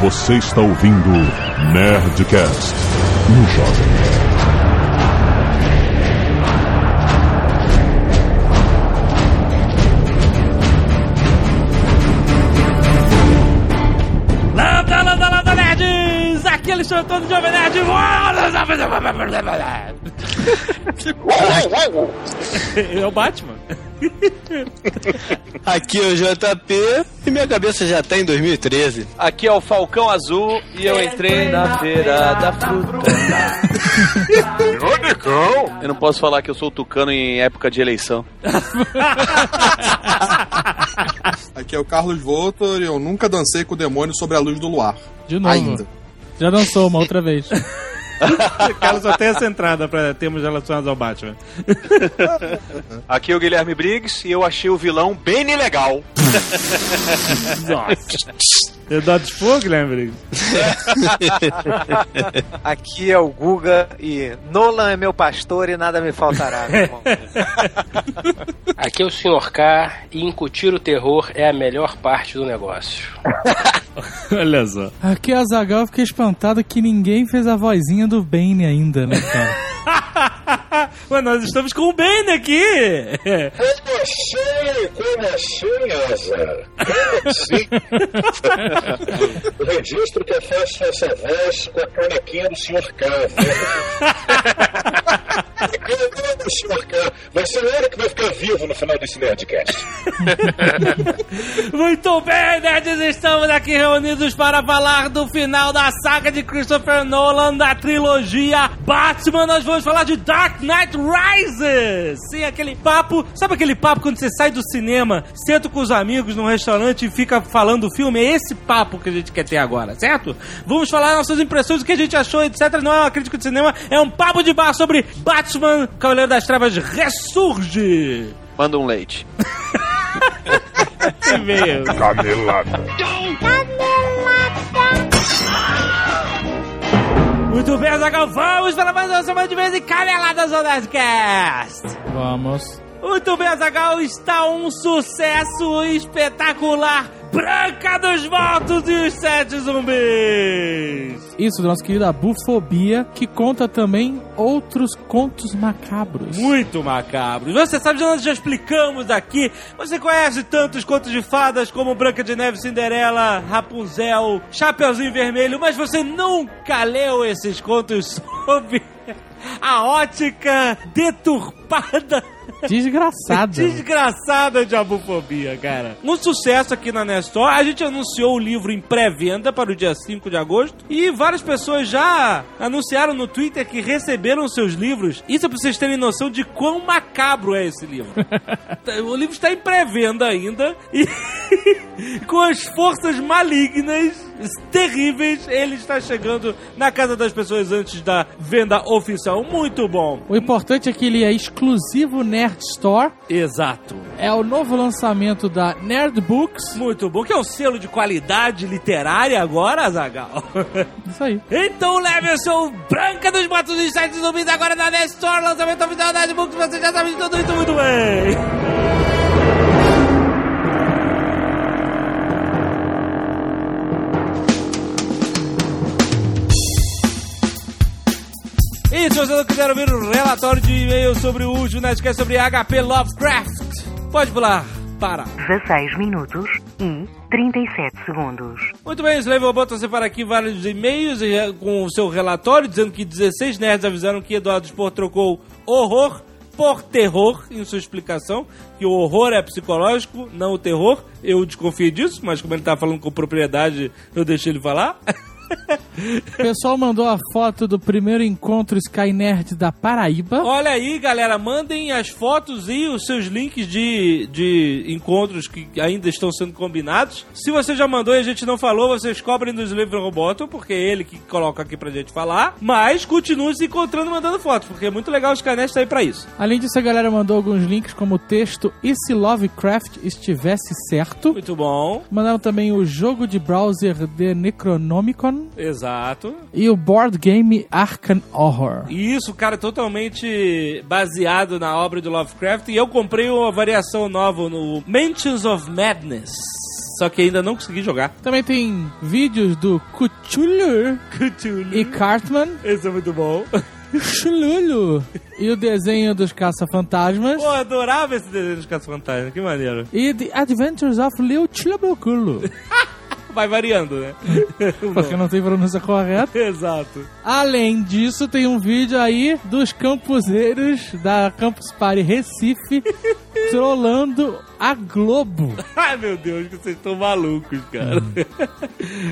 Você 0.00 0.34
está 0.34 0.60
ouvindo 0.60 1.10
Nerdcast 1.72 2.72
no 3.30 3.44
Jovem 3.50 3.86
Nerd. 3.88 4.18
Landa, 14.54 15.02
landa, 15.02 15.28
landa, 15.30 15.54
nerds! 15.56 16.46
Aqui 16.46 16.70
eles 16.70 16.86
estão 16.86 17.02
todos 17.02 17.28
Jovem 17.28 17.50
Nerd. 17.50 17.78
É 22.76 23.04
o 23.04 23.10
Batman. 23.10 23.54
Aqui 25.68 25.98
é 25.98 26.06
o 26.06 26.16
JP 26.16 26.74
e 27.26 27.30
minha 27.30 27.46
cabeça 27.46 27.86
já 27.86 28.02
tá 28.02 28.18
em 28.18 28.24
2013. 28.24 29.06
Aqui 29.18 29.46
é 29.46 29.52
o 29.52 29.60
Falcão 29.60 30.08
Azul 30.08 30.62
e 30.74 30.86
eu 30.86 31.02
entrei 31.02 31.50
na 31.50 31.78
feira 31.78 32.32
da 32.34 32.52
fruta. 32.54 33.12
Eu 35.82 35.88
não 35.88 35.94
posso 35.94 36.20
falar 36.20 36.40
que 36.40 36.50
eu 36.50 36.54
sou 36.54 36.70
tucano 36.70 37.10
em 37.10 37.40
época 37.40 37.70
de 37.70 37.80
eleição. 37.80 38.24
Aqui 41.54 41.76
é 41.76 41.78
o 41.78 41.84
Carlos 41.84 42.20
Voltor 42.20 42.80
e 42.80 42.84
eu 42.84 42.98
nunca 42.98 43.28
dancei 43.28 43.64
com 43.64 43.74
o 43.74 43.76
demônio 43.76 44.14
sobre 44.16 44.36
a 44.36 44.40
luz 44.40 44.58
do 44.58 44.68
luar. 44.68 44.96
De 45.26 45.38
novo. 45.38 45.54
Ainda. 45.54 45.86
Já 46.40 46.50
dançou 46.50 46.88
uma 46.88 46.98
outra 46.98 47.20
vez. 47.20 47.48
Carlos 48.80 49.02
só 49.02 49.12
tem 49.16 49.28
essa 49.28 49.46
entrada 49.46 49.88
pra 49.88 50.14
termos 50.14 50.42
relacionados 50.42 50.88
ao 50.88 50.96
Batman. 50.96 51.36
Aqui 53.08 53.32
é 53.32 53.36
o 53.36 53.40
Guilherme 53.40 53.74
Briggs 53.74 54.26
e 54.26 54.30
eu 54.30 54.44
achei 54.44 54.70
o 54.70 54.76
vilão 54.76 55.14
bem 55.14 55.44
legal. 55.56 56.02
Nossa. 57.66 58.77
Eu 58.90 59.02
dou 59.02 59.18
de 59.18 59.32
fogo, 59.34 59.60
Guilherme? 59.60 60.12
Aqui 62.64 63.12
é 63.12 63.18
o 63.18 63.28
Guga 63.28 63.86
e 64.00 64.32
Nolan 64.50 64.92
é 64.92 64.96
meu 64.96 65.12
pastor 65.12 65.68
e 65.68 65.76
nada 65.76 66.00
me 66.00 66.10
faltará, 66.10 66.66
meu 66.68 66.80
irmão. 66.82 67.02
Aqui 68.76 69.02
é 69.02 69.06
o 69.06 69.10
Sr. 69.10 69.50
K 69.52 69.92
e 70.10 70.24
incutir 70.24 70.72
o 70.72 70.78
terror 70.78 71.30
é 71.34 71.50
a 71.50 71.52
melhor 71.52 71.98
parte 71.98 72.34
do 72.34 72.46
negócio. 72.46 73.04
Olha 74.32 74.64
só. 74.66 74.90
Aqui 75.02 75.32
é 75.32 75.36
a 75.36 75.44
Zagal, 75.44 75.80
eu 75.80 75.86
fiquei 75.86 76.04
espantado 76.04 76.64
que 76.64 76.80
ninguém 76.80 77.26
fez 77.26 77.46
a 77.46 77.56
vozinha 77.56 78.06
do 78.06 78.22
Bane 78.22 78.64
ainda, 78.64 79.06
né, 79.06 79.20
cara? 79.20 79.68
Mas 81.10 81.24
nós 81.24 81.42
estamos 81.44 81.72
com 81.72 81.90
o 81.90 81.92
Bane 81.92 82.30
aqui. 82.32 82.62
Como 83.56 84.02
assim? 84.02 84.88
Como 84.94 85.26
assim, 85.34 85.90
Azar? 86.12 86.56
Como 86.78 87.28
assim? 87.28 87.66
O 89.58 89.64
registro 89.64 90.24
que 90.24 90.34
eu 90.34 90.42
faço 90.42 90.84
essa 90.84 91.14
voz 91.16 91.68
com 91.68 91.80
a 91.80 91.86
canequinha 91.86 92.48
do 92.48 92.56
Sr. 92.56 92.92
K. 92.94 93.06
O 96.44 96.50
Sr. 96.50 96.86
K? 96.86 97.12
Vai 97.32 97.46
ser 97.46 97.58
o 97.58 97.90
que 97.90 97.98
vai 97.98 98.08
ficar 98.08 98.32
vivo 98.34 98.66
no 98.66 98.74
final 98.74 98.98
desse 98.98 99.18
Nerdcast. 99.18 99.76
Muito 101.72 102.20
bem, 102.22 102.60
nerds, 102.60 103.00
estamos 103.00 103.48
aqui 103.50 103.72
reunidos 103.72 104.34
para 104.34 104.62
falar 104.64 105.08
do 105.08 105.28
final 105.28 105.72
da 105.72 105.90
saga 106.02 106.32
de 106.32 106.42
Christopher 106.42 107.04
Nolan 107.04 107.56
da 107.56 107.74
trilogia 107.74 108.70
Batman. 108.80 109.46
Nós 109.46 109.64
vamos 109.64 109.84
falar 109.84 110.04
de 110.04 110.16
Dark 110.16 110.60
Knight 110.62 110.96
Rises. 110.96 112.18
Sim, 112.30 112.44
aquele 112.44 112.74
papo, 112.76 113.26
sabe 113.34 113.54
aquele 113.54 113.74
papo 113.74 114.00
quando 114.00 114.18
você 114.18 114.28
sai 114.30 114.50
do 114.50 114.62
cinema, 114.70 115.24
senta 115.34 115.68
com 115.68 115.80
os 115.80 115.90
amigos 115.90 116.34
num 116.34 116.46
restaurante 116.46 117.06
e 117.06 117.10
fica 117.10 117.40
falando 117.40 117.88
do 117.88 117.94
filme? 117.94 118.20
É 118.20 118.32
esse 118.34 118.54
papo 118.68 118.98
que 118.98 119.08
a 119.08 119.12
gente 119.12 119.32
quer 119.32 119.44
ter 119.44 119.56
agora, 119.56 119.94
certo? 119.94 120.36
Vamos 120.66 120.90
falar 120.90 121.16
nossas 121.16 121.40
impressões, 121.40 121.80
o 121.80 121.84
que 121.84 121.92
a 121.92 121.96
gente 121.96 122.14
achou, 122.14 122.44
etc. 122.44 122.82
Não 122.82 122.92
é 122.92 123.00
uma 123.00 123.10
crítica 123.10 123.38
de 123.38 123.44
cinema, 123.44 123.74
é 123.90 123.98
um 123.98 124.10
papo 124.10 124.42
de 124.42 124.52
bar 124.52 124.74
sobre 124.74 125.06
Batman, 125.16 125.88
Cavaleiro 125.98 126.28
das 126.28 126.44
Trevas 126.44 126.76
ressurge. 126.76 128.34
Manda 128.58 128.78
um 128.78 128.84
leite. 128.84 129.26
E-mail. 131.32 131.84
Canelada. 131.84 132.80
Muito 137.50 137.78
bem, 137.78 137.98
Zagal, 137.98 138.26
vamos 138.28 138.74
para 138.74 138.92
mais 138.92 139.10
uma 139.10 139.22
semana 139.22 139.48
de 139.48 139.54
vez 139.54 139.74
em 139.74 139.80
Caneladas 139.80 140.52
ao 140.52 140.62
Nerdcast. 140.62 141.86
Vamos. 142.12 142.87
Muito 143.02 143.36
bem, 143.36 143.56
Zagal, 143.56 144.00
está 144.00 144.48
um 144.48 144.70
sucesso 144.70 145.84
espetacular. 145.84 147.10
Branca 147.32 147.98
dos 147.98 148.26
Mortos 148.26 148.88
e 148.88 148.92
os 149.06 149.12
Sete 149.12 149.58
Zumbis. 149.60 151.36
Isso, 151.38 151.60
do 151.60 151.68
nosso 151.68 151.84
querido 151.84 152.06
Abufobia, 152.06 153.06
que 153.14 153.26
conta 153.26 153.68
também 153.68 154.20
outros 154.34 154.94
contos 155.06 155.54
macabros. 155.54 156.38
Muito 156.38 156.82
macabro. 156.82 157.52
Você 157.52 157.78
sabe 157.78 158.02
onde 158.02 158.24
já 158.24 158.32
explicamos 158.32 159.10
aqui. 159.10 159.52
Você 159.76 159.98
conhece 159.98 160.42
tantos 160.42 160.84
contos 160.84 161.12
de 161.12 161.20
fadas 161.20 161.70
como 161.70 161.94
Branca 161.94 162.24
de 162.24 162.34
Neve, 162.34 162.60
Cinderela, 162.60 163.40
Rapunzel, 163.40 164.40
Chapeuzinho 164.50 165.12
Vermelho, 165.12 165.60
mas 165.60 165.76
você 165.76 166.02
nunca 166.02 166.82
leu 166.82 167.24
esses 167.24 167.60
contos 167.60 168.20
sob 168.46 168.82
a 169.60 169.84
ótica 169.84 170.78
deturpada 170.94 172.22
Desgraçado. 172.68 173.52
Desgraçada 173.52 174.64
de 174.64 174.74
abufobia, 174.74 175.56
cara. 175.56 175.96
Um 176.02 176.16
sucesso 176.16 176.74
aqui 176.74 176.92
na 176.92 177.04
Nestor. 177.04 177.48
A 177.48 177.62
gente 177.62 177.84
anunciou 177.84 178.34
o 178.34 178.38
livro 178.38 178.72
em 178.72 178.80
pré-venda 178.80 179.52
para 179.52 179.70
o 179.70 179.76
dia 179.76 179.94
5 179.94 180.30
de 180.30 180.36
agosto. 180.36 180.84
E 180.88 181.10
várias 181.10 181.42
pessoas 181.42 181.88
já 181.88 182.44
anunciaram 182.58 183.14
no 183.14 183.26
Twitter 183.26 183.66
que 183.66 183.80
receberam 183.80 184.48
seus 184.48 184.74
livros. 184.74 185.22
Isso 185.28 185.46
é 185.46 185.48
pra 185.48 185.58
vocês 185.58 185.78
terem 185.78 185.96
noção 185.96 186.30
de 186.30 186.44
quão 186.44 186.84
macabro 186.84 187.54
é 187.54 187.66
esse 187.66 187.86
livro. 187.86 188.12
o 189.04 189.16
livro 189.16 189.34
está 189.34 189.52
em 189.52 189.56
pré-venda 189.56 190.26
ainda. 190.26 190.76
E 190.92 191.06
com 192.26 192.40
as 192.40 192.64
forças 192.64 193.18
malignas 193.18 194.28
terríveis, 194.70 195.48
ele 195.48 195.74
está 195.74 196.00
chegando 196.00 196.54
na 196.76 196.92
casa 196.92 197.16
das 197.16 197.32
pessoas 197.32 197.72
antes 197.72 198.00
da 198.00 198.26
venda 198.38 198.82
oficial. 198.86 199.42
Muito 199.42 199.88
bom. 199.88 200.22
O 200.28 200.36
importante 200.36 200.88
é 200.88 200.92
que 200.92 201.06
ele 201.06 201.24
é 201.24 201.32
exclusivo 201.32 202.22
Nerd 202.38 202.58
Store. 202.60 203.10
Exato. 203.28 203.96
É 204.16 204.32
o 204.32 204.44
novo 204.44 204.76
lançamento 204.76 205.48
da 205.48 205.74
Nerd 205.74 206.20
Books. 206.20 206.76
Muito 206.76 207.10
bom, 207.10 207.24
que 207.24 207.32
é 207.32 207.36
o 207.36 207.42
selo 207.42 207.80
de 207.80 207.88
qualidade 207.88 208.64
literária 208.64 209.42
agora, 209.42 209.82
Azagal. 209.84 210.44
Isso 211.04 211.24
aí. 211.24 211.40
Então 211.50 211.98
leve 211.98 212.30
o 212.30 212.38
seu 212.38 212.70
Branca 212.88 213.32
dos 213.32 213.48
Matos 213.48 213.76
dos 213.76 213.92
Sites 213.92 214.20
Zumbis 214.20 214.46
agora 214.46 214.76
na 214.76 214.88
Nerd 214.88 215.10
Store, 215.10 215.42
lançamento 215.42 215.84
oficial 215.84 216.12
da 216.12 216.20
Nerd 216.20 216.34
Books, 216.34 216.54
você 216.54 216.78
já 216.80 216.92
sabe 216.92 217.10
de 217.10 217.16
tudo 217.16 217.38
isso 217.38 217.52
muito 217.52 217.74
bem. 217.74 219.17
E 229.08 229.10
se 229.10 229.18
você 229.20 229.34
não 229.34 229.44
quiser 229.44 229.70
ouvir 229.70 229.90
o 229.90 230.10
relatório 230.10 230.60
de 230.60 230.70
e-mail 230.70 231.14
sobre 231.14 231.42
o 231.42 231.50
último 231.50 231.80
Nerdcast 231.80 232.20
sobre 232.20 232.36
HP 232.36 232.82
Lovecraft, 232.82 234.10
pode 234.12 234.30
pular 234.30 234.66
para 235.00 235.24
16 235.24 235.96
minutos 235.96 236.44
e 236.78 237.08
37 237.30 238.04
segundos. 238.04 238.60
Muito 238.84 239.02
bem, 239.02 239.18
Slave 239.18 239.46
Robot, 239.46 239.70
você 239.70 239.88
para 239.88 240.04
aqui 240.04 240.24
vários 240.24 240.66
e-mails 240.66 241.22
e, 241.22 241.32
com 241.54 241.84
o 241.84 241.90
seu 241.90 242.10
relatório 242.10 242.68
dizendo 242.68 242.92
que 242.92 243.02
16 243.02 243.58
nerds 243.58 243.86
avisaram 243.86 244.20
que 244.20 244.34
Eduardo 244.34 244.66
Spor 244.66 244.90
trocou 244.90 245.40
horror 245.64 246.20
por 246.54 246.82
terror 246.82 247.46
em 247.50 247.64
sua 247.64 247.78
explicação, 247.78 248.46
que 248.78 248.84
o 248.84 248.90
horror 248.90 249.32
é 249.32 249.40
psicológico, 249.40 250.28
não 250.34 250.52
o 250.52 250.58
terror. 250.58 251.02
Eu 251.24 251.46
desconfiei 251.46 251.90
disso, 251.90 252.20
mas 252.22 252.42
como 252.42 252.52
ele 252.52 252.62
tá 252.62 252.76
falando 252.76 253.00
com 253.00 253.10
propriedade, 253.10 253.90
eu 254.14 254.22
deixei 254.22 254.52
ele 254.52 254.60
falar. 254.60 255.00
O 255.98 256.36
pessoal 256.36 256.78
mandou 256.78 257.08
a 257.08 257.18
foto 257.32 257.66
do 257.66 257.78
primeiro 257.78 258.22
encontro 258.22 258.78
Sky 258.78 259.12
Nerd 259.12 259.56
da 259.56 259.72
Paraíba. 259.72 260.42
Olha 260.44 260.70
aí, 260.70 260.98
galera, 260.98 261.36
mandem 261.38 261.90
as 261.90 262.08
fotos 262.08 262.68
e 262.68 262.86
os 262.86 263.04
seus 263.04 263.26
links 263.26 263.66
de, 263.66 264.28
de 264.30 264.84
encontros 264.88 265.48
que 265.48 265.68
ainda 265.80 266.08
estão 266.08 266.30
sendo 266.30 266.52
combinados. 266.52 267.26
Se 267.34 267.50
você 267.50 267.74
já 267.74 267.88
mandou 267.88 268.14
e 268.14 268.18
a 268.18 268.22
gente 268.22 268.46
não 268.46 268.56
falou, 268.56 268.88
vocês 268.88 269.20
cobrem 269.20 269.52
do 269.52 269.62
Slave 269.62 269.96
Roboto, 269.96 270.46
porque 270.46 270.72
é 270.72 270.80
ele 270.80 271.02
que 271.02 271.18
coloca 271.18 271.62
aqui 271.62 271.76
pra 271.76 271.90
gente 271.90 272.12
falar. 272.12 272.56
Mas 272.60 273.04
continue 273.04 273.56
se 273.56 273.64
encontrando 273.64 274.08
e 274.08 274.12
mandando 274.12 274.38
fotos, 274.38 274.68
porque 274.68 274.86
é 274.86 274.90
muito 274.90 275.10
legal 275.10 275.32
o 275.32 275.34
Sky 275.34 275.56
Nerd 275.56 275.72
tá 275.72 275.80
aí 275.80 275.86
pra 275.86 276.02
isso. 276.02 276.28
Além 276.38 276.60
disso, 276.60 276.78
a 276.78 276.82
galera 276.82 277.10
mandou 277.10 277.36
alguns 277.36 277.64
links 277.64 277.92
como 277.92 278.14
o 278.14 278.18
texto 278.18 278.72
E 278.82 278.94
se 278.94 279.14
Lovecraft 279.14 279.96
estivesse 280.04 280.74
certo? 280.88 281.32
Muito 281.32 281.56
bom. 281.56 282.04
Mandaram 282.10 282.38
também 282.38 282.72
o 282.72 282.84
jogo 282.84 283.26
de 283.26 283.38
browser 283.38 283.96
The 284.16 284.34
Necronomicon 284.34 285.37
Exato. 285.56 286.34
e 286.52 286.68
o 286.68 286.76
board 286.76 287.18
game 287.18 287.66
Arkham 287.70 288.22
Horror. 288.32 288.84
E 288.88 289.14
isso, 289.14 289.32
cara, 289.34 289.56
totalmente 289.58 290.82
baseado 290.86 291.58
na 291.58 291.76
obra 291.76 292.00
do 292.00 292.10
Lovecraft. 292.10 292.68
E 292.68 292.76
eu 292.76 292.86
comprei 292.88 293.28
uma 293.30 293.50
variação 293.52 294.08
nova 294.08 294.48
no 294.48 294.82
Mansions 294.86 295.44
of 295.44 295.70
Madness. 295.70 296.30
só 296.98 297.08
que 297.08 297.22
ainda 297.22 297.42
não 297.42 297.54
consegui 297.54 297.82
jogar. 297.82 298.10
Também 298.22 298.42
tem 298.42 298.86
vídeos 299.02 299.56
do 299.56 299.80
Cthulhu 299.96 300.98
Cthulhu. 301.10 301.74
e 301.74 301.84
Cartman, 301.84 302.48
Esse 302.64 302.86
é 302.88 302.90
muito 302.90 303.12
bom. 303.12 303.44
Chululu, 304.00 305.02
e 305.38 305.48
o 305.50 305.56
desenho 305.56 306.14
dos 306.14 306.30
caça-fantasmas. 306.30 307.42
Pô, 307.42 307.48
adorava 307.48 308.16
esse 308.16 308.28
desenho 308.28 308.56
dos 308.56 308.66
Caça-Fantasmas, 308.66 309.32
que 309.32 309.40
maneiro. 309.40 309.86
E 309.92 310.12
The 310.12 310.28
Adventures 310.34 310.98
of 310.98 311.22
Leo 311.22 311.48
Chulabuculo. 311.50 312.42
Vai 313.38 313.46
variando, 313.46 314.00
né? 314.00 314.14
Porque 314.92 315.16
não 315.16 315.28
tem 315.28 315.40
pronúncia 315.40 315.78
correta. 315.78 316.28
Exato. 316.36 317.06
Além 317.24 317.84
disso, 317.84 318.26
tem 318.26 318.48
um 318.48 318.58
vídeo 318.58 318.98
aí 318.98 319.38
dos 319.44 319.70
campuseiros 319.72 320.92
da 321.04 321.30
Campus 321.38 321.70
Party 321.70 322.02
Recife 322.02 322.82
trolando 323.52 324.36
a 324.58 324.74
Globo. 324.74 325.54
Ai, 325.76 325.96
meu 325.96 326.16
Deus, 326.16 326.48
que 326.48 326.56
vocês 326.56 326.74
estão 326.76 326.96
malucos, 326.96 327.60
cara. 327.70 328.02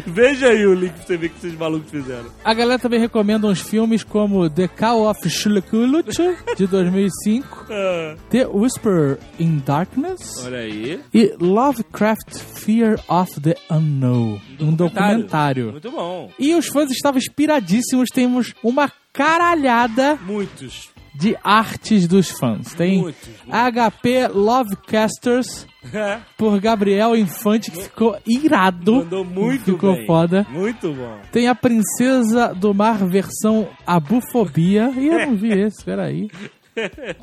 Veja 0.06 0.49
aí 0.49 0.67
o 0.67 0.75
link 0.75 0.93
pra 0.94 1.06
você 1.06 1.17
ver 1.17 1.26
o 1.26 1.31
que 1.31 1.46
esses 1.46 1.56
malucos 1.58 1.88
fizeram. 1.90 2.26
A 2.44 2.52
galera 2.52 2.81
também 2.81 2.99
recomenda 2.99 3.46
uns 3.46 3.61
filmes 3.61 4.02
como 4.02 4.50
The 4.50 4.67
Call 4.67 5.08
of 5.08 5.31
Shulakuluch, 5.31 6.19
de 6.56 6.67
2005, 6.67 7.67
Ah, 7.70 8.17
The 8.31 8.46
Whisper 8.49 9.19
in 9.38 9.62
Darkness 9.64 10.44
olha 10.44 10.58
aí. 10.58 11.00
e 11.14 11.32
Lovecraft 11.38 12.37
Fear 12.56 12.99
of 13.08 13.40
the 13.40 13.55
Unknown, 13.70 14.16
um 14.61 14.73
documentário. 14.75 15.73
Muito 15.73 15.91
bom. 15.91 16.31
E 16.39 16.55
os 16.55 16.67
fãs 16.67 16.91
estavam 16.91 17.19
inspiradíssimos, 17.19 18.09
temos 18.13 18.53
uma 18.63 18.91
caralhada 19.13 20.19
Muitos. 20.25 20.91
de 21.15 21.37
artes 21.43 22.07
dos 22.07 22.31
fãs. 22.31 22.75
Tem 22.75 23.01
Muitos. 23.01 23.29
HP 23.51 24.29
Lovecasters 24.29 25.67
É, 25.93 26.19
por 26.37 26.59
Gabriel 26.61 27.15
Infante, 27.17 27.71
que 27.71 27.83
ficou 27.85 28.17
irado. 28.27 28.97
Mandou 28.97 29.25
muito 29.25 29.65
Ficou 29.73 29.95
bem. 29.95 30.07
foda. 30.07 30.47
Muito 30.51 30.93
bom. 30.93 31.19
Tem 31.31 31.47
a 31.49 31.55
Princesa 31.55 32.53
do 32.55 32.75
Mar 32.75 32.99
versão 33.07 33.69
Abufobia. 33.87 34.93
E 34.97 35.07
eu 35.07 35.19
não 35.29 35.37
vi 35.37 35.53
esse, 35.53 35.85
peraí. 35.85 36.29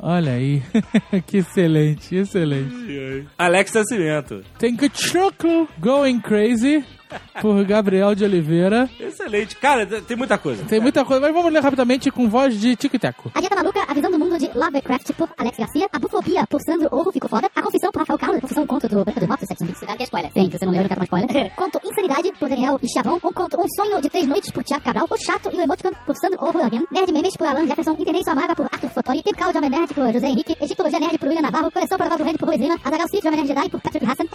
Olha 0.01 0.33
aí. 0.33 0.61
que 1.27 1.37
excelente, 1.37 2.15
excelente. 2.15 3.27
Alex 3.37 3.73
Nascimento. 3.73 4.43
Tem 4.57 4.75
Kuchuklo 4.75 5.67
Going 5.79 6.19
Crazy 6.19 6.83
por 7.41 7.63
Gabriel 7.65 8.15
de 8.15 8.23
Oliveira. 8.23 8.89
Excelente. 8.99 9.55
Cara, 9.57 9.85
tem 9.85 10.17
muita 10.17 10.37
coisa. 10.37 10.63
Tem 10.65 10.79
muita 10.79 11.03
coisa, 11.05 11.21
mas 11.21 11.33
vamos 11.33 11.51
ler 11.51 11.61
rapidamente 11.61 12.09
com 12.11 12.29
voz 12.29 12.59
de 12.59 12.75
Tico 12.75 12.95
e 12.95 12.99
Teco. 12.99 13.31
A 13.33 13.39
Dieta 13.39 13.55
Maluca, 13.55 13.83
a 13.87 13.93
visão 13.93 14.11
do 14.11 14.19
mundo 14.19 14.37
de 14.37 14.49
Lovecraft 14.53 15.13
por 15.13 15.29
Alex 15.37 15.57
Garcia, 15.57 15.87
a 15.91 15.99
bufobia 15.99 16.45
por 16.47 16.59
Sandro 16.61 16.87
Orro 16.91 17.11
ficou 17.11 17.29
foda, 17.29 17.49
a 17.55 17.61
confissão 17.61 17.91
por 17.91 17.99
Rafael 17.99 18.19
Carlos, 18.19 18.37
a 18.37 18.41
confissão 18.41 18.67
conto 18.67 18.87
do 18.87 19.03
Branca 19.03 19.19
dos 19.19 19.29
Mortos, 19.29 19.47
sexo 19.47 19.65
zumbi, 19.65 19.73
que 19.73 20.03
é 20.03 20.05
spoiler. 20.05 20.31
Você 20.33 20.65
não 20.65 20.71
leu, 20.71 20.81
eu 20.81 20.83
não 20.83 20.89
quero 20.89 20.99
mais 20.99 21.27
spoiler. 21.27 21.51
conto 21.55 21.79
Insanidade 21.83 22.31
por 22.39 22.49
Daniel 22.49 22.79
e 22.81 22.87
Chavão, 22.93 23.15
um 23.23 23.31
conto 23.33 23.59
Um 23.59 23.67
Sonho 23.75 24.01
de 24.01 24.09
Três 24.09 24.27
Noites 24.27 24.51
por 24.51 24.63
Thiago 24.63 24.83
Cabral, 24.83 25.07
O 25.09 25.17
Chato 25.17 25.49
e 25.53 25.57
o 25.57 25.61
Emoticon 25.61 25.91
por 26.05 26.15
Sandro 26.15 26.43
Orro 26.43 26.63
again, 26.63 26.85
Nerd 26.91 27.11
Memes 27.11 27.35
por 27.37 27.47
Alan 27.47 27.67
Jefferson, 27.67 27.91
Internet 27.99 28.29
Amarga 28.29 28.55
por 28.55 28.65
Arthur 28.71 28.89
Fotori, 28.89 29.21
Typical 29.23 29.53
Jovem 29.53 29.69
Nerd 29.69 29.93
por 29.93 30.11
José 30.11 30.27
Henrique, 30.27 30.57
Egiptologia 30.61 30.99
Nerd 30.99 31.17
por 31.17 31.27
William 31.27 31.41
Navarro, 31.41 31.71
Coleção 31.71 31.97
Provável 31.97 32.17
do 32.19 32.23
Rede 32.25 32.37
por 32.37 32.47
Luiz 32.47 32.59
Lima, 32.59 32.77
Adagal 32.83 33.07
City 33.07 33.23
Jovem 33.23 33.39
Nerd 33.39 33.47
Jedi 33.47 33.69
por 33.69 33.81
Patrick 33.81 34.05
Hassan, 34.05 34.25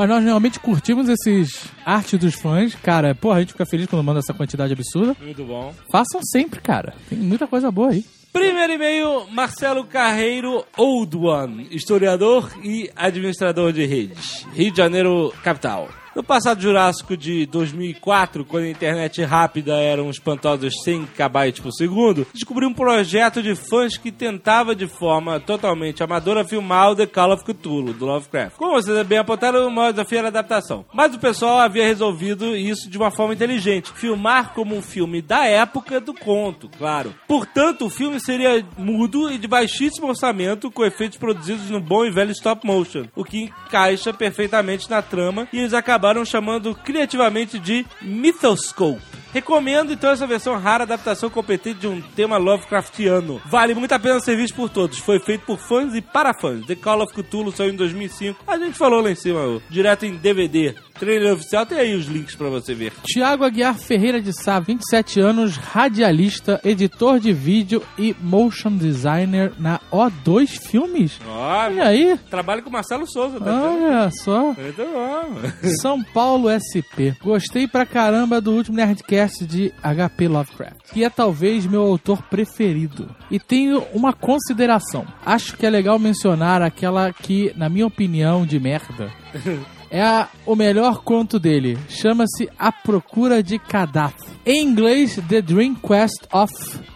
Mas 0.00 0.08
nós 0.08 0.24
realmente 0.24 0.58
curtimos 0.58 1.10
esses 1.10 1.66
artes 1.84 2.18
dos 2.18 2.34
fãs. 2.34 2.74
Cara, 2.74 3.14
porra, 3.14 3.36
a 3.36 3.40
gente 3.40 3.52
fica 3.52 3.66
feliz 3.66 3.86
quando 3.86 4.02
manda 4.02 4.20
essa 4.20 4.32
quantidade 4.32 4.72
absurda. 4.72 5.14
Muito 5.20 5.44
bom. 5.44 5.74
Façam 5.92 6.22
sempre, 6.22 6.58
cara. 6.58 6.94
Tem 7.10 7.18
muita 7.18 7.46
coisa 7.46 7.70
boa 7.70 7.90
aí. 7.90 8.02
Primeiro 8.32 8.72
e-mail, 8.72 9.26
Marcelo 9.30 9.84
Carreiro 9.84 10.64
Old 10.78 11.14
One, 11.18 11.68
historiador 11.70 12.50
e 12.64 12.90
administrador 12.96 13.74
de 13.74 13.84
redes. 13.84 14.46
Rio 14.54 14.70
de 14.70 14.78
Janeiro, 14.78 15.34
capital. 15.44 15.90
No 16.14 16.24
passado 16.24 16.60
Jurássico 16.60 17.16
de 17.16 17.46
2004, 17.46 18.44
quando 18.44 18.64
a 18.64 18.70
internet 18.70 19.22
rápida 19.22 19.76
era 19.76 20.02
uns 20.02 20.16
espantosos 20.16 20.82
100 20.82 21.06
KB 21.06 21.62
por 21.62 21.72
segundo, 21.72 22.26
descobri 22.34 22.66
um 22.66 22.74
projeto 22.74 23.40
de 23.40 23.54
fãs 23.54 23.96
que 23.96 24.10
tentava 24.10 24.74
de 24.74 24.88
forma 24.88 25.38
totalmente 25.38 26.02
amadora 26.02 26.44
filmar 26.44 26.90
o 26.90 26.96
The 26.96 27.06
Call 27.06 27.32
of 27.32 27.44
Cthulhu, 27.44 27.92
do 27.92 28.06
Lovecraft. 28.06 28.56
Como 28.56 28.72
vocês 28.72 29.06
bem 29.06 29.18
apontaram, 29.18 29.68
o 29.68 29.70
maior 29.70 29.92
desafio 29.92 30.18
era 30.18 30.26
a 30.26 30.30
adaptação. 30.30 30.84
Mas 30.92 31.14
o 31.14 31.18
pessoal 31.18 31.60
havia 31.60 31.86
resolvido 31.86 32.56
isso 32.56 32.90
de 32.90 32.98
uma 32.98 33.12
forma 33.12 33.34
inteligente, 33.34 33.92
filmar 33.94 34.52
como 34.52 34.76
um 34.76 34.82
filme 34.82 35.22
da 35.22 35.46
época 35.46 36.00
do 36.00 36.12
conto, 36.12 36.68
claro. 36.76 37.14
Portanto, 37.28 37.86
o 37.86 37.90
filme 37.90 38.18
seria 38.18 38.66
mudo 38.76 39.30
e 39.30 39.38
de 39.38 39.46
baixíssimo 39.46 40.08
orçamento, 40.08 40.72
com 40.72 40.84
efeitos 40.84 41.18
produzidos 41.18 41.70
no 41.70 41.80
bom 41.80 42.04
e 42.04 42.10
velho 42.10 42.32
stop 42.32 42.66
motion, 42.66 43.04
o 43.14 43.24
que 43.24 43.44
encaixa 43.44 44.12
perfeitamente 44.12 44.90
na 44.90 45.00
trama 45.00 45.46
e 45.52 45.58
eles 45.58 45.72
acabaram 45.72 45.99
chamando 46.24 46.74
criativamente 46.74 47.58
de 47.58 47.86
Mythoscope. 48.02 49.19
Recomendo 49.32 49.92
então 49.92 50.10
essa 50.10 50.26
versão 50.26 50.58
rara 50.58 50.84
adaptação 50.84 51.30
competente 51.30 51.80
de 51.80 51.86
um 51.86 52.00
tema 52.00 52.36
Lovecraftiano. 52.36 53.40
Vale 53.46 53.74
muito 53.74 53.92
a 53.92 53.98
pena 53.98 54.20
ser 54.20 54.36
visto 54.36 54.54
por 54.54 54.68
todos. 54.68 54.98
Foi 54.98 55.20
feito 55.20 55.44
por 55.44 55.58
fãs 55.58 55.94
e 55.94 56.00
para 56.00 56.34
fãs. 56.34 56.66
The 56.66 56.74
Call 56.74 57.02
of 57.02 57.14
Cthulhu 57.14 57.52
saiu 57.52 57.72
em 57.72 57.76
2005. 57.76 58.42
A 58.46 58.58
gente 58.58 58.76
falou 58.76 59.00
lá 59.00 59.10
em 59.10 59.14
cima, 59.14 59.40
ó, 59.40 59.60
direto 59.68 60.04
em 60.04 60.16
DVD. 60.16 60.74
Trailer 60.98 61.32
oficial, 61.32 61.64
tem 61.64 61.78
aí 61.78 61.94
os 61.94 62.06
links 62.06 62.34
pra 62.34 62.50
você 62.50 62.74
ver. 62.74 62.92
Tiago 63.04 63.42
Aguiar 63.42 63.74
Ferreira 63.74 64.20
de 64.20 64.34
Sá, 64.34 64.60
27 64.60 65.18
anos, 65.18 65.56
radialista, 65.56 66.60
editor 66.62 67.18
de 67.18 67.32
vídeo 67.32 67.82
e 67.96 68.14
motion 68.20 68.76
designer 68.76 69.52
na 69.58 69.80
O2 69.90 70.60
Filmes. 70.68 71.18
Olha 71.26 71.86
aí. 71.86 72.18
Trabalho 72.28 72.62
com 72.62 72.68
o 72.68 72.72
Marcelo 72.72 73.10
Souza, 73.10 73.38
tá 73.38 73.44
vendo? 73.46 73.84
Olha 73.84 74.10
só. 74.10 74.52
Muito 74.52 74.76
bom. 74.76 75.68
São 75.80 76.02
Paulo 76.02 76.48
SP. 76.52 77.16
Gostei 77.22 77.66
pra 77.66 77.86
caramba 77.86 78.38
do 78.38 78.52
último 78.52 78.76
Nerdcast 78.76 79.19
de 79.46 79.72
HP 79.82 80.28
Lovecraft, 80.28 80.92
que 80.92 81.04
é 81.04 81.10
talvez 81.10 81.66
meu 81.66 81.82
autor 81.82 82.22
preferido. 82.22 83.08
E 83.30 83.38
tenho 83.38 83.82
uma 83.92 84.12
consideração. 84.12 85.04
Acho 85.24 85.56
que 85.56 85.64
é 85.66 85.70
legal 85.70 85.98
mencionar 85.98 86.62
aquela 86.62 87.12
que, 87.12 87.52
na 87.56 87.68
minha 87.68 87.86
opinião, 87.86 88.44
de 88.46 88.58
merda. 88.60 89.10
É 89.92 90.00
a- 90.02 90.28
o 90.46 90.54
melhor 90.54 91.02
conto 91.02 91.36
dele. 91.36 91.76
Chama-se 91.88 92.48
A 92.56 92.70
Procura 92.70 93.42
de 93.42 93.58
Kadath. 93.58 94.14
Em 94.46 94.62
inglês, 94.64 95.18
The 95.28 95.42
Dream 95.42 95.74
Quest 95.74 96.28
of 96.32 96.54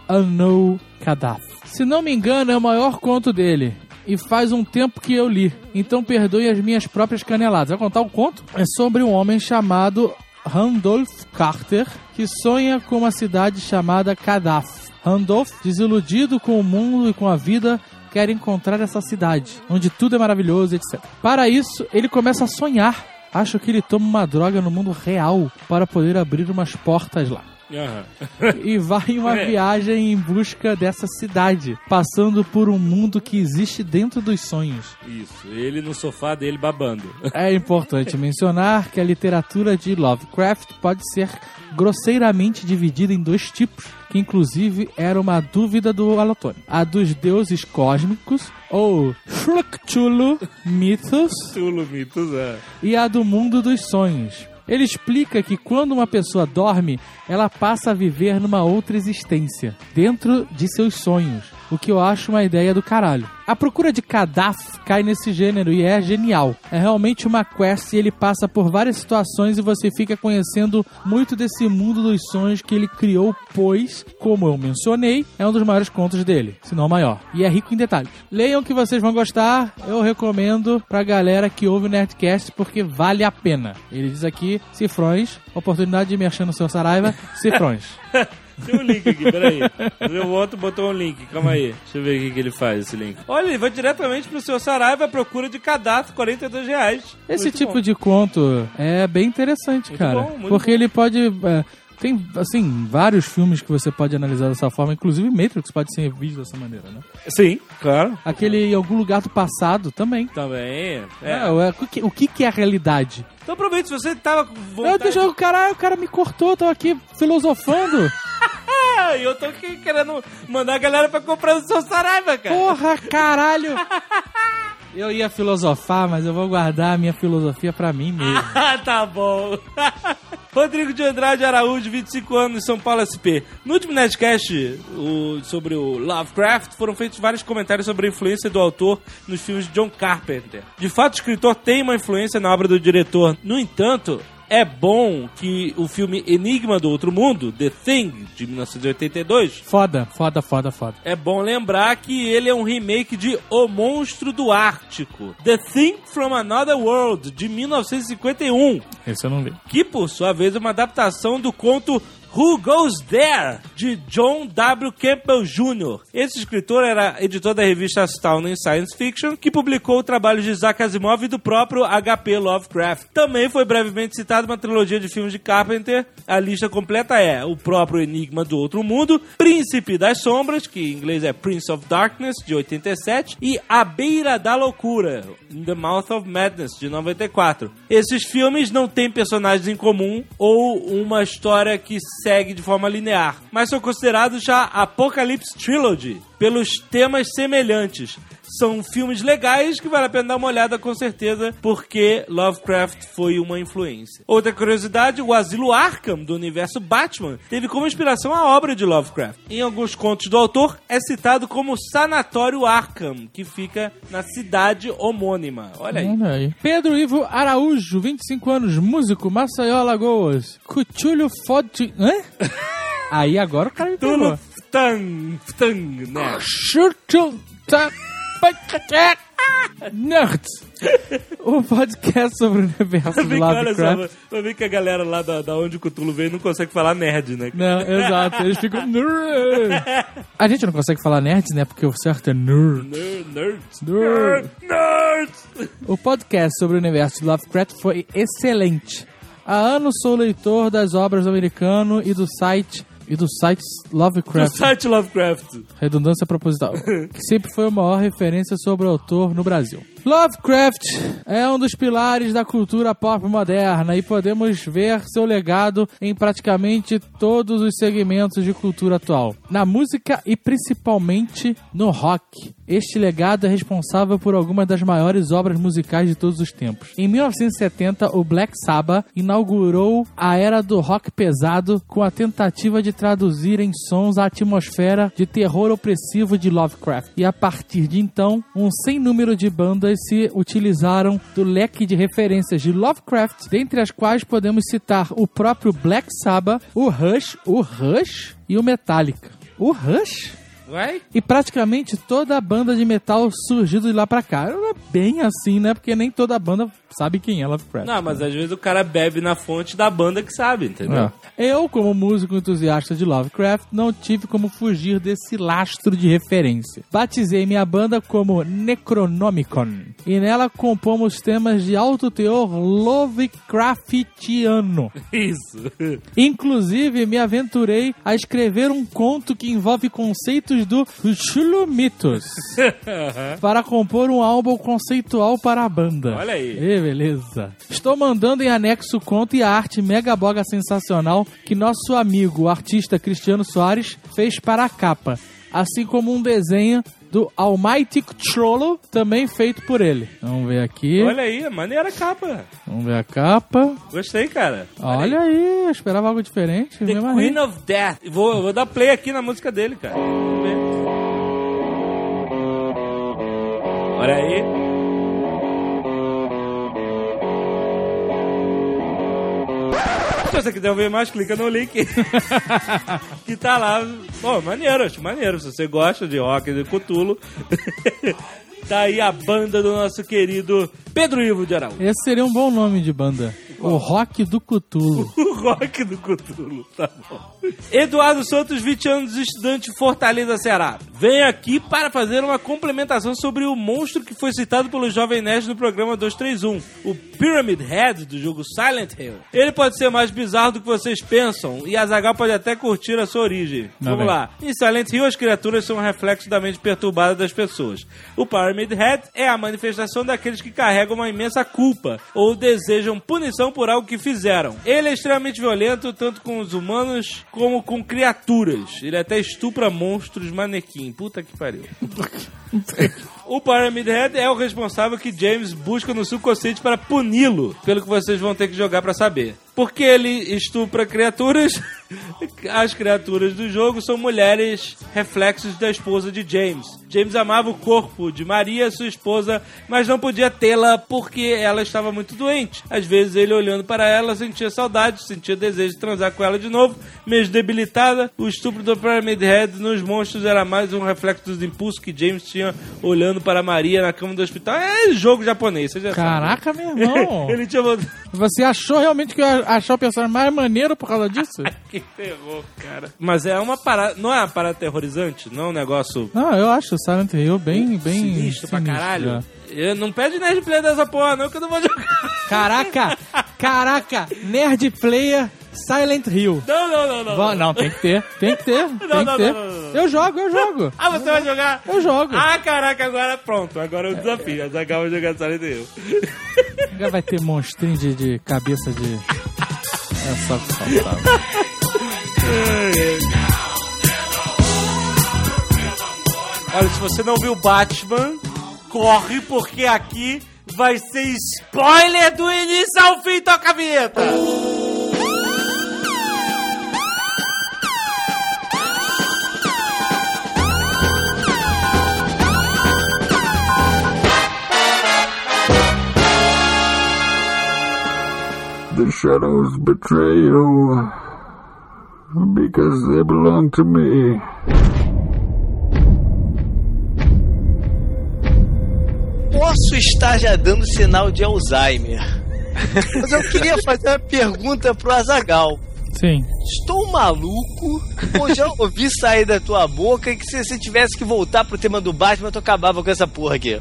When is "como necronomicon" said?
318.00-319.80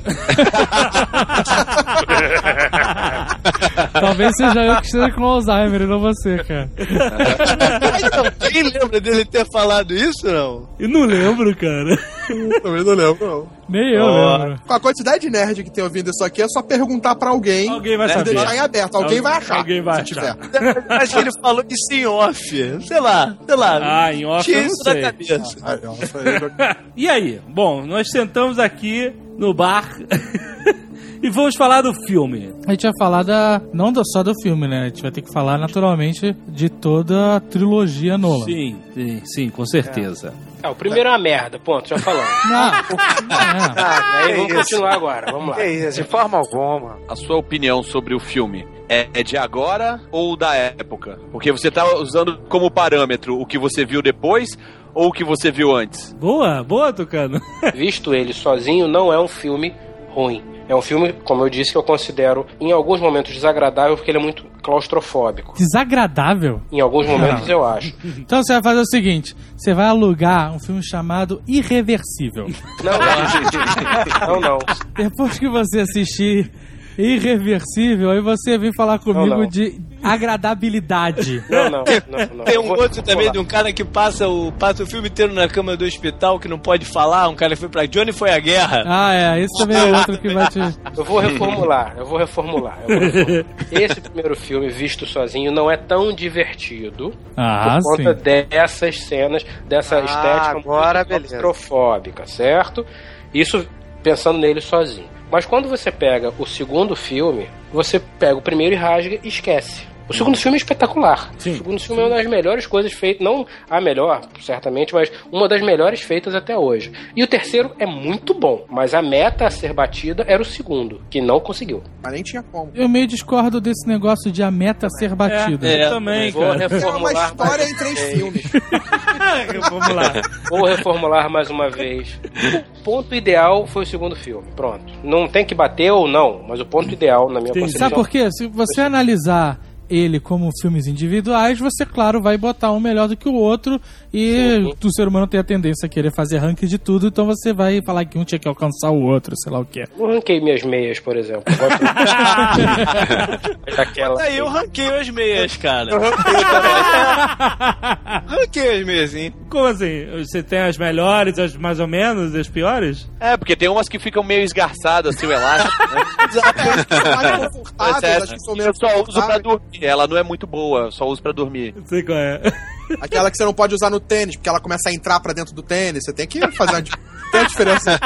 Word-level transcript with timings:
Talvez 3.93 4.31
seja 4.35 4.63
eu 4.63 4.75
que 4.77 4.85
esteja 4.85 5.11
com 5.11 5.23
Alzheimer 5.23 5.81
e 5.81 5.87
não 5.87 5.99
você, 5.99 6.37
cara. 6.43 6.69
Alguém 8.41 8.63
lembra 8.63 8.99
dele 8.99 9.25
ter 9.25 9.45
falado 9.51 9.93
isso, 9.93 10.25
não? 10.25 10.67
Eu 10.79 10.89
não 10.89 11.05
lembro, 11.05 11.55
cara. 11.55 11.97
Também 12.61 12.83
não 12.83 12.93
lembro, 12.93 13.27
não. 13.27 13.62
Nem 13.73 13.89
eu 13.91 14.05
lembro. 14.05 14.61
Com 14.67 14.73
a 14.73 14.79
quantidade 14.79 15.21
de 15.21 15.31
nerd 15.31 15.63
que 15.63 15.71
tem 15.71 15.83
ouvindo 15.83 16.11
isso 16.11 16.23
aqui, 16.23 16.43
é 16.43 16.47
só 16.47 16.61
perguntar 16.61 17.15
pra 17.15 17.31
alguém. 17.31 17.67
Alguém 17.71 17.97
vai 17.97 18.05
e 18.05 18.13
saber. 18.13 18.35
deixar 18.35 18.55
em 18.55 18.59
aberto. 18.59 18.95
Alguém 18.95 19.19
vai 19.19 19.33
achar. 19.33 19.57
Alguém 19.57 19.81
vai 19.81 20.05
se 20.05 20.19
achar. 20.19 20.37
tiver. 20.37 20.85
Acho 20.89 21.13
que 21.13 21.19
ele 21.19 21.31
falou 21.41 21.65
isso 21.67 21.91
em 21.91 22.05
off. 22.05 22.79
Sei 22.87 22.99
lá, 22.99 23.35
sei 23.43 23.55
lá. 23.55 24.05
Ah, 24.05 24.13
em 24.13 24.25
off 24.25 24.43
Tinha 24.45 24.59
eu 24.59 24.63
não 24.65 24.69
isso 24.73 24.83
na 24.85 25.01
cabeça. 25.01 25.57
Ah, 25.63 26.77
E 26.95 27.09
aí? 27.09 27.41
Bom, 27.47 27.83
nós 27.83 28.11
sentamos 28.11 28.59
aqui 28.59 29.11
no 29.39 29.55
bar 29.55 29.89
e 31.23 31.29
vamos 31.29 31.55
falar 31.55 31.81
do 31.81 31.93
filme. 32.05 32.53
A 32.67 32.71
gente 32.71 32.83
vai 32.83 32.91
falar 32.99 33.23
da. 33.23 33.61
Não 33.73 33.91
do- 33.91 34.01
só 34.05 34.21
do 34.21 34.33
filme, 34.43 34.67
né? 34.67 34.81
A 34.81 34.85
gente 34.89 35.01
vai 35.01 35.11
ter 35.11 35.21
que 35.21 35.31
falar 35.33 35.57
naturalmente 35.57 36.35
de 36.47 36.69
toda 36.69 37.37
a 37.37 37.39
trilogia 37.39 38.17
Nolan. 38.17 38.45
Sim, 38.45 38.79
sim, 38.93 39.21
sim, 39.25 39.49
com 39.49 39.65
certeza. 39.65 40.33
Ah, 40.61 40.69
o 40.71 40.75
primeiro 40.75 41.09
é 41.09 41.11
uma 41.11 41.17
merda, 41.19 41.59
ponto, 41.59 41.89
já 41.89 41.97
falamos. 41.97 42.29
Não, 42.49 42.65
é. 42.67 42.81
Ah, 43.29 44.21
Aí 44.23 44.31
é 44.31 44.35
vamos 44.35 44.49
isso. 44.51 44.59
continuar 44.61 44.93
agora, 44.93 45.31
vamos 45.31 45.49
lá. 45.49 45.55
Que 45.55 45.65
isso, 45.67 46.01
de 46.01 46.07
forma 46.07 46.37
alguma. 46.37 46.97
A 47.09 47.15
sua 47.15 47.37
opinião 47.37 47.83
sobre 47.83 48.15
o 48.15 48.19
filme 48.19 48.65
é, 48.87 49.07
é 49.13 49.23
de 49.23 49.35
agora 49.37 49.99
ou 50.11 50.37
da 50.37 50.53
época? 50.55 51.19
Porque 51.31 51.51
você 51.51 51.69
tá 51.69 51.95
usando 51.97 52.37
como 52.49 52.71
parâmetro 52.71 53.37
o 53.39 53.45
que 53.45 53.57
você 53.57 53.83
viu 53.85 54.01
depois 54.01 54.57
ou 54.93 55.07
o 55.07 55.11
que 55.11 55.23
você 55.23 55.51
viu 55.51 55.75
antes? 55.75 56.13
Boa, 56.13 56.63
boa, 56.63 56.93
Tucano. 56.93 57.41
Visto 57.73 58.13
ele 58.13 58.31
sozinho, 58.33 58.87
não 58.87 59.11
é 59.11 59.19
um 59.19 59.27
filme 59.27 59.73
ruim. 60.13 60.43
É 60.69 60.75
um 60.75 60.81
filme, 60.81 61.11
como 61.25 61.43
eu 61.43 61.49
disse, 61.49 61.71
que 61.71 61.77
eu 61.77 61.83
considero 61.83 62.45
em 62.59 62.71
alguns 62.71 63.01
momentos 63.01 63.33
desagradável 63.33 63.97
porque 63.97 64.09
ele 64.11 64.17
é 64.17 64.21
muito 64.21 64.45
claustrofóbico. 64.61 65.53
Desagradável. 65.57 66.61
Em 66.71 66.79
alguns 66.79 67.05
momentos 67.05 67.49
eu 67.49 67.65
acho. 67.65 67.93
Então 68.17 68.41
você 68.41 68.53
vai 68.53 68.63
fazer 68.63 68.79
o 68.79 68.85
seguinte: 68.85 69.35
você 69.57 69.73
vai 69.73 69.87
alugar 69.87 70.53
um 70.53 70.59
filme 70.59 70.81
chamado 70.83 71.41
Irreversível. 71.47 72.47
Não, 72.83 72.97
não, 74.27 74.39
não. 74.39 74.59
Depois 74.95 75.37
que 75.37 75.49
você 75.49 75.81
assistir 75.81 76.49
Irreversível, 76.97 78.11
aí 78.11 78.21
você 78.21 78.57
vem 78.57 78.71
falar 78.73 78.99
comigo 78.99 79.25
Não, 79.25 79.39
não. 79.39 79.47
de 79.47 79.79
agradabilidade. 80.03 81.43
Não, 81.49 81.69
não, 81.69 81.83
não, 82.07 82.35
não. 82.37 82.45
Tem 82.45 82.57
um 82.57 82.63
vou- 82.63 82.77
outro 82.79 82.95
vou 82.95 83.03
também 83.03 83.27
lá. 83.27 83.31
de 83.31 83.39
um 83.39 83.45
cara 83.45 83.71
que 83.71 83.83
passa 83.83 84.27
o, 84.27 84.51
passa 84.51 84.83
o 84.83 84.85
filme 84.87 85.07
inteiro 85.07 85.33
na 85.33 85.47
cama 85.47 85.75
do 85.77 85.85
hospital, 85.85 86.39
que 86.39 86.47
não 86.47 86.57
pode 86.59 86.85
falar, 86.85 87.27
um 87.29 87.35
cara 87.35 87.53
que 87.53 87.59
foi 87.59 87.69
pra 87.69 87.85
Johnny 87.85 88.11
foi 88.11 88.31
a 88.31 88.39
guerra. 88.39 88.83
Ah, 88.85 89.13
é, 89.13 89.39
esse 89.41 89.57
também 89.57 89.77
é 89.77 89.83
outro 89.85 90.17
que 90.17 90.29
vai 90.33 90.47
te. 90.47 90.59
Eu 90.97 91.03
vou 91.03 91.19
reformular, 91.19 91.95
eu 91.97 92.05
vou 92.05 92.17
reformular. 92.17 92.77
eu 92.87 92.99
vou 92.99 93.07
reformular. 93.07 93.45
Esse 93.71 94.01
primeiro 94.01 94.35
filme, 94.35 94.69
visto 94.69 95.05
sozinho, 95.05 95.51
não 95.51 95.69
é 95.71 95.77
tão 95.77 96.13
divertido 96.13 97.13
Ah, 97.35 97.79
por 97.81 97.97
conta 97.97 98.15
sim. 98.15 98.21
dessas 98.49 98.99
cenas, 99.01 99.45
dessa 99.67 99.97
Ah, 99.97 100.05
estética 100.05 100.57
agora 100.57 101.05
claustrofóbica, 101.05 102.25
certo? 102.25 102.85
Isso 103.33 103.65
pensando 104.01 104.37
nele 104.39 104.61
sozinho. 104.61 105.07
Mas 105.31 105.45
quando 105.45 105.67
você 105.67 105.91
pega 105.91 106.31
o 106.37 106.45
segundo 106.45 106.95
filme, 106.95 107.47
você 107.71 107.99
pega 107.99 108.35
o 108.35 108.41
primeiro 108.41 108.75
e 108.75 108.77
rasga 108.77 109.17
e 109.23 109.27
esquece. 109.27 109.87
O 110.07 110.13
segundo 110.13 110.37
filme 110.37 110.55
é 110.55 110.59
espetacular. 110.59 111.31
Sim. 111.37 111.53
O 111.53 111.57
segundo 111.57 111.79
filme 111.79 112.01
é 112.01 112.05
uma 112.05 112.15
das 112.15 112.27
melhores 112.27 112.67
coisas 112.67 112.93
feitas, 112.93 113.23
não 113.23 113.45
a 113.69 113.79
melhor, 113.79 114.21
certamente, 114.41 114.93
mas 114.93 115.11
uma 115.31 115.47
das 115.47 115.61
melhores 115.61 116.01
feitas 116.01 116.35
até 116.35 116.57
hoje. 116.57 116.91
E 117.15 117.23
o 117.23 117.27
terceiro 117.27 117.71
é 117.79 117.85
muito 117.85 118.33
bom, 118.33 118.65
mas 118.69 118.93
a 118.93 119.01
meta 119.01 119.45
a 119.47 119.49
ser 119.49 119.73
batida 119.73 120.23
era 120.27 120.41
o 120.41 120.45
segundo, 120.45 121.01
que 121.09 121.21
não 121.21 121.39
conseguiu. 121.39 121.81
Mas 122.01 122.13
nem 122.13 122.23
tinha 122.23 122.43
como. 122.43 122.71
Eu 122.75 122.89
meio 122.89 123.07
discordo 123.07 123.61
desse 123.61 123.87
negócio 123.87 124.31
de 124.31 124.43
a 124.43 124.51
meta 124.51 124.87
ser 124.89 125.15
batida. 125.15 125.67
É, 125.67 125.85
eu 125.85 125.89
também, 125.89 126.31
vou 126.31 126.41
cara. 126.43 126.63
É 126.63 126.67
uma 126.67 126.75
reformular 126.75 127.25
história 127.25 127.63
em 127.63 127.75
três 127.75 127.99
filmes. 127.99 128.43
Vamos 129.69 129.87
lá. 129.89 130.13
Vou 130.49 130.65
reformular 130.65 131.29
mais 131.29 131.49
uma 131.49 131.69
vez. 131.69 132.19
O 132.79 132.83
ponto 132.83 133.15
ideal 133.15 133.65
foi 133.65 133.83
o 133.83 133.85
segundo 133.85 134.15
filme. 134.15 134.47
Pronto. 134.55 134.93
Não 135.03 135.27
tem 135.27 135.45
que 135.45 135.55
bater 135.55 135.91
ou 135.91 136.07
não, 136.07 136.43
mas 136.47 136.59
o 136.59 136.65
ponto 136.65 136.91
ideal, 136.91 137.29
na 137.29 137.39
minha 137.39 137.53
Sim. 137.53 137.61
concepção. 137.61 137.89
Sabe 137.89 137.95
por 137.95 138.09
quê? 138.09 138.29
Se 138.31 138.47
você 138.47 138.81
analisar 138.81 139.59
ele 139.95 140.19
como 140.19 140.49
filmes 140.61 140.87
individuais, 140.87 141.59
você, 141.59 141.85
claro, 141.85 142.21
vai 142.21 142.37
botar 142.37 142.71
um 142.71 142.79
melhor 142.79 143.07
do 143.07 143.15
que 143.15 143.29
o 143.29 143.33
outro 143.33 143.79
e 144.13 144.59
o 144.83 144.91
ser 144.91 145.07
humano 145.07 145.27
tem 145.27 145.39
a 145.39 145.43
tendência 145.43 145.85
a 145.85 145.89
querer 145.89 146.11
fazer 146.13 146.37
ranking 146.37 146.67
de 146.67 146.77
tudo, 146.77 147.07
então 147.07 147.25
você 147.25 147.53
vai 147.53 147.79
falar 147.85 148.05
que 148.05 148.17
um 148.17 148.23
tinha 148.23 148.39
que 148.39 148.47
alcançar 148.47 148.91
o 148.91 149.01
outro, 149.01 149.35
sei 149.37 149.51
lá 149.51 149.59
o 149.59 149.65
que. 149.65 149.83
Não 149.97 150.07
ranquei 150.07 150.39
minhas 150.41 150.63
meias, 150.63 150.99
por 150.99 151.15
exemplo. 151.17 151.43
Daquela. 153.75 154.21
Aí 154.21 154.37
eu 154.37 154.47
ranquei 154.47 154.87
as 154.87 155.09
meias, 155.09 155.57
cara. 155.57 155.91
ranquei 158.27 158.79
as 158.79 158.85
meias, 158.85 159.11
sim. 159.11 159.31
Como 159.49 159.65
assim? 159.65 160.05
Você 160.19 160.41
tem 160.43 160.59
as 160.59 160.77
melhores, 160.77 161.37
as 161.37 161.55
mais 161.55 161.79
ou 161.79 161.87
menos, 161.87 162.35
as 162.35 162.47
piores? 162.47 163.07
É, 163.19 163.37
porque 163.37 163.55
tem 163.55 163.69
umas 163.69 163.87
que 163.87 163.99
ficam 163.99 164.23
meio 164.23 164.43
esgarçadas, 164.43 165.15
assim, 165.15 165.27
o 165.27 165.31
elástico, 165.31 165.93
né? 165.93 166.03
Mas 166.17 167.53
Confortáveis, 167.53 168.03
essa 168.03 168.23
acho 168.23 168.33
que 168.33 168.39
são 168.39 168.53
eu 168.53 168.57
menos 168.57 168.77
só 168.77 168.87
uso 168.87 168.93
pra 168.93 169.03
confortáveis. 169.03 169.43
dormir. 169.43 169.82
Ela 169.85 170.07
não 170.07 170.17
é 170.17 170.23
muito 170.23 170.47
boa, 170.47 170.89
só 170.91 171.05
uso 171.07 171.21
pra 171.21 171.31
dormir. 171.31 171.73
Sei 171.85 172.03
qual 172.03 172.17
é. 172.17 172.41
Aquela 173.01 173.29
que 173.29 173.37
você 173.37 173.43
não 173.45 173.53
pode 173.53 173.73
usar 173.75 173.89
no 173.89 173.99
tênis, 173.99 174.35
porque 174.35 174.49
ela 174.49 174.59
começa 174.59 174.89
a 174.89 174.93
entrar 174.93 175.19
pra 175.19 175.33
dentro 175.33 175.53
do 175.53 175.61
tênis. 175.61 176.03
Você 176.05 176.13
tem 176.13 176.27
que 176.27 176.39
fazer 176.51 176.73
uma, 176.75 176.81
tem 176.83 177.41
uma 177.41 177.47
diferença. 177.47 177.99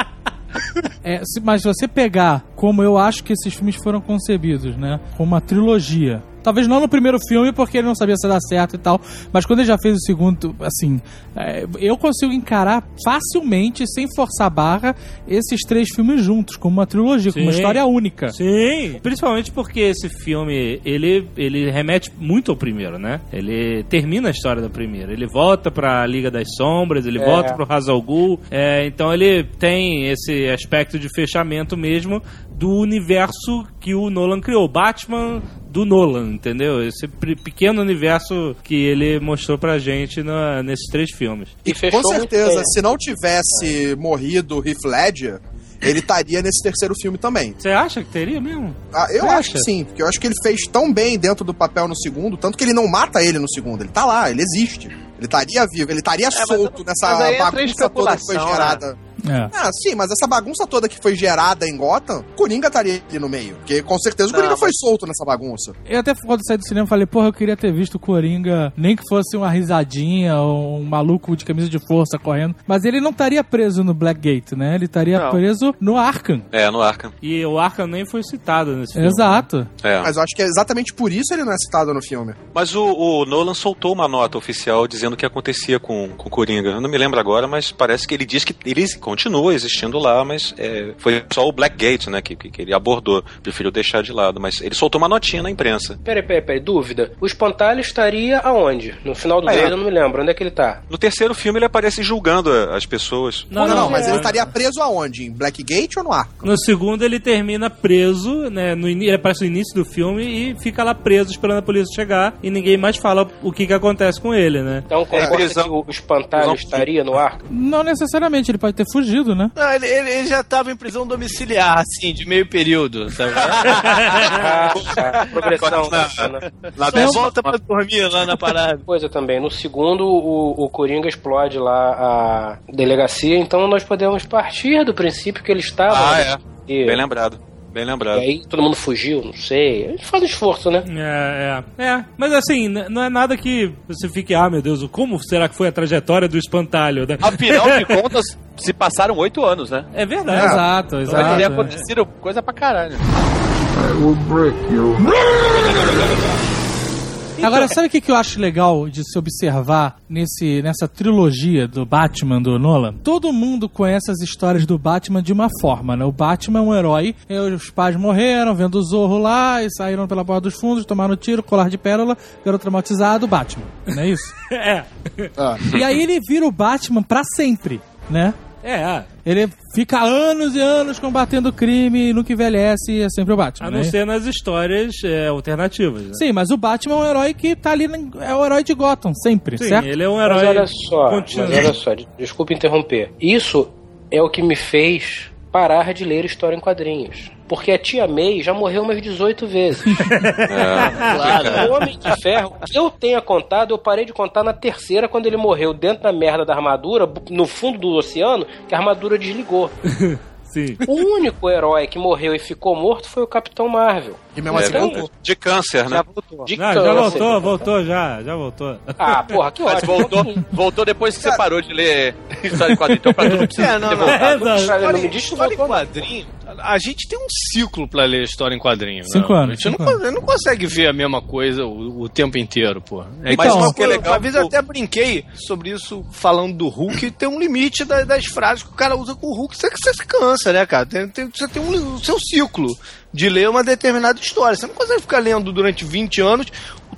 É, 1.04 1.20
se- 1.24 1.40
mas 1.40 1.62
se 1.62 1.68
você 1.68 1.86
pegar 1.86 2.44
como 2.56 2.82
eu 2.82 2.96
acho 2.96 3.22
que 3.22 3.32
esses 3.32 3.52
filmes 3.54 3.76
foram 3.76 4.00
concebidos, 4.00 4.76
né? 4.76 4.98
Como 5.16 5.28
uma 5.34 5.40
trilogia. 5.40 6.22
Talvez 6.42 6.66
não 6.66 6.80
no 6.80 6.88
primeiro 6.88 7.18
filme, 7.28 7.52
porque 7.52 7.78
ele 7.78 7.86
não 7.86 7.94
sabia 7.94 8.16
se 8.16 8.26
ia 8.26 8.32
dar 8.32 8.40
certo 8.40 8.74
e 8.76 8.78
tal. 8.78 9.00
Mas 9.32 9.44
quando 9.44 9.60
ele 9.60 9.68
já 9.68 9.76
fez 9.82 9.96
o 9.96 10.00
segundo, 10.00 10.54
assim, 10.60 11.00
é, 11.36 11.66
eu 11.78 11.96
consigo 11.96 12.32
encarar 12.32 12.84
facilmente, 13.04 13.84
sem 13.86 14.06
forçar 14.14 14.46
a 14.46 14.50
barra, 14.50 14.94
esses 15.26 15.60
três 15.62 15.88
filmes 15.94 16.22
juntos, 16.22 16.56
como 16.56 16.76
uma 16.78 16.86
trilogia, 16.86 17.32
como 17.32 17.44
uma 17.44 17.52
história 17.52 17.84
única. 17.86 18.28
Sim, 18.30 18.98
principalmente 19.02 19.50
porque 19.50 19.80
esse 19.80 20.08
filme, 20.08 20.80
ele, 20.84 21.28
ele 21.36 21.70
remete 21.70 22.10
muito 22.18 22.50
ao 22.50 22.56
primeiro, 22.56 22.98
né? 22.98 23.20
Ele 23.32 23.82
termina 23.84 24.28
a 24.28 24.30
história 24.30 24.62
do 24.62 24.70
primeiro. 24.70 25.12
Ele 25.12 25.26
volta 25.26 25.70
pra 25.70 26.06
Liga 26.06 26.30
das 26.30 26.48
Sombras, 26.56 27.06
ele 27.06 27.18
É. 27.20 27.24
volta 27.24 27.54
pro 27.54 27.66
Hazal 27.68 28.00
Ghul. 28.00 28.40
É, 28.50 28.86
então 28.86 29.12
ele 29.12 29.44
tem 29.44 30.06
esse 30.08 30.48
aspecto 30.48 30.98
de 30.98 31.08
fechamento 31.14 31.76
mesmo 31.76 32.22
do 32.50 32.70
universo 32.70 33.64
que 33.80 33.94
o 33.94 34.10
Nolan 34.10 34.40
criou. 34.40 34.68
Batman 34.68 35.40
do 35.70 35.84
Nolan, 35.84 36.32
entendeu? 36.32 36.82
Esse 36.86 37.06
pequeno 37.08 37.82
universo 37.82 38.56
que 38.64 38.74
ele 38.74 39.20
mostrou 39.20 39.58
pra 39.58 39.78
gente 39.78 40.22
na- 40.22 40.62
nesses 40.62 40.86
três 40.90 41.10
filmes. 41.12 41.50
E 41.64 41.72
Com 41.72 41.78
fechou 41.78 42.00
muito 42.02 42.18
certeza, 42.20 42.62
se 42.72 42.80
não 42.82 42.96
tivesse 42.96 43.94
morrido 43.98 44.58
o 44.58 44.66
Heath 44.66 44.84
Ledger, 44.84 45.40
ele 45.80 46.00
estaria 46.00 46.42
nesse 46.42 46.62
terceiro 46.62 46.94
filme 47.00 47.18
também. 47.18 47.54
Você 47.56 47.68
acha 47.68 48.02
que 48.02 48.10
teria 48.10 48.40
mesmo? 48.40 48.74
Ah, 48.92 49.06
eu 49.10 49.20
Você 49.22 49.26
acho 49.26 49.34
acha? 49.38 49.52
que 49.52 49.58
sim, 49.62 49.84
porque 49.84 50.02
eu 50.02 50.08
acho 50.08 50.18
que 50.20 50.26
ele 50.26 50.34
fez 50.42 50.62
tão 50.72 50.92
bem 50.92 51.18
dentro 51.18 51.44
do 51.44 51.54
papel 51.54 51.86
no 51.86 51.94
segundo, 51.96 52.36
tanto 52.36 52.56
que 52.58 52.64
ele 52.64 52.72
não 52.72 52.88
mata 52.88 53.22
ele 53.22 53.38
no 53.38 53.48
segundo, 53.48 53.82
ele 53.82 53.90
tá 53.90 54.04
lá, 54.04 54.30
ele 54.30 54.42
existe. 54.42 54.88
Ele 55.18 55.26
estaria 55.26 55.66
vivo, 55.70 55.90
ele 55.90 55.98
estaria 55.98 56.30
solto 56.30 56.84
nessa 56.84 57.10
mas 57.14 57.20
aí 57.20 57.34
entra 57.34 57.46
a 57.48 57.50
bagunça 57.50 57.90
toda 57.90 58.16
que 58.16 58.24
foi 58.24 58.34
especulação, 58.36 58.48
gerada. 58.54 58.98
É. 59.28 59.50
Ah, 59.52 59.68
sim, 59.82 59.96
mas 59.96 60.08
essa 60.12 60.28
bagunça 60.28 60.64
toda 60.64 60.88
que 60.88 60.96
foi 61.02 61.16
gerada 61.16 61.66
em 61.68 61.76
Gotham, 61.76 62.24
Coringa 62.36 62.68
estaria 62.68 63.02
ali 63.10 63.18
no 63.18 63.28
meio. 63.28 63.56
Porque 63.56 63.82
com 63.82 63.98
certeza 63.98 64.28
o 64.28 64.32
Não, 64.32 64.36
Coringa 64.38 64.52
mas- 64.52 64.60
foi 64.60 64.70
solto 64.72 65.06
nessa 65.08 65.24
bagunça. 65.24 65.72
Eu 65.84 65.98
até 65.98 66.14
quando 66.14 66.40
saí 66.46 66.56
do 66.56 66.64
cinema 66.64 66.86
falei, 66.86 67.04
porra, 67.04 67.26
eu 67.26 67.32
queria 67.32 67.56
ter 67.56 67.72
visto 67.72 67.96
o 67.96 67.98
Coringa, 67.98 68.72
nem 68.76 68.94
que 68.94 69.02
fosse 69.08 69.36
uma 69.36 69.50
risadinha 69.50 70.36
ou 70.36 70.78
um 70.78 70.84
maluco 70.84 71.36
de 71.36 71.44
camisa 71.44 71.68
de 71.68 71.80
força 71.84 72.16
correndo. 72.16 72.54
Mas 72.66 72.84
ele 72.84 73.00
não 73.00 73.10
estaria 73.10 73.42
preso 73.42 73.82
no 73.82 73.92
Blackgate, 73.92 74.54
né? 74.54 74.76
Ele 74.76 74.84
estaria 74.84 75.18
Não. 75.18 75.30
preso 75.30 75.74
no 75.80 75.96
Arkham. 75.96 76.40
É, 76.52 76.70
no 76.70 76.80
Arkham. 76.80 77.12
E 77.20 77.44
o 77.44 77.58
Arkham 77.58 77.88
nem 77.88 78.06
foi 78.08 78.22
citado 78.22 78.76
nesse 78.76 78.92
filme. 78.92 79.08
Exato. 79.08 79.66
É. 79.82 80.00
Mas 80.00 80.16
eu 80.16 80.22
acho 80.22 80.34
que 80.34 80.42
é 80.42 80.46
exatamente 80.46 80.94
por 80.94 81.12
isso 81.12 81.34
ele 81.34 81.42
não 81.44 81.52
é 81.52 81.56
citado 81.58 81.92
no 81.92 82.00
filme. 82.00 82.34
Mas 82.54 82.72
o, 82.74 82.84
o 82.84 83.24
Nolan 83.26 83.54
soltou 83.54 83.92
uma 83.92 84.06
nota 84.06 84.38
oficial 84.38 84.86
dizendo 84.86 85.07
o 85.14 85.16
que 85.16 85.26
acontecia 85.26 85.78
com, 85.78 86.08
com 86.16 86.28
o 86.28 86.30
Coringa. 86.30 86.70
Eu 86.70 86.80
não 86.80 86.88
me 86.88 86.98
lembro 86.98 87.18
agora, 87.18 87.46
mas 87.46 87.70
parece 87.70 88.06
que 88.06 88.14
ele 88.14 88.24
diz 88.24 88.44
que 88.44 88.54
ele 88.64 88.86
continua 88.98 89.54
existindo 89.54 89.98
lá, 89.98 90.24
mas 90.24 90.54
é, 90.58 90.94
foi 90.98 91.22
só 91.32 91.46
o 91.46 91.52
Blackgate, 91.52 92.10
né, 92.10 92.20
que, 92.20 92.34
que, 92.36 92.62
ele 92.62 92.74
abordou. 92.74 93.24
Preferiu 93.42 93.70
deixar 93.70 94.02
de 94.02 94.12
lado, 94.12 94.40
mas 94.40 94.60
ele 94.60 94.74
soltou 94.74 95.00
uma 95.00 95.08
notinha 95.08 95.42
na 95.42 95.50
imprensa. 95.50 95.98
Peraí, 96.04 96.22
peraí, 96.22 96.42
peraí, 96.42 96.60
dúvida. 96.60 97.12
O 97.20 97.26
espantalho 97.26 97.80
estaria 97.80 98.38
aonde? 98.38 98.94
No 99.04 99.14
final 99.14 99.40
do 99.40 99.48
Ah, 99.48 99.54
é. 99.54 99.64
eu 99.64 99.76
não 99.76 99.84
me 99.84 99.90
lembro. 99.90 100.22
Onde 100.22 100.30
é 100.30 100.34
que 100.34 100.42
ele 100.42 100.50
tá? 100.50 100.82
No 100.88 100.98
terceiro 100.98 101.34
filme 101.34 101.58
ele 101.58 101.66
aparece 101.66 102.02
julgando 102.02 102.52
as 102.52 102.86
pessoas. 102.86 103.46
Não, 103.50 103.66
não, 103.66 103.76
não, 103.76 103.90
mas 103.90 104.06
é. 104.06 104.10
ele 104.10 104.18
estaria 104.18 104.44
preso 104.46 104.80
aonde? 104.80 105.24
Em 105.24 105.30
Blackgate 105.30 105.98
ou 105.98 106.04
no 106.04 106.12
Arkham? 106.12 106.48
No 106.48 106.58
segundo, 106.58 107.04
ele 107.04 107.20
termina 107.20 107.70
preso, 107.70 108.50
né? 108.50 108.74
No, 108.74 108.88
ele 108.88 109.10
aparece 109.12 109.40
no 109.42 109.46
início 109.46 109.74
do 109.74 109.84
filme 109.84 110.24
e 110.24 110.56
fica 110.60 110.82
lá 110.84 110.94
preso 110.94 111.30
esperando 111.30 111.58
a 111.58 111.62
polícia 111.62 111.94
chegar 111.94 112.34
e 112.42 112.50
ninguém 112.50 112.76
mais 112.76 112.96
fala 112.96 113.28
o 113.42 113.52
que, 113.52 113.66
que 113.66 113.72
acontece 113.72 114.20
com 114.20 114.34
ele, 114.34 114.62
né? 114.62 114.82
Então 114.86 114.97
concorda 115.06 115.34
prisão- 115.36 115.64
que 115.64 115.70
o 115.70 115.84
espantalho 115.88 116.50
prisão- 116.50 116.54
estaria 116.54 117.04
no 117.04 117.16
arco? 117.16 117.44
Não 117.50 117.82
necessariamente, 117.82 118.50
ele 118.50 118.58
pode 118.58 118.74
ter 118.74 118.84
fugido, 118.92 119.34
né? 119.34 119.50
Não, 119.54 119.72
ele, 119.72 119.86
ele- 119.86 120.10
ele 120.10 120.26
já 120.28 120.42
tava 120.44 120.70
em 120.72 120.76
prisão 120.76 121.06
domiciliar, 121.06 121.78
assim, 121.80 122.12
de 122.12 122.26
meio 122.26 122.46
período, 122.48 123.10
sabe? 123.10 123.32
Ah, 124.40 124.72
tá. 124.94 125.26
Progressão. 125.32 125.88
Na- 125.90 126.28
né? 126.40 126.50
Lá 126.76 126.90
Só- 126.90 127.12
volta 127.20 127.42
pra 127.42 127.56
dormir 127.58 128.08
lá 128.10 128.24
na 128.26 128.36
parada. 128.36 128.80
Coisa 128.84 129.08
também. 129.08 129.40
No 129.40 129.50
segundo, 129.50 130.06
o, 130.06 130.64
o 130.64 130.68
Coringa 130.68 131.08
explode 131.08 131.58
lá 131.58 131.90
a 131.92 132.58
delegacia, 132.72 133.36
então 133.38 133.66
nós 133.68 133.84
podemos 133.84 134.24
partir 134.24 134.84
do 134.84 134.94
princípio 134.94 135.42
que 135.42 135.50
ele 135.50 135.60
estava. 135.60 135.96
Ah, 136.14 136.20
é. 136.20 136.36
Bem 136.66 136.96
lembrado. 136.96 137.38
Bem 137.78 137.86
E 137.86 137.90
lembrado. 137.90 138.18
aí 138.18 138.42
todo 138.48 138.60
mundo 138.60 138.74
fugiu, 138.74 139.22
não 139.24 139.32
sei. 139.32 139.86
A 139.86 139.90
gente 139.90 140.04
faz 140.04 140.22
um 140.22 140.26
esforço, 140.26 140.68
né? 140.68 140.82
É, 140.88 141.62
é. 141.78 141.84
É, 141.84 142.04
mas 142.16 142.32
assim, 142.32 142.66
não 142.68 143.04
é 143.04 143.08
nada 143.08 143.36
que 143.36 143.72
você 143.86 144.08
fique, 144.08 144.34
ah, 144.34 144.50
meu 144.50 144.60
Deus, 144.60 144.84
como 144.90 145.16
será 145.22 145.48
que 145.48 145.54
foi 145.54 145.68
a 145.68 145.72
trajetória 145.72 146.28
do 146.28 146.36
espantalho? 146.36 147.06
né? 147.06 147.16
Afinal 147.22 147.78
de 147.78 147.84
contas, 147.84 148.24
se 148.56 148.72
passaram 148.72 149.16
oito 149.16 149.44
anos, 149.44 149.70
né? 149.70 149.84
É 149.94 150.04
verdade. 150.04 150.44
Exato, 150.44 150.90
Vai 150.96 151.02
exato. 151.02 151.36
ter 151.36 151.42
é. 151.42 151.46
acontecido 151.46 152.06
coisa 152.20 152.42
pra 152.42 152.52
caralho. 152.52 152.96
Agora, 157.42 157.68
sabe 157.68 157.86
o 157.86 157.90
que, 157.90 158.00
que 158.00 158.10
eu 158.10 158.16
acho 158.16 158.40
legal 158.40 158.88
de 158.88 159.02
se 159.04 159.18
observar 159.18 159.98
nesse, 160.08 160.62
nessa 160.62 160.88
trilogia 160.88 161.66
do 161.68 161.84
Batman 161.84 162.40
do 162.40 162.58
Nolan? 162.58 162.94
Todo 163.02 163.32
mundo 163.32 163.68
conhece 163.68 164.10
as 164.10 164.20
histórias 164.20 164.66
do 164.66 164.78
Batman 164.78 165.22
de 165.22 165.32
uma 165.32 165.48
forma, 165.60 165.96
né? 165.96 166.04
O 166.04 166.12
Batman 166.12 166.58
é 166.58 166.62
um 166.62 166.74
herói, 166.74 167.14
e 167.28 167.38
os 167.38 167.70
pais 167.70 167.96
morreram, 167.96 168.54
vendo 168.54 168.76
o 168.76 168.82
Zorro 168.82 169.18
lá, 169.18 169.62
e 169.62 169.68
saíram 169.70 170.06
pela 170.06 170.24
porta 170.24 170.42
dos 170.42 170.54
fundos, 170.54 170.84
tomaram 170.84 171.16
tiro, 171.16 171.42
colar 171.42 171.68
de 171.68 171.78
pérola, 171.78 172.16
garoto 172.44 172.62
traumatizado, 172.62 173.26
Batman. 173.26 173.64
Não 173.86 174.02
é 174.02 174.08
isso? 174.08 174.34
É. 174.50 174.84
e 175.76 175.84
aí 175.84 176.02
ele 176.02 176.20
vira 176.26 176.46
o 176.46 176.50
Batman 176.50 177.02
pra 177.02 177.22
sempre, 177.22 177.80
né? 178.08 178.32
É, 178.62 178.74
é. 178.74 179.04
Ele 179.28 179.46
fica 179.74 180.00
anos 180.00 180.54
e 180.54 180.58
anos 180.58 180.98
combatendo 180.98 181.50
o 181.50 181.52
crime, 181.52 182.14
nunca 182.14 182.32
envelhece 182.32 182.92
e 182.92 183.02
é 183.02 183.10
sempre 183.10 183.34
o 183.34 183.36
Batman. 183.36 183.68
A 183.68 183.70
né? 183.70 183.76
não 183.76 183.84
ser 183.84 184.06
nas 184.06 184.24
histórias 184.24 184.94
é, 185.04 185.26
alternativas. 185.28 186.02
Né? 186.02 186.12
Sim, 186.14 186.32
mas 186.32 186.48
o 186.50 186.56
Batman 186.56 186.94
é 186.94 186.98
um 186.98 187.06
herói 187.10 187.34
que 187.34 187.54
tá 187.54 187.72
ali, 187.72 187.84
é 188.22 188.34
o 188.34 188.42
herói 188.42 188.64
de 188.64 188.72
Gotham, 188.72 189.12
sempre, 189.14 189.58
Sim, 189.58 189.68
certo? 189.68 189.86
ele 189.86 190.02
é 190.02 190.08
um 190.08 190.16
Mas 190.16 190.24
herói 190.24 190.46
olha 190.46 190.66
só, 190.66 191.10
contínuo. 191.10 191.46
mas 191.46 191.58
olha 191.58 191.74
só, 191.74 191.92
de- 191.92 192.08
desculpa 192.16 192.54
interromper. 192.54 193.12
Isso 193.20 193.68
é 194.10 194.22
o 194.22 194.30
que 194.30 194.42
me 194.42 194.56
fez 194.56 195.30
parar 195.52 195.92
de 195.92 196.06
ler 196.06 196.24
história 196.24 196.56
em 196.56 196.60
quadrinhos. 196.60 197.30
Porque 197.48 197.72
a 197.72 197.78
tia 197.78 198.06
May 198.06 198.42
já 198.42 198.52
morreu 198.52 198.82
umas 198.82 199.00
18 199.00 199.46
vezes. 199.46 199.82
Claro. 200.58 201.70
O 201.72 201.76
Homem 201.76 201.98
de 201.98 202.20
Ferro, 202.22 202.54
que 202.66 202.78
eu 202.78 202.90
tenha 202.90 203.20
contado, 203.20 203.72
eu 203.74 203.78
parei 203.78 204.04
de 204.04 204.12
contar 204.12 204.42
na 204.42 204.52
terceira, 204.52 205.08
quando 205.08 205.26
ele 205.26 205.36
morreu 205.36 205.72
dentro 205.72 206.02
da 206.02 206.12
merda 206.12 206.44
da 206.44 206.54
armadura, 206.54 207.08
no 207.30 207.46
fundo 207.46 207.78
do 207.78 207.88
oceano, 207.96 208.46
que 208.68 208.74
a 208.74 208.78
armadura 208.78 209.18
desligou. 209.18 209.70
Sim. 210.48 210.78
O 210.86 210.94
único 210.94 211.50
herói 211.50 211.86
que 211.86 211.98
morreu 211.98 212.34
e 212.34 212.38
ficou 212.38 212.74
morto 212.74 213.06
foi 213.06 213.22
o 213.22 213.26
Capitão 213.26 213.68
Marvel. 213.68 214.14
E 214.34 214.40
mesmo 214.40 214.56
assim 214.58 214.70
Então, 214.70 214.80
voltou. 214.90 215.10
De 215.22 215.36
câncer, 215.36 215.82
né? 215.90 215.96
já 215.98 216.02
voltou. 216.02 216.44
De 216.46 216.56
Não, 216.56 216.72
já 216.72 216.74
câncer. 216.74 216.94
voltou, 217.18 217.40
voltou 217.42 217.84
já, 217.84 218.22
já 218.22 218.34
voltou. 218.34 218.76
Ah, 218.98 219.22
porra, 219.24 219.50
que 219.52 219.62
Mas 219.62 219.74
ótimo. 219.82 219.92
voltou, 219.98 220.34
voltou 220.50 220.84
depois 220.86 221.18
que 221.18 221.22
você 221.22 221.36
parou 221.36 221.60
de 221.60 221.70
ler 221.74 222.14
história 222.42 222.72
em 222.72 222.76
quadrinho. 222.76 222.98
Então, 222.98 223.12
pra 223.12 223.28
tudo 223.28 223.46
precisa 223.46 223.66
É, 223.68 223.78
não, 223.78 223.88
ter 223.90 223.96
não. 223.96 224.06
voltado. 224.06 224.44
Não 224.46 224.56
História, 224.56 224.92
me 224.94 225.08
diz 225.08 225.28
que 225.28 225.34
voltou, 225.36 225.58
não. 225.58 225.66
quadrinho, 225.68 226.26
a 226.58 226.78
gente 226.78 227.06
tem 227.08 227.18
um 227.18 227.26
ciclo 227.52 227.86
pra 227.88 228.04
ler 228.04 228.22
história 228.22 228.54
em 228.54 228.58
quadrinho. 228.58 229.04
Cinco 229.04 229.32
né? 229.32 229.38
anos, 229.40 229.50
A 229.50 229.54
gente 229.54 229.70
cinco 229.70 229.82
não, 229.82 229.92
anos. 229.92 230.14
não 230.14 230.22
consegue 230.22 230.66
ver 230.66 230.88
a 230.88 230.92
mesma 230.92 231.20
coisa 231.20 231.64
o, 231.64 232.02
o 232.02 232.08
tempo 232.08 232.38
inteiro, 232.38 232.80
pô. 232.80 233.02
É 233.22 233.32
Então, 233.34 233.44
mas 233.46 233.54
uma, 233.54 233.74
que 233.74 233.82
é 233.82 233.86
coisa- 233.86 233.98
legal, 234.00 234.12
uma 234.12 234.18
vez 234.18 234.34
eu 234.34 234.46
até 234.46 234.62
brinquei 234.62 235.24
sobre 235.34 235.70
isso 235.70 236.04
falando 236.12 236.54
do 236.56 236.68
Hulk, 236.68 237.10
tem 237.18 237.28
um 237.28 237.38
limite 237.38 237.84
da- 237.84 238.04
das 238.04 238.24
frases 238.26 238.62
que 238.62 238.70
o 238.70 238.74
cara 238.74 238.96
usa 238.96 239.14
com 239.14 239.26
o 239.26 239.34
Hulk, 239.34 239.56
você, 239.56 239.68
você 239.70 239.92
se 239.92 240.06
cansa, 240.06 240.52
né, 240.52 240.64
cara? 240.66 240.86
Tem, 240.86 241.08
tem- 241.08 241.30
você 241.34 241.46
tem 241.48 241.62
um, 241.62 241.94
o 241.94 242.04
seu 242.04 242.18
ciclo 242.18 242.66
de 243.12 243.28
ler 243.28 243.48
uma 243.48 243.64
determinada 243.64 244.20
história. 244.20 244.56
Você 244.56 244.66
não 244.66 244.74
consegue 244.74 245.00
ficar 245.02 245.18
lendo 245.18 245.52
durante 245.52 245.84
20 245.84 246.20
anos 246.20 246.46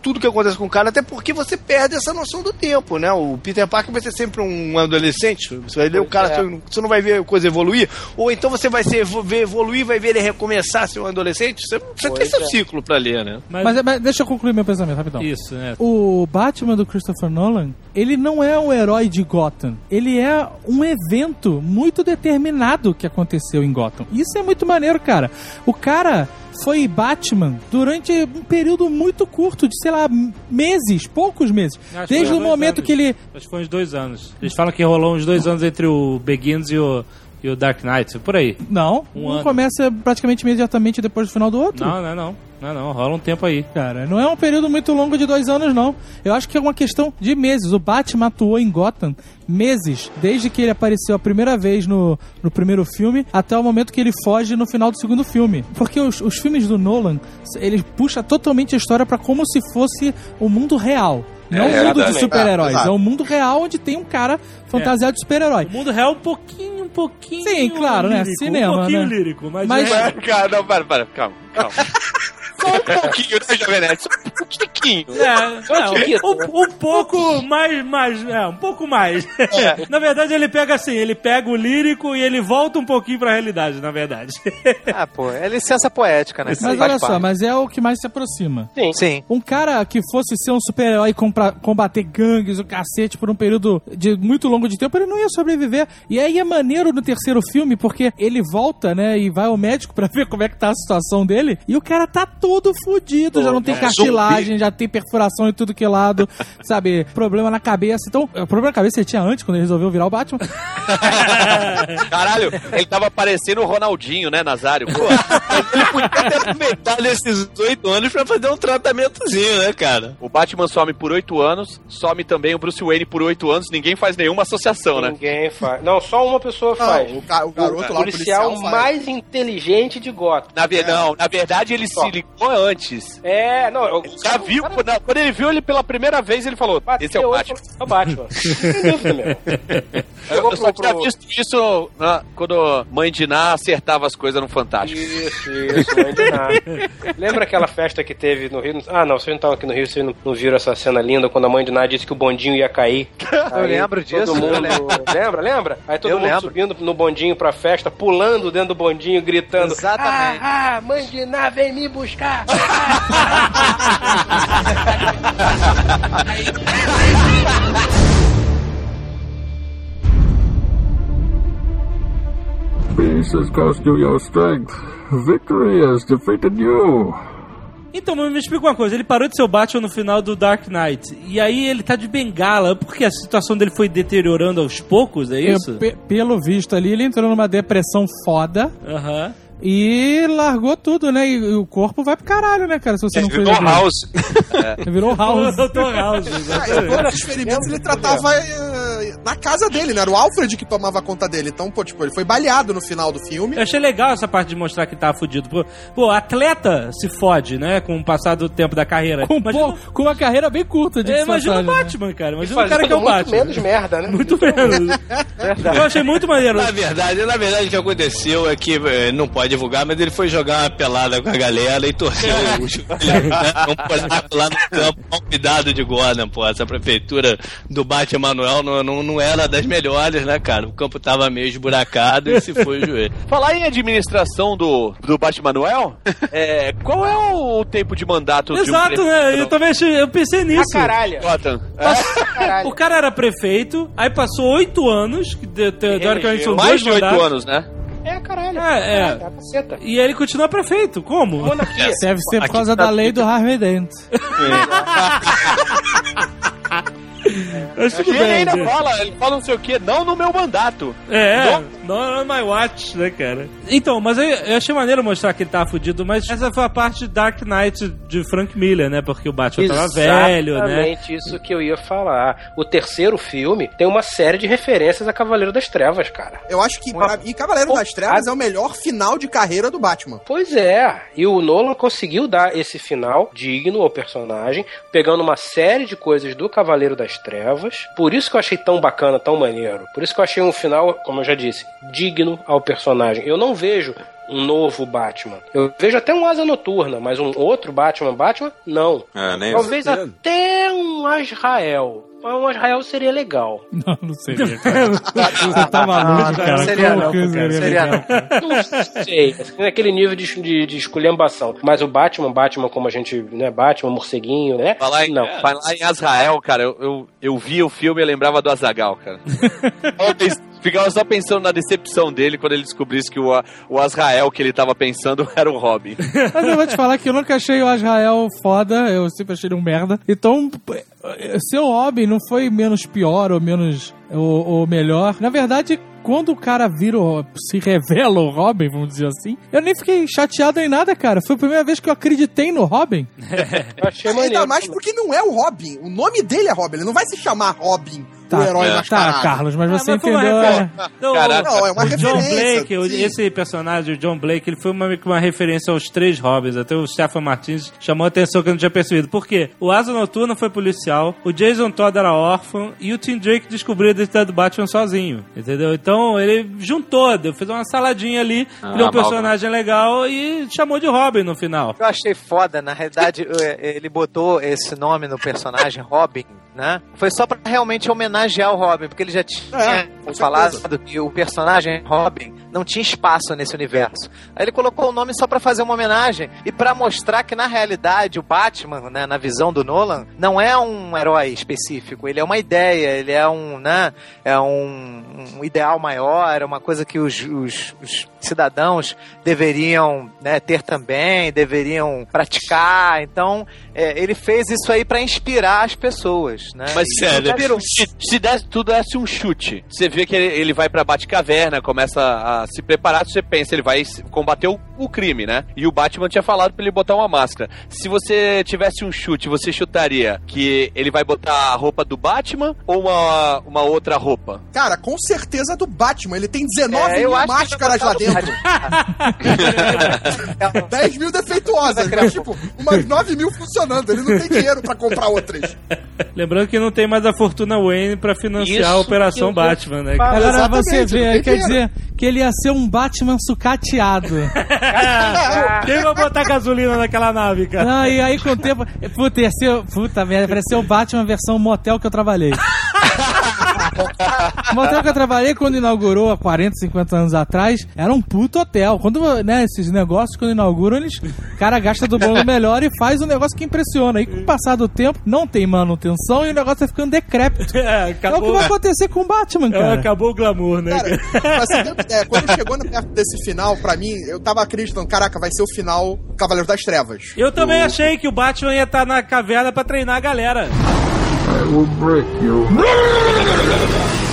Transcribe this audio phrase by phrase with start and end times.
[0.02, 3.12] tudo que acontece com o cara, até porque você perde essa noção do tempo, né?
[3.12, 5.56] O Peter Parker vai ser sempre um adolescente.
[5.56, 6.42] Você vai ler o cara, é.
[6.42, 7.88] você- não vai ver a coisa evoluir.
[8.16, 11.62] Ou então você vai ser, ver evoluir, vai ver ele recomeçar a ser um adolescente.
[11.66, 12.46] Você, você tem seu é.
[12.46, 13.40] ciclo pra ler, né?
[13.48, 15.22] Mas, mas deixa eu concluir meu pensamento, rapidão.
[15.22, 15.74] Isso, né?
[15.78, 19.76] O Batman do Christopher Nolan, ele não é um herói de Gotham.
[19.90, 24.06] Ele é um evento muito determinado que aconteceu em Gotham.
[24.12, 25.30] Isso é muito maneiro, cara.
[25.66, 26.28] O cara
[26.64, 30.08] foi Batman durante um período muito curto, de sei lá,
[30.50, 31.78] meses, poucos meses.
[31.94, 32.86] Acho Desde o momento anos.
[32.86, 33.16] que ele.
[33.34, 34.34] Acho que foi uns dois anos.
[34.40, 37.04] Eles falam que rolou uns dois anos entre o Begins e o,
[37.42, 38.56] e o Dark Knight, por aí.
[38.68, 39.42] Não, Um um ano.
[39.42, 41.84] começa praticamente imediatamente depois do final do outro.
[41.86, 42.36] Não, não é não.
[42.60, 43.62] Não é não, rola um tempo aí.
[43.72, 45.94] Cara, não é um período muito longo de dois anos, não.
[46.22, 47.72] Eu acho que é uma questão de meses.
[47.72, 49.16] O Batman atuou em Gotham
[49.48, 53.92] meses, desde que ele apareceu a primeira vez no, no primeiro filme até o momento
[53.92, 55.64] que ele foge no final do segundo filme.
[55.74, 57.18] Porque os, os filmes do Nolan,
[57.56, 61.24] ele puxa totalmente a história pra como se fosse o mundo real.
[61.50, 62.76] Não É, o mundo de super-heróis.
[62.76, 62.86] É.
[62.86, 65.66] É o mundo real onde tem um cara fantasiado de super-herói.
[65.66, 67.42] O mundo real é um pouquinho, um pouquinho.
[67.48, 68.18] Sim, claro, né?
[68.22, 69.06] lírico, Cinema, Um pouquinho né?
[69.06, 69.68] lírico, mas.
[69.68, 71.72] Mas- é- Cara, não, para, para, calma, calma.
[72.70, 74.02] Só um pouquinho, né, Jovem Nerd?
[74.02, 75.06] Só um pouquinho.
[75.16, 79.26] É, um não, um, um pouco mais, mais, é, um pouco mais.
[79.88, 83.32] na verdade, ele pega assim, ele pega o lírico e ele volta um pouquinho pra
[83.32, 84.32] realidade, na verdade.
[84.92, 86.52] Ah, pô, é licença poética, né?
[86.60, 88.68] Mas olha só, mas é o que mais se aproxima.
[88.74, 88.92] Sim.
[88.92, 89.24] Sim.
[89.30, 91.14] Um cara que fosse ser um super-herói e
[91.60, 95.28] combater gangues, o cacete, por um período de muito longo de tempo, ele não ia
[95.28, 95.86] sobreviver.
[96.08, 99.94] E aí é maneiro no terceiro filme, porque ele volta, né, e vai ao médico
[99.94, 102.49] pra ver como é que tá a situação dele, e o cara tá todo
[102.84, 106.28] fudido, já não tem é cartilagem, já tem perfuração em tudo que é lado,
[106.62, 108.04] sabe, problema na cabeça.
[108.08, 110.38] Então, o problema na cabeça ele tinha antes, quando ele resolveu virar o Batman.
[112.10, 114.86] Caralho, ele tava parecendo o Ronaldinho, né, Nazário?
[114.86, 115.04] Pô,
[115.74, 120.16] Ele podia ter aproveitado esses oito anos pra fazer um tratamentozinho, né, cara?
[120.20, 123.96] o Batman some por oito anos, some também o Bruce Wayne por oito anos, ninguém
[123.96, 125.10] faz nenhuma associação, né?
[125.10, 125.82] Ninguém faz.
[125.82, 127.10] Não, só uma pessoa faz.
[127.10, 128.84] Não, o, ga- o garoto o lá, o policial, policial faz.
[128.84, 130.50] mais inteligente de Gotham.
[130.54, 132.02] Na, ve- não, na verdade, ele Só.
[132.04, 133.20] se ligou antes.
[133.22, 136.56] É, não, eu Ele já viu, quando, quando ele viu ele pela primeira vez, ele
[136.56, 137.56] falou: Esse é o Batman.
[137.78, 138.26] É o Batman.
[140.30, 144.40] Eu, eu só pro- tinha visto isso né, quando Mãe de Ná acertava as coisas
[144.40, 145.00] no Fantástico.
[145.00, 146.54] Isso, isso, mãe de nada.
[147.18, 148.80] Lembra aquela festa que teve no Rio?
[148.86, 151.28] Ah, não, vocês não estavam aqui no Rio, vocês não, não viram essa cena linda
[151.28, 153.08] quando a mãe de Ná disse que o bondinho ia cair.
[153.52, 154.60] Eu lembro disso, Todo eu mundo,
[155.12, 155.78] lembra, lembra?
[155.88, 156.40] Aí todo Eu mundo lembro.
[156.42, 160.38] subindo no bondinho pra festa, pulando dentro do bondinho, gritando: Exatamente.
[160.42, 162.29] Ah, ah, mãe de Ná, vem me buscar!
[172.96, 174.72] Peace has cost you your strength.
[175.26, 177.14] Victory has defeated you.
[177.92, 180.68] Então, me explica uma coisa, ele parou de ser o Batman no final do Dark
[180.68, 185.32] Knight, e aí ele tá de bengala, porque a situação dele foi deteriorando aos poucos,
[185.32, 185.74] é isso?
[185.74, 188.70] Pe- pelo visto ali, ele entrou numa depressão foda.
[188.86, 189.34] Aham.
[189.62, 191.26] E largou tudo, né?
[191.28, 192.96] E, e o corpo vai pro caralho, né, cara?
[192.96, 193.52] Se você não Virou.
[193.60, 193.92] House.
[194.86, 195.54] Virou House.
[195.58, 195.94] O Dr.
[195.94, 196.96] House, Ah, em exatamente.
[196.96, 200.00] todos os experimentos ele tratava eh, na casa dele, né?
[200.02, 201.50] Era o Alfred que tomava conta dele.
[201.50, 203.56] Então, pô, tipo, ele foi baleado no final do filme.
[203.56, 205.48] Eu achei legal essa parte de mostrar que tava fudido.
[205.48, 207.80] Pô, pô, atleta se fode, né?
[207.80, 209.26] Com o passar do tempo da carreira.
[209.26, 211.72] Com, Imagina, pô, com uma carreira bem curta de é, imagina o né?
[211.74, 212.36] Batman, cara.
[212.36, 213.36] Imagina o cara que é o muito Batman.
[213.38, 214.08] menos merda, né?
[214.08, 214.98] Muito menos.
[215.76, 216.58] Eu achei muito maneiro.
[216.58, 220.10] Na verdade, na verdade, o que aconteceu é que eh, não pode divulgar, mas ele
[220.10, 223.52] foi jogar uma pelada com a galera e torceu o joelho, né?
[223.68, 225.00] um buraco lá no campo.
[225.10, 226.46] Mal cuidado de Gordon, pô.
[226.46, 230.66] Essa prefeitura do Bate Emanuel não, não, não era das melhores, né, cara?
[230.66, 233.12] O campo tava meio esburacado e se foi o joelho.
[233.28, 235.96] Falar em administração do, do Batman Manuel,
[236.30, 239.40] é, qual é o tempo de mandato de um Exato, prefeito né?
[239.40, 240.62] Eu também achei, eu pensei nisso.
[240.76, 241.20] Ah, caralho.
[241.20, 241.60] Gotham?
[242.34, 242.68] Caralho.
[242.68, 246.82] O cara era prefeito, aí passou oito anos, que te- te- teoricamente são Mais dois
[246.82, 247.64] de oito anos, né?
[248.04, 248.58] É, caralho.
[248.58, 249.18] É, é.
[249.18, 249.78] Caralho, caceta.
[249.80, 251.02] E aí ele continua prefeito.
[251.02, 251.38] Como?
[251.38, 251.90] Monarquia.
[252.00, 253.90] Deve ser por causa tá da lei do Harvey Dent.
[257.76, 258.32] Mas tudo E ele bem.
[258.32, 258.64] ainda né?
[258.64, 260.94] fala, ele fala não sei o que, não no meu mandato.
[261.08, 263.48] É, não on my watch, né, cara?
[263.68, 266.68] Então, mas eu, eu achei maneiro mostrar que ele tava fudido, mas essa foi a
[266.68, 269.02] parte de Dark Knight de Frank Miller, né?
[269.02, 270.64] Porque o Batman tava velho, né?
[270.64, 272.52] Exatamente isso que eu ia falar.
[272.56, 276.40] O terceiro filme tem uma série de referências a Cavaleiro das Trevas, cara.
[276.48, 279.70] Eu acho que, Uma pra mim, Cavaleiro das Trevas é o melhor final de carreira
[279.70, 280.20] do Batman.
[280.26, 285.86] Pois é, e o Nolan conseguiu dar esse final digno ao personagem, pegando uma série
[285.86, 287.86] de coisas do Cavaleiro das Trevas.
[287.96, 289.86] Por isso que eu achei tão bacana, tão maneiro.
[289.94, 293.24] Por isso que eu achei um final, como eu já disse, digno ao personagem.
[293.26, 293.94] Eu não vejo
[294.28, 295.38] um novo Batman.
[295.52, 299.04] Eu vejo até um Asa Noturna, mas um outro Batman, Batman, não.
[299.14, 302.09] É, Talvez até um Azrael.
[302.22, 303.64] Mas um Azrael seria legal.
[303.72, 304.58] Não, não seria.
[304.60, 304.88] Cara.
[304.90, 306.58] Você tá maluco, cara.
[306.58, 308.04] seria Como não, cara, seria seria legal?
[308.42, 311.54] Não sei, naquele nível de, de, de esculhambação.
[311.62, 314.74] Mas o Batman, Batman como a gente, né, Batman, morceguinho, né?
[314.74, 315.26] Falar em, não.
[315.40, 319.20] falar em Azrael, cara, eu, eu, eu vi o filme e lembrava do Azagal, cara.
[320.60, 323.30] Ficava só pensando na decepção dele quando ele descobrisse que o,
[323.68, 325.96] o Azrael que ele tava pensando era o Robin.
[326.34, 329.48] Mas eu vou te falar que eu nunca achei o Azrael foda, eu sempre achei
[329.48, 329.98] ele um merda.
[330.08, 330.50] Então,
[331.50, 335.16] seu Robin não foi menos pior ou menos ou, ou melhor.
[335.20, 339.60] Na verdade, quando o cara vira, o- se revela o Robin, vamos dizer assim, eu
[339.60, 341.20] nem fiquei chateado em nada, cara.
[341.26, 343.06] Foi a primeira vez que eu acreditei no Robin.
[343.76, 345.78] Eu achei Ainda mais porque não é o Robin.
[345.82, 346.76] O nome dele é Robin.
[346.76, 349.22] Ele não vai se chamar Robin, o Tá, herói tá, mascarado.
[349.22, 350.42] Carlos, mas você Ah, mas foi uma entendeu.
[350.42, 350.70] é.
[351.00, 351.50] Não, Caraca.
[351.50, 353.02] Não, é uma o John Blake, o- sim.
[353.02, 356.56] esse personagem, o John Blake, ele foi uma, uma referência aos três Robins.
[356.56, 359.08] Até o Stephen Martins chamou a atenção que eu não tinha percebido.
[359.08, 359.50] Por quê?
[359.58, 363.88] O Asa Noturna foi policial, o Jason Todd era órfão e o Tim Drake descobriu
[363.88, 365.24] a identidade do Batman sozinho.
[365.36, 365.74] Entendeu?
[365.74, 370.48] Então ele juntou, deu- fez uma saladinha ali, Ah, criou um mal, personagem legal e
[370.54, 371.74] chamou de Robin no final.
[371.78, 376.24] Eu achei foda, na realidade, eh, ele botou esse nome no personagem Robin,
[376.60, 376.82] né?
[376.94, 379.48] Foi só pra realmente homenagear o Robin, porque ele já tinha
[380.18, 384.10] falado que o personagem Robin não tinha espaço nesse universo.
[384.36, 387.46] Aí ele colocou o nome só pra fazer uma homenagem e pra mostrar que na
[387.46, 392.24] realidade o Batman, né, na visão do Nolan, não é um herói específico, ele é
[392.24, 393.92] uma ideia, ele é um, né,
[394.24, 400.40] é um, um ideal maior, é uma coisa que os, os- os cidadãos deveriam né,
[400.40, 403.00] ter também, deveriam praticar.
[403.02, 406.66] Então, é, ele fez isso aí pra inspirar as pessoas, né?
[406.74, 410.52] Mas E sério, se, se desse, tudo desse um chute, você vê que ele, ele
[410.52, 415.26] vai pra Batcaverna, começa a se preparar, você pensa, ele vai combater o, o crime,
[415.26, 415.44] né?
[415.56, 417.50] E o Batman tinha falado pra ele botar uma máscara.
[417.68, 422.54] Se você tivesse um chute, você chutaria que ele vai botar a roupa do Batman
[422.66, 424.40] ou uma, uma outra roupa?
[424.52, 426.16] Cara, com certeza do Batman.
[426.16, 428.30] Ele tem 19 É, mil máscaras lá dentro.
[430.70, 433.92] 10 mil defeituosas, mas tipo, umas 9 mil funcionando.
[433.92, 435.56] Ele não tem dinheiro pra comprar outras.
[436.30, 439.94] Lembrando que não tem mais a Fortuna Wayne pra financiar Isso a Operação Batman, né?
[439.94, 444.06] Agora Exatamente, você vê, quer dizer que ele ia ser um Batman sucateado.
[445.66, 447.64] Quem vai botar gasolina naquela nave, cara?
[447.64, 448.64] Não, e aí com o tempo.
[448.94, 452.30] Puta, ia ser, puta merda, parecia o Batman versão motel que eu trabalhei.
[454.50, 458.38] O motel que eu trabalhei quando inaugurou há 40, 50 anos atrás, era um puto
[458.40, 458.78] hotel.
[458.78, 460.94] Quando, né, esses negócios, quando inauguram, eles.
[460.98, 464.00] O cara gasta do bom do melhor e faz um negócio que impressiona.
[464.00, 467.52] E com o passar do tempo, não tem manutenção e o negócio vai ficando decrépito.
[467.70, 469.74] É, É o que vai acontecer com o Batman, cara.
[469.74, 470.70] Acabou o glamour, né?
[470.72, 474.86] Cara, ter uma ideia, quando chegou no perto desse final, pra mim, eu tava acreditando,
[474.88, 477.12] caraca, vai ser o final Cavaleiro das Trevas.
[477.16, 480.48] Eu também achei que o Batman ia estar na caverna pra treinar a galera.
[481.48, 481.66] O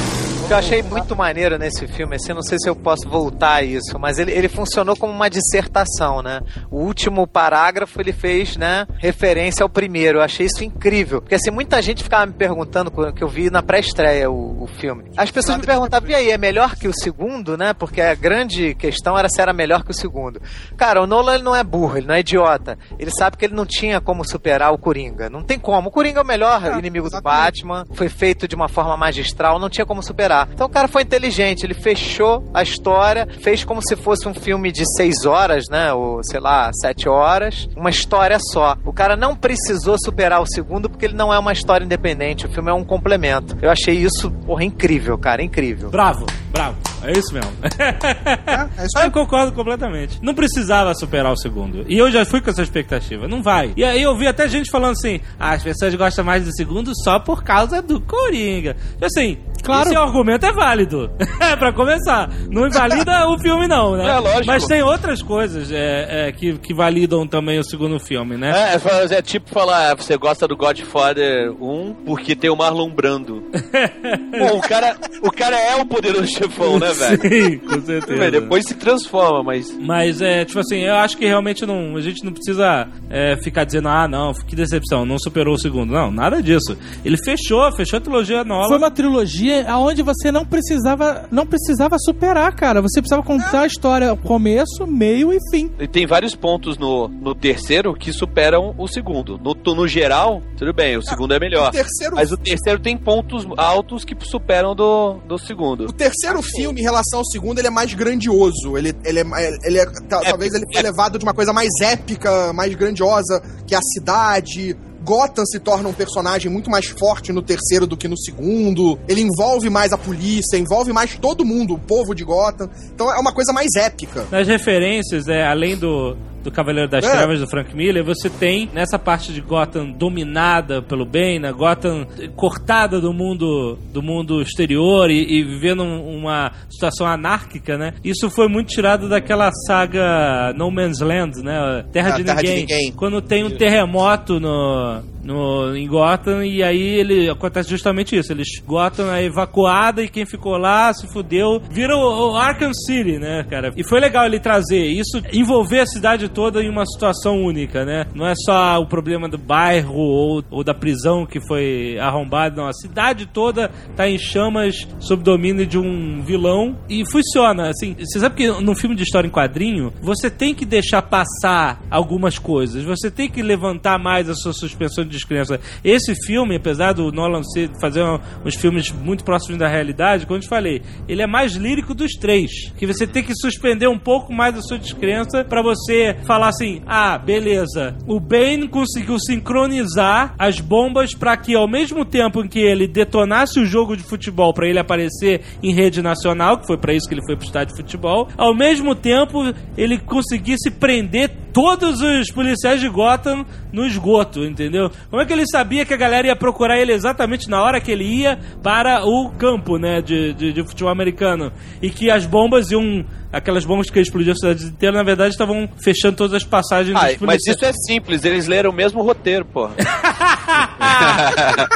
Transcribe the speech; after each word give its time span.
que 0.47 0.53
eu 0.53 0.57
achei 0.57 0.81
muito 0.81 1.13
maneiro 1.13 1.57
nesse 1.57 1.85
filme, 1.87 2.15
assim, 2.15 2.31
não 2.31 2.41
sei 2.41 2.57
se 2.57 2.69
eu 2.69 2.75
posso 2.75 3.09
voltar 3.09 3.55
a 3.55 3.63
isso, 3.63 3.99
mas 3.99 4.17
ele, 4.17 4.31
ele 4.31 4.47
funcionou 4.47 4.95
como 4.95 5.11
uma 5.11 5.29
dissertação, 5.29 6.21
né? 6.21 6.39
O 6.71 6.77
último 6.77 7.27
parágrafo 7.27 7.99
ele 7.99 8.13
fez, 8.13 8.55
né, 8.55 8.87
referência 8.97 9.61
ao 9.61 9.69
primeiro. 9.69 10.19
Eu 10.19 10.23
achei 10.23 10.45
isso 10.45 10.63
incrível. 10.63 11.21
Porque, 11.21 11.35
assim, 11.35 11.51
muita 11.51 11.81
gente 11.81 12.01
ficava 12.01 12.25
me 12.25 12.31
perguntando, 12.31 12.89
que 13.11 13.21
eu 13.21 13.27
vi 13.27 13.49
na 13.49 13.61
pré-estreia 13.61 14.31
o, 14.31 14.63
o 14.63 14.67
filme. 14.67 15.11
As 15.17 15.29
pessoas 15.29 15.57
me 15.57 15.65
perguntavam, 15.65 16.09
e 16.09 16.15
aí, 16.15 16.31
é 16.31 16.37
melhor 16.37 16.77
que 16.77 16.87
o 16.87 16.93
segundo, 16.93 17.57
né? 17.57 17.73
Porque 17.73 17.99
a 17.99 18.15
grande 18.15 18.73
questão 18.75 19.17
era 19.17 19.27
se 19.27 19.41
era 19.41 19.51
melhor 19.51 19.83
que 19.83 19.91
o 19.91 19.93
segundo. 19.93 20.41
Cara, 20.77 21.03
o 21.03 21.07
Nolan 21.07 21.35
ele 21.35 21.43
não 21.43 21.57
é 21.57 21.63
burro, 21.63 21.97
ele 21.97 22.07
não 22.07 22.15
é 22.15 22.21
idiota. 22.21 22.77
Ele 22.97 23.11
sabe 23.11 23.35
que 23.35 23.43
ele 23.43 23.53
não 23.53 23.65
tinha 23.65 23.99
como 23.99 24.23
superar 24.23 24.71
o 24.71 24.77
Coringa. 24.77 25.29
Não 25.29 25.43
tem 25.43 25.59
como. 25.59 25.89
O 25.89 25.91
Coringa 25.91 26.21
é 26.21 26.23
o 26.23 26.25
melhor 26.25 26.61
inimigo 26.79 27.09
do 27.09 27.21
Batman, 27.21 27.85
foi 27.91 28.07
feito 28.07 28.47
de 28.47 28.55
uma 28.55 28.69
forma 28.69 28.95
magistral, 28.95 29.59
não 29.59 29.69
tinha 29.69 29.85
como 29.85 30.01
superar. 30.01 30.36
Então 30.51 30.67
o 30.67 30.69
cara 30.69 30.87
foi 30.87 31.03
inteligente, 31.03 31.63
ele 31.63 31.73
fechou 31.73 32.43
a 32.53 32.61
história, 32.61 33.27
fez 33.41 33.63
como 33.63 33.81
se 33.81 33.95
fosse 33.95 34.27
um 34.27 34.33
filme 34.33 34.71
de 34.71 34.83
seis 34.95 35.25
horas, 35.25 35.65
né? 35.69 35.93
Ou 35.93 36.23
sei 36.23 36.39
lá, 36.39 36.69
sete 36.73 37.07
horas, 37.07 37.67
uma 37.75 37.89
história 37.89 38.37
só. 38.51 38.75
O 38.85 38.91
cara 38.91 39.15
não 39.15 39.35
precisou 39.35 39.95
superar 40.03 40.41
o 40.41 40.45
segundo 40.45 40.89
porque 40.89 41.05
ele 41.05 41.15
não 41.15 41.33
é 41.33 41.39
uma 41.39 41.53
história 41.53 41.85
independente, 41.85 42.45
o 42.45 42.49
filme 42.49 42.69
é 42.69 42.73
um 42.73 42.83
complemento. 42.83 43.57
Eu 43.61 43.71
achei 43.71 43.95
isso, 43.95 44.29
porra, 44.45 44.63
incrível, 44.63 45.17
cara, 45.17 45.41
incrível. 45.41 45.89
Bravo, 45.89 46.25
bravo. 46.51 46.77
É 47.07 47.17
isso 47.17 47.33
mesmo. 47.33 47.51
eu 49.03 49.11
concordo 49.11 49.53
completamente. 49.53 50.19
Não 50.21 50.33
precisava 50.33 50.93
superar 50.93 51.31
o 51.31 51.37
segundo. 51.37 51.85
E 51.87 51.97
eu 51.97 52.11
já 52.11 52.25
fui 52.25 52.41
com 52.41 52.49
essa 52.49 52.61
expectativa. 52.61 53.27
Não 53.27 53.41
vai. 53.41 53.71
E 53.77 53.83
aí 53.83 54.01
eu 54.01 54.15
vi 54.17 54.27
até 54.27 54.47
gente 54.47 54.69
falando 54.69 54.91
assim: 54.91 55.21
ah, 55.39 55.53
as 55.53 55.63
pessoas 55.63 55.95
gostam 55.95 56.25
mais 56.25 56.43
do 56.43 56.53
segundo 56.53 56.91
só 57.03 57.17
por 57.17 57.43
causa 57.43 57.81
do 57.81 58.01
Coringa. 58.01 58.75
E 59.01 59.05
assim, 59.05 59.37
Claro. 59.63 59.89
esse 59.89 59.97
argumento 59.97 60.45
é 60.45 60.51
válido. 60.51 61.09
É, 61.39 61.55
pra 61.55 61.71
começar. 61.71 62.29
Não 62.49 62.67
invalida 62.67 63.29
o 63.29 63.37
filme, 63.39 63.67
não, 63.67 63.95
né? 63.95 64.09
É, 64.09 64.19
lógico. 64.19 64.47
Mas 64.47 64.65
tem 64.65 64.81
outras 64.81 65.21
coisas 65.21 65.71
é, 65.71 66.27
é, 66.27 66.31
que, 66.31 66.57
que 66.57 66.73
validam 66.73 67.27
também 67.27 67.59
o 67.59 67.63
segundo 67.63 67.99
filme, 67.99 68.35
né? 68.35 68.73
É, 68.73 68.75
é 68.75 69.17
é 69.17 69.21
tipo 69.21 69.49
falar, 69.49 69.95
você 69.95 70.17
gosta 70.17 70.47
do 70.47 70.57
Godfather 70.57 71.51
1 71.61 71.93
porque 72.05 72.35
tem 72.35 72.49
o 72.49 72.55
Marlon 72.55 72.89
Brando. 72.89 73.43
Pô, 73.51 74.57
o 74.57 74.61
cara, 74.61 74.97
o 75.21 75.31
cara 75.31 75.57
é 75.57 75.75
o 75.75 75.85
poderoso 75.85 76.27
chefão, 76.27 76.79
né, 76.79 76.93
velho? 76.97 77.21
Sim, 77.51 77.57
com 77.59 77.81
certeza. 77.81 78.31
Depois 78.31 78.65
se 78.67 78.73
transforma, 78.75 79.43
mas. 79.43 79.77
Mas 79.79 80.21
é, 80.21 80.45
tipo 80.45 80.59
assim, 80.59 80.79
eu 80.79 80.95
acho 80.95 81.17
que 81.17 81.25
realmente 81.25 81.65
não, 81.65 81.95
a 81.95 82.01
gente 82.01 82.23
não 82.23 82.31
precisa 82.33 82.87
é, 83.09 83.37
ficar 83.43 83.63
dizendo, 83.63 83.87
ah, 83.87 84.07
não, 84.07 84.33
que 84.33 84.55
decepção, 84.55 85.05
não 85.05 85.17
superou 85.19 85.55
o 85.55 85.59
segundo. 85.59 85.91
Não, 85.93 86.11
nada 86.11 86.41
disso. 86.41 86.77
Ele 87.03 87.17
fechou, 87.17 87.71
fechou 87.75 87.97
a 87.97 88.01
trilogia 88.01 88.43
nova. 88.43 88.67
Foi 88.69 88.77
uma 88.77 88.91
trilogia 88.91 89.69
aonde 89.69 90.01
você 90.01 90.31
não 90.31 90.45
precisava, 90.45 91.27
não 91.31 91.45
precisava 91.45 91.97
superar, 91.99 92.53
cara. 92.55 92.81
Você 92.81 93.01
precisava 93.01 93.23
contar 93.23 93.61
a 93.61 93.67
história, 93.67 94.15
começo, 94.15 94.85
meio 94.87 95.31
e 95.33 95.37
fim. 95.51 95.71
E 95.79 95.87
tem 95.87 96.05
vários 96.05 96.35
pontos 96.35 96.77
no, 96.77 97.07
no 97.07 97.33
terceiro 97.35 97.93
que 97.93 98.11
superam 98.11 98.73
o 98.77 98.87
segundo. 98.87 99.37
No, 99.37 99.55
no 99.75 99.87
geral, 99.87 100.41
tudo 100.57 100.73
bem, 100.73 100.97
o 100.97 101.01
segundo 101.01 101.33
é 101.33 101.39
melhor. 101.39 101.69
o 101.69 101.71
terceiro- 101.71 102.15
Mas 102.15 102.31
o 102.31 102.37
terceiro 102.37 102.79
tem 102.79 102.97
pontos 102.97 103.45
altos 103.57 104.03
que 104.03 104.15
superam 104.25 104.75
do, 104.75 105.15
do 105.27 105.37
segundo. 105.37 105.85
O 105.85 105.93
terceiro 105.93 106.41
filme, 106.41 106.76
em 106.79 106.83
relação 106.83 107.19
ao 107.19 107.25
segundo, 107.25 107.59
ele 107.59 107.67
é 107.67 107.71
mais 107.71 107.93
grandioso. 107.93 108.77
Ele, 108.77 108.93
ele 109.03 109.19
é, 109.19 109.23
ele 109.63 109.79
é- 109.79 109.85
ta- 110.07 110.21
talvez 110.21 110.53
ele 110.53 110.65
foi 110.71 110.81
levado 110.81 111.17
de 111.17 111.23
uma 111.25 111.33
coisa 111.33 111.51
mais 111.53 111.69
épica, 111.81 112.51
mais 112.53 112.73
grandiosa, 112.75 113.41
que 113.65 113.73
é 113.75 113.77
a 113.77 113.81
cidade. 113.81 114.75
Gotham 115.03 115.45
se 115.45 115.57
torna 115.59 115.87
um 115.87 115.93
personagem 115.93 116.51
muito 116.51 116.69
mais 116.69 116.87
forte 116.87 117.31
no 117.31 117.41
terceiro 117.41 117.87
do 117.87 117.95
que 117.95 118.07
no 118.09 118.17
segundo. 118.17 118.99
Ele 119.07 119.21
envolve 119.21 119.69
mais 119.69 119.93
a 119.93 119.97
polícia, 119.97 120.57
envolve 120.57 120.91
mais 120.91 121.15
todo 121.17 121.45
mundo, 121.45 121.75
o 121.75 121.79
povo 121.79 122.13
de 122.13 122.25
Gotham. 122.25 122.69
Então 122.93 123.09
é 123.09 123.17
uma 123.17 123.31
coisa 123.33 123.53
mais 123.53 123.69
épica. 123.77 124.27
Nas 124.29 124.47
referências, 124.47 125.27
é, 125.29 125.47
além 125.47 125.77
do, 125.77 126.17
do 126.43 126.51
Cavaleiro 126.51 126.89
das 126.89 127.03
É. 127.05 127.09
Trevas 127.11 127.39
do 127.39 127.47
Frank 127.47 127.75
Miller, 127.75 128.03
você 128.03 128.29
tem 128.29 128.69
nessa 128.73 128.97
parte 128.99 129.33
de 129.33 129.41
Gotham 129.41 129.91
dominada 129.91 130.81
pelo 130.81 131.05
bem, 131.05 131.39
né? 131.39 131.51
Gotham 131.51 132.05
cortada 132.35 132.99
do 133.01 133.13
mundo 133.13 133.77
do 133.93 134.01
mundo 134.01 134.41
exterior 134.41 135.09
e, 135.09 135.39
e 135.39 135.43
vivendo 135.43 135.83
um- 135.83 136.17
uma 136.17 136.51
situação 136.69 137.05
anárquica, 137.07 137.77
né? 137.77 137.93
Isso 138.03 138.29
foi 138.29 138.47
muito 138.47 138.67
tirado 138.69 139.09
daquela 139.09 139.49
saga 139.67 140.53
No 140.55 140.69
Man's 140.71 140.99
Land, 140.99 141.41
né? 141.43 141.83
Terra, 141.91 142.13
Ah, 142.13 142.17
de, 142.17 142.23
Terra 142.23 142.41
de 142.41 142.47
ninguém. 142.47 142.59
Ninguém. 142.61 142.91
Quando 142.93 143.21
tem 143.21 143.43
um 143.43 143.49
terremoto 143.49 144.39
no, 144.39 145.01
no, 145.23 145.75
em 145.75 145.87
Gotham 145.87 146.43
e 146.43 146.63
aí 146.63 146.81
ele 146.99 147.29
acontece 147.29 147.69
justamente 147.69 148.15
isso. 148.17 148.31
Eles 148.31 148.47
Gotham 148.65 149.11
é 149.13 149.23
evacuada 149.23 150.01
e 150.03 150.07
quem 150.09 150.25
ficou 150.25 150.57
lá 150.57 150.93
se 150.93 151.07
fudeu. 151.11 151.61
Vira 151.69 151.95
o, 151.95 152.31
o 152.31 152.35
Arkham 152.35 152.73
City, 152.73 153.17
né, 153.19 153.45
cara? 153.49 153.71
E 153.75 153.83
foi 153.87 153.99
legal 153.99 154.25
ele 154.25 154.39
trazer 154.39 154.85
isso, 154.85 155.21
envolver 155.31 155.79
a 155.81 155.85
cidade 155.85 156.26
toda 156.27 156.61
em 156.61 156.69
uma 156.69 156.85
situação 156.85 157.41
única, 157.43 157.85
né? 157.85 158.05
Não 158.13 158.25
é 158.25 158.33
só 158.35 158.79
o 158.79 158.85
problema 158.85 159.27
do 159.27 159.37
bairro 159.37 159.95
ou, 159.95 160.43
ou 160.49 160.63
da 160.63 160.73
prisão 160.73 161.25
que 161.25 161.39
foi 161.39 161.97
arrombada, 161.99 162.55
não. 162.55 162.67
A 162.67 162.73
cidade 162.73 163.25
toda 163.25 163.69
tá 163.95 164.07
em 164.07 164.17
chamas 164.17 164.87
sob 164.99 165.23
domínio 165.23 165.65
de 165.65 165.77
um 165.77 166.21
vilão 166.21 166.77
e 166.89 167.03
funciona. 167.09 167.69
Assim, 167.69 167.95
você 167.97 168.19
sabe 168.19 168.35
que 168.35 168.47
num 168.61 168.75
filme 168.75 168.95
de 168.95 169.03
história 169.03 169.27
em 169.27 169.31
quadrinho, 169.31 169.93
você 170.01 170.29
tem 170.29 170.53
que 170.53 170.65
deixar 170.65 171.01
passar 171.01 171.81
algumas 171.89 172.37
coisas. 172.37 172.83
Você 172.83 173.09
tem 173.09 173.29
que 173.29 173.41
levantar 173.41 173.99
mais 173.99 174.29
a 174.29 174.35
sua 174.35 174.53
suspensão 174.53 175.03
de 175.03 175.11
descrença. 175.11 175.59
Esse 175.83 176.13
filme, 176.25 176.55
apesar 176.55 176.93
do 176.93 177.11
Nolan 177.11 177.41
fazer 177.79 178.03
uns 178.45 178.55
filmes 178.55 178.91
muito 178.91 179.23
próximos 179.23 179.57
da 179.57 179.67
realidade, 179.67 180.25
como 180.25 180.37
eu 180.37 180.41
te 180.41 180.47
falei, 180.47 180.81
ele 181.07 181.21
é 181.21 181.27
mais 181.27 181.53
lírico 181.53 181.93
dos 181.93 182.13
três. 182.13 182.71
Que 182.77 182.85
você 182.85 183.05
tem 183.07 183.23
que 183.23 183.33
suspender 183.35 183.87
um 183.87 183.99
pouco 183.99 184.33
mais 184.33 184.57
a 184.57 184.61
sua 184.61 184.77
descrença 184.77 185.43
pra 185.43 185.61
você 185.61 186.16
falar 186.25 186.49
assim: 186.49 186.81
ah, 186.85 187.17
beleza, 187.17 187.95
o 188.07 188.19
Bane 188.19 188.67
conseguiu 188.67 189.17
sincronizar 189.19 190.33
as 190.37 190.59
bombas 190.59 191.13
pra 191.13 191.37
que 191.37 191.55
ao 191.55 191.67
mesmo 191.67 192.05
tempo 192.05 192.43
em 192.43 192.47
que 192.47 192.59
ele 192.59 192.87
detonasse 192.87 193.59
o 193.59 193.65
jogo 193.65 193.95
de 193.95 194.03
futebol 194.03 194.53
pra 194.53 194.67
ele 194.67 194.79
aparecer 194.79 195.41
em 195.61 195.73
rede 195.73 196.01
nacional, 196.01 196.57
que 196.57 196.67
foi 196.67 196.77
pra 196.77 196.93
isso 196.93 197.07
que 197.07 197.15
ele 197.15 197.25
foi 197.25 197.35
pro 197.35 197.45
estádio 197.45 197.75
de 197.75 197.81
futebol, 197.81 198.27
ao 198.37 198.55
mesmo 198.55 198.95
tempo 198.95 199.39
ele 199.77 199.97
conseguisse 199.97 200.69
prender 200.71 201.31
todos 201.57 202.01
os 202.01 202.29
policiais 202.31 202.79
de 202.79 202.87
Gotham 202.87 203.43
no 203.73 203.83
esgoto, 203.83 204.45
entendeu? 204.45 204.91
Como 205.09 205.19
é 205.19 205.25
que 205.25 205.33
ele 205.33 205.45
sabia 205.47 205.85
que 205.85 205.93
a 205.93 205.97
galera 205.97 206.27
ia 206.27 206.35
procurar 206.35 206.79
ele 206.79 206.93
exatamente 206.93 207.49
na 207.49 207.63
hora 207.63 207.81
que 207.81 207.91
ele 207.91 208.03
ia 208.03 208.37
para 208.61 209.03
o 209.05 209.31
campo, 209.31 209.79
né, 209.79 209.99
de, 209.99 210.33
de, 210.33 210.53
de 210.53 210.63
futebol 210.63 210.91
americano? 210.91 211.51
E 211.81 211.89
que 211.89 212.11
as 212.11 212.27
bombas 212.27 212.69
iam... 212.69 213.03
Aquelas 213.37 213.65
bombas 213.65 213.89
que 213.89 213.99
explodiam 213.99 214.33
a 214.33 214.35
cidade 214.35 214.65
inteira, 214.65 214.97
na 214.97 215.03
verdade, 215.03 215.31
estavam 215.31 215.69
fechando 215.83 216.17
todas 216.17 216.33
as 216.33 216.43
passagens 216.43 216.95
Ah, 216.95 217.09
dos 217.09 217.19
mas 217.19 217.45
isso 217.45 217.63
é 217.63 217.71
simples, 217.71 218.25
eles 218.25 218.47
leram 218.47 218.71
o 218.71 218.73
mesmo 218.73 219.01
roteiro, 219.01 219.45
porra. 219.45 219.73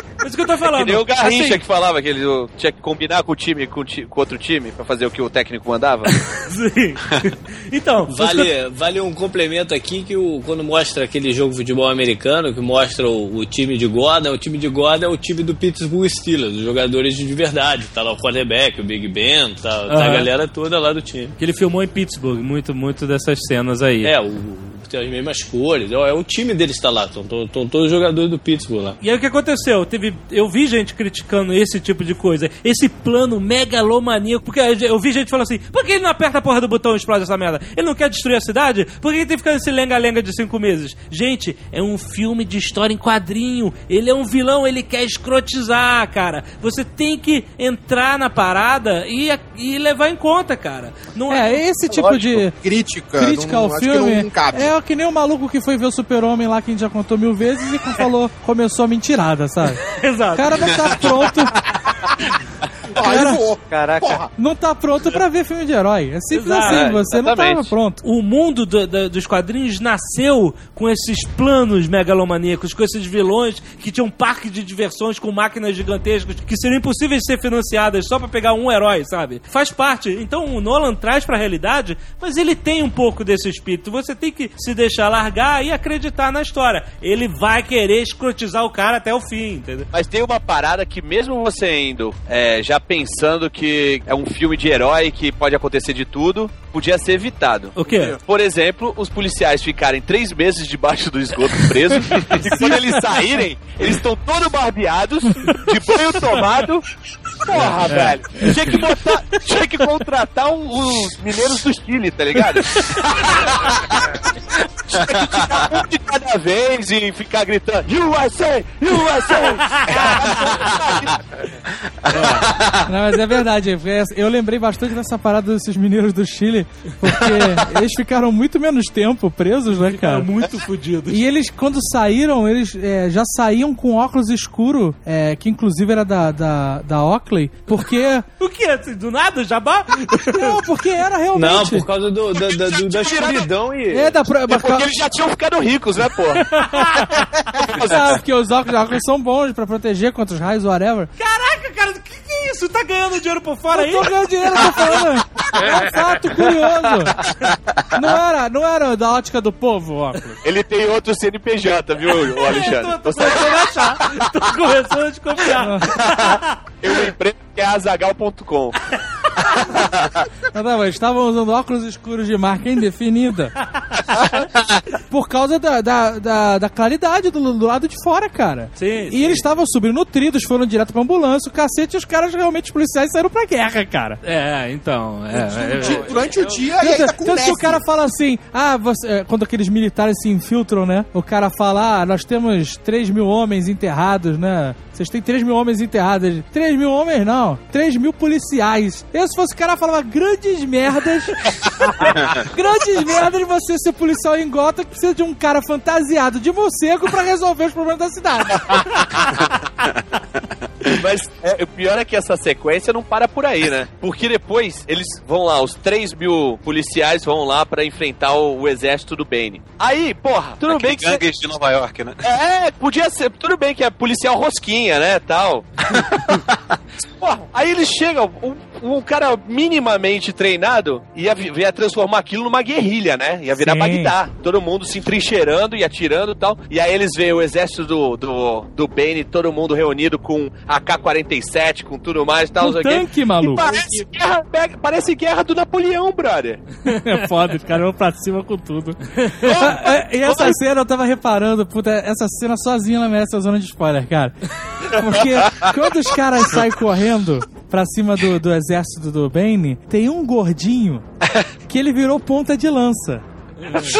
Por 0.22 0.28
isso 0.28 0.36
que 0.36 0.44
eu 0.44 0.48
tô 0.48 0.58
falando. 0.58 0.86
Que 0.86 0.92
nem 0.92 1.02
o 1.02 1.06
Garrincha 1.06 1.44
Assim, 1.46 1.60
que 1.60 1.66
falava 1.66 2.00
que 2.00 2.08
ele 2.10 2.22
tinha 2.56 2.72
que 2.72 2.80
combinar 2.80 3.24
com 3.24 3.32
o 3.32 3.36
time, 3.36 3.66
com, 3.66 3.82
o 3.82 3.86
outro 4.16 4.38
time, 4.38 4.72
pra 4.72 4.86
fazer 4.86 5.08
o 5.08 5.12
que 5.12 5.20
o 5.22 5.30
técnico 5.30 5.68
mandava. 5.68 6.04
Sim. 6.50 6.94
Então, 7.72 8.06
Vale, 8.06 8.70
vale 8.70 9.00
um 9.00 9.14
complemento 9.14 9.74
aqui 9.74 10.04
que 10.04 10.18
o, 10.18 10.42
quando 10.46 10.62
mostra 10.62 11.06
aquele 11.06 11.32
jogo 11.32 11.52
de 11.52 11.58
futebol 11.58 11.88
americano, 11.88 12.54
que 12.54 12.60
mostra 12.60 13.08
o, 13.08 13.38
o 13.38 13.46
time 13.46 13.78
de 13.78 13.88
Gordon, 13.88 14.34
o 14.34 14.38
time 14.38 14.58
de 14.58 14.68
Gordon 14.68 15.06
é 15.06 15.10
o 15.10 15.16
time 15.16 15.42
do 15.42 15.56
Pittsburgh 15.56 16.10
Steelers, 16.10 16.56
os 16.56 16.64
jogadores 16.64 17.16
de 17.16 17.34
verdade. 17.34 17.86
Tá 17.94 18.02
lá 18.02 18.12
o 18.12 18.18
quarterback, 18.18 18.82
o 18.82 18.84
Big 18.84 19.08
Ben, 19.08 19.54
tá, 19.56 19.88
tá 19.88 20.06
a 20.06 20.10
galera 20.10 20.48
toda 20.50 20.78
lá 20.80 20.92
do 20.92 21.02
time. 21.02 21.30
que 21.38 21.46
ele 21.46 21.54
filmou 21.54 21.82
em 21.82 21.88
Pittsburgh, 21.88 22.40
muito, 22.40 22.76
muito 22.76 23.08
dessas 23.08 23.40
cenas 23.48 23.82
aí. 23.82 24.06
É, 24.06 24.20
o, 24.20 24.28
tem 24.90 25.00
as 25.02 25.10
mesmas 25.10 25.44
cores, 25.44 25.92
é, 25.92 25.96
é 25.96 26.14
o 26.14 26.24
time 26.24 26.54
deles 26.54 26.78
tá 26.80 26.90
lá, 26.90 27.06
estão 27.06 27.24
todos 27.68 27.86
os 27.86 27.92
jogadores 27.92 28.30
do 28.30 28.38
Pittsburgh 28.40 28.84
lá. 28.84 28.96
E 29.02 29.10
aí 29.10 29.16
o 29.16 29.20
que 29.20 29.26
aconteceu? 29.26 29.86
Teve, 29.86 30.14
eu 30.32 30.50
vi 30.50 30.68
gente 30.68 30.94
criticando 30.94 31.54
esse 31.54 31.80
tipo 31.80 32.04
de 32.04 32.14
coisa, 32.14 32.50
esse 32.64 32.88
plano 32.90 33.40
megalomaníaco, 33.40 34.44
porque 34.46 34.60
eu 34.60 35.00
vi 35.00 35.12
gente 35.12 35.30
falando 35.30 35.44
assim, 35.44 35.60
por 35.72 35.84
que 35.86 35.94
ele 35.94 36.04
não 36.04 36.10
aperta 36.10 36.38
a 36.38 36.42
porra 36.42 36.62
do 36.62 36.68
botão 36.68 36.94
e 36.94 36.98
explode 36.98 37.24
essa 37.24 37.38
merda? 37.38 37.60
Ele 37.76 37.86
não 37.88 37.96
quer 37.96 38.10
destruir 38.10 38.36
a 38.38 38.42
cidade? 38.42 38.86
Por 39.02 39.12
que 39.12 39.20
ele 39.20 39.26
tem 39.26 39.38
que 39.38 39.44
ficar 39.44 39.54
nesse 39.54 39.72
lenga-lenga 39.72 40.22
de 40.22 40.34
cinco 40.36 40.60
meses? 40.60 40.96
Gente, 41.10 41.56
é 41.72 41.82
um 41.82 41.98
filme 41.98 42.44
de 42.46 42.58
história 42.58 42.94
em 42.94 42.98
quadrinho, 42.98 43.74
ele 43.90 44.10
é 44.10 44.14
um 44.14 44.24
vilão, 44.26 44.68
ele 44.68 44.84
quer 44.84 45.04
escrotizar, 45.04 46.10
cara. 46.12 46.44
Você 46.62 46.84
tem 46.84 47.18
que 47.18 47.44
entrar 47.58 48.18
na 48.20 48.30
parada 48.30 49.06
e, 49.08 49.30
e 49.58 49.78
levar 49.78 50.10
em 50.10 50.16
conta, 50.16 50.56
cara. 50.56 50.94
Não 51.16 51.32
É, 51.34 51.70
esse 51.70 51.88
tipo 51.90 52.18
de 52.18 52.52
Crítica. 52.62 53.20
crítica 53.26 53.54
não- 53.54 53.60
ao 53.60 53.72
acho 53.72 53.80
que 53.80 53.92
filme 53.92 54.24
não 54.24 54.30
cabe. 54.30 54.62
é 54.62 54.71
que 54.80 54.96
nem 54.96 55.08
o 55.08 55.12
maluco 55.12 55.50
que 55.50 55.60
foi 55.60 55.78
ver 55.78 55.88
o 55.88 55.92
Super-Homem 55.92 56.48
lá 56.48 56.62
que 56.62 56.70
a 56.70 56.74
gente 56.74 56.82
já 56.82 56.90
contou 56.90 57.18
mil 57.18 57.34
vezes 57.34 57.74
e 57.74 57.80
que 57.80 57.94
falou, 57.94 58.30
começou 58.46 58.86
a 58.86 58.88
mentirada, 58.88 59.48
sabe? 59.48 59.76
Exato. 60.04 60.34
O 60.34 60.38
cara 60.38 60.58
não 60.58 60.68
tá 60.68 60.98
pronto. 60.98 61.40
Cara, 62.94 63.38
Caraca. 63.70 64.32
não 64.38 64.56
tá 64.56 64.74
pronto 64.76 65.12
pra 65.12 65.30
ver 65.30 65.44
filme 65.46 65.66
de 65.66 65.72
herói. 65.72 66.12
É 66.14 66.20
simples 66.22 66.48
Exato, 66.48 66.66
assim, 66.76 66.92
você 66.92 67.18
não 67.18 67.24
tava 67.26 67.42
exatamente. 67.44 67.70
pronto. 67.70 68.04
O 68.06 68.22
mundo 68.22 68.66
do- 68.66 68.88
da- 68.88 69.08
dos 69.08 69.26
quadrinhos 69.28 69.80
nasceu 69.80 70.54
com 70.76 70.90
esses 70.90 71.26
planos 71.38 71.88
megalomaníacos, 71.88 72.74
com 72.74 72.84
esses 72.84 73.06
vilões 73.06 73.60
que 73.80 73.92
tinham 73.92 74.08
um 74.08 74.12
parque 74.12 74.50
de 74.50 74.64
diversões 74.64 75.20
com 75.20 75.32
máquinas 75.32 75.76
gigantescas 75.76 76.36
que 76.36 76.58
seriam 76.58 76.78
impossíveis 76.80 77.22
de 77.22 77.26
ser 77.34 77.40
financiadas 77.42 78.06
só 78.08 78.20
pra 78.20 78.28
pegar 78.28 78.54
um 78.54 78.72
herói, 78.72 79.04
sabe? 79.06 79.42
Faz 79.44 79.72
parte. 79.72 80.10
Então 80.10 80.46
o 80.46 80.62
Nolan 80.62 80.96
traz 80.96 81.26
pra 81.26 81.38
realidade, 81.38 81.98
mas 82.22 82.38
ele 82.38 82.56
tem 82.56 82.84
um 82.84 82.90
pouco 82.90 83.24
desse 83.24 83.50
espírito. 83.50 83.92
Você 83.92 84.14
tem 84.16 84.32
que 84.32 84.52
se 84.58 84.74
deixar 84.74 85.10
largar 85.10 85.64
e 85.66 85.72
acreditar 85.72 86.32
na 86.32 86.42
história. 86.42 86.84
Ele 87.02 87.28
vai 87.28 87.64
querer 87.64 88.02
escrotizar 88.02 88.64
o 88.66 88.70
cara 88.70 88.98
até 88.98 89.14
o 89.14 89.22
fim, 89.22 89.54
entendeu? 89.56 89.86
Mas 89.92 90.08
tem 90.08 90.24
uma 90.24 90.40
parada 90.40 90.86
que 90.86 91.02
mesmo 91.02 91.44
você 91.44 91.90
indo 91.90 92.14
é, 92.28 92.62
já 92.64 92.80
pensando 92.88 93.50
que 93.50 94.02
é 94.06 94.14
um 94.14 94.26
filme 94.26 94.58
de 94.58 94.68
herói 94.70 95.12
que 95.12 95.32
pode 95.32 95.56
acontecer 95.56 95.94
de 95.94 96.06
tudo, 96.06 96.50
podia 96.72 96.98
ser 96.98 97.14
evitado. 97.14 97.72
O 97.76 97.84
quê? 97.84 98.18
Por 98.26 98.40
exemplo, 98.40 98.94
os 98.98 99.10
policiais 99.10 99.62
ficarem 99.62 100.02
três 100.02 100.32
meses 100.32 100.68
debaixo 100.68 101.12
do 101.12 101.20
esgoto 101.20 101.54
presos 101.68 102.06
e 102.10 102.58
quando 102.58 102.74
eles 102.74 102.96
saírem, 103.02 103.58
eles 103.80 103.96
estão 103.98 104.16
todos 104.16 104.48
barbeados, 104.48 105.24
de 105.24 105.80
banho 105.86 106.14
tomado. 106.20 106.82
Porra, 107.46 107.88
velho. 107.88 108.22
Tinha 108.54 108.66
que, 108.66 108.78
botar, 108.78 109.24
tinha 109.46 109.68
que 109.68 109.78
contratar 109.78 110.54
os 110.54 111.18
mineiros 111.24 111.64
do 111.64 111.74
Chile, 111.74 112.12
tá 112.12 112.24
ligado? 112.24 112.62
Tinha 114.88 115.08
que 115.08 115.28
tirar 115.28 115.70
um 115.74 115.88
de 115.88 116.00
cada 116.00 116.38
vez 116.38 116.92
e 116.92 117.12
ficar 117.12 117.46
gritando 117.46 117.86
USA! 117.92 118.64
USA! 118.82 119.56
Não, 122.90 123.00
mas 123.00 123.18
é 123.20 123.26
verdade. 123.28 123.72
é- 123.72 124.04
Eu 124.16 124.30
lembrei 124.30 124.58
bastante 124.60 124.94
dessa 124.94 125.18
parada 125.18 125.54
desses 125.54 125.76
mineiros 125.78 126.14
do 126.14 126.26
Chile, 126.26 126.66
porque 127.00 127.16
eles 127.78 127.92
ficaram 127.96 128.32
muito 128.32 128.60
menos 128.60 128.86
tempo 128.88 129.30
presos, 129.30 129.80
né, 129.80 129.92
cara? 129.94 130.20
muito 130.20 130.60
fodidos. 130.60 131.12
E 131.14 131.24
eles, 131.24 131.50
quando 131.50 131.80
saíram, 131.92 132.48
eles 132.48 132.76
é, 132.76 133.10
já 133.10 133.24
saíam 133.36 133.74
com 133.76 133.96
óculos 133.96 134.30
escuro, 134.30 134.96
é, 135.06 135.36
que 135.36 135.50
inclusive 135.50 135.92
era 135.92 136.04
da, 136.06 136.32
da, 136.32 136.82
da 136.82 137.04
Oakley, 137.04 137.50
porque... 137.66 138.24
O 138.40 138.50
quê? 138.50 138.66
Assim, 138.66 138.96
Do 138.96 139.12
nada? 139.12 139.44
Jabá? 139.44 139.86
Não, 140.40 140.58
porque 140.62 140.90
era 140.90 141.18
realmente... 141.18 141.52
Não, 141.52 141.66
por 141.68 141.86
causa 141.86 142.10
do, 142.12 142.34
da, 142.34 142.48
da, 142.50 142.70
do- 142.78 142.90
da 142.90 143.02
escuridão 143.02 143.74
e. 143.74 143.96
É, 143.96 144.12
da, 144.12 144.24
pro- 144.24 144.38
É 144.40 144.48
porque 144.48 144.72
eles 144.84 144.96
já 144.98 145.10
tinham 145.10 145.30
ficado 145.30 145.60
ricos, 145.60 145.98
né, 145.98 146.10
pô? 146.10 146.24
Ah, 147.94 148.14
porque 148.16 148.34
os 148.34 148.50
óculos, 148.52 148.80
óculos 148.80 149.02
são 149.06 149.22
bons 149.22 149.52
pra 149.54 149.66
proteger 149.68 150.12
contra 150.12 150.36
os 150.36 150.40
raios, 150.42 150.64
whatever. 150.64 151.08
Caraca, 151.18 151.72
cara, 151.76 151.94
que, 151.94 152.16
que 152.42 152.52
isso? 152.52 152.70
Tá 152.70 152.84
ganhando 152.84 153.20
dinheiro 153.20 153.42
por 153.42 153.58
fora 153.58 153.82
aí? 153.84 153.94
Eu 153.94 154.04
tô 154.04 154.10
ganhando 154.10 154.28
dinheiro, 154.28 154.54
tô 154.56 154.72
falando. 154.72 155.26
É 155.54 155.76
um 155.76 155.92
fato 155.92 156.36
curioso. 156.36 158.02
Não 158.02 158.10
era, 158.10 158.50
não 158.50 158.68
era 158.68 158.98
da 158.98 159.12
ótica 159.14 159.42
do 159.42 159.52
povo, 159.52 159.96
óculos. 159.96 160.38
Ele 160.46 160.64
tem 160.64 160.90
outro 160.90 161.14
CNPJ, 161.14 161.96
viu, 161.96 162.12
Alexandre? 162.46 163.00
tô, 163.04 163.12
tô 163.12 163.14
começando 163.14 163.54
a 163.54 163.64
achar. 163.64 163.98
Tô 164.32 164.40
começando 164.40 165.06
a 165.06 165.10
desconfiar. 165.10 166.66
Tem 166.82 166.90
uma 166.92 167.04
empresa 167.04 167.36
que 167.54 167.62
é 167.62 167.66
azagal.com. 167.66 168.72
Não, 170.64 170.86
estavam 170.86 171.30
usando 171.30 171.50
óculos 171.50 171.84
escuros 171.84 172.28
de 172.28 172.38
marca 172.38 172.70
indefinida. 172.70 173.52
Por 175.10 175.28
causa 175.28 175.58
da, 175.60 175.82
da, 175.82 176.20
da, 176.20 176.58
da 176.58 176.70
claridade 176.70 177.30
do, 177.32 177.54
do 177.54 177.66
lado 177.66 177.88
de 177.88 177.96
fora, 178.04 178.30
cara. 178.30 178.70
Sim, 178.76 179.10
E 179.12 179.24
eles 179.24 179.38
estavam 179.38 179.66
subindo 179.66 179.94
nutridos, 179.94 180.44
foram 180.44 180.66
direto 180.66 180.94
pra 180.94 181.02
ambulância, 181.02 181.50
o 181.50 181.54
cacete, 181.54 181.96
e 181.96 181.98
os 181.98 182.06
caras 182.06 182.34
realmente, 182.34 182.66
os 182.66 182.72
policiais, 182.72 183.10
saíram 183.12 183.30
pra 183.30 183.46
guerra, 183.46 183.86
cara. 183.86 184.20
É, 184.24 184.72
então. 184.72 185.26
É, 185.26 185.80
Di- 185.80 186.02
Durante 186.08 186.40
o 186.40 186.46
dia 186.46 186.76
e 186.76 186.80
Tanto, 186.80 186.92
ainda 187.02 187.14
com 187.14 187.26
tanto 187.26 187.44
que 187.44 187.52
o 187.52 187.56
cara 187.56 187.80
fala 187.86 188.06
assim, 188.06 188.38
ah, 188.54 188.78
você, 188.78 189.08
é, 189.08 189.24
quando 189.24 189.44
aqueles 189.44 189.68
militares 189.70 190.16
se 190.22 190.30
infiltram, 190.30 190.86
né? 190.86 191.06
O 191.14 191.22
cara 191.24 191.50
fala, 191.58 192.02
ah, 192.02 192.06
nós 192.06 192.24
temos 192.24 192.78
3 192.78 193.10
mil 193.10 193.28
homens 193.28 193.68
enterrados, 193.68 194.38
né? 194.38 194.76
Vocês 194.94 195.10
têm 195.10 195.22
3 195.22 195.44
mil 195.44 195.56
homens 195.56 195.82
enterrados. 195.82 196.28
Ele, 196.28 196.44
3 196.52 196.78
mil 196.78 196.92
homens 196.92 197.26
não, 197.26 197.58
3 197.72 197.98
mil 197.98 198.14
policiais. 198.14 199.06
Eu, 199.14 199.28
se 199.28 199.36
fosse 199.36 199.54
o 199.54 199.58
cara, 199.58 199.78
falava 199.78 200.02
grandes 200.02 200.64
merdas. 200.66 201.24
grandes 202.56 203.04
merdas 203.04 203.48
você 203.48 203.78
ser 203.78 203.94
policial 203.94 204.38
em 204.38 204.50
Gota 204.50 204.84
que 204.84 204.92
precisa 204.92 205.14
de 205.14 205.24
um 205.24 205.34
cara 205.34 205.62
fantasiado 205.62 206.40
de 206.40 206.52
morcego 206.52 207.10
pra 207.10 207.22
resolver 207.22 207.66
os 207.66 207.74
problemas 207.74 208.00
da 208.00 208.10
cidade. 208.10 208.50
Mas 211.02 211.22
é, 211.44 211.64
o 211.64 211.68
pior 211.68 211.98
é 211.98 212.06
que 212.06 212.16
essa 212.16 212.36
sequência 212.38 212.92
não 212.94 213.04
para 213.04 213.28
por 213.28 213.46
aí, 213.46 213.70
né? 213.70 213.88
Porque 214.00 214.28
depois 214.28 214.84
eles 214.88 215.08
vão 215.28 215.44
lá, 215.44 215.62
os 215.62 215.74
3 215.76 216.14
mil 216.14 216.58
policiais 216.64 217.24
vão 217.24 217.44
lá 217.46 217.66
pra 217.66 217.84
enfrentar 217.86 218.34
o, 218.34 218.62
o 218.62 218.68
exército 218.68 219.16
do 219.16 219.24
Bane. 219.26 219.62
Aí, 219.80 220.14
porra, 220.14 220.56
tudo 220.60 220.74
Aquele 220.74 220.88
bem 220.90 220.98
que. 220.98 221.06
cê- 221.06 221.12
gangues 221.18 221.38
de 221.40 221.48
Nova 221.48 221.70
York, 221.72 222.04
né? 222.04 222.14
É, 222.24 222.72
podia 222.72 223.10
ser. 223.10 223.30
Tudo 223.32 223.58
bem 223.58 223.74
que 223.76 223.84
é 223.84 223.90
policial 223.90 224.36
rosquinha, 224.38 225.00
né? 225.00 225.20
Tal. 225.20 225.64
Porra, 227.20 227.42
aí 227.54 227.72
eles 227.72 227.88
chegam, 227.90 228.32
um, 228.42 228.56
um 228.82 229.02
cara 229.02 229.38
minimamente 229.48 230.34
treinado 230.34 231.02
ia, 231.16 231.34
ia 231.56 231.72
transformar 231.72 232.20
aquilo 232.20 232.44
numa 232.46 232.62
guerrilha, 232.62 233.18
né? 233.18 233.40
Ia 233.44 233.56
virar 233.56 233.74
Sim. 233.74 233.80
Bagdá. 233.80 234.30
Todo 234.42 234.62
mundo 234.62 234.86
se 234.86 235.00
entrincheirando 235.00 235.76
e 235.76 235.84
atirando 235.84 236.32
e 236.32 236.36
tal. 236.36 236.58
E 236.70 236.80
aí 236.80 236.94
eles 236.94 237.12
veem 237.16 237.34
o 237.34 237.42
exército 237.42 237.86
do, 237.86 238.18
do, 238.18 238.62
do 238.76 238.88
Bane, 238.88 239.24
todo 239.24 239.52
mundo 239.52 239.74
reunido 239.74 240.18
com 240.18 240.50
AK-47, 240.68 241.84
com 241.84 241.98
tudo 241.98 242.26
mais 242.26 242.50
e 242.50 242.54
tal. 242.54 242.70
Um 242.70 242.82
tanque, 242.82 243.24
maluco. 243.26 243.56
Parece 243.56 244.06
guerra, 244.06 244.46
parece 244.82 245.16
guerra 245.16 245.44
do 245.44 245.56
Napoleão, 245.56 246.12
brother. 246.12 246.60
É 247.04 247.28
foda, 247.28 247.56
os 247.56 247.64
caras 247.64 247.84
vão 247.84 247.94
pra 247.94 248.12
cima 248.12 248.44
com 248.44 248.58
tudo. 248.58 248.96
É, 249.84 250.18
e 250.18 250.22
essa 250.22 250.50
cena 250.54 250.82
eu 250.82 250.86
tava 250.86 251.04
reparando, 251.06 251.66
puta, 251.66 251.90
essa 251.92 252.28
cena 252.40 252.56
sozinha 252.58 252.98
ela 252.98 253.10
merece 253.10 253.36
a 253.36 253.40
zona 253.40 253.60
de 253.60 253.66
spoiler, 253.66 254.08
cara. 254.08 254.34
Porque 255.04 255.32
quando 255.74 255.98
os 255.98 256.08
caras 256.12 256.50
saem 256.50 256.72
correndo 256.72 257.40
pra 257.70 257.86
cima 257.86 258.16
do, 258.16 258.40
do 258.40 258.54
exército 258.54 258.71
do 259.12 259.30
Bane, 259.30 259.78
tem 259.90 260.10
um 260.10 260.26
gordinho 260.26 261.02
que 261.68 261.78
ele 261.78 261.94
virou 261.94 262.20
ponta 262.20 262.58
de 262.58 262.70
lança. 262.70 263.22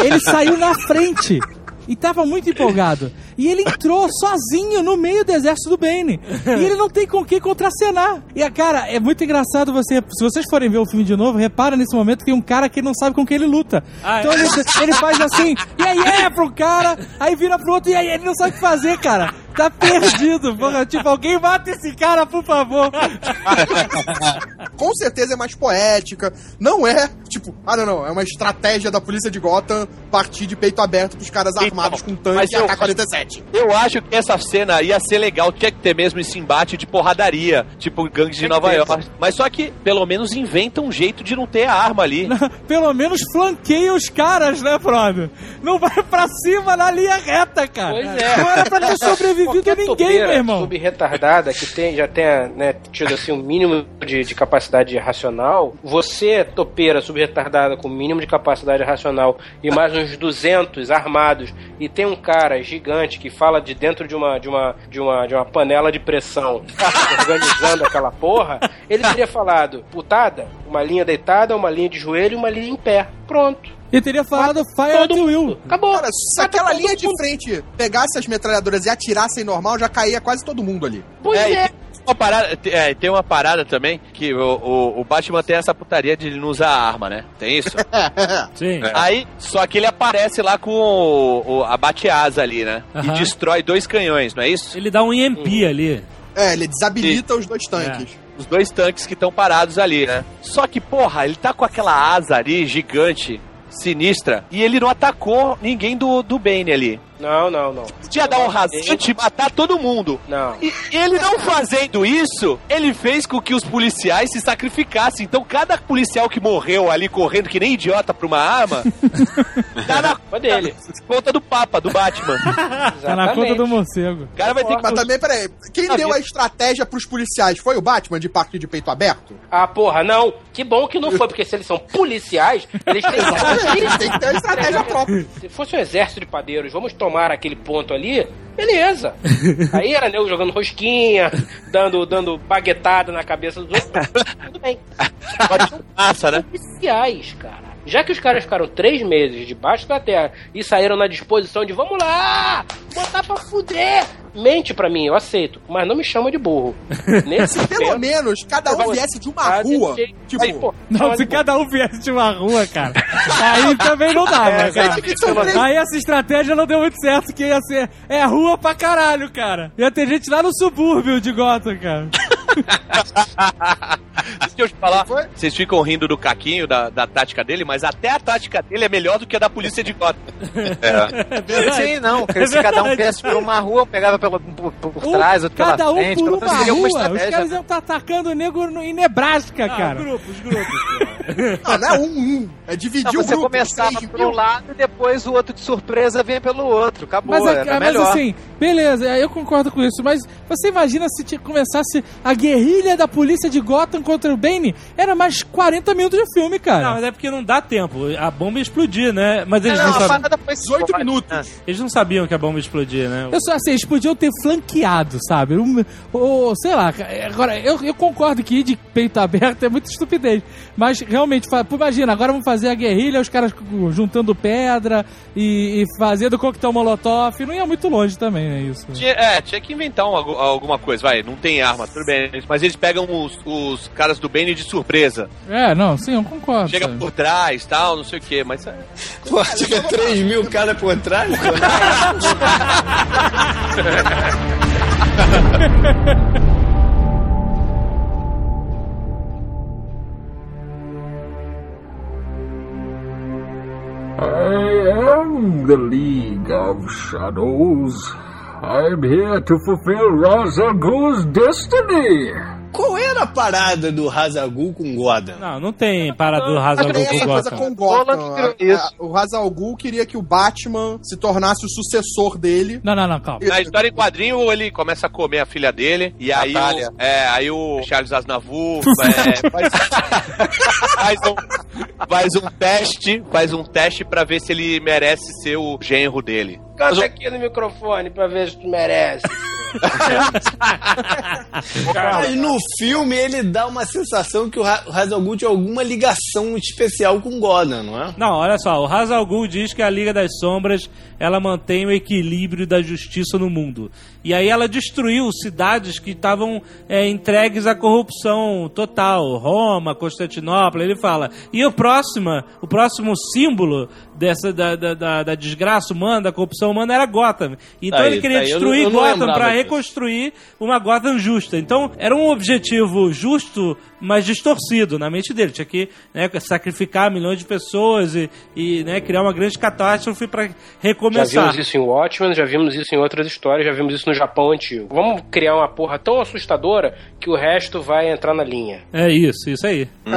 Ele 0.04 0.18
saiu 0.20 0.56
na 0.56 0.74
frente. 0.74 1.38
E 1.86 1.96
tava 1.96 2.24
muito 2.24 2.48
empolgado. 2.48 3.10
E 3.36 3.48
ele 3.48 3.62
entrou 3.62 4.08
sozinho 4.12 4.82
no 4.82 4.96
meio 4.96 5.24
do 5.24 5.32
exército 5.32 5.70
do 5.70 5.76
Bane. 5.76 6.20
E 6.46 6.64
ele 6.64 6.76
não 6.76 6.88
tem 6.88 7.06
com 7.06 7.24
quem 7.24 7.40
contracenar. 7.40 8.22
E, 8.34 8.48
cara, 8.50 8.88
é 8.88 8.98
muito 9.00 9.22
engraçado 9.24 9.72
você. 9.72 10.02
Se 10.10 10.24
vocês 10.24 10.46
forem 10.48 10.70
ver 10.70 10.78
o 10.78 10.86
filme 10.86 11.04
de 11.04 11.16
novo, 11.16 11.38
repara 11.38 11.76
nesse 11.76 11.94
momento 11.94 12.20
que 12.20 12.26
tem 12.26 12.34
um 12.34 12.42
cara 12.42 12.68
que 12.68 12.82
não 12.82 12.94
sabe 12.94 13.14
com 13.14 13.26
quem 13.26 13.36
ele 13.36 13.46
luta. 13.46 13.82
Ah, 14.02 14.20
então 14.20 14.32
é. 14.32 14.36
ele, 14.36 14.48
ele, 14.82 14.92
faz 14.94 15.20
assim, 15.20 15.54
e 15.78 15.82
aí 15.82 15.98
é 15.98 16.30
pro 16.30 16.52
cara, 16.52 16.98
aí 17.18 17.34
vira 17.36 17.58
pro 17.58 17.74
outro, 17.74 17.90
e 17.90 17.94
aí 17.94 18.06
ele 18.08 18.24
não 18.24 18.34
sabe 18.34 18.50
o 18.50 18.54
que 18.54 18.60
fazer, 18.60 18.98
cara. 18.98 19.32
Tá 19.56 19.70
perdido, 19.70 20.56
porra. 20.56 20.86
Tipo, 20.86 21.08
alguém 21.08 21.38
mata 21.38 21.70
esse 21.70 21.94
cara, 21.94 22.24
por 22.26 22.42
favor. 22.42 22.90
Com 24.76 24.94
certeza 24.94 25.34
é 25.34 25.36
mais 25.36 25.54
poética. 25.54 26.32
Não 26.58 26.86
é, 26.86 27.08
tipo, 27.28 27.54
ah, 27.66 27.76
não, 27.76 27.86
não. 27.86 28.06
É 28.06 28.10
uma 28.10 28.22
estratégia 28.22 28.90
da 28.90 29.00
polícia 29.00 29.30
de 29.30 29.38
Gotham 29.38 29.86
partir 30.10 30.46
de 30.46 30.56
peito 30.56 30.80
aberto 30.80 31.16
pros 31.16 31.30
caras 31.30 31.52
então, 31.56 31.66
armados 31.66 32.02
com 32.02 32.16
tanque 32.16 32.54
e 32.54 32.56
AK-47. 32.56 33.21
Eu 33.52 33.74
acho 33.74 34.02
que 34.02 34.14
essa 34.14 34.36
cena 34.38 34.82
ia 34.82 34.98
ser 35.00 35.18
legal, 35.18 35.52
tinha 35.52 35.70
que 35.70 35.78
ter 35.78 35.94
mesmo 35.94 36.20
esse 36.20 36.38
embate 36.38 36.76
de 36.76 36.86
porradaria, 36.86 37.66
tipo 37.78 38.08
gangues 38.08 38.36
de 38.36 38.48
Nova 38.48 38.72
York. 38.72 39.06
Mas 39.18 39.34
só 39.34 39.48
que, 39.48 39.72
pelo 39.84 40.04
menos, 40.06 40.32
inventa 40.32 40.80
um 40.80 40.90
jeito 40.90 41.22
de 41.22 41.36
não 41.36 41.46
ter 41.46 41.64
a 41.64 41.74
arma 41.74 42.02
ali. 42.02 42.28
pelo 42.66 42.92
menos 42.92 43.20
flanqueia 43.32 43.94
os 43.94 44.08
caras, 44.08 44.62
né, 44.62 44.78
brother? 44.78 45.30
Não 45.62 45.78
vai 45.78 46.02
pra 46.02 46.26
cima 46.28 46.76
na 46.76 46.90
linha 46.90 47.16
reta, 47.16 47.66
cara. 47.66 47.94
Pois 47.94 48.06
é. 48.06 48.36
Não 48.36 48.50
era 48.50 48.64
pra 48.64 48.80
ter 48.80 48.96
sobrevivido 48.98 49.76
ninguém, 49.76 50.18
meu 50.18 50.32
irmão. 50.32 50.68
retardada 50.70 51.52
que 51.52 51.66
tem, 51.66 51.94
já 51.94 52.08
tem, 52.08 52.24
né, 52.56 52.74
tido 52.90 53.14
assim, 53.14 53.32
o 53.32 53.36
um 53.36 53.42
mínimo 53.42 53.84
de, 54.04 54.24
de 54.24 54.34
capacidade 54.34 54.96
racional, 54.98 55.74
você, 55.82 56.44
topeira 56.44 57.00
subretardada 57.00 57.76
com 57.76 57.88
o 57.88 57.90
mínimo 57.90 58.20
de 58.20 58.26
capacidade 58.26 58.82
racional 58.82 59.38
e 59.62 59.70
mais 59.70 59.94
uns 59.94 60.16
200 60.16 60.90
armados 60.90 61.52
e 61.78 61.88
tem 61.88 62.06
um 62.06 62.16
cara 62.16 62.62
gigante 62.62 63.11
que 63.18 63.30
fala 63.30 63.60
de 63.60 63.74
dentro 63.74 64.06
de 64.06 64.14
uma, 64.14 64.38
de 64.38 64.48
uma, 64.48 64.74
de 64.90 65.00
uma, 65.00 65.26
de 65.26 65.34
uma 65.34 65.44
panela 65.44 65.90
de 65.90 65.98
pressão 65.98 66.62
organizando 67.18 67.84
aquela 67.84 68.10
porra, 68.10 68.60
ele 68.88 69.02
teria 69.02 69.26
falado 69.26 69.84
putada, 69.90 70.48
uma 70.66 70.82
linha 70.82 71.04
deitada, 71.04 71.56
uma 71.56 71.70
linha 71.70 71.88
de 71.88 71.98
joelho 71.98 72.34
e 72.34 72.36
uma 72.36 72.50
linha 72.50 72.68
em 72.68 72.76
pé. 72.76 73.08
Pronto. 73.26 73.82
E 73.92 74.00
teria 74.00 74.24
falado 74.24 74.62
Fire 74.74 74.96
at 74.96 75.10
Will. 75.10 75.58
Acabou. 75.66 75.92
Cara, 75.92 76.08
se 76.10 76.40
aquela 76.40 76.72
linha 76.72 76.96
de 76.96 77.06
frente 77.14 77.62
pegasse 77.76 78.18
as 78.18 78.26
metralhadoras 78.26 78.86
e 78.86 78.90
atirassem 78.90 79.44
normal, 79.44 79.78
já 79.78 79.88
caía 79.88 80.18
quase 80.18 80.42
todo 80.42 80.62
mundo 80.62 80.86
ali. 80.86 81.04
Pois 81.22 81.38
É, 81.38 81.50
e 81.50 81.54
é. 81.54 81.70
Tem 82.04 82.08
uma 82.08 82.14
parada, 82.14 82.58
é, 82.64 82.94
tem 82.94 83.10
uma 83.10 83.22
parada 83.22 83.64
também 83.64 84.00
que 84.12 84.32
o, 84.34 84.40
o, 84.40 85.00
o 85.00 85.04
Batman 85.04 85.42
tem 85.42 85.56
essa 85.56 85.74
putaria 85.74 86.16
de 86.16 86.26
ele 86.26 86.40
não 86.40 86.48
usar 86.48 86.68
arma, 86.68 87.08
né? 87.08 87.24
Tem 87.38 87.58
isso? 87.58 87.70
Sim. 88.54 88.80
Aí, 88.94 89.26
só 89.38 89.66
que 89.66 89.78
ele 89.78 89.86
aparece 89.86 90.42
lá 90.42 90.58
com 90.58 90.70
o, 90.70 91.58
o- 91.58 91.64
a 91.64 91.76
bate-asa 91.76 92.42
ali, 92.42 92.64
né? 92.64 92.82
Aham. 92.94 93.14
E 93.14 93.18
destrói 93.18 93.62
dois 93.62 93.86
canhões, 93.86 94.34
não 94.34 94.42
é 94.42 94.48
isso? 94.48 94.76
Ele 94.76 94.90
dá 94.90 95.02
um 95.02 95.12
EMP 95.12 95.64
ali. 95.64 96.04
É, 96.34 96.52
ele 96.54 96.66
desabilita 96.66 97.34
os 97.34 97.46
dois 97.46 97.62
tanques. 97.64 98.16
Os 98.38 98.46
dois 98.46 98.70
tanques 98.70 99.06
que 99.06 99.12
estão 99.12 99.30
parados 99.30 99.78
ali, 99.78 100.06
né? 100.06 100.24
Só 100.40 100.66
que, 100.66 100.80
porra, 100.80 101.24
ele 101.26 101.36
tá 101.36 101.52
com 101.52 101.64
aquela 101.64 102.14
asa 102.14 102.36
ali 102.36 102.66
gigante, 102.66 103.38
sinistra, 103.68 104.44
e 104.50 104.62
ele 104.62 104.80
não 104.80 104.88
atacou 104.88 105.58
ninguém 105.60 105.96
do, 105.96 106.22
do 106.22 106.38
Bane 106.38 106.72
ali. 106.72 107.00
Não, 107.22 107.50
não, 107.50 107.72
não. 107.72 107.84
Podia 107.84 108.26
dar 108.26 108.40
um 108.40 108.48
rasante 108.48 109.12
e 109.12 109.14
matar 109.14 109.48
todo 109.50 109.78
mundo. 109.78 110.20
Não. 110.26 110.56
E 110.60 110.72
ele 110.92 111.18
não 111.20 111.38
fazendo 111.38 112.04
isso, 112.04 112.58
ele 112.68 112.92
fez 112.92 113.24
com 113.26 113.40
que 113.40 113.54
os 113.54 113.62
policiais 113.62 114.30
se 114.32 114.40
sacrificassem. 114.40 115.24
Então, 115.24 115.44
cada 115.44 115.78
policial 115.78 116.28
que 116.28 116.40
morreu 116.40 116.90
ali 116.90 117.08
correndo 117.08 117.48
que 117.48 117.60
nem 117.60 117.74
idiota 117.74 118.12
pra 118.12 118.26
uma 118.26 118.38
arma, 118.38 118.82
tá 119.86 120.02
na 120.02 120.16
Foi 120.28 120.40
dele. 120.40 120.74
conta 121.06 121.32
do 121.32 121.40
Papa, 121.40 121.80
do 121.80 121.90
Batman. 121.90 122.36
Tá 123.02 123.16
na 123.16 123.34
conta 123.34 123.54
do 123.54 123.66
morcego. 123.66 124.24
O 124.24 124.36
cara 124.36 124.52
vai 124.54 124.64
ter 124.64 124.76
que. 124.76 124.82
Mas 124.82 124.92
também, 124.92 125.18
peraí, 125.18 125.48
quem 125.72 125.88
Ah, 125.90 125.96
deu 125.96 126.12
a 126.12 126.18
estratégia 126.18 126.84
pros 126.86 127.04
policiais? 127.06 127.58
Foi 127.58 127.76
o 127.76 127.80
Batman 127.82 128.18
de 128.18 128.28
partir 128.28 128.58
de 128.58 128.66
peito 128.66 128.90
aberto? 128.90 129.34
Ah, 129.50 129.66
porra, 129.66 130.02
não. 130.02 130.32
Que 130.52 130.64
bom 130.64 130.86
que 130.88 130.98
não 130.98 131.10
foi, 131.12 131.26
porque 131.28 131.44
se 131.44 131.54
eles 131.56 131.66
são 131.66 131.78
policiais, 131.78 132.66
eles 132.86 133.04
têm 133.04 133.12
Eles 133.76 133.96
têm 133.96 134.10
que 134.10 134.18
ter 134.18 134.26
a 134.26 134.32
estratégia 134.34 134.82
própria. 134.84 135.26
Se 135.40 135.48
fosse 135.48 135.76
um 135.76 135.78
exército 135.78 136.20
de 136.20 136.26
padeiros, 136.26 136.72
vamos 136.72 136.92
tomar 136.92 137.11
aquele 137.16 137.56
ponto 137.56 137.92
ali, 137.94 138.26
beleza. 138.56 139.14
Aí 139.72 139.94
era 139.94 140.08
nego 140.08 140.28
jogando 140.28 140.52
rosquinha, 140.52 141.30
dando, 141.70 142.04
dando 142.06 142.38
baguetada 142.38 143.12
na 143.12 143.22
cabeça 143.22 143.62
dos 143.62 143.84
outros, 143.84 144.24
tudo 144.46 144.60
bem. 144.60 144.78
Massa, 145.96 146.30
né? 146.30 146.42
Policiais, 146.42 147.34
cara. 147.38 147.71
Já 147.84 148.04
que 148.04 148.12
os 148.12 148.20
caras 148.20 148.44
ficaram 148.44 148.66
três 148.68 149.02
meses 149.02 149.46
debaixo 149.46 149.86
da 149.88 149.98
terra 149.98 150.32
e 150.54 150.62
saíram 150.62 150.96
na 150.96 151.06
disposição 151.06 151.64
de 151.64 151.72
vamos 151.72 151.98
lá, 152.00 152.64
botar 152.94 153.22
pra 153.24 153.36
fuder. 153.36 154.04
Mente 154.34 154.72
pra 154.72 154.88
mim, 154.88 155.04
eu 155.04 155.14
aceito, 155.14 155.60
mas 155.68 155.86
não 155.86 155.94
me 155.94 156.02
chama 156.02 156.30
de 156.30 156.38
burro. 156.38 156.74
Nesse 157.26 157.58
Se 157.60 157.68
pelo 157.68 157.84
tempo, 157.84 157.98
menos 157.98 158.42
cada 158.48 158.72
um 158.72 158.90
viesse 158.90 159.18
de 159.18 159.28
uma 159.28 159.60
rua, 159.60 159.94
tipo, 160.26 160.42
Aí, 160.42 160.54
pô, 160.54 160.74
Não, 160.88 161.14
se 161.14 161.26
cada 161.26 161.58
um 161.58 161.68
viesse 161.68 162.00
de 162.00 162.10
uma 162.10 162.30
rua, 162.30 162.66
cara. 162.66 162.94
Aí 163.42 163.76
também 163.76 164.14
não 164.14 164.24
dava, 164.24 164.50
É, 164.50 164.72
cara. 164.72 164.96
Aí 165.62 165.76
essa 165.76 165.96
estratégia 165.98 166.56
não 166.56 166.66
deu 166.66 166.78
muito 166.80 166.98
certo, 166.98 167.34
que 167.34 167.44
ia 167.44 167.60
ser. 167.60 167.90
É 168.08 168.24
rua 168.24 168.56
pra 168.56 168.74
caralho, 168.74 169.30
cara. 169.30 169.70
Ia 169.76 169.90
ter 169.90 170.08
gente 170.08 170.30
lá 170.30 170.42
no 170.42 170.50
subúrbio 170.56 171.20
de 171.20 171.30
Gotham, 171.30 171.76
cara. 171.76 172.08
Deixa 174.40 174.54
eu 174.58 174.68
te 174.68 174.74
falar, 174.74 175.04
vocês 175.34 175.54
ficam 175.54 175.80
rindo 175.82 176.06
do 176.06 176.16
caquinho, 176.16 176.66
da, 176.66 176.90
da 176.90 177.06
tática 177.06 177.42
dele, 177.44 177.64
mas 177.64 177.82
até 177.84 178.10
a 178.10 178.20
tática 178.20 178.62
dele 178.62 178.84
é 178.84 178.88
melhor 178.88 179.18
do 179.18 179.26
que 179.26 179.36
a 179.36 179.38
da 179.38 179.48
polícia 179.50 179.82
de 179.82 179.92
Gotham. 179.92 180.20
É. 180.82 181.72
Sim, 181.72 182.00
não. 182.00 182.26
É 182.34 182.46
se 182.46 182.62
cada 182.62 182.82
um 182.82 182.94
viesse 182.96 183.22
por 183.22 183.34
uma 183.36 183.58
rua, 183.60 183.86
pegava 183.86 184.18
pelo, 184.18 184.38
por, 184.38 184.72
por 184.72 185.06
Um- 185.06 185.12
trás, 185.12 185.42
outro 185.44 185.58
cada 185.58 185.76
pela 185.76 185.92
um 185.92 185.96
frente. 185.96 186.18
por 186.18 186.38
pelo 186.38 186.38
uma 186.52 186.64
rua. 186.64 187.10
Os 187.12 187.22
caras 187.30 187.50
iam 187.50 187.60
estar 187.62 187.76
atacando 187.78 188.30
o 188.30 188.34
nego 188.34 188.66
no- 188.66 188.82
em 188.82 188.92
Nebraska, 188.92 189.64
Ah, 189.64 189.68
cara. 189.76 189.94
grupos, 190.00 190.38
grupos. 190.40 190.66
Não, 191.64 191.78
não 191.78 191.88
é 191.88 191.98
um, 191.98 192.04
um. 192.04 192.48
É 192.66 192.76
dividir 192.76 193.12
Não, 193.12 193.20
o 193.20 193.24
você 193.24 193.30
grupo. 193.34 193.42
começava 193.50 193.90
três 193.92 194.10
por 194.10 194.20
um 194.20 194.30
lado 194.30 194.64
e 194.70 194.74
depois 194.74 195.26
o 195.26 195.32
outro 195.32 195.54
de 195.54 195.60
surpresa 195.60 196.22
vem 196.22 196.40
pelo 196.40 196.64
outro. 196.64 197.04
Acabou, 197.04 197.38
Mas, 197.38 197.46
a- 197.46 197.60
era 197.60 197.80
mas 197.80 197.92
melhor. 197.92 198.08
assim, 198.10 198.34
beleza, 198.58 199.06
eu 199.18 199.28
concordo 199.28 199.70
com 199.70 199.82
isso, 199.82 200.02
mas 200.02 200.20
você 200.48 200.68
imagina 200.68 201.06
se 201.08 201.24
te- 201.24 201.38
começasse 201.38 202.02
a 202.24 202.34
guerrilha 202.34 202.96
da 202.96 203.06
polícia 203.08 203.48
de 203.50 203.60
Gotham 203.60 204.02
contra 204.02 204.32
o 204.32 204.36
Bane? 204.36 204.74
Era 204.96 205.14
mais 205.14 205.42
40 205.42 205.94
minutos 205.94 206.18
de 206.18 206.24
filme, 206.34 206.58
cara. 206.58 206.82
Não, 206.84 206.94
mas 206.94 207.04
é 207.04 207.10
porque 207.10 207.30
não 207.30 207.42
dá 207.42 207.60
tempo. 207.60 207.98
A 208.18 208.30
bomba 208.30 208.58
ia 208.58 208.62
explodir, 208.62 209.12
né? 209.12 209.44
Mas 209.46 209.64
eles 209.64 209.78
não, 209.78 209.84
não, 209.86 209.90
a 209.90 210.00
sabiam. 210.00 210.20
parada 210.20 210.38
foi 210.44 210.54
18 210.54 210.98
minutos. 210.98 211.50
Eles 211.66 211.80
não 211.80 211.88
sabiam 211.88 212.26
que 212.26 212.34
a 212.34 212.38
bomba 212.38 212.54
ia 212.58 212.60
explodir, 212.60 213.08
né? 213.08 213.28
Eu 213.32 213.40
só 213.40 213.52
assim, 213.54 213.70
eles 213.70 213.84
podiam 213.84 214.14
ter 214.14 214.30
flanqueado, 214.42 215.18
sabe? 215.26 215.56
Um, 215.56 215.84
ou, 216.12 216.54
sei 216.56 216.74
lá, 216.74 216.92
agora, 217.26 217.58
eu, 217.58 217.78
eu 217.82 217.94
concordo 217.94 218.42
que 218.42 218.56
ir 218.56 218.62
de 218.62 218.76
peito 218.76 219.18
aberto 219.20 219.62
é 219.64 219.68
muita 219.68 219.90
estupidez. 219.90 220.42
Mas 220.76 221.00
realmente, 221.12 221.46
imagina, 221.72 222.12
agora 222.12 222.32
vamos 222.32 222.44
fazer 222.44 222.68
a 222.68 222.74
guerrilha, 222.74 223.20
os 223.20 223.28
caras 223.28 223.52
juntando 223.90 224.34
pedra 224.34 225.04
e, 225.36 225.82
e 225.82 225.86
fazendo 225.98 226.38
coquetel 226.38 226.72
molotov. 226.72 227.38
Não 227.46 227.54
ia 227.54 227.64
muito 227.66 227.88
longe 227.88 228.18
também, 228.18 228.48
né? 228.48 228.60
Isso. 228.62 228.86
Tinha, 228.92 229.10
é, 229.12 229.40
tinha 229.40 229.60
que 229.60 229.72
inventar 229.72 230.06
um- 230.08 230.16
algu- 230.16 230.32
alguma 230.38 230.78
coisa, 230.78 231.02
vai, 231.02 231.22
não 231.22 231.36
tem 231.36 231.62
arma, 231.62 231.86
tudo 231.86 232.04
bem. 232.04 232.30
Mas 232.48 232.62
eles 232.62 232.74
pegam 232.74 233.06
os, 233.24 233.38
os 233.44 233.88
caras 233.94 234.18
do 234.18 234.28
Bane 234.28 234.54
de 234.54 234.64
surpresa. 234.64 235.28
É, 235.48 235.74
não, 235.74 235.96
sim, 235.96 236.14
eu 236.14 236.24
concordo. 236.24 236.70
Chega 236.70 236.86
sabe? 236.86 236.98
por 236.98 237.10
trás, 237.12 237.64
tal, 237.66 237.96
não 237.96 238.04
sei 238.04 238.18
o 238.18 238.22
que, 238.22 238.42
mas... 238.42 238.66
é- 238.66 238.74
Pô, 239.28 239.44
chega 239.44 239.80
3 239.82 240.20
mil 240.22 240.44
cara 240.46 240.74
por 240.74 240.96
trás. 240.96 241.30
I 254.22 255.20
am 255.20 255.66
the 255.66 255.76
League 255.76 256.50
of 256.52 256.88
Shadows. 256.88 257.96
I'm 258.62 259.02
here 259.02 259.40
to 259.40 259.58
fulfill 259.66 260.10
Ghul's 260.74 261.24
destiny. 261.26 262.61
Qual 262.72 262.96
era 262.98 263.22
a 263.22 263.26
parada 263.26 263.92
do 263.92 264.08
Hazagul 264.10 264.72
com 264.72 264.94
Gotham? 264.94 265.36
Não, 265.38 265.60
não 265.60 265.72
tem 265.72 266.14
parada 266.16 266.46
do 266.46 266.58
essa 266.58 267.22
com 267.22 267.26
Gotham. 267.26 267.58
com 267.58 267.74
Gotham. 267.74 268.34
A- 268.36 269.36
a- 269.36 269.40
O 269.42 269.50
Ghul 269.50 269.76
queria 269.76 270.06
que 270.06 270.16
o 270.16 270.22
Batman 270.22 270.98
se 271.02 271.16
tornasse 271.16 271.64
o 271.64 271.68
sucessor 271.68 272.38
dele. 272.38 272.80
Não, 272.82 272.94
não, 272.94 273.06
não, 273.06 273.20
calma. 273.20 273.40
Na 273.46 273.60
história 273.60 273.88
em 273.88 273.92
quadrinho, 273.92 274.50
ele 274.52 274.70
começa 274.70 275.06
a 275.06 275.10
comer 275.10 275.40
a 275.40 275.46
filha 275.46 275.72
dele, 275.72 276.14
e 276.18 276.32
aí 276.32 276.52
Natália. 276.52 276.88
o, 276.90 277.02
é, 277.02 277.28
aí 277.28 277.50
o 277.50 277.82
Charles 277.84 278.12
Aznavour 278.12 278.80
é, 279.02 279.50
faz, 279.50 279.68
faz 280.94 281.18
um, 281.26 282.06
faz 282.08 282.28
um 282.36 282.46
teste, 282.58 283.22
faz 283.30 283.52
um 283.52 283.64
teste 283.64 284.04
pra 284.04 284.24
ver 284.24 284.40
se 284.40 284.52
ele 284.52 284.80
merece 284.80 285.30
ser 285.42 285.56
o 285.56 285.78
genro 285.80 286.22
dele. 286.22 286.60
Canta 286.76 287.04
aqui 287.04 287.28
no 287.30 287.38
microfone 287.38 288.10
pra 288.10 288.26
ver 288.26 288.50
se 288.50 288.58
tu 288.58 288.68
merece. 288.68 289.26
Mas 291.94 292.34
no 292.36 292.56
filme 292.78 293.16
ele 293.16 293.42
dá 293.42 293.66
uma 293.66 293.84
sensação 293.84 294.50
que 294.50 294.58
o 294.58 294.64
Hazagul 294.64 295.36
tinha 295.36 295.50
alguma 295.50 295.82
ligação 295.82 296.56
especial 296.56 297.20
com 297.20 297.38
Gotham, 297.40 297.82
não 297.82 298.02
é? 298.02 298.14
Não, 298.16 298.32
olha 298.34 298.58
só, 298.58 298.80
o 298.82 298.86
Hazal 298.86 299.24
Ghul 299.26 299.46
diz 299.46 299.72
que 299.72 299.82
a 299.82 299.90
Liga 299.90 300.12
das 300.12 300.30
Sombras 300.38 300.88
ela 301.18 301.38
mantém 301.38 301.86
o 301.86 301.90
equilíbrio 301.90 302.66
da 302.66 302.82
justiça 302.82 303.38
no 303.38 303.48
mundo. 303.48 303.90
E 304.24 304.34
aí 304.34 304.48
ela 304.48 304.68
destruiu 304.68 305.30
cidades 305.32 305.98
que 305.98 306.10
estavam 306.10 306.60
é, 306.88 307.08
entregues 307.08 307.66
à 307.66 307.74
corrupção 307.74 308.68
total, 308.74 309.36
Roma, 309.38 309.94
Constantinopla. 309.94 310.82
Ele 310.82 310.96
fala. 310.96 311.30
E 311.52 311.64
o 311.64 311.72
próximo, 311.72 312.42
o 312.60 312.66
próximo 312.66 313.14
símbolo 313.32 313.88
dessa 314.14 314.52
da, 314.52 314.76
da, 314.76 315.22
da- 315.22 315.34
desgraça 315.34 315.92
humana, 315.92 316.22
da 316.22 316.32
corrupção 316.32 316.70
humana 316.70 316.94
era 316.94 317.06
Gotham. 317.06 317.56
Então 317.80 318.00
Aí, 318.00 318.12
ele 318.12 318.20
queria 318.20 318.40
aí, 318.40 318.50
eu 318.50 318.58
destruir 318.58 318.82
eu 318.84 318.90
não 318.90 319.00
Gotham 319.00 319.26
para 319.32 319.48
reconstruir 319.48 320.32
uma 320.60 320.78
Gotham 320.78 321.18
justa. 321.18 321.56
Então 321.58 321.90
era 321.96 322.14
um 322.14 322.28
objetivo 322.28 323.12
justo, 323.12 323.76
mas 324.02 324.26
distorcido 324.26 324.98
na 324.98 325.08
mente 325.08 325.32
dele. 325.32 325.52
Tinha 325.52 325.64
que 325.64 325.88
né, 326.12 326.28
sacrificar 326.40 327.10
milhões 327.10 327.38
de 327.38 327.44
pessoas 327.44 328.16
e, 328.16 328.28
e, 328.56 328.82
né, 328.82 329.00
criar 329.00 329.22
uma 329.22 329.32
grande 329.32 329.56
catástrofe 329.56 330.26
para 330.26 330.48
Já 330.48 330.54
recomeçar. 330.80 331.44
vimos 331.44 331.58
isso 331.66 331.76
em 331.76 331.80
Watchmen, 331.80 332.34
já 332.34 332.44
vimos 332.44 332.74
isso 332.74 332.92
em 332.94 332.98
outras 332.98 333.26
histórias, 333.28 333.64
já 333.64 333.72
vimos 333.72 333.94
isso 333.94 334.08
no 334.08 334.14
Japão 334.14 334.50
antigo. 334.50 334.88
Vamos 334.92 335.22
criar 335.30 335.54
uma 335.54 335.68
porra 335.68 335.98
tão 335.98 336.20
assustadora 336.20 336.98
que 337.20 337.30
o 337.30 337.36
resto 337.36 337.80
vai 337.80 338.10
entrar 338.10 338.34
na 338.34 338.42
linha. 338.42 338.82
É 338.92 339.08
isso, 339.08 339.48
isso 339.48 339.66
aí. 339.66 339.88
Hum, 340.04 340.10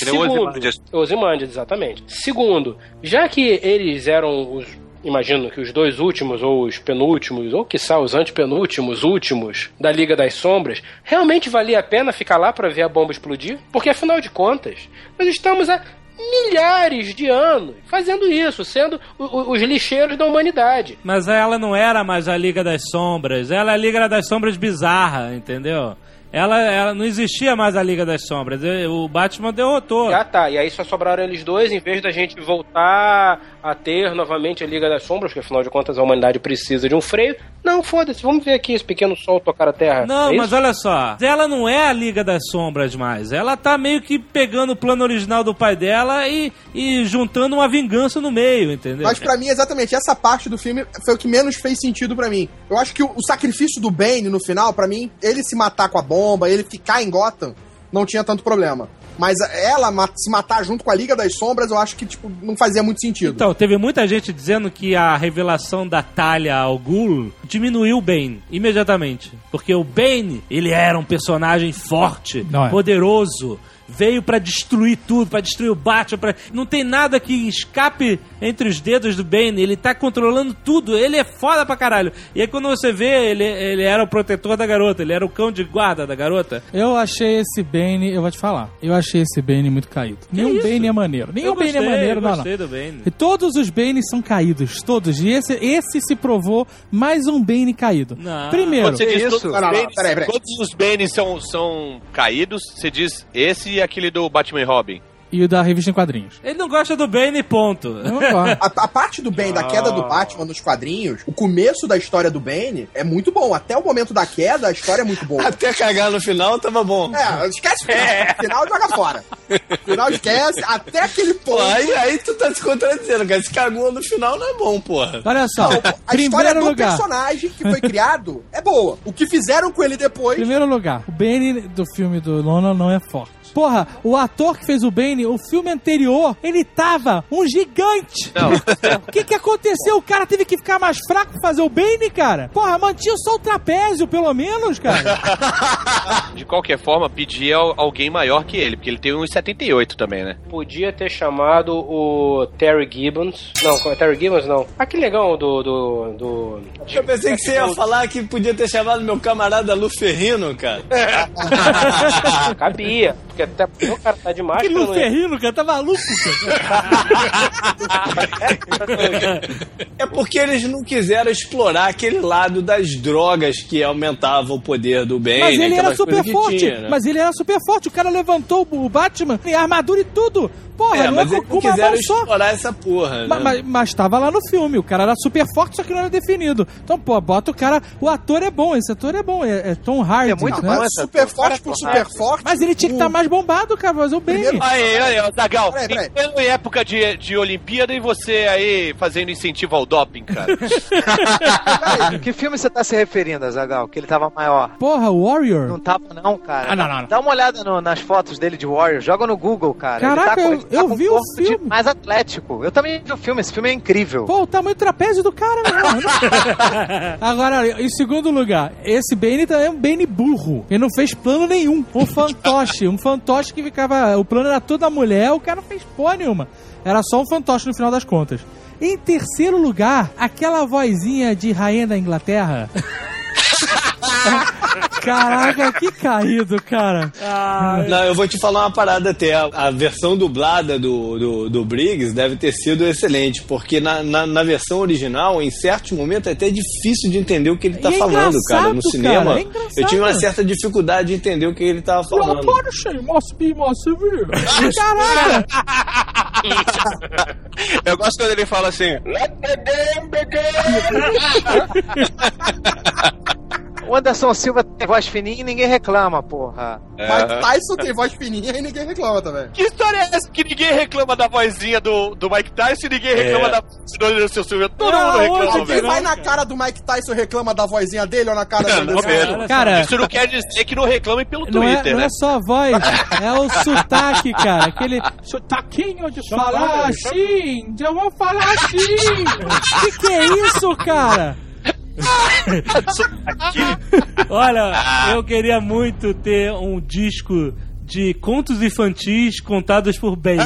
que 0.00 0.04
nem 0.04 0.14
o 0.18 0.22
Segundo, 0.22 0.32
Ozymandias. 0.32 0.74
Ozymandias, 0.92 1.50
exatamente. 1.50 2.02
Segundo, 2.08 2.76
já 3.02 3.28
que 3.28 3.60
eles 3.62 4.08
eram 4.08 4.56
os. 4.56 4.66
Imagino 5.02 5.50
que 5.50 5.60
os 5.60 5.72
dois 5.72 5.98
últimos, 5.98 6.42
ou 6.42 6.64
os 6.64 6.78
penúltimos, 6.78 7.54
ou 7.54 7.64
quiçá 7.64 7.98
os 7.98 8.14
antepenúltimos 8.14 9.02
últimos 9.02 9.70
da 9.80 9.90
Liga 9.90 10.14
das 10.14 10.34
Sombras, 10.34 10.82
realmente 11.02 11.48
valia 11.48 11.78
a 11.78 11.82
pena 11.82 12.12
ficar 12.12 12.36
lá 12.36 12.52
para 12.52 12.68
ver 12.68 12.82
a 12.82 12.88
bomba 12.88 13.10
explodir? 13.10 13.58
Porque 13.72 13.88
afinal 13.88 14.20
de 14.20 14.28
contas, 14.28 14.88
nós 15.18 15.26
estamos 15.28 15.70
há 15.70 15.82
milhares 16.18 17.14
de 17.14 17.28
anos 17.28 17.76
fazendo 17.86 18.30
isso, 18.30 18.62
sendo 18.62 19.00
os 19.18 19.62
lixeiros 19.62 20.18
da 20.18 20.26
humanidade. 20.26 20.98
Mas 21.02 21.28
ela 21.28 21.58
não 21.58 21.74
era 21.74 22.04
mais 22.04 22.28
a 22.28 22.36
Liga 22.36 22.62
das 22.62 22.82
Sombras, 22.90 23.50
ela 23.50 23.72
é 23.72 23.74
a 23.74 23.78
Liga 23.78 24.06
das 24.06 24.28
Sombras 24.28 24.58
bizarra, 24.58 25.34
entendeu? 25.34 25.96
Ela, 26.32 26.60
ela 26.60 26.94
não 26.94 27.04
existia 27.04 27.56
mais 27.56 27.76
a 27.76 27.82
Liga 27.82 28.06
das 28.06 28.26
Sombras. 28.26 28.60
O 28.88 29.08
Batman 29.08 29.52
derrotou. 29.52 30.14
Ah, 30.14 30.24
tá. 30.24 30.48
E 30.48 30.56
aí 30.56 30.70
só 30.70 30.84
sobraram 30.84 31.24
eles 31.24 31.42
dois, 31.42 31.72
em 31.72 31.80
vez 31.80 32.00
da 32.00 32.10
gente 32.10 32.40
voltar 32.40 33.40
a 33.62 33.74
ter 33.74 34.14
novamente 34.14 34.62
a 34.62 34.66
Liga 34.66 34.88
das 34.88 35.02
Sombras, 35.02 35.32
que 35.32 35.40
afinal 35.40 35.62
de 35.62 35.68
contas 35.70 35.98
a 35.98 36.02
humanidade 36.02 36.38
precisa 36.38 36.88
de 36.88 36.94
um 36.94 37.00
freio. 37.00 37.34
Não, 37.64 37.82
foda-se, 37.82 38.22
vamos 38.22 38.44
ver 38.44 38.54
aqui 38.54 38.72
esse 38.72 38.84
pequeno 38.84 39.14
sol 39.16 39.40
tocar 39.40 39.68
a 39.68 39.72
terra. 39.72 40.06
Não, 40.06 40.30
É 40.32 40.36
mas 40.36 40.52
olha 40.52 40.72
só. 40.72 41.16
Ela 41.20 41.46
não 41.48 41.68
é 41.68 41.88
a 41.88 41.92
Liga 41.92 42.22
das 42.24 42.42
Sombras 42.50 42.94
mais. 42.94 43.32
Ela 43.32 43.56
tá 43.56 43.76
meio 43.76 44.00
que 44.00 44.18
pegando 44.18 44.72
o 44.72 44.76
plano 44.76 45.02
original 45.02 45.42
do 45.44 45.54
pai 45.54 45.74
dela 45.76 46.26
e, 46.28 46.52
e 46.74 47.04
juntando 47.04 47.56
uma 47.56 47.68
vingança 47.68 48.20
no 48.20 48.30
meio, 48.30 48.72
entendeu? 48.72 49.02
Mas 49.04 49.18
pra 49.18 49.36
mim, 49.36 49.48
exatamente, 49.48 49.94
essa 49.94 50.14
parte 50.14 50.48
do 50.48 50.56
filme 50.56 50.86
foi 51.04 51.14
o 51.14 51.18
que 51.18 51.28
menos 51.28 51.56
fez 51.56 51.78
sentido 51.80 52.14
pra 52.16 52.30
mim. 52.30 52.48
Eu 52.70 52.78
acho 52.78 52.94
que 52.94 53.02
o, 53.02 53.10
o 53.16 53.22
sacrifício 53.26 53.80
do 53.82 53.90
Bane 53.90 54.28
no 54.28 54.38
final, 54.40 54.72
pra 54.72 54.86
mim, 54.88 55.10
ele 55.22 55.42
se 55.42 55.54
matar 55.56 55.88
com 55.88 55.98
a 55.98 56.02
bomba, 56.02 56.19
ele 56.48 56.64
ficar 56.64 57.02
em 57.02 57.10
Gotham, 57.10 57.54
não 57.92 58.06
tinha 58.06 58.24
tanto 58.24 58.42
problema. 58.42 58.88
Mas 59.18 59.36
ela 59.52 59.92
se 60.16 60.30
matar 60.30 60.64
junto 60.64 60.82
com 60.82 60.90
a 60.90 60.94
Liga 60.94 61.14
das 61.14 61.36
Sombras, 61.36 61.70
eu 61.70 61.76
acho 61.76 61.94
que, 61.94 62.06
tipo, 62.06 62.32
não 62.40 62.56
fazia 62.56 62.82
muito 62.82 63.00
sentido. 63.00 63.34
Então, 63.34 63.52
teve 63.52 63.76
muita 63.76 64.08
gente 64.08 64.32
dizendo 64.32 64.70
que 64.70 64.96
a 64.96 65.14
revelação 65.14 65.86
da 65.86 66.02
Talia 66.02 66.56
ao 66.56 66.78
Ghul 66.78 67.30
diminuiu 67.44 67.98
o 67.98 68.00
Bane 68.00 68.42
imediatamente. 68.50 69.30
Porque 69.50 69.74
o 69.74 69.84
Bane, 69.84 70.42
ele 70.50 70.70
era 70.70 70.98
um 70.98 71.04
personagem 71.04 71.70
forte, 71.70 72.46
Não 72.50 72.64
é. 72.64 72.70
poderoso, 72.70 73.60
veio 73.96 74.22
pra 74.22 74.38
destruir 74.38 74.98
tudo, 75.06 75.28
pra 75.28 75.40
destruir 75.40 75.70
o 75.70 75.74
Batman, 75.74 76.18
pra... 76.18 76.34
não 76.52 76.64
tem 76.66 76.84
nada 76.84 77.18
que 77.20 77.48
escape 77.48 78.18
entre 78.40 78.68
os 78.68 78.80
dedos 78.80 79.16
do 79.16 79.24
Bane, 79.24 79.60
ele 79.62 79.76
tá 79.76 79.94
controlando 79.94 80.54
tudo, 80.64 80.96
ele 80.96 81.16
é 81.16 81.24
foda 81.24 81.64
pra 81.66 81.76
caralho. 81.76 82.12
E 82.34 82.40
aí 82.40 82.46
quando 82.46 82.68
você 82.68 82.92
vê, 82.92 83.30
ele, 83.30 83.44
ele 83.44 83.82
era 83.82 84.02
o 84.02 84.06
protetor 84.08 84.56
da 84.56 84.66
garota, 84.66 85.02
ele 85.02 85.12
era 85.12 85.24
o 85.24 85.28
cão 85.28 85.50
de 85.52 85.64
guarda 85.64 86.06
da 86.06 86.14
garota. 86.14 86.62
Eu 86.72 86.96
achei 86.96 87.40
esse 87.40 87.62
Bane, 87.62 88.12
eu 88.12 88.22
vou 88.22 88.30
te 88.30 88.38
falar, 88.38 88.70
eu 88.82 88.94
achei 88.94 89.22
esse 89.22 89.40
Bane 89.42 89.68
muito 89.70 89.88
caído. 89.88 90.18
Nenhum 90.32 90.54
isso? 90.54 90.66
Bane 90.66 90.86
é 90.86 90.92
maneiro. 90.92 91.32
Nenhum 91.32 91.48
eu 91.48 91.54
Bane 91.54 91.72
gostei, 91.72 91.86
é 91.86 91.90
maneiro, 91.90 92.18
eu 92.18 92.22
não, 92.22 92.28
não. 92.30 92.36
gostei 92.36 92.56
do 92.56 92.68
Bane. 92.68 93.02
E 93.04 93.10
todos 93.10 93.56
os 93.56 93.70
Banes 93.70 94.04
são 94.10 94.22
caídos, 94.22 94.82
todos. 94.82 95.20
E 95.20 95.28
esse, 95.28 95.54
esse 95.54 96.00
se 96.00 96.16
provou 96.16 96.66
mais 96.90 97.26
um 97.26 97.42
Bane 97.42 97.74
caído. 97.74 98.16
Não. 98.18 98.50
Primeiro, 98.50 98.90
você 98.90 99.06
diz 99.06 99.22
isso? 99.22 99.30
todos 99.40 99.44
os 99.44 99.52
Não, 99.52 99.60
não, 99.60 99.68
não, 99.68 99.78
Banes, 99.78 99.94
peraí, 99.94 100.14
peraí. 100.14 100.30
todos 100.30 100.58
os 100.60 100.74
Banes 100.74 101.12
são, 101.12 101.40
são 101.40 102.00
caídos, 102.12 102.62
você 102.74 102.90
diz 102.90 103.26
esse 103.34 103.79
e 103.80 103.82
aquele 103.82 104.10
do 104.10 104.28
Batman 104.28 104.60
e 104.60 104.64
Robin. 104.64 105.00
e 105.32 105.44
o 105.44 105.48
da 105.48 105.62
revista 105.62 105.90
em 105.90 105.94
quadrinhos. 105.94 106.40
Ele 106.42 106.58
não 106.58 106.68
gosta 106.68 106.96
do 106.96 107.06
Bane, 107.06 107.40
ponto. 107.40 107.98
A, 108.60 108.66
a 108.84 108.88
parte 108.88 109.22
do 109.22 109.30
Bane, 109.30 109.52
da 109.52 109.62
queda 109.62 109.92
do 109.92 110.02
Batman 110.08 110.44
nos 110.44 110.58
quadrinhos, 110.58 111.22
o 111.24 111.32
começo 111.32 111.86
da 111.86 111.96
história 111.96 112.28
do 112.28 112.40
Bane 112.40 112.88
é 112.92 113.04
muito 113.04 113.30
bom. 113.30 113.54
Até 113.54 113.76
o 113.78 113.84
momento 113.84 114.12
da 114.12 114.26
queda, 114.26 114.66
a 114.66 114.72
história 114.72 115.02
é 115.02 115.04
muito 115.04 115.24
boa. 115.24 115.46
Até 115.46 115.72
cagar 115.72 116.10
no 116.10 116.20
final 116.20 116.58
tava 116.58 116.82
bom. 116.82 117.12
É, 117.14 117.46
esquece 117.46 117.84
o 117.84 117.86
final. 117.86 118.34
O 118.36 118.42
final 118.42 118.68
joga 118.68 118.88
fora. 118.88 119.24
Final 119.84 120.10
esquece, 120.10 120.64
até 120.66 121.00
aquele 121.04 121.34
Pô, 121.34 121.52
ponto. 121.52 121.62
aí, 121.62 121.92
aí 121.94 122.18
tu 122.18 122.34
tá 122.34 122.52
se 122.52 122.60
contradizendo, 122.60 123.24
cara. 123.26 123.40
Se 123.42 123.50
cagou 123.52 123.92
no 123.92 124.02
final 124.02 124.36
não 124.36 124.50
é 124.50 124.54
bom, 124.58 124.80
porra. 124.80 125.22
Olha 125.24 125.46
só, 125.48 125.70
Não, 125.70 125.80
a 126.08 126.14
história 126.16 126.54
do 126.54 126.64
lugar. 126.66 126.88
personagem 126.96 127.50
que 127.50 127.62
foi 127.62 127.80
criado 127.80 128.44
é 128.52 128.60
boa. 128.60 128.98
O 129.04 129.12
que 129.12 129.28
fizeram 129.28 129.70
com 129.70 129.84
ele 129.84 129.96
depois. 129.96 130.36
Primeiro 130.38 130.66
lugar, 130.66 131.04
o 131.06 131.12
Bane 131.12 131.60
do 131.68 131.84
filme 131.94 132.20
do 132.20 132.42
Nolan 132.42 132.74
não 132.74 132.90
é 132.90 132.98
forte. 132.98 133.32
Porra, 133.52 133.86
o 134.04 134.16
ator 134.16 134.58
que 134.58 134.64
fez 134.66 134.82
o 134.82 134.90
Bane, 134.90 135.26
o 135.26 135.36
filme 135.50 135.70
anterior, 135.70 136.36
ele 136.42 136.64
tava 136.64 137.24
um 137.30 137.46
gigante. 137.46 138.32
Não. 138.34 138.50
O 139.10 139.12
que 139.12 139.24
que 139.24 139.34
aconteceu? 139.34 139.96
O 139.96 140.02
cara 140.02 140.24
teve 140.26 140.44
que 140.44 140.56
ficar 140.56 140.78
mais 140.78 140.98
fraco 141.06 141.32
pra 141.32 141.40
fazer 141.48 141.62
o 141.62 141.68
Bane, 141.68 142.10
cara? 142.10 142.48
Porra, 142.52 142.78
mantinha 142.78 143.14
só 143.18 143.34
o 143.34 143.38
trapézio, 143.38 144.06
pelo 144.06 144.32
menos, 144.32 144.78
cara. 144.78 145.18
De 146.34 146.44
qualquer 146.44 146.78
forma, 146.78 147.08
pedia 147.10 147.56
al- 147.56 147.74
alguém 147.76 148.08
maior 148.10 148.44
que 148.44 148.56
ele, 148.56 148.76
porque 148.76 148.90
ele 148.90 148.98
tem 148.98 149.12
1,70. 149.12 149.40
78 149.40 149.96
também, 149.96 150.22
né? 150.24 150.36
Podia 150.48 150.92
ter 150.92 151.10
chamado 151.10 151.74
o 151.74 152.46
Terry 152.58 152.88
Gibbons. 152.90 153.52
Não, 153.62 153.74
é 153.90 153.94
Terry 153.96 154.16
Gibbons? 154.18 154.46
Não. 154.46 154.66
Aquele 154.78 155.02
negão 155.02 155.36
do. 155.36 155.62
do, 155.62 156.12
do... 156.12 156.60
Eu 156.92 157.02
pensei 157.04 157.34
que 157.34 157.42
você 157.42 157.54
ia 157.54 157.68
falar 157.74 158.06
que 158.08 158.22
podia 158.22 158.54
ter 158.54 158.68
chamado 158.68 159.02
meu 159.02 159.18
camarada 159.18 159.74
Lu 159.74 159.88
Ferrino, 159.88 160.54
cara. 160.54 160.82
Cabia. 162.58 163.16
Porque 163.40 163.62
até 163.62 163.92
o 163.92 163.98
cara 163.98 164.16
tá 164.16 164.32
de 164.32 164.42
máscara. 164.42 164.68
Que 164.68 164.74
não 164.74 164.86
Luferrino, 164.86 165.40
cara, 165.40 165.52
tá 165.52 165.64
maluco, 165.64 165.98
cara. 168.78 169.40
É 169.98 170.06
porque 170.06 170.38
eles 170.38 170.64
não 170.64 170.82
quiseram 170.82 171.30
explorar 171.30 171.88
aquele 171.88 172.20
lado 172.20 172.60
das 172.60 172.94
drogas 172.96 173.60
que 173.62 173.82
aumentava 173.82 174.52
o 174.52 174.60
poder 174.60 175.06
do 175.06 175.18
bem. 175.18 175.40
Mas 175.40 175.58
né? 175.58 175.66
ele 175.66 175.74
era 175.76 175.94
super 175.94 176.24
forte. 176.24 176.58
tinha, 176.58 176.80
né? 176.80 176.88
Mas 176.90 177.04
ele 177.04 177.18
era 177.18 177.32
super 177.32 177.58
forte. 177.64 177.88
O 177.88 177.90
cara 177.90 178.10
levantou 178.10 178.66
o 178.70 178.88
Batman 178.88 179.38
e 179.44 179.54
a 179.54 179.62
armadura 179.62 180.00
e 180.00 180.04
tudo. 180.04 180.50
Porra, 180.80 180.96
É, 180.96 181.06
não 181.08 181.14
mas 181.16 181.30
é 181.32 181.34
eles 181.36 181.46
com 181.48 181.54
não 181.54 181.60
com 181.60 181.66
uma 181.68 181.74
quiseram 181.74 181.96
só. 182.02 182.18
explorar 182.20 182.54
essa 182.54 182.72
porra, 182.72 183.20
né? 183.20 183.26
Mas, 183.28 183.42
mas, 183.42 183.62
mas 183.62 183.94
tava 183.94 184.18
lá 184.18 184.30
no 184.30 184.40
filme, 184.48 184.78
o 184.78 184.82
cara 184.82 185.02
era 185.02 185.14
super 185.16 185.44
forte, 185.54 185.76
só 185.76 185.82
que 185.82 185.90
não 185.92 185.98
era 186.00 186.08
definido. 186.08 186.66
Então, 186.82 186.98
pô, 186.98 187.20
bota 187.20 187.50
o 187.50 187.54
cara. 187.54 187.82
O 188.00 188.08
ator 188.08 188.42
é 188.42 188.50
bom, 188.50 188.74
esse 188.74 188.90
ator 188.90 189.14
é 189.14 189.22
bom, 189.22 189.44
é, 189.44 189.72
é 189.72 189.74
Tom 189.74 190.02
Hardy. 190.02 190.30
É 190.32 190.34
muito 190.34 190.62
né? 190.62 190.68
bom 190.74 190.78
Mas 190.80 190.88
super 190.98 191.26
forte 191.28 191.60
por 191.60 191.76
super 191.76 192.06
forte. 192.06 192.44
Mas 192.44 192.60
ele 192.62 192.74
tinha 192.74 192.88
que 192.88 192.94
estar 192.96 193.08
mais 193.08 193.26
bombado, 193.28 193.76
cara, 193.76 193.94
fazer 193.94 194.16
o 194.16 194.20
bem. 194.20 194.42
Aí, 194.60 194.96
aí, 194.98 195.20
ó, 195.20 195.30
Zagal, 195.34 195.72
Peraí, 195.72 196.10
peraí. 196.10 196.32
em 196.38 196.46
época 196.48 196.84
de, 196.84 197.16
de 197.18 197.36
Olimpíada 197.36 197.92
e 197.92 198.00
você 198.00 198.46
aí 198.50 198.94
fazendo 198.98 199.30
incentivo 199.30 199.76
ao 199.76 199.84
doping, 199.84 200.24
cara. 200.24 200.56
Que 202.22 202.32
filme 202.32 202.56
você 202.58 202.68
tá 202.70 202.82
se 202.84 202.94
referindo, 202.96 203.44
Azagal? 203.44 203.88
Que 203.88 203.98
ele 203.98 204.06
tava 204.06 204.30
maior. 204.34 204.70
Porra, 204.78 205.10
Warrior. 205.12 205.68
Não 205.68 205.78
tava, 205.78 206.02
não, 206.22 206.36
cara. 206.38 206.72
Ah, 206.72 206.76
não, 206.76 206.88
não, 206.88 207.00
não. 207.02 207.08
Dá 207.08 207.20
uma 207.20 207.30
olhada 207.30 207.62
no- 207.64 207.80
nas 207.80 208.00
fotos 208.00 208.38
dele 208.38 208.56
de 208.56 208.66
Warrior. 208.66 209.00
Joga 209.00 209.26
no 209.26 209.36
Google, 209.36 209.74
cara. 209.74 210.00
Caraca, 210.00 210.40
ele 210.40 210.58
tá 210.58 210.66
com, 210.68 210.69
eu- 210.76 210.88
tá 210.88 210.94
vi 210.94 211.08
o 211.08 211.10
corpo 211.12 211.36
de 211.36 211.46
filme. 211.46 211.66
mais 211.66 211.86
atlético. 211.86 212.64
Eu 212.64 212.70
também 212.70 213.00
vi 213.04 213.12
o 213.12 213.16
filme. 213.16 213.40
Esse 213.40 213.52
filme 213.52 213.68
é 213.70 213.72
incrível. 213.72 214.24
Pô, 214.24 214.42
o 214.42 214.46
tamanho 214.46 214.74
do 214.74 214.78
trapézio 214.78 215.22
do 215.22 215.32
cara, 215.32 215.60
irmão. 215.68 216.00
Agora, 217.20 217.80
em 217.82 217.88
segundo 217.88 218.30
lugar, 218.30 218.72
esse 218.84 219.14
Bane 219.14 219.46
também 219.46 219.66
é 219.66 219.70
um 219.70 219.76
Bane 219.76 220.06
burro. 220.06 220.64
Ele 220.70 220.78
não 220.80 220.88
fez 220.94 221.14
plano 221.14 221.46
nenhum. 221.46 221.84
Um 221.94 222.06
fantoche. 222.06 222.86
Um 222.88 222.98
fantoche 222.98 223.52
que 223.52 223.62
ficava. 223.62 224.16
O 224.16 224.24
plano 224.24 224.48
era 224.48 224.60
toda 224.60 224.88
mulher, 224.90 225.32
o 225.32 225.40
cara 225.40 225.56
não 225.56 225.62
fez 225.68 225.82
porra 225.96 226.16
nenhuma. 226.16 226.48
Era 226.84 227.00
só 227.02 227.20
um 227.20 227.26
fantoche 227.28 227.66
no 227.66 227.74
final 227.74 227.90
das 227.90 228.04
contas. 228.04 228.40
Em 228.80 228.96
terceiro 228.96 229.58
lugar, 229.58 230.10
aquela 230.16 230.64
vozinha 230.66 231.36
de 231.36 231.52
rainha 231.52 231.86
da 231.86 231.98
Inglaterra. 231.98 232.70
Caraca, 235.02 235.72
que 235.72 235.90
caído, 235.92 236.60
cara. 236.62 237.12
Não, 237.88 238.04
eu 238.04 238.14
vou 238.14 238.28
te 238.28 238.38
falar 238.38 238.60
uma 238.60 238.70
parada 238.70 239.10
até. 239.10 239.34
A, 239.34 239.48
a 239.52 239.70
versão 239.70 240.16
dublada 240.16 240.78
do, 240.78 241.18
do, 241.18 241.50
do 241.50 241.64
Briggs 241.64 242.14
deve 242.14 242.36
ter 242.36 242.52
sido 242.52 242.86
excelente, 242.86 243.42
porque 243.42 243.80
na, 243.80 244.02
na, 244.02 244.26
na 244.26 244.42
versão 244.42 244.80
original, 244.80 245.40
em 245.40 245.50
certos 245.50 245.92
momentos, 245.92 246.28
é 246.28 246.32
até 246.32 246.50
difícil 246.50 247.10
de 247.10 247.18
entender 247.18 247.50
o 247.50 247.58
que 247.58 247.68
ele 247.68 247.78
tá 247.78 247.90
é 247.92 247.98
falando, 247.98 248.36
cara. 248.46 248.72
No 248.72 248.82
cinema, 248.82 249.42
cara, 249.42 249.64
é 249.76 249.82
eu 249.82 249.86
tive 249.86 250.00
uma 250.00 250.14
certa 250.14 250.44
dificuldade 250.44 251.08
de 251.08 251.14
entender 251.14 251.46
o 251.46 251.54
que 251.54 251.64
ele 251.64 251.82
tava 251.82 252.04
falando. 252.04 252.44
must 253.02 253.34
be. 253.38 253.54
Caraca! 254.76 255.46
Eu 257.84 257.96
gosto 257.96 258.18
quando 258.18 258.32
ele 258.32 258.46
fala 258.46 258.68
assim. 258.68 258.98
Let 259.04 259.32
the 259.40 259.56
game 259.56 260.08
begin! 260.10 260.40
O 263.90 263.96
Anderson 263.96 264.32
Silva 264.32 264.62
tem 264.62 264.86
voz 264.86 265.08
fininha 265.08 265.40
e 265.40 265.42
ninguém 265.42 265.66
reclama, 265.66 266.22
porra. 266.22 266.80
Mike 266.96 267.40
Tyson 267.40 267.74
tem 267.74 267.92
voz 267.92 268.12
fininha 268.12 268.56
e 268.56 268.62
ninguém 268.62 268.86
reclama 268.86 269.20
também. 269.20 269.48
Que 269.50 269.64
história 269.64 269.96
é 269.96 270.14
essa 270.14 270.30
que 270.30 270.44
ninguém 270.44 270.72
reclama 270.72 271.16
da 271.16 271.26
vozinha 271.26 271.80
do, 271.80 272.14
do 272.14 272.30
Mike 272.30 272.52
Tyson 272.52 272.86
e 272.86 272.88
ninguém 272.88 273.16
reclama 273.16 273.48
da 273.48 273.60
voz 273.60 274.14
do 274.22 274.28
seu 274.28 274.44
Silvio? 274.44 274.68
Todo 274.68 274.92
Não, 274.92 275.06
mundo 275.06 275.18
reclama, 275.18 275.56
onde 275.62 275.72
Quem 275.72 275.82
vai 275.82 276.00
na 276.00 276.16
cara 276.16 276.44
do 276.44 276.56
Mike 276.56 276.82
Tyson 276.84 277.14
reclama 277.14 277.52
da 277.52 277.66
vozinha 277.66 278.06
dele 278.06 278.30
ou 278.30 278.36
na 278.36 278.46
cara 278.46 278.62
do 278.62 278.92
Não, 278.92 278.98
Anderson. 279.00 279.26
Silva? 279.26 279.48
Cara, 279.48 279.80
Isso 279.80 279.98
não 279.98 280.06
quer 280.06 280.28
dizer 280.28 280.64
que 280.64 280.76
não 280.76 280.84
reclamem 280.84 281.26
pelo 281.26 281.50
Não 281.50 281.62
é, 281.64 281.74
Twitter, 281.74 281.92
não 281.94 282.00
né? 282.00 282.06
é 282.06 282.10
só 282.10 282.36
a 282.36 282.38
voz, 282.38 282.72
é 283.20 283.32
o 283.32 283.48
sotaque, 283.64 284.32
cara. 284.34 284.66
Aquele 284.66 285.02
sotaquinho 285.24 286.08
de 286.12 286.20
falar 286.30 286.86
assim. 286.90 287.74
Eu 287.80 287.92
vou 287.92 288.08
falar 288.12 288.44
assim. 288.52 288.76
que 289.80 289.98
que 289.98 290.12
é 290.12 290.26
isso, 290.26 290.76
cara? 290.76 291.36
Olha, 294.28 294.72
eu 295.14 295.24
queria 295.24 295.60
muito 295.60 296.12
ter 296.14 296.52
um 296.52 296.80
disco 296.80 297.52
de 297.84 298.14
contos 298.14 298.62
infantis 298.62 299.40
contados 299.40 299.98
por 299.98 300.16
Ben. 300.16 300.38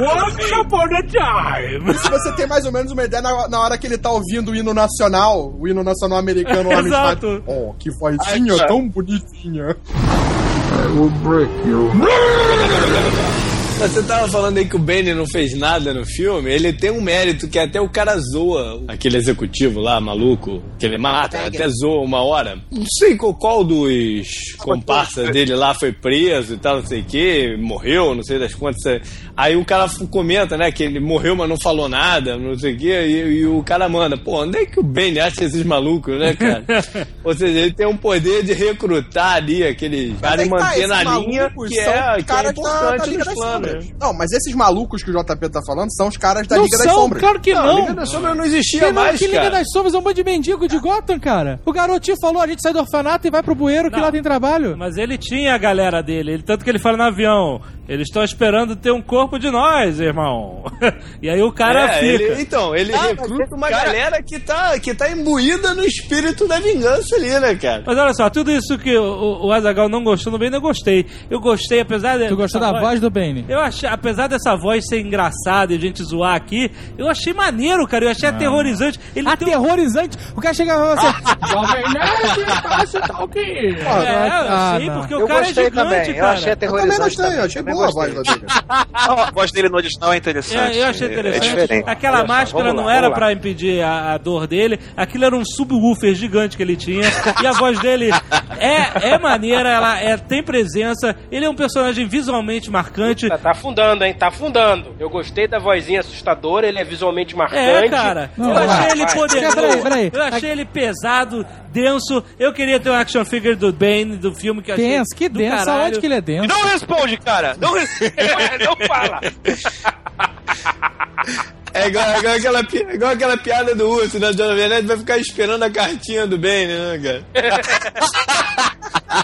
Once 0.00 0.54
upon 0.54 0.84
a 0.84 1.02
time. 1.02 1.94
Se 1.94 2.08
você 2.10 2.32
tem 2.32 2.46
mais 2.46 2.64
ou 2.64 2.72
menos 2.72 2.92
uma 2.92 3.04
ideia 3.04 3.22
na, 3.22 3.48
na 3.48 3.60
hora 3.60 3.78
que 3.78 3.86
ele 3.86 3.98
tá 3.98 4.10
ouvindo 4.10 4.50
o 4.50 4.56
hino 4.56 4.74
nacional, 4.74 5.54
o 5.58 5.66
hino 5.68 5.82
nacional 5.82 6.18
americano 6.18 6.70
lá 6.70 6.82
no 6.82 6.88
Exato. 6.88 7.26
estádio. 7.26 7.44
Oh, 7.46 7.72
que 7.74 7.90
vozinha 7.90 8.66
tão 8.66 8.88
bonitinha. 8.88 9.76
I 10.72 10.86
will 10.98 11.10
break 11.22 11.50
you. 11.66 11.90
Você 13.82 14.00
tava 14.04 14.28
falando 14.28 14.58
aí 14.58 14.64
que 14.64 14.76
o 14.76 14.78
Bane 14.78 15.12
não 15.12 15.26
fez 15.26 15.58
nada 15.58 15.92
no 15.92 16.06
filme. 16.06 16.52
Ele 16.52 16.72
tem 16.72 16.92
um 16.92 17.00
mérito 17.00 17.48
que 17.48 17.58
até 17.58 17.80
o 17.80 17.88
cara 17.88 18.16
zoa. 18.16 18.80
Aquele 18.86 19.16
executivo 19.16 19.80
lá, 19.80 20.00
maluco, 20.00 20.62
que 20.78 20.86
ele 20.86 20.96
mata, 20.96 21.46
até 21.46 21.68
zoa 21.68 22.00
uma 22.00 22.22
hora. 22.22 22.60
Não 22.70 22.86
sei 22.86 23.16
qual, 23.16 23.34
qual 23.34 23.64
dos 23.64 24.28
comparsas 24.56 25.30
dele 25.30 25.56
lá 25.56 25.74
foi 25.74 25.92
preso 25.92 26.54
e 26.54 26.58
tal, 26.58 26.76
não 26.76 26.86
sei 26.86 27.00
o 27.00 27.04
que, 27.04 27.56
morreu, 27.56 28.14
não 28.14 28.22
sei 28.22 28.38
das 28.38 28.54
quantas. 28.54 29.02
Aí 29.36 29.56
o 29.56 29.64
cara 29.64 29.90
comenta, 30.10 30.56
né, 30.56 30.70
que 30.70 30.84
ele 30.84 31.00
morreu, 31.00 31.34
mas 31.34 31.48
não 31.48 31.58
falou 31.58 31.88
nada, 31.88 32.36
não 32.36 32.56
sei 32.56 32.74
o 32.74 32.78
que, 32.78 32.86
e, 32.86 33.40
e 33.40 33.46
o 33.46 33.64
cara 33.64 33.88
manda, 33.88 34.16
pô, 34.16 34.42
onde 34.42 34.58
é 34.58 34.66
que 34.66 34.78
o 34.78 34.82
Bane 34.82 35.18
acha 35.18 35.44
esses 35.44 35.64
malucos, 35.64 36.16
né, 36.18 36.34
cara? 36.34 36.64
Ou 37.24 37.34
seja, 37.34 37.58
ele 37.58 37.72
tem 37.72 37.86
um 37.86 37.96
poder 37.96 38.44
de 38.44 38.52
recrutar 38.52 39.34
ali 39.34 39.64
aqueles 39.64 40.18
caras 40.20 40.40
e 40.40 40.42
aí 40.42 40.48
manter 40.48 40.88
tá, 40.88 41.04
na 41.04 41.18
linha 41.18 41.42
malucos 41.42 41.68
que 41.68 41.80
é, 41.80 42.22
que 42.22 42.32
é 42.32 42.50
importante 42.50 43.16
nos 43.16 43.34
planos. 43.34 43.71
Sombras. 43.80 43.94
Não, 44.00 44.12
mas 44.12 44.32
esses 44.32 44.54
malucos 44.54 45.02
que 45.02 45.10
o 45.10 45.14
JP 45.14 45.48
tá 45.50 45.60
falando 45.66 45.92
são 45.94 46.08
os 46.08 46.16
caras 46.16 46.46
da 46.46 46.56
Não 46.56 46.64
Liga 46.64 46.78
das 46.78 46.86
são, 46.86 46.94
Sombras. 47.02 47.20
claro 47.22 47.40
que 47.40 47.52
Não, 47.54 47.66
não. 47.66 47.76
a 47.76 47.80
Liga 47.80 47.94
das 47.94 48.08
Sombras 48.10 48.36
não 48.36 48.44
existia 48.44 48.80
Que, 48.80 48.86
não, 48.86 48.92
mais, 49.02 49.18
que 49.18 49.26
Liga 49.26 49.38
cara. 49.38 49.50
das 49.50 49.66
Sombras 49.72 49.94
é 49.94 49.98
um 49.98 50.02
bando 50.02 50.14
de 50.14 50.24
mendigo 50.24 50.68
de 50.68 50.78
Gotham, 50.78 51.18
cara. 51.18 51.60
O 51.64 51.72
garotinho 51.72 52.16
falou, 52.20 52.42
a 52.42 52.46
gente 52.46 52.62
sai 52.62 52.72
do 52.72 52.78
orfanato 52.80 53.26
e 53.26 53.30
vai 53.30 53.42
pro 53.42 53.54
bueiro 53.54 53.90
que 53.90 53.96
Não. 53.96 54.04
lá 54.04 54.12
tem 54.12 54.22
trabalho. 54.22 54.76
Mas 54.76 54.96
ele 54.96 55.16
tinha 55.18 55.54
a 55.54 55.58
galera 55.58 56.02
dele, 56.02 56.32
ele, 56.32 56.42
tanto 56.42 56.64
que 56.64 56.70
ele 56.70 56.78
fala 56.78 56.96
no 56.96 57.02
avião: 57.04 57.60
eles 57.88 58.08
estão 58.08 58.22
esperando 58.22 58.76
ter 58.76 58.90
um 58.92 59.02
corpo 59.02 59.38
de 59.38 59.50
nós, 59.50 60.00
irmão. 60.00 60.64
e 61.22 61.28
aí 61.28 61.42
o 61.42 61.52
cara 61.52 61.86
É, 61.86 61.92
fica. 62.00 62.04
ele- 62.24 62.42
então, 62.42 62.74
ele 62.74 62.92
Ah, 62.94 63.02
recruta 63.08 63.54
uma 63.54 63.68
galera 63.70 64.22
que 64.22 64.38
tá, 64.38 64.78
que 64.78 64.94
tá 64.94 65.10
imbuída 65.10 65.74
no 65.74 65.84
espírito 65.84 66.46
da 66.46 66.58
vingança 66.60 67.16
ali, 67.16 67.30
né, 67.40 67.54
cara? 67.56 67.82
Mas 67.86 67.98
olha 67.98 68.14
só, 68.14 68.28
tudo 68.30 68.50
isso 68.50 68.78
que 68.78 68.96
o, 68.96 69.46
o, 69.46 69.52
Azagal 69.52 69.88
não 69.88 70.02
gostou 70.02 70.32
no 70.32 70.38
bem, 70.38 70.50
eu 70.52 70.60
gostei. 70.60 71.06
Eu 71.30 71.40
gostei, 71.40 71.80
apesar 71.80 72.18
de. 72.18 72.28
Tu 72.28 72.36
gostou 72.36 72.60
da 72.60 72.72
voz 72.78 73.00
do 73.00 73.10
Bane? 73.10 73.44
Eu 73.48 73.60
achei, 73.62 73.88
apesar 73.88 74.26
dessa 74.28 74.56
voz 74.56 74.84
ser 74.86 75.00
engraçada 75.00 75.72
e 75.72 75.76
a 75.76 75.80
gente 75.80 76.02
zoar 76.02 76.34
aqui, 76.34 76.70
eu 76.98 77.08
achei 77.08 77.32
maneiro, 77.32 77.86
cara. 77.86 78.04
Eu 78.04 78.10
achei 78.10 78.28
aterrorizante. 78.28 78.98
Ele 79.14 79.24
tem 79.36 79.52
Aterrorizante. 79.52 80.18
O 80.36 80.40
cara 80.40 80.54
chega 80.54 80.72
e 80.72 80.76
fala 80.76 80.94
assim: 80.94 81.22
Jovem 81.50 81.84
Nerd, 81.92 82.62
passa 82.62 83.00
tal 83.00 83.28
que. 83.28 83.38
É, 83.38 84.26
eu 84.26 84.52
achei, 84.52 84.90
porque 84.90 85.14
o 85.14 85.20
Eu 85.20 85.26
cara 85.26 85.40
é 85.40 85.44
gostei 85.44 85.64
gigante, 85.64 85.74
também. 85.84 86.08
Eu 86.08 86.14
cara. 86.16 86.32
achei 86.32 86.52
Eu 86.52 86.56
também 86.56 86.68
aterrorizante. 86.68 87.00
gostei, 87.02 87.24
também. 87.24 87.44
achei 87.44 87.62
Também 87.62 87.74
boa 87.74 87.86
a 87.86 87.90
voz 87.90 88.14
da 88.14 88.22
dele. 88.22 88.46
A 88.92 89.30
voz 89.32 89.52
dele 89.52 89.68
no 89.68 89.76
original 89.76 90.12
é 90.12 90.16
interessante. 90.16 90.78
É, 90.78 90.82
eu 90.82 90.86
achei 90.86 91.08
interessante. 91.08 91.72
É. 91.72 91.90
Aquela 91.90 92.20
só, 92.20 92.26
máscara 92.26 92.68
lá, 92.68 92.74
não 92.74 92.90
era 92.90 93.10
pra 93.10 93.32
impedir 93.32 93.82
a, 93.82 94.14
a 94.14 94.18
dor 94.18 94.46
dele. 94.46 94.78
Aquilo 94.96 95.24
era 95.24 95.36
um 95.36 95.44
subwoofer 95.44 96.14
gigante 96.14 96.56
que 96.56 96.62
ele 96.62 96.76
tinha. 96.76 97.08
e 97.42 97.46
a 97.46 97.52
voz 97.52 97.78
dele 97.80 98.10
é, 98.58 99.10
é 99.12 99.18
maneira, 99.18 99.68
ela 99.68 99.98
é, 100.00 100.16
tem 100.16 100.42
presença. 100.42 101.14
Ele 101.30 101.44
é 101.44 101.50
um 101.50 101.54
personagem 101.54 102.06
visualmente 102.06 102.70
marcante. 102.70 103.28
Tá, 103.28 103.38
tá 103.38 103.51
afundando, 103.52 104.04
hein? 104.04 104.12
Tá 104.14 104.28
afundando. 104.28 104.94
Eu 104.98 105.08
gostei 105.08 105.46
da 105.46 105.58
vozinha 105.58 106.00
assustadora, 106.00 106.66
ele 106.66 106.78
é 106.78 106.84
visualmente 106.84 107.36
marcante. 107.36 107.86
É, 107.86 107.88
cara. 107.88 108.30
Não, 108.36 108.48
eu 108.48 108.54
vai, 108.54 108.66
achei 108.66 108.90
ele 108.90 109.04
vai. 109.04 109.14
poderoso. 109.14 109.54
Peraí, 109.56 109.80
peraí. 109.82 110.10
Eu 110.12 110.22
achei 110.22 110.50
ele 110.50 110.64
pesado, 110.64 111.46
denso. 111.70 112.24
Eu 112.38 112.52
queria 112.52 112.80
ter 112.80 112.90
um 112.90 112.94
action 112.94 113.24
figure 113.24 113.54
do 113.54 113.72
Bane, 113.72 114.16
do 114.16 114.34
filme 114.34 114.62
que 114.62 114.70
eu 114.70 114.74
achei. 114.74 114.88
Denso, 114.88 115.16
que 115.16 115.28
denso. 115.28 115.56
caralho. 115.56 115.84
Aonde 115.84 116.00
que 116.00 116.06
ele 116.06 116.14
é 116.14 116.20
denso? 116.20 116.48
Não 116.48 116.64
responde, 116.68 117.16
cara! 117.18 117.56
Não 117.58 117.72
responde! 117.74 118.12
não 118.64 118.76
fala! 118.86 119.20
É 121.74 121.86
igual, 121.88 122.04
é 122.10 122.18
igual 122.18 122.34
aquela, 122.36 122.64
pi- 122.64 122.86
igual 122.92 123.12
aquela 123.12 123.36
piada 123.36 123.74
do 123.74 123.88
urso, 123.88 124.18
né? 124.18 124.32
Jovem 124.32 124.68
Nerd 124.68 124.86
vai 124.86 124.98
ficar 124.98 125.18
esperando 125.18 125.62
a 125.62 125.70
cartinha 125.70 126.26
do 126.26 126.36
bem, 126.38 126.66
né, 126.66 127.00
cara? 127.02 127.24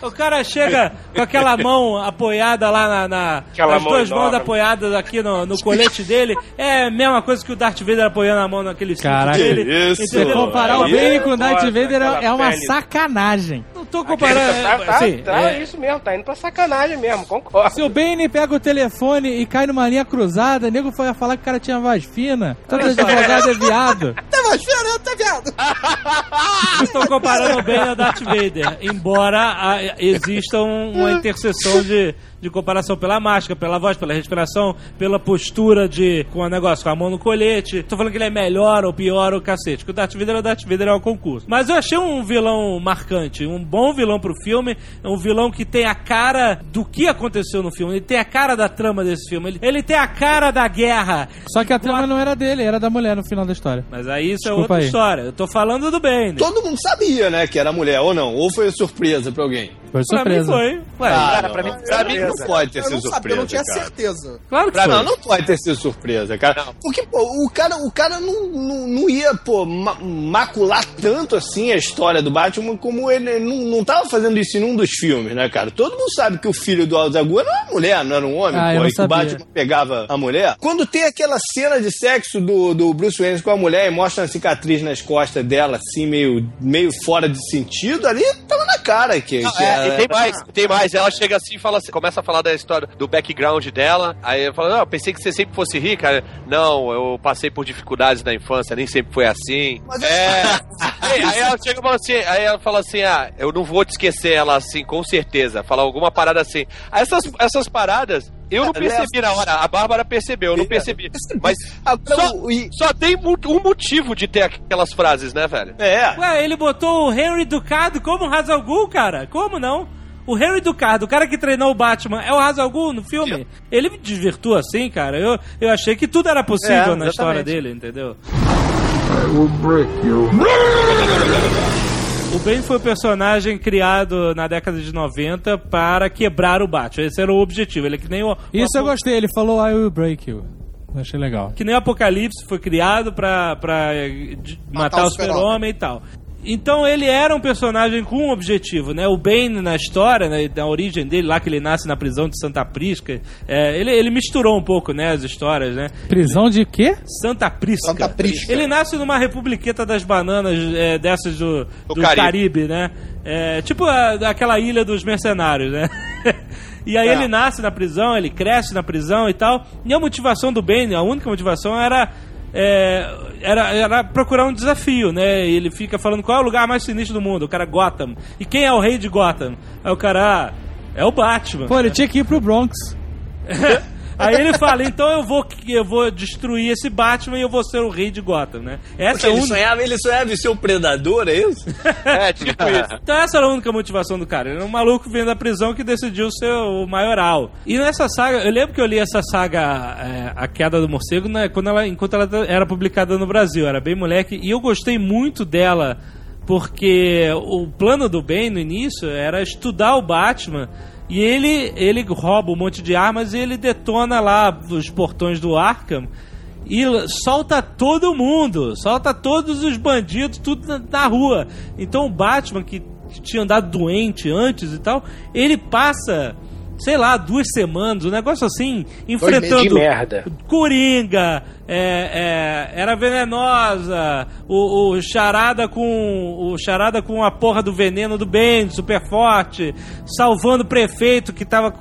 O 0.03 0.11
cara 0.13 0.45
chega 0.45 0.93
com 1.15 1.23
aquela 1.23 1.57
mão 1.57 1.97
apoiada 1.97 2.71
lá 2.71 2.89
na. 2.89 3.09
na 3.09 3.45
as 3.59 3.83
mão 3.83 3.93
duas 3.93 4.11
mãos 4.11 4.35
apoiadas 4.35 4.95
aqui 4.95 5.23
no, 5.23 5.45
no 5.47 5.59
colete 5.61 6.03
dele. 6.03 6.37
É 6.57 6.85
a 6.85 6.91
mesma 6.91 7.23
coisa 7.23 7.45
que 7.45 7.53
o 7.53 7.57
Darth 7.57 7.81
Vader 7.81 8.05
apoiando 8.05 8.41
a 8.41 8.49
mão 8.49 8.63
naquele 8.63 8.95
Caraca, 8.95 9.39
dele. 9.39 9.91
isso. 9.93 10.03
Entendeu? 10.03 10.35
comparar 10.37 10.79
o 10.79 10.83
Bane 10.83 11.17
é 11.17 11.21
com 11.21 11.31
o 11.31 11.37
Darth 11.37 11.65
Vader 11.65 12.03
é- 12.03 12.25
é 12.27 12.33
uma 12.33 12.51
pele. 12.51 12.67
sacanagem. 12.67 13.65
Não 13.75 13.85
tô 13.87 14.05
comparando. 14.05 14.63
Tá, 14.63 14.79
tá, 14.79 14.97
assim, 14.97 15.19
tá, 15.19 15.41
é- 15.53 15.63
isso 15.63 15.79
mesmo, 15.81 16.01
tá 16.01 16.15
indo 16.15 16.25
pra 16.25 16.35
sacanagem 16.35 16.97
mesmo, 16.99 17.27
concordo. 17.27 17.75
Se 17.75 17.83
o 17.83 17.89
Bane 17.89 18.29
pega 18.29 18.55
o 18.55 18.61
telefone 18.61 19.41
e 19.41 19.47
cai 19.47 19.67
numa 19.67 19.89
linha 19.89 20.05
cruzada, 20.05 20.71
nego 20.71 20.93
foi 20.93 21.13
falar 21.15 21.37
que 21.37 21.43
o 21.43 21.45
cara 21.45 21.59
tinha 21.59 21.81
voz 21.81 22.05
fina. 22.05 22.38
Tanto 22.67 22.87
advogado 22.87 23.51
é 23.51 23.55
viado. 23.55 24.15
Tá 24.31 24.43
feio, 24.51 24.99
tá 25.01 25.15
viado. 25.17 25.53
Estão 26.83 27.07
comparando 27.07 27.63
bem 27.63 27.79
ao 27.79 27.95
Darth 27.95 28.21
Vader, 28.23 28.79
embora 28.81 29.39
ah, 29.41 29.79
exista 29.99 30.59
um- 30.63 30.93
uma 30.93 31.13
interseção 31.13 31.83
de, 31.83 32.15
de 32.41 32.51
comparação 32.51 32.97
pela 32.97 33.19
máscara, 33.21 33.57
pela 33.59 33.79
voz, 33.79 33.97
pela 33.97 34.13
respiração, 34.15 34.75
pela 34.99 35.19
postura 35.19 35.89
de 35.89 36.25
com 36.33 36.41
o 36.41 36.49
negócio, 36.49 36.85
com 36.85 36.91
a 36.91 36.97
mão 36.97 37.11
no 37.11 37.19
colete. 37.19 37.83
Tô 37.83 37.97
falando 37.97 38.11
que 38.13 38.19
ele 38.19 38.25
é 38.25 38.31
melhor 38.31 38.85
ou 38.85 38.93
pior 38.93 39.35
ou 39.35 39.41
cacete, 39.41 39.85
que 39.85 39.91
o 39.91 39.95
Darth 39.95 40.15
Vader 40.15 40.37
é 40.37 40.39
o 40.39 40.43
Darth 40.43 40.63
Vader 40.65 40.89
é 40.89 40.93
o 40.93 41.01
concurso. 41.01 41.47
Mas 41.49 41.69
eu 41.69 41.77
achei 41.77 41.99
um 41.99 42.23
vilão 42.25 42.79
marcante, 42.81 43.45
um 43.47 43.63
bom 43.63 43.93
vilão 43.93 44.19
pro 44.21 44.35
filme, 44.43 44.77
é 45.03 45.09
um 45.09 45.17
vilão 45.19 45.51
que 45.51 45.65
tem 45.65 45.85
a 45.85 45.95
cara 45.95 46.61
do 46.73 46.85
que 46.85 47.07
aconteceu 47.09 47.63
no 47.63 47.73
filme, 47.73 47.95
ele 47.95 48.01
tem 48.05 48.19
a 48.19 48.25
cara 48.25 48.57
da 48.57 48.69
trama 48.69 49.03
desse 49.05 49.29
filme, 49.29 49.49
ele, 49.51 49.59
ele 49.63 49.83
tem 49.83 49.97
a 49.97 50.07
cara 50.07 50.51
da 50.51 50.67
guerra. 50.69 51.29
Só 51.49 51.65
que 51.65 51.73
a 51.73 51.79
trama 51.79 52.07
não 52.07 52.19
era 52.19 52.35
dele, 52.37 52.63
era 52.63 52.79
da 52.79 52.89
mulher 52.91 53.17
no 53.17 53.25
final 53.25 53.45
da 53.45 53.53
história. 53.53 53.85
Mas 53.91 54.07
aí 54.09 54.37
isso 54.39 54.49
é 54.49 54.53
outra 54.53 54.77
aí. 54.77 54.87
história. 54.87 55.23
Eu 55.23 55.33
tô 55.33 55.47
falando 55.47 55.91
do 55.91 56.01
bem. 56.01 56.35
Todo 56.35 56.63
mundo 56.63 56.77
sabia, 56.81 57.31
né, 57.31 57.47
que 57.47 57.59
era 57.59 57.73
mulher, 57.73 58.01
ou 58.01 58.15
não? 58.15 58.35
Ou 58.35 58.53
foi 58.53 58.71
surpresa 58.71 59.31
pra 59.33 59.45
alguém? 59.45 59.71
Foi 59.91 60.03
Pra 60.07 60.25
mim 60.25 60.43
surpresa. 60.45 60.53
foi. 60.53 60.67
Ué, 61.01 61.09
Ah, 61.15 61.31
Cara, 61.33 61.43
não, 61.49 61.53
pra 61.55 61.63
mim, 61.63 61.73
pra 61.87 62.05
mim 62.05 62.19
não 62.19 62.47
pode 62.47 62.71
ter 62.73 62.79
Eu 62.81 62.85
sido 62.85 62.93
não 62.95 63.01
surpresa, 63.01 63.15
sabia, 63.17 63.33
eu 63.33 63.37
não 63.39 63.47
tinha 63.47 63.63
cara. 63.65 63.81
certeza. 63.81 64.41
claro 64.49 64.67
que 64.67 64.73
Pra, 64.73 64.83
foi. 64.83 64.93
não, 64.93 65.03
não 65.05 65.17
pode 65.19 65.47
ter 65.47 65.57
sido 65.59 65.77
surpresa, 65.77 66.37
cara. 66.39 66.67
Porque, 66.83 67.03
pô, 67.07 67.19
o 67.23 67.51
cara, 67.51 67.75
o 67.77 67.91
cara 67.91 68.21
não, 68.21 68.47
não, 68.49 68.87
não 68.87 69.09
ia, 69.11 69.35
pô, 69.35 69.65
ma- 69.65 69.97
macular 70.01 70.85
tanto 71.01 71.37
assim 71.37 71.73
a 71.73 71.77
história 71.77 72.21
do 72.21 72.31
Batman 72.31 72.77
como 72.77 73.11
ele 73.11 73.39
não, 73.39 73.57
não 73.57 73.85
tava 73.85 74.09
fazendo 74.09 74.39
isso 74.39 74.59
em 74.59 74.63
um 74.65 74.77
dos 74.77 74.91
filmes, 74.91 75.35
né, 75.35 75.49
cara? 75.49 75.71
Todo 75.71 75.93
mundo 75.97 76.13
sabe 76.15 76.39
que 76.39 76.49
o 76.49 76.53
filho 76.53 76.87
do 76.87 76.97
Alzagu 76.97 77.41
era 77.41 77.49
uma 77.51 77.73
mulher, 77.73 78.05
não 78.05 78.17
era 78.17 78.27
um 78.27 78.37
homem, 78.37 78.61
Ah, 78.61 78.73
pô, 78.75 78.81
não 78.81 78.89
e 78.89 78.93
que 78.93 79.01
o. 79.03 79.09
Batman 79.09 79.47
pegava 79.55 80.07
a 80.09 80.17
mulher. 80.19 80.55
Quando 80.61 80.85
tem 80.85 81.05
aquela 81.05 81.39
cena 81.55 81.81
de 81.81 81.91
sexo 81.91 82.41
do, 82.41 82.75
do 82.75 82.93
Bruce 82.93 83.17
Wayne 83.23 83.41
com 83.41 83.51
a 83.51 83.57
mulher 83.57 83.87
e 83.91 83.91
mostra 83.95 84.23
uma 84.25 84.28
cicatriz 84.29 84.83
nas 84.83 85.01
costas 85.03 85.45
dela, 85.45 85.77
assim, 85.79 86.07
meio, 86.07 86.51
meio 86.61 86.91
fora 87.05 87.29
de 87.29 87.39
sentido, 87.51 88.07
ali 88.07 88.23
tava 88.47 88.65
na 88.65 88.79
cara 88.79 89.21
que. 89.21 89.41
Não, 89.41 89.53
que 89.53 89.63
é, 89.63 89.67
era- 89.67 89.89
e 89.89 89.97
tem 89.97 90.07
mais, 90.11 90.43
tem 90.53 90.69
mais. 90.69 90.95
Ela 90.95 91.11
chega 91.11 91.37
assim 91.37 91.57
e 91.57 91.59
fala 91.59 91.79
assim, 91.79 91.91
começa 91.91 92.21
a 92.21 92.23
falar 92.23 92.43
da 92.43 92.55
história 92.55 92.89
do 92.99 93.09
background 93.09 93.67
dela. 93.69 94.17
Aí 94.23 94.45
eu 94.45 94.55
falo, 94.55 94.69
não, 94.69 94.79
eu 94.79 94.87
pensei 94.87 95.13
que 95.13 95.21
você 95.21 95.33
sempre 95.33 95.55
fosse 95.55 95.79
rica. 95.79 96.23
Não, 96.47 96.91
eu 96.93 97.19
passei 97.23 97.51
por 97.51 97.65
dificuldades 97.65 98.23
na 98.23 98.35
infância, 98.35 98.77
nem 98.77 98.87
sempre 98.87 99.13
foi 99.13 99.27
assim. 99.27 99.81
É. 100.03 100.43
aí, 101.01 101.23
aí 101.25 101.39
ela 101.41 101.57
chega 101.63 101.81
e 101.81 101.83
fala 101.83 101.97
assim, 101.97 102.13
aí 102.15 102.45
ela 102.45 102.59
fala 102.59 102.79
assim, 102.81 103.03
ah, 103.03 103.33
eu 103.39 103.53
não 103.53 103.65
vou 103.65 103.85
te 103.85 103.91
esquecer 103.91 104.33
ela 104.33 104.57
assim, 104.57 104.85
com 104.85 105.03
certeza. 105.03 105.63
Fala 105.63 105.83
alguma 105.83 106.11
parada 106.11 106.41
assim. 106.41 106.67
Aí 106.91 107.03
essas, 107.03 107.25
essas 107.39 107.69
paradas. 107.69 108.33
Eu 108.51 108.65
não 108.67 108.73
percebi 108.73 109.21
na 109.21 109.33
hora, 109.33 109.53
a 109.55 109.69
Bárbara 109.69 110.05
percebeu, 110.05 110.53
eu 110.53 110.57
não 110.57 110.67
percebi. 110.67 111.11
Mas 111.43 111.57
só, 112.07 112.33
só 112.73 112.93
tem 112.95 113.17
um 113.17 113.61
motivo 113.63 114.15
de 114.15 114.27
ter 114.27 114.43
aquelas 114.43 114.93
frases, 114.93 115.35
né, 115.35 115.47
velho? 115.47 115.75
É. 115.79 116.19
Ué, 116.19 116.45
ele 116.45 116.57
botou 116.57 117.09
o 117.09 117.13
Henry 117.13 117.45
Ducado 117.45 118.01
como 118.01 118.33
Hazal 118.33 118.63
Ghul, 118.63 118.89
cara? 118.89 119.27
Como 119.27 119.59
não? 119.59 119.89
O 120.27 120.37
Henry 120.37 120.61
Ducado, 120.61 121.07
o 121.07 121.09
cara 121.09 121.27
que 121.27 121.39
treinou 121.39 121.71
o 121.71 121.75
Batman, 121.75 122.21
é 122.23 122.33
o 122.33 122.39
Hazal 122.39 122.69
Ghul 122.69 122.93
no 122.93 123.03
filme? 123.03 123.47
Ele 123.71 123.89
me 123.89 123.99
desvirtua 123.99 124.61
assim, 124.61 124.91
cara. 124.91 125.19
Eu, 125.19 125.39
eu 125.61 125.71
achei 125.71 125.97
que 125.97 126.07
tudo 126.07 126.29
era 126.29 126.45
possível 126.45 126.93
É, 126.93 126.97
na 126.97 127.09
história 127.09 127.43
dele, 127.43 127.71
entendeu? 127.71 128.15
I 128.35 129.27
will 129.35 129.49
break 129.63 129.89
you. 130.07 130.29
O 132.35 132.39
Bane 132.41 132.63
foi 132.63 132.77
um 132.77 132.81
personagem 132.81 133.57
criado 133.59 134.35
na 134.35 134.47
década 134.47 134.79
de 134.81 134.93
90 134.93 135.57
para 135.59 136.09
quebrar 136.11 136.61
o 136.63 136.69
Batman. 136.69 137.07
Esse 137.07 137.21
era 137.23 137.33
o 137.33 137.39
objetivo. 137.41 137.87
Ele 137.87 137.97
é 137.97 137.99
que 137.99 138.09
nem 138.09 138.23
o, 138.23 138.33
o 138.33 138.37
Isso 138.53 138.77
eu 138.77 138.83
Apo- 138.83 138.91
gostei, 138.91 139.15
ele 139.17 139.29
falou 139.35 139.67
I 139.67 139.73
will 139.75 139.91
break 139.91 140.31
you. 140.31 140.45
Eu 140.95 141.01
achei 141.01 141.19
legal. 141.19 141.53
que 141.55 141.65
nem 141.65 141.75
o 141.75 141.79
Apocalipse 141.79 142.47
foi 142.47 142.59
criado 142.59 143.13
pra, 143.13 143.57
pra 143.57 143.93
de- 144.43 144.59
matar, 144.73 145.05
o 145.05 145.07
o 145.07 145.11
super-homem 145.11 145.71
e 145.71 145.75
tal. 145.75 146.03
Então 146.45 146.87
ele 146.87 147.05
era 147.05 147.35
um 147.35 147.41
personagem 147.41 148.03
com 148.05 148.17
um 148.29 148.31
objetivo, 148.31 148.95
né? 148.95 149.07
O 149.09 149.17
Bane 149.17 149.61
na 149.61 149.75
história, 149.75 150.29
né, 150.29 150.49
na 150.55 150.67
origem 150.67 151.05
dele, 151.07 151.27
lá 151.27 151.41
que 151.41 151.49
ele 151.49 151.59
nasce 151.61 151.87
na 151.89 151.97
prisão 151.97 152.29
de 152.29 152.39
Santa 152.39 152.65
Prisca, 152.65 153.21
é, 153.47 153.79
ele, 153.79 153.91
ele 153.91 154.11
misturou 154.11 154.57
um 154.57 154.63
pouco, 154.63 154.93
né, 154.93 155.11
as 155.13 155.25
histórias, 155.25 155.75
né? 155.75 155.89
Prisão 156.09 156.49
de 156.49 156.65
quê? 156.65 156.97
Santa 157.21 157.51
Prisca. 157.51 157.89
Santa 157.89 158.09
Prisca. 158.09 158.53
Ele 158.53 158.67
nasce 158.67 158.97
numa 158.97 159.19
republiqueta 159.19 159.85
das 159.85 160.05
bananas 160.05 160.59
é, 160.75 160.97
dessas 160.99 161.37
do, 161.39 161.65
do, 161.89 161.95
Caribe. 162.01 162.17
Caribe. 162.17 162.65
né? 162.69 162.91
É, 163.25 163.61
tipo 163.63 163.85
a- 163.85 164.13
aquela 164.29 164.59
ilha 164.61 164.85
dos 164.85 165.03
mercenários, 165.05 165.73
né? 165.73 165.89
E 166.87 166.97
aí 166.97 167.09
É. 167.09 167.13
ele 167.13 167.29
nasce 167.29 167.61
na 167.61 167.71
prisão, 167.71 168.17
ele 168.17 168.31
cresce 168.31 168.73
na 168.73 168.83
prisão 168.83 169.29
e 169.29 169.35
tal. 169.35 169.67
E 169.85 169.93
a 169.93 170.01
motivação 170.01 170.51
do 170.51 170.63
Bane, 170.63 170.95
a 170.95 171.03
única 171.03 171.29
motivação 171.29 171.79
era 171.79 172.11
é, 172.53 173.07
era, 173.41 173.75
era 173.75 174.05
procurar 174.05 174.47
um 174.47 174.53
desafio, 174.53 175.13
né? 175.13 175.47
E 175.47 175.55
ele 175.57 175.71
fica 175.71 175.99
falando 175.99 176.23
qual 176.23 176.39
é 176.39 176.41
o 176.41 176.45
lugar 176.45 176.67
mais 176.67 176.85
sinistro 176.85 177.15
do 177.15 177.21
mundo. 177.21 177.45
O 177.45 177.49
cara 177.49 177.65
Gotham. 177.65 178.15
E 178.39 178.45
quem 178.45 178.65
é 178.65 178.73
o 178.73 178.81
rei 178.81 178.99
de 178.99 179.09
Gotham? 179.09 179.57
Aí 179.85 179.93
o 179.93 179.97
cara, 179.97 180.49
ah, 180.49 180.53
é 180.95 181.05
o 181.05 181.13
Batman. 181.13 181.67
Pô, 181.67 181.79
ele 181.79 181.91
tinha 181.91 182.09
que 182.09 182.21
ir 182.21 182.25
pro 182.25 182.41
Bronx. 182.41 182.75
Aí 184.19 184.35
ele 184.35 184.59
fala, 184.59 184.83
então 184.83 185.09
eu 185.09 185.23
vou, 185.23 185.47
eu 185.69 185.85
vou 185.85 186.11
destruir 186.11 186.73
esse 186.73 186.91
Batman 186.91 187.39
e 187.39 187.43
eu 187.43 187.49
vou 187.49 187.63
ser 187.63 187.79
o 187.79 187.89
rei 187.89 188.11
de 188.11 188.21
Gotham, 188.21 188.61
né? 188.61 188.79
Essa 188.99 189.29
é 189.29 189.31
Ele 189.31 189.39
única... 189.39 189.55
sonhava, 189.55 189.83
ele 189.83 189.99
sonhava 189.99 190.33
em 190.33 190.37
ser 190.37 190.49
o 190.49 190.57
predador, 190.57 191.29
é 191.29 191.35
isso? 191.35 191.65
É, 192.05 192.33
tipo 192.33 192.51
isso. 192.51 192.99
Então 193.03 193.17
essa 193.17 193.37
era 193.37 193.47
a 193.47 193.53
única 193.53 193.71
motivação 193.71 194.19
do 194.19 194.27
cara. 194.27 194.49
Ele 194.49 194.59
era 194.59 194.65
um 194.65 194.71
maluco 194.71 195.09
vindo 195.11 195.27
da 195.27 195.37
prisão 195.37 195.75
que 195.75 195.85
decidiu 195.85 196.31
ser 196.31 196.51
o 196.51 196.87
maioral. 196.87 197.53
E 197.67 197.79
nessa 197.79 198.09
saga, 198.09 198.39
eu 198.39 198.51
lembro 198.51 198.75
que 198.75 198.81
eu 198.81 198.87
li 198.87 198.99
essa 198.99 199.21
saga 199.23 199.97
é, 200.01 200.33
A 200.35 200.49
Queda 200.49 200.81
do 200.81 200.89
Morcego 200.89 201.29
né, 201.29 201.49
quando 201.49 201.69
ela, 201.69 201.87
enquanto 201.87 202.15
ela 202.15 202.29
era 202.47 202.67
publicada 202.67 203.19
no 203.19 203.27
Brasil. 203.27 203.67
Era 203.67 203.81
bem 203.81 203.95
moleque. 203.95 204.39
E 204.43 204.51
eu 204.51 204.61
gostei 204.61 204.99
muito 204.99 205.45
dela 205.45 205.99
porque 206.47 207.29
o 207.35 207.67
plano 207.67 208.09
do 208.09 208.23
Ben 208.23 208.49
no 208.49 208.59
início 208.59 209.09
era 209.11 209.43
estudar 209.43 209.97
o 209.97 210.03
Batman. 210.03 210.69
E 211.09 211.21
ele, 211.21 211.73
ele 211.75 212.03
rouba 212.03 212.53
um 212.53 212.57
monte 212.57 212.83
de 212.83 212.95
armas 212.95 213.33
e 213.33 213.39
ele 213.39 213.57
detona 213.57 214.21
lá 214.21 214.57
os 214.71 214.91
portões 214.91 215.41
do 215.41 215.57
Arkham 215.57 216.07
e 216.67 216.85
solta 217.25 217.63
todo 217.63 218.15
mundo, 218.15 218.77
solta 218.77 219.15
todos 219.15 219.63
os 219.63 219.79
bandidos, 219.79 220.39
tudo 220.39 220.69
na, 220.69 220.79
na 220.79 221.07
rua. 221.07 221.47
Então 221.79 222.05
o 222.05 222.11
Batman, 222.11 222.63
que 222.63 222.83
tinha 223.23 223.43
andado 223.43 223.71
doente 223.71 224.31
antes 224.31 224.75
e 224.75 224.79
tal, 224.79 225.03
ele 225.33 225.57
passa, 225.57 226.37
sei 226.79 226.97
lá, 226.97 227.17
duas 227.17 227.47
semanas, 227.53 228.05
um 228.05 228.11
negócio 228.11 228.47
assim, 228.47 228.85
enfrentando. 229.09 229.63
Coringa, 230.47 231.43
é, 231.67 232.71
é, 232.75 232.81
era 232.81 232.95
venenosa, 232.97 234.27
o, 234.49 234.93
o 234.93 235.03
charada 235.03 235.69
com 235.69 236.37
o 236.53 236.57
charada 236.59 237.03
com 237.03 237.23
a 237.23 237.31
porra 237.31 237.63
do 237.63 237.73
veneno 237.73 238.17
do 238.17 238.25
bem, 238.27 238.71
super 238.71 239.07
forte, 239.09 239.75
salvando 240.07 240.65
o 240.65 240.67
prefeito 240.67 241.33
que 241.33 241.45
tava 241.45 241.73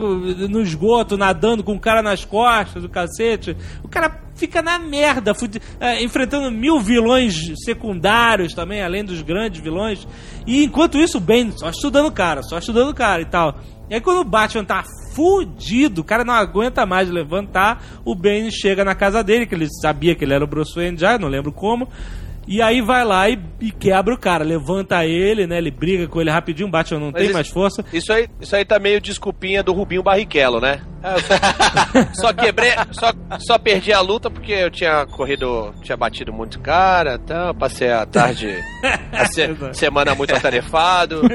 no 0.49 0.61
esgoto 0.61 1.17
nadando 1.17 1.63
com 1.63 1.73
o 1.73 1.79
cara 1.79 2.01
nas 2.01 2.25
costas, 2.25 2.81
do 2.83 2.89
cacete. 2.89 3.55
O 3.83 3.87
cara 3.87 4.21
fica 4.35 4.61
na 4.61 4.77
merda, 4.77 5.33
fudi- 5.33 5.61
é, 5.79 6.03
enfrentando 6.03 6.51
mil 6.51 6.79
vilões 6.79 7.51
secundários 7.65 8.53
também, 8.53 8.81
além 8.83 9.03
dos 9.03 9.21
grandes 9.21 9.61
vilões. 9.61 10.07
E 10.45 10.63
enquanto 10.63 10.97
isso, 10.97 11.17
o 11.17 11.21
Ben 11.21 11.51
só 11.51 11.69
estudando 11.69 12.07
o 12.07 12.11
cara, 12.11 12.41
só 12.43 12.57
estudando 12.57 12.89
o 12.89 12.93
cara 12.93 13.21
e 13.21 13.25
tal. 13.25 13.55
E 13.89 13.95
aí 13.95 14.01
quando 14.01 14.19
o 14.19 14.23
Batman 14.23 14.65
tá 14.65 14.83
fudido, 15.13 16.01
o 16.01 16.03
cara 16.03 16.23
não 16.23 16.33
aguenta 16.33 16.85
mais 16.85 17.09
levantar, 17.09 17.83
o 18.05 18.13
Bane 18.13 18.51
chega 18.51 18.85
na 18.85 18.93
casa 18.93 19.23
dele, 19.23 19.47
que 19.47 19.55
ele 19.55 19.67
sabia 19.81 20.13
que 20.13 20.23
ele 20.23 20.33
era 20.33 20.43
o 20.43 20.47
Bruce 20.47 20.75
Wayne 20.75 20.97
já, 20.97 21.17
não 21.17 21.27
lembro 21.27 21.51
como. 21.51 21.87
E 22.47 22.61
aí 22.61 22.81
vai 22.81 23.03
lá 23.03 23.29
e, 23.29 23.37
e 23.59 23.71
quebra 23.71 24.13
o 24.13 24.17
cara, 24.17 24.43
levanta 24.43 25.03
ele, 25.05 25.45
né? 25.45 25.57
Ele 25.57 25.69
briga 25.69 26.07
com 26.07 26.21
ele 26.21 26.31
rapidinho, 26.31 26.69
o 26.69 26.71
Batman 26.71 26.99
não 26.99 27.07
Mas 27.07 27.15
tem 27.15 27.25
isso- 27.25 27.33
mais 27.33 27.47
força. 27.49 27.83
Isso 27.91 28.13
aí, 28.13 28.27
isso 28.39 28.55
aí 28.55 28.63
tá 28.63 28.79
meio 28.79 29.01
desculpinha 29.01 29.61
do 29.61 29.73
Rubinho 29.73 30.01
Barrichello, 30.01 30.61
né? 30.61 30.79
Só 32.13 32.33
quebrei, 32.33 32.71
só, 32.91 33.13
só 33.39 33.57
perdi 33.57 33.93
a 33.93 34.01
luta 34.01 34.29
porque 34.29 34.51
eu 34.51 34.69
tinha 34.69 35.05
corrido, 35.05 35.73
tinha 35.83 35.95
batido 35.95 36.33
muito 36.33 36.59
cara, 36.59 37.19
então 37.23 37.53
passei 37.55 37.91
a 37.91 38.05
tarde, 38.05 38.49
a 39.13 39.25
se- 39.25 39.55
semana 39.73 40.15
muito 40.15 40.33
atarefado. 40.35 41.21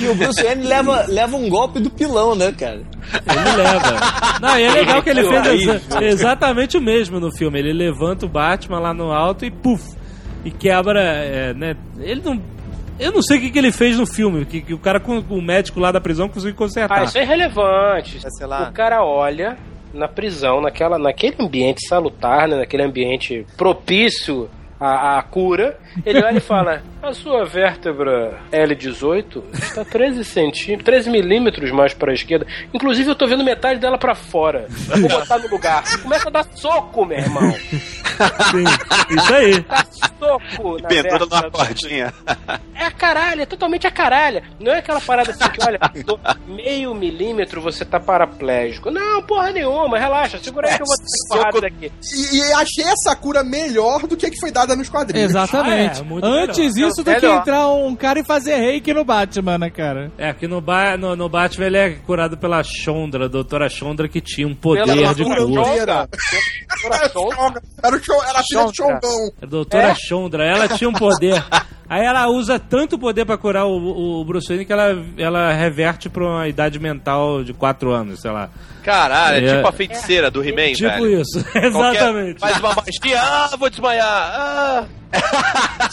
E 0.00 0.08
o 0.08 0.14
Bruce 0.14 0.42
Wayne 0.42 0.64
leva, 0.64 1.04
leva 1.08 1.36
um 1.36 1.48
golpe 1.48 1.78
do 1.80 1.90
pilão, 1.90 2.34
né, 2.34 2.52
cara? 2.52 2.76
Ele 2.80 3.56
leva. 3.56 4.38
Não, 4.40 4.58
e 4.58 4.62
é 4.64 4.70
legal 4.72 5.02
que 5.02 5.10
ele 5.10 5.22
fez 5.28 5.46
exa- 5.46 6.02
exatamente 6.04 6.76
o 6.76 6.80
mesmo 6.80 7.20
no 7.20 7.30
filme. 7.36 7.58
Ele 7.58 7.72
levanta 7.72 8.26
o 8.26 8.28
Batman 8.28 8.78
lá 8.80 8.94
no 8.94 9.12
alto 9.12 9.44
e 9.44 9.50
puf! 9.50 9.75
E 10.46 10.50
quebra, 10.52 11.00
é, 11.02 11.52
né? 11.52 11.76
Ele 11.98 12.22
não. 12.24 12.40
Eu 13.00 13.10
não 13.10 13.20
sei 13.20 13.38
o 13.38 13.40
que, 13.40 13.50
que 13.50 13.58
ele 13.58 13.72
fez 13.72 13.98
no 13.98 14.06
filme, 14.06 14.44
que, 14.44 14.60
que 14.60 14.72
o 14.72 14.78
cara 14.78 15.00
com 15.00 15.18
o 15.18 15.42
médico 15.42 15.80
lá 15.80 15.90
da 15.90 16.00
prisão 16.00 16.28
conseguiu 16.28 16.54
consertar. 16.54 17.00
Ah, 17.00 17.04
isso 17.04 17.18
é 17.18 17.22
irrelevante. 17.22 18.20
Sei 18.30 18.46
lá. 18.46 18.68
O 18.68 18.72
cara 18.72 19.04
olha 19.04 19.58
na 19.92 20.06
prisão, 20.06 20.60
naquela, 20.60 20.98
naquele 20.98 21.34
ambiente 21.40 21.84
salutar, 21.88 22.46
né, 22.46 22.58
naquele 22.58 22.84
ambiente 22.84 23.44
propício 23.56 24.48
à, 24.78 25.18
à 25.18 25.22
cura, 25.24 25.80
ele 26.06 26.22
olha 26.22 26.38
e 26.38 26.40
fala: 26.40 26.80
A 27.06 27.14
sua 27.14 27.44
vértebra 27.44 28.40
L18 28.50 29.40
está 29.52 29.84
13 29.84 30.24
centímetros, 30.24 30.84
13 30.84 31.08
milímetros 31.10 31.70
mais 31.70 31.94
para 31.94 32.10
a 32.10 32.14
esquerda. 32.14 32.44
Inclusive, 32.74 33.08
eu 33.08 33.14
tô 33.14 33.28
vendo 33.28 33.44
metade 33.44 33.78
dela 33.78 33.96
para 33.96 34.12
fora. 34.16 34.66
Eu 34.90 35.02
vou 35.02 35.10
botar 35.20 35.38
no 35.38 35.46
lugar. 35.48 35.84
Começa 36.02 36.28
a 36.28 36.32
dar 36.32 36.44
soco, 36.56 37.04
meu 37.04 37.16
irmão. 37.18 37.52
Sim, 37.52 38.64
isso 39.14 39.34
aí. 39.34 39.60
Dá 39.60 39.86
soco 40.18 40.82
na 40.82 40.88
Pendura 40.88 41.26
numa 41.26 41.50
cordinha. 41.50 42.12
É 42.74 42.84
a 42.84 42.90
caralho, 42.90 43.42
é 43.42 43.46
totalmente 43.46 43.86
a 43.86 43.90
caralho. 43.90 44.42
Não 44.58 44.72
é 44.72 44.78
aquela 44.78 45.00
parada 45.00 45.30
assim 45.30 45.48
que, 45.48 45.62
olha, 45.64 45.78
meio 46.46 46.94
milímetro 46.94 47.60
você 47.60 47.84
tá 47.84 48.00
paraplégico. 48.00 48.90
Não, 48.90 49.22
porra 49.22 49.52
nenhuma, 49.52 49.98
relaxa, 49.98 50.38
segura 50.42 50.68
aí 50.68 50.76
que 50.76 50.82
eu 50.82 50.86
vou 50.86 50.96
dar 50.96 51.36
porrada 51.36 51.60
daqui. 51.60 51.92
E, 52.32 52.36
e 52.36 52.52
achei 52.54 52.84
essa 52.84 53.14
cura 53.14 53.44
melhor 53.44 54.06
do 54.06 54.16
que 54.16 54.26
a 54.26 54.30
que 54.30 54.40
foi 54.40 54.50
dada 54.50 54.74
nos 54.74 54.88
quadrinhos. 54.88 55.30
Exatamente. 55.30 56.02
Ah, 56.02 56.04
é, 56.04 56.42
Antes 56.42 56.74
melhor. 56.74 56.88
isso 56.90 56.95
do 57.02 57.14
que 57.14 57.20
Melhor. 57.20 57.38
entrar 57.40 57.68
um 57.68 57.94
cara 57.96 58.20
e 58.20 58.24
fazer 58.24 58.56
reiki 58.56 58.92
no 58.94 59.04
Batman, 59.04 59.58
né, 59.58 59.70
cara? 59.70 60.10
É, 60.18 60.32
que 60.32 60.46
no, 60.46 60.60
ba 60.60 60.96
no, 60.96 61.14
no 61.16 61.28
Batman 61.28 61.66
ele 61.66 61.76
é 61.78 61.90
curado 61.90 62.36
pela 62.36 62.62
Chondra, 62.62 63.24
a 63.26 63.28
doutora 63.28 63.68
Chondra, 63.68 64.08
que 64.08 64.20
tinha 64.20 64.46
um 64.46 64.54
poder 64.54 64.84
Pela 64.84 65.14
de 65.14 65.22
cura 65.24 65.36
Doutora 65.36 65.64
Chondra. 65.76 66.08
era, 67.82 67.96
o 67.96 68.00
show, 68.02 68.22
era 68.24 68.38
a 68.38 68.42
filha 68.42 68.64
de. 68.66 68.76
Chongão. 68.76 69.32
A 69.42 69.46
doutora 69.46 69.94
Chondra, 69.94 70.44
ela 70.44 70.68
tinha 70.68 70.88
um 70.88 70.92
poder. 70.92 71.42
Aí 71.88 72.04
ela 72.04 72.26
usa 72.26 72.58
tanto 72.58 72.98
poder 72.98 73.24
pra 73.24 73.38
curar 73.38 73.64
o, 73.64 74.20
o 74.20 74.24
Bruce 74.24 74.48
Wayne 74.48 74.64
que 74.64 74.72
ela, 74.72 75.04
ela 75.16 75.52
reverte 75.52 76.08
pra 76.08 76.24
uma 76.24 76.48
idade 76.48 76.80
mental 76.80 77.44
de 77.44 77.52
4 77.54 77.92
anos, 77.92 78.20
sei 78.20 78.32
lá. 78.32 78.50
Caralho, 78.82 79.36
é, 79.46 79.48
É. 79.50 79.56
tipo 79.56 79.68
a 79.68 79.72
feiticeira 79.72 80.28
do 80.28 80.42
He-Man, 80.42 80.72
tipo 80.72 80.88
velho. 80.88 81.20
isso, 81.20 81.44
Qualquer- 81.52 81.64
exatamente. 81.66 82.40
Faz 82.40 82.58
uma 82.58 82.74
magia, 82.74 83.22
ah, 83.22 83.56
vou 83.56 83.70
desmaiar. 83.70 84.04
Ah. 84.34 84.84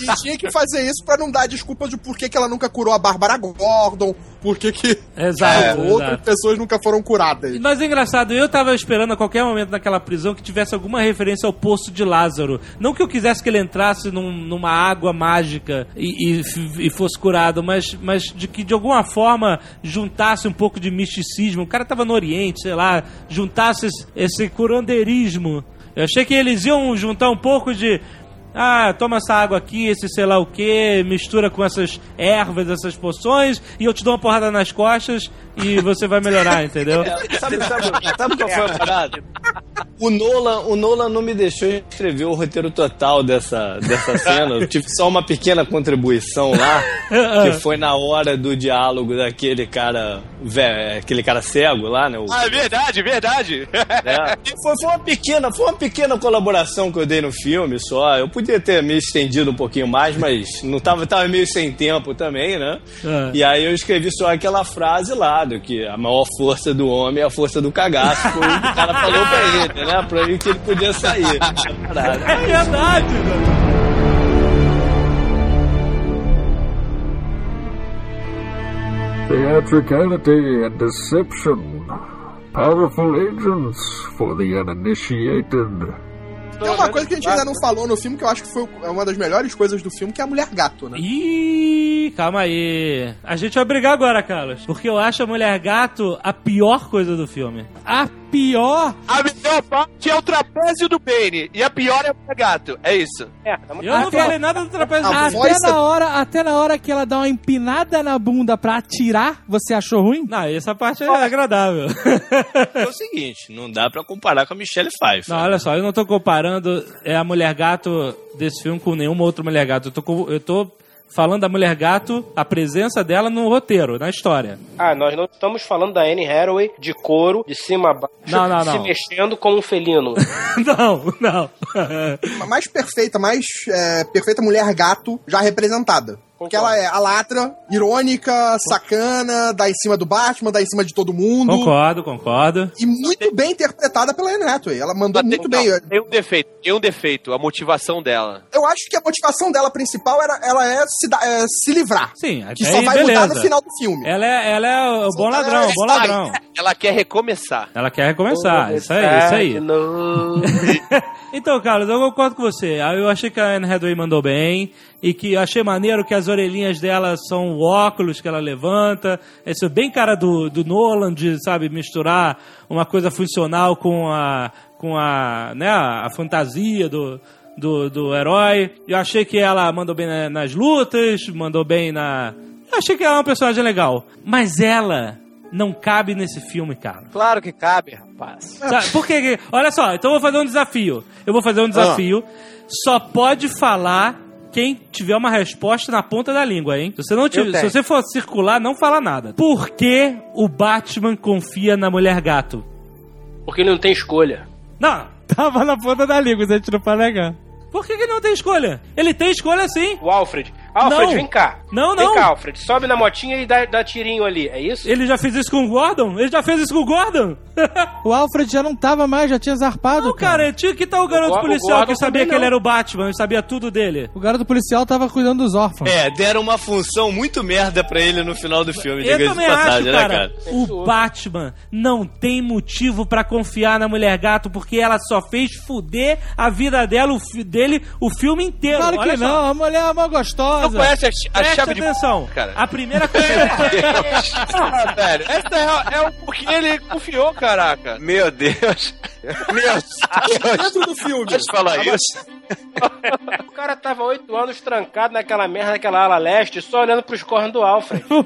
E 0.01 0.16
tinha 0.22 0.38
que 0.38 0.51
fazer 0.51 0.84
isso 0.89 1.03
pra 1.05 1.18
não 1.18 1.30
dar 1.32 1.47
desculpa 1.47 1.88
de 1.88 1.95
por 1.97 2.18
que, 2.18 2.28
que 2.28 2.36
ela 2.38 2.47
nunca 2.49 2.68
curou 2.70 2.93
a 2.93 2.99
Bárbara 2.99 3.38
Gordon, 3.38 4.16
por 4.41 4.57
que, 4.57 4.72
que 4.72 4.99
Exato, 5.16 5.64
é, 5.64 5.76
outras 5.76 6.09
exato. 6.14 6.24
pessoas 6.24 6.57
nunca 6.57 6.80
foram 6.84 7.01
curadas. 7.01 7.57
Mas 7.59 7.80
é 7.80 7.86
engraçado, 7.86 8.34
eu 8.34 8.49
tava 8.49 8.74
esperando 8.76 9.14
a 9.14 9.18
qualquer 9.18 9.43
momento 9.43 9.70
naquela 9.70 9.99
prisão 9.99 10.34
que 10.36 10.41
tivesse 10.41 10.74
alguma 10.74 11.01
referência 11.01 11.47
ao 11.47 11.53
Poço 11.53 11.91
de 11.91 12.03
Lázaro. 12.03 12.59
Não 12.80 12.93
que 12.93 13.01
eu 13.01 13.07
quisesse 13.07 13.41
que 13.41 13.49
ele 13.49 13.59
entrasse 13.59 14.11
num- 14.11 14.32
numa 14.32 14.72
água 14.72 15.14
mágica 15.14 15.88
e, 15.95 16.39
e 16.39 16.43
e 16.80 16.89
fosse 16.89 17.18
curado, 17.20 17.64
mas, 17.64 17.97
mas 18.01 18.24
de 18.24 18.47
que 18.47 18.64
de 18.64 18.74
alguma 18.74 19.03
forma 19.03 19.59
juntasse 19.84 20.47
um 20.47 20.53
pouco 20.53 20.80
de 20.80 20.89
misticismo. 20.91 21.64
O 21.64 21.68
cara 21.68 21.86
tava 21.86 22.03
no 22.03 22.14
Oriente, 22.14 22.61
sei 22.61 22.74
lá, 22.76 23.03
juntasse 23.30 23.86
esse, 23.88 24.05
esse 24.16 24.49
curandeirismo. 24.49 25.64
Eu 25.95 26.05
achei 26.05 26.26
que 26.26 26.34
eles 26.34 26.66
iam 26.66 26.95
juntar 26.97 27.30
um 27.30 27.38
pouco 27.38 27.74
de. 27.74 28.01
Ah, 28.53 28.93
toma 28.93 29.17
essa 29.17 29.33
água 29.33 29.57
aqui, 29.57 29.87
esse 29.87 30.07
sei 30.09 30.25
lá 30.25 30.37
o 30.39 30.45
que, 30.45 31.03
mistura 31.03 31.49
com 31.49 31.63
essas 31.63 31.99
ervas, 32.17 32.69
essas 32.69 32.95
poções, 32.95 33.61
e 33.79 33.85
eu 33.85 33.93
te 33.93 34.03
dou 34.03 34.13
uma 34.13 34.19
porrada 34.19 34.51
nas 34.51 34.71
costas 34.71 35.31
e 35.57 35.79
você 35.81 36.07
vai 36.07 36.19
melhorar, 36.21 36.63
entendeu? 36.65 37.03
Sabe, 37.39 37.57
sabe, 37.63 37.85
sabe 38.17 38.37
qual 38.37 38.49
foi 38.49 38.65
a 38.65 38.77
parada? 38.77 39.23
O 39.99 40.09
Nolan, 40.09 40.59
o 40.61 40.75
Nolan 40.75 41.09
não 41.09 41.21
me 41.21 41.33
deixou 41.33 41.67
escrever 41.69 42.25
o 42.25 42.33
roteiro 42.33 42.69
total 42.69 43.23
dessa, 43.23 43.79
dessa 43.79 44.17
cena. 44.17 44.55
Eu 44.55 44.67
tive 44.67 44.85
só 44.89 45.07
uma 45.07 45.23
pequena 45.25 45.65
contribuição 45.65 46.51
lá, 46.51 46.83
que 47.43 47.53
foi 47.61 47.77
na 47.77 47.95
hora 47.95 48.35
do 48.35 48.55
diálogo 48.55 49.15
daquele 49.15 49.65
cara, 49.65 50.21
vé- 50.41 50.97
aquele 50.97 51.23
cara 51.23 51.41
cego 51.41 51.87
lá, 51.87 52.09
né? 52.09 52.17
O- 52.19 52.25
Ah, 52.31 52.45
é 52.45 52.49
verdade, 52.49 53.01
verdade. 53.01 53.67
né? 53.71 54.35
E 54.45 54.51
foi, 54.61 54.73
foi 54.81 54.89
uma 54.89 54.99
pequena, 54.99 55.51
foi 55.53 55.65
uma 55.65 55.73
pequena 55.77 56.17
colaboração 56.17 56.91
que 56.91 56.99
eu 56.99 57.05
dei 57.05 57.21
no 57.21 57.31
filme 57.31 57.77
só. 57.79 58.17
Eu 58.17 58.27
podia 58.27 58.42
ter 58.43 58.83
me 58.83 58.97
estendido 58.97 59.51
um 59.51 59.55
pouquinho 59.55 59.87
mais, 59.87 60.17
mas 60.17 60.47
não 60.63 60.79
tava, 60.79 61.05
tava 61.05 61.27
meio 61.27 61.47
sem 61.47 61.71
tempo 61.71 62.13
também, 62.13 62.57
né? 62.57 62.79
É. 63.03 63.31
E 63.33 63.43
aí 63.43 63.65
eu 63.65 63.73
escrevi 63.73 64.09
só 64.11 64.33
aquela 64.33 64.63
frase 64.63 65.13
lá, 65.13 65.45
do 65.45 65.59
que 65.59 65.85
a 65.85 65.97
maior 65.97 66.25
força 66.37 66.73
do 66.73 66.87
homem 66.87 67.21
é 67.21 67.25
a 67.25 67.29
força 67.29 67.61
do 67.61 67.71
cagaço. 67.71 68.29
Foi 68.29 68.47
o 68.47 68.61
que 68.61 68.67
o 68.67 68.75
cara 68.75 68.93
falou 68.93 69.25
pra 69.25 69.41
ele, 69.41 69.85
né? 69.85 70.05
Pra 70.07 70.21
ele 70.21 70.37
que 70.37 70.49
ele 70.49 70.59
podia 70.59 70.93
sair. 70.93 71.23
É 71.25 72.45
verdade. 72.47 73.05
Theatricality 79.29 80.65
and 80.65 80.77
deception. 80.77 81.87
Powerful 82.53 83.15
agents 83.15 83.79
for 84.15 84.35
the 84.35 84.59
uninitiated. 84.59 86.12
Tem 86.64 86.72
uma 86.74 86.89
coisa 86.89 87.07
que 87.07 87.14
a 87.14 87.18
gente 87.18 87.30
ainda 87.30 87.45
não 87.45 87.53
falou 87.59 87.88
no 87.88 87.97
filme 87.97 88.18
que 88.18 88.24
eu 88.24 88.28
acho 88.28 88.43
que 88.43 88.49
foi 88.49 88.64
uma 88.84 89.05
das 89.05 89.18
melhores 89.18 89.53
coisas 89.53 89.82
do 89.82 89.91
filme, 89.91 90.14
que 90.14 90.22
é 90.22 90.24
a 90.24 90.28
mulher 90.28 90.47
gato, 90.51 90.89
né? 90.89 90.97
Ih, 90.97 92.14
calma 92.16 92.41
aí. 92.41 93.14
A 93.24 93.36
gente 93.36 93.55
vai 93.55 93.66
brigar 93.66 93.93
agora, 93.93 94.24
Carlos. 94.24 94.66
Porque 94.66 94.89
eu 94.89 94.97
acho 94.97 95.24
a 95.24 95.28
mulher 95.28 95.57
gato 95.59 96.18
a 96.24 96.34
pior 96.34 96.89
coisa 96.89 97.16
do 97.16 97.28
filme. 97.28 97.66
A 97.86 98.07
pior. 98.34 98.95
A 99.07 99.21
melhor 99.21 99.61
parte 99.61 100.09
é 100.09 100.15
o 100.15 100.21
trapézio 100.21 100.89
do 100.89 100.97
Bane. 100.97 101.51
E 101.53 101.61
a 101.61 101.69
pior 101.69 102.03
é 102.03 102.11
o 102.11 102.36
gato. 102.36 102.79
É 102.81 102.95
isso. 102.95 103.29
É, 103.45 103.55
tá 103.55 103.75
muito 103.75 103.88
Eu 103.88 103.93
não 103.99 104.11
falei 104.11 104.39
nada 104.39 104.61
do 104.61 104.69
trapézio 104.69 105.11
do 105.11 105.31
voz 105.31 105.57
Até 105.57 105.69
na, 105.71 105.81
hora, 105.81 106.07
até 106.19 106.43
na 106.43 106.55
hora 106.55 106.79
que 106.79 106.91
ela 106.91 107.05
dá 107.05 107.17
uma 107.17 107.29
empinada 107.29 108.01
na 108.01 108.17
bunda 108.17 108.57
pra 108.57 108.77
atirar, 108.77 109.43
você 109.47 109.75
achou 109.75 110.01
ruim? 110.01 110.25
Não, 110.27 110.43
essa 110.45 110.73
parte 110.73 111.03
é 111.03 111.07
agradável. 111.07 111.88
É 112.73 112.88
o 112.88 112.91
seguinte, 112.91 113.53
não 113.53 113.71
dá 113.71 113.89
pra 113.89 114.03
comparar 114.03 114.47
com 114.47 114.53
a 114.55 114.57
Michelle 114.57 114.89
Pfeiffer. 114.89 115.34
Não, 115.34 115.43
olha 115.43 115.59
só, 115.59 115.75
eu 115.75 115.84
não 115.84 115.93
tô 115.93 116.05
comparando 116.05 116.84
é, 117.05 117.15
a 117.15 117.23
mulher 117.23 117.53
gato 117.53 118.15
desse 118.38 118.63
filme 118.63 118.79
com 118.79 118.95
nenhuma 118.95 119.23
outra 119.23 119.43
mulher 119.43 119.65
gato. 119.65 119.89
Eu 119.89 119.91
tô, 119.91 120.01
com- 120.01 120.29
eu 120.29 120.39
tô 120.39 120.71
falando 121.14 121.41
da 121.41 121.49
mulher 121.49 121.76
gato, 121.76 122.26
a 122.36 122.43
presença 122.43 123.03
dela 123.03 123.30
no 123.30 123.47
roteiro, 123.47 123.99
na 123.99 124.09
história. 124.09 124.59
Ah, 124.78 124.95
nós 124.95 125.16
não 125.16 125.26
estamos 125.26 125.61
falando 125.64 125.93
da 125.93 126.01
Anne 126.01 126.28
Hathaway 126.28 126.72
de 126.80 126.93
couro, 126.93 127.43
de 127.47 127.55
cima 127.55 127.91
a 127.91 127.93
baixo, 127.93 128.14
Não, 128.28 128.47
não, 128.49 128.61
se 128.64 128.78
não. 128.78 128.84
mexendo 128.84 129.38
como 129.38 129.57
um 129.57 129.61
felino. 129.61 130.14
não, 130.66 131.14
não. 131.20 131.49
A 132.41 132.45
mais 132.45 132.68
perfeita, 132.68 133.18
mais 133.20 133.45
é, 133.68 134.03
perfeita 134.05 134.41
mulher 134.41 134.74
gato 134.74 135.20
já 135.28 135.39
representada. 135.41 136.20
Porque 136.43 136.55
ela 136.55 136.77
é 136.77 136.85
a 136.85 136.99
latra, 136.99 137.55
irônica, 137.71 138.57
sacana, 138.59 139.53
dá 139.53 139.69
em 139.69 139.73
cima 139.73 139.97
do 139.97 140.05
Batman, 140.05 140.51
dá 140.51 140.61
em 140.61 140.65
cima 140.65 140.83
de 140.83 140.93
todo 140.93 141.13
mundo. 141.13 141.51
concordo, 141.57 142.03
concordo. 142.03 142.71
E 142.79 142.85
muito 142.85 143.33
bem 143.35 143.51
interpretada 143.51 144.13
pela 144.13 144.31
Anne 144.31 144.43
Hathaway. 144.43 144.79
Ela 144.79 144.93
mandou 144.93 145.23
muito 145.23 145.49
bem. 145.49 145.67
Tem 145.89 146.01
um 146.01 146.09
defeito, 146.09 146.49
tem 146.61 146.73
um 146.73 146.79
defeito, 146.79 147.33
a 147.33 147.37
motivação 147.37 148.01
dela. 148.01 148.43
Eu 148.53 148.65
acho 148.65 148.89
que 148.89 148.95
a 148.97 149.01
motivação 149.03 149.51
dela 149.51 149.69
principal 149.71 150.21
era, 150.21 150.39
ela 150.43 150.65
é 150.65 150.85
se, 150.87 151.09
da- 151.09 151.19
é 151.23 151.45
se 151.47 151.71
livrar. 151.73 152.11
Sim, 152.15 152.45
Que 152.55 152.65
só 152.65 152.81
vai 152.81 153.01
mudar 153.01 153.13
beleza. 153.21 153.33
no 153.35 153.41
final 153.41 153.61
do 153.61 153.67
filme. 153.79 154.07
Ela 154.07 154.25
é, 154.25 154.51
ela 154.53 154.67
é 154.67 154.89
o 155.07 155.09
bom 155.15 155.29
ladrão, 155.29 155.67
o 155.69 155.73
bom 155.73 155.85
ladrão. 155.85 156.31
Ela 156.57 156.75
quer 156.75 156.93
recomeçar. 156.93 157.69
Ela 157.73 157.89
quer 157.89 158.05
recomeçar, 158.07 158.73
isso 158.75 158.91
aí, 158.93 159.17
isso 159.25 159.35
aí. 159.35 159.59
Então, 161.33 161.59
Carlos, 161.61 161.89
eu 161.89 161.99
concordo 161.99 162.35
com 162.35 162.43
você. 162.43 162.79
Ah, 162.79 162.93
Eu 162.93 163.09
achei 163.09 163.29
que 163.29 163.39
a 163.39 163.55
Anne 163.55 163.65
Hathaway 163.71 163.95
mandou 163.95 164.21
bem 164.21 164.71
e 165.03 165.13
que 165.13 165.33
eu 165.33 165.41
achei 165.41 165.61
maneiro 165.61 166.05
que 166.05 166.13
as 166.13 166.29
orelhinhas 166.29 166.79
dela 166.79 167.15
são 167.27 167.51
o 167.57 167.61
óculos 167.61 168.21
que 168.21 168.27
ela 168.29 168.39
levanta. 168.39 169.19
Isso 169.45 169.65
é 169.65 169.69
bem 169.69 169.91
cara 169.91 170.15
do, 170.15 170.49
do 170.49 170.63
Nolan, 170.63 171.13
de, 171.13 171.37
sabe, 171.43 171.67
misturar 171.67 172.39
uma 172.69 172.85
coisa 172.85 173.11
funcional 173.11 173.75
com 173.75 174.07
a, 174.09 174.49
com 174.77 174.97
a, 174.97 175.51
né, 175.55 175.67
a 175.69 176.07
fantasia 176.15 176.87
do, 176.87 177.19
do, 177.57 177.89
do 177.89 178.15
herói. 178.15 178.71
Eu 178.87 178.97
achei 178.97 179.25
que 179.25 179.37
ela 179.37 179.69
mandou 179.73 179.93
bem 179.93 180.07
na- 180.07 180.29
nas 180.29 180.55
lutas, 180.55 181.27
mandou 181.27 181.65
bem 181.65 181.91
na... 181.91 182.33
Eu 182.71 182.77
achei 182.79 182.95
que 182.95 183.03
ela 183.03 183.15
é 183.15 183.17
uma 183.17 183.23
personagem 183.25 183.61
legal. 183.61 184.05
Mas 184.25 184.59
ela 184.61 185.19
não 185.51 185.73
cabe 185.73 186.15
nesse 186.15 186.39
filme, 186.49 186.75
cara. 186.75 187.03
Claro 187.11 187.41
que 187.41 187.51
cabe, 187.51 187.93
rapaz. 187.93 188.45
Sabe, 188.57 188.89
por 188.89 189.05
quê? 189.05 189.37
Olha 189.51 189.69
só, 189.69 189.93
então 189.93 190.11
eu 190.13 190.19
vou 190.19 190.21
fazer 190.31 190.41
um 190.41 190.45
desafio. 190.45 191.03
Eu 191.27 191.33
vou 191.33 191.43
fazer 191.43 191.61
um 191.61 191.67
desafio. 191.69 192.23
Só 192.85 192.99
pode 192.99 193.49
falar 193.49 194.19
quem 194.53 194.79
tiver 194.91 195.17
uma 195.17 195.29
resposta 195.31 195.91
na 195.91 196.03
ponta 196.03 196.31
da 196.31 196.45
língua, 196.45 196.77
hein? 196.79 196.93
Se 196.95 197.03
você, 197.03 197.15
não 197.15 197.27
tiver, 197.27 197.59
se 197.59 197.69
você 197.69 197.81
for 197.83 198.01
circular, 198.03 198.59
não 198.59 198.75
fala 198.75 199.01
nada. 199.01 199.33
Por 199.33 199.69
que 199.71 200.15
o 200.35 200.47
Batman 200.47 201.15
confia 201.15 201.75
na 201.75 201.89
mulher 201.89 202.21
gato? 202.21 202.63
Porque 203.45 203.61
ele 203.61 203.71
não 203.71 203.77
tem 203.77 203.91
escolha. 203.91 204.47
Não, 204.79 205.07
Tava 205.35 205.63
na 205.65 205.75
ponta 205.77 206.05
da 206.05 206.19
língua, 206.19 206.45
se 206.45 206.53
a 206.53 206.57
gente 206.57 206.71
não 206.71 206.79
pode 206.79 206.97
negar. 206.99 207.33
por 207.71 207.85
que, 207.85 207.95
que 207.97 208.03
ele 208.03 208.13
não 208.13 208.21
tem 208.21 208.33
escolha? 208.33 208.79
Ele 208.95 209.13
tem 209.13 209.31
escolha 209.31 209.67
sim. 209.67 209.97
O 210.01 210.09
Alfred. 210.11 210.53
Alfred, 210.75 211.05
Não. 211.07 211.13
vem 211.15 211.27
cá. 211.27 211.59
Não, 211.74 211.95
Vem 211.95 212.05
não. 212.05 212.13
cá, 212.15 212.26
Alfred, 212.28 212.59
sobe 212.59 212.88
na 212.88 212.95
motinha 212.95 213.38
e 213.38 213.45
dá, 213.45 213.65
dá 213.65 213.84
tirinho 213.84 214.24
ali, 214.24 214.47
é 214.47 214.61
isso? 214.61 214.88
Ele 214.88 215.05
já 215.07 215.17
fez 215.17 215.36
isso 215.36 215.49
com 215.51 215.65
o 215.65 215.69
Gordon? 215.69 216.19
Ele 216.19 216.30
já 216.30 216.43
fez 216.43 216.59
isso 216.61 216.74
com 216.74 216.82
o 216.82 216.86
Gordon? 216.86 217.36
O 218.05 218.11
Alfred 218.11 218.51
já 218.51 218.61
não 218.61 218.76
tava 218.76 219.07
mais, 219.07 219.30
já 219.30 219.39
tinha 219.39 219.55
zarpado. 219.55 220.07
Não, 220.07 220.15
cara, 220.15 220.51
tinha 220.51 220.76
que 220.76 220.84
estar 220.84 221.01
o 221.01 221.07
garoto 221.07 221.38
o 221.38 221.41
policial 221.41 221.78
Gordon 221.80 221.93
que 221.93 221.99
sabia 221.99 222.26
que 222.26 222.34
ele 222.36 222.45
era 222.45 222.57
o 222.57 222.59
Batman 222.59 223.09
e 223.09 223.15
sabia 223.15 223.41
tudo 223.41 223.71
dele. 223.71 224.09
O 224.13 224.19
garoto 224.19 224.43
policial 224.43 224.86
tava 224.86 225.07
cuidando 225.09 225.43
dos 225.43 225.55
órfãos. 225.55 225.89
É, 225.89 226.09
deram 226.11 226.41
uma 226.41 226.57
função 226.57 227.11
muito 227.13 227.41
merda 227.43 227.82
pra 227.84 228.01
ele 228.01 228.21
no 228.24 228.36
final 228.36 228.65
do 228.65 228.74
filme, 228.74 229.07
Eu 229.07 229.17
diga-se 229.17 229.39
de 229.39 229.45
passagem, 229.45 229.69
acho, 229.71 229.84
né, 229.86 229.91
cara. 229.91 230.13
cara? 230.13 230.34
O 230.51 230.84
Batman 230.84 231.53
não 231.71 232.05
tem 232.05 232.41
motivo 232.41 233.05
pra 233.05 233.24
confiar 233.24 233.80
na 233.80 233.88
mulher 233.88 234.17
gato 234.17 234.49
porque 234.49 234.78
ela 234.78 234.97
só 234.99 235.21
fez 235.21 235.51
fuder 235.65 236.19
a 236.36 236.49
vida 236.49 236.86
dela, 236.86 237.13
o 237.13 237.19
fi- 237.19 237.43
dele, 237.43 237.82
o 238.01 238.09
filme 238.09 238.43
inteiro. 238.43 238.80
Claro 238.80 238.97
Olha 238.99 239.11
que 239.11 239.17
só. 239.17 239.24
não, 239.28 239.45
a 239.45 239.53
mulher 239.53 239.82
é 239.82 239.91
uma 239.91 240.07
gostosa. 240.07 240.61
Não 240.63 240.71
conhece 240.71 241.05
a, 241.05 241.09
a 241.09 241.41
Preste 241.41 241.55
chave 241.66 241.74
de 241.76 241.82
atenção. 241.82 242.28
cara. 242.34 242.53
A 242.55 242.68
primeira 242.68 243.07
coisa. 243.07 243.28
Ah, 244.53 244.93
velho, 244.95 245.26
essa 245.28 245.55
é, 245.91 245.95
é 245.95 246.01
o 246.01 246.11
porque 246.26 246.45
ele 246.51 246.80
confiou, 246.80 247.34
caraca. 247.34 247.97
Meu 247.99 248.30
Deus. 248.32 248.93
Meu 249.24 249.34
Deus. 249.74 249.84
Dentro 250.57 250.82
do 250.82 250.95
filme. 250.95 251.26
Pode 251.26 251.43
falar 251.51 251.86
isso? 251.86 252.26
O 253.47 253.51
cara 253.53 253.76
tava 253.76 254.03
oito 254.03 254.36
anos 254.36 254.59
trancado 254.59 255.14
naquela 255.14 255.47
merda, 255.47 255.72
naquela 255.72 256.03
ala 256.03 256.18
leste, 256.18 256.61
só 256.61 256.82
olhando 256.82 257.01
pros 257.01 257.24
cornos 257.24 257.53
do 257.53 257.61
Alfred. 257.64 258.03
Eu 258.09 258.24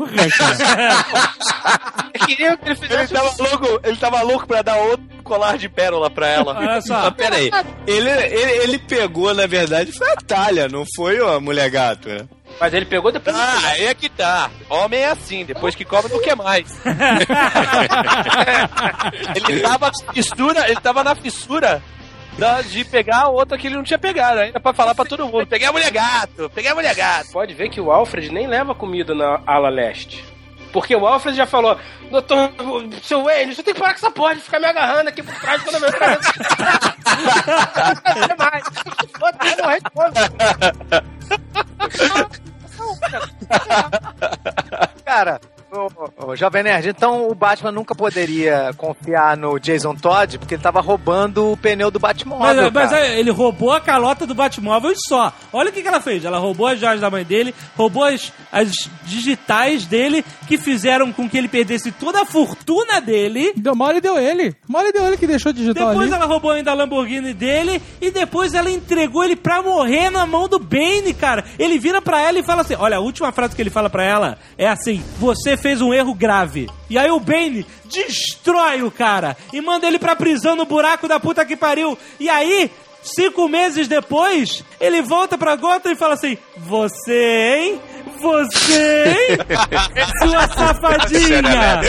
queria 2.26 2.58
que 2.58 2.66
ele 2.66 2.72
Ele 2.72 2.76
fizesse 2.76 3.14
tava 3.14 3.34
louco, 3.38 3.80
ele 3.84 3.98
tava 3.98 4.22
louco 4.24 4.48
pra 4.48 4.62
dar 4.62 4.78
outro 4.78 5.06
colar 5.24 5.58
de 5.58 5.70
pérola 5.70 6.10
pra 6.10 6.28
ela. 6.28 6.58
Olha 6.58 6.82
só. 6.82 7.02
Mas 7.02 7.14
peraí, 7.14 7.52
ele, 7.86 8.10
ele, 8.10 8.52
ele 8.64 8.80
pegou, 8.80 9.34
na 9.34 9.46
verdade, 9.46 9.92
foi 9.92 10.10
a 10.12 10.16
talha, 10.16 10.68
não 10.68 10.84
foi 10.96 11.18
a 11.20 11.40
mulher 11.40 11.70
gato, 11.70 12.08
né? 12.10 12.28
Mas 12.60 12.74
ele 12.74 12.86
pegou 12.86 13.12
depois. 13.12 13.36
Ah, 13.36 13.60
aí 13.68 13.86
é 13.86 13.94
que 13.94 14.10
tá. 14.10 14.50
Homem 14.70 15.00
é 15.02 15.12
assim, 15.12 15.46
depois 15.46 15.76
que 15.76 15.86
cobra 15.86 16.12
não 16.12 16.20
quer 16.22 16.36
mais. 16.36 16.68
ele 19.36 19.60
tava 19.62 19.92
na 19.92 20.14
fissura, 20.14 20.66
ele 20.70 20.82
tava 20.82 21.04
na 21.04 21.16
fissura 21.16 21.82
da- 22.38 22.62
de 22.62 22.84
pegar 22.86 23.24
a 23.24 23.30
outra 23.30 23.58
que 23.58 23.68
ele 23.68 23.76
não 23.76 23.84
tinha 23.84 24.00
pegado, 24.00 24.40
ainda 24.40 24.60
pra 24.60 24.74
falar 24.74 24.94
pra 24.96 25.06
todo 25.06 25.26
mundo. 25.28 25.46
Peguei 25.48 25.68
a 25.68 25.72
mulher 25.72 25.92
gato, 25.92 26.50
peguei 26.54 26.72
a 26.72 26.76
mulher 26.76 26.96
gato. 26.96 27.32
Pode 27.32 27.54
ver 27.54 27.70
que 27.70 27.80
o 27.82 27.92
Alfred 27.92 28.32
nem 28.32 28.48
leva 28.48 28.74
comida 28.76 29.14
na 29.14 29.40
ala 29.46 29.70
leste. 29.70 30.24
Porque 30.78 30.96
o 30.96 31.08
Alfred 31.08 31.36
já 31.36 31.48
falou, 31.48 31.76
doutor, 32.12 32.52
seu 33.02 33.24
Wayne, 33.24 33.56
você 33.56 33.64
tem 33.64 33.74
que 33.74 33.80
parar 33.80 33.94
com 33.94 33.98
essa 33.98 34.12
porra 34.12 34.36
de 34.36 34.42
ficar 34.42 34.60
me 34.60 34.68
agarrando 34.68 35.10
aqui 35.10 35.24
por 35.24 35.34
trás 35.34 35.60
quando 35.64 35.74
eu 35.74 35.82
vejo 35.82 35.98
pra 35.98 36.20
Não 38.28 38.38
mais. 38.38 38.64
Vai 39.20 39.34
morrer 39.60 39.82
de 39.82 39.90
fome. 39.92 40.14
Cara, 45.04 45.42
ô, 45.78 46.32
ô, 46.32 46.36
Jovem 46.36 46.64
Nerd, 46.64 46.90
então 46.90 47.30
o 47.30 47.36
Batman 47.36 47.72
nunca 47.72 47.94
poderia 47.96 48.74
confiar 48.78 49.38
no 49.38 49.60
Jason 49.60 49.96
Todd 49.96 50.38
porque 50.38 50.56
ele 50.56 50.62
tava 50.64 50.82
roubando 50.82 51.52
o 51.52 51.58
pneu 51.58 51.92
do 51.92 52.00
Batmóvel, 52.00 52.64
Mas, 52.64 52.74
mas 52.74 52.94
aí, 52.94 53.20
ele 53.20 53.32
roubou 53.32 53.72
a 53.72 53.82
calota 53.82 54.26
do 54.26 54.34
Batmóvel 54.34 54.92
e 54.92 54.96
só. 55.08 55.32
Olha 55.52 55.70
o 55.70 55.74
que, 55.74 55.82
que 55.82 55.88
ela 55.88 56.02
fez. 56.02 56.26
Ela 56.26 56.38
roubou 56.38 56.68
as 56.68 56.80
joias 56.80 57.02
da 57.02 57.10
mãe 57.10 57.24
dele, 57.24 57.54
roubou 57.76 58.04
as, 58.04 58.32
as 58.52 58.90
digitais 59.06 59.86
dele, 59.86 60.24
que 60.48 60.58
fizeram 60.58 61.12
com 61.12 61.30
que 61.30 61.38
ele 61.38 61.48
perdesse 61.48 61.92
toda 61.92 62.22
a 62.22 62.26
fortuna 62.26 63.00
dele. 63.00 63.54
Deu 63.56 63.76
mole 63.76 64.00
deu 64.02 64.18
ele. 64.18 64.56
Mole 64.68 64.92
deu 64.92 65.06
ele 65.06 65.18
que 65.18 65.28
deixou 65.28 65.52
digital 65.52 65.90
Depois 65.90 66.08
ali. 66.12 66.16
ela 66.16 66.26
roubou 66.26 66.52
ainda 66.52 66.72
a 66.72 66.74
Lamborghini 66.74 67.34
dele 67.34 67.82
e 68.02 68.12
depois 68.12 68.54
ela 68.54 68.70
entregou 68.70 69.24
ele 69.24 69.36
pra 69.36 69.62
morrer 69.62 70.10
na 70.10 70.26
mão 70.26 70.48
do 70.48 70.60
Bane, 70.60 71.14
cara. 71.14 71.44
Ele 71.58 71.78
vira 71.80 72.02
pra 72.02 72.22
ela 72.22 72.40
e 72.40 72.44
fala 72.44 72.62
assim: 72.62 72.76
Olha, 72.76 72.98
a 72.98 73.02
última 73.02 73.32
frase 73.32 73.56
que 73.56 73.62
ele 73.62 73.70
fala 73.70 73.90
pra 73.90 74.04
ela 74.04 74.38
é 74.58 74.68
assim: 74.68 75.04
Você 75.20 75.58
fez 75.58 75.67
um 75.82 75.94
erro 75.94 76.14
grave. 76.14 76.70
E 76.90 76.98
aí 76.98 77.10
o 77.10 77.20
Bane 77.20 77.66
destrói 77.86 78.84
o 78.84 78.92
cara 78.92 79.36
e 79.54 79.62
manda 79.62 79.88
ele 79.88 80.00
pra 80.00 80.16
prisão 80.16 80.56
no 80.56 80.66
buraco 80.66 81.08
da 81.08 81.20
puta 81.20 81.46
que 81.46 81.56
pariu. 81.56 81.98
E 82.20 82.30
aí. 82.30 82.72
Cinco 83.00 83.48
meses 83.48 83.88
depois, 83.88 84.66
ele 84.82 85.02
volta 85.02 85.38
pra 85.38 85.56
Gotham 85.56 85.94
e 85.94 85.96
fala 85.96 86.16
assim: 86.16 86.38
Você, 86.58 87.56
hein? 87.56 87.82
Você, 88.20 89.06
hein? 89.08 89.38
Sua 90.28 90.48
safadinha! 90.50 91.82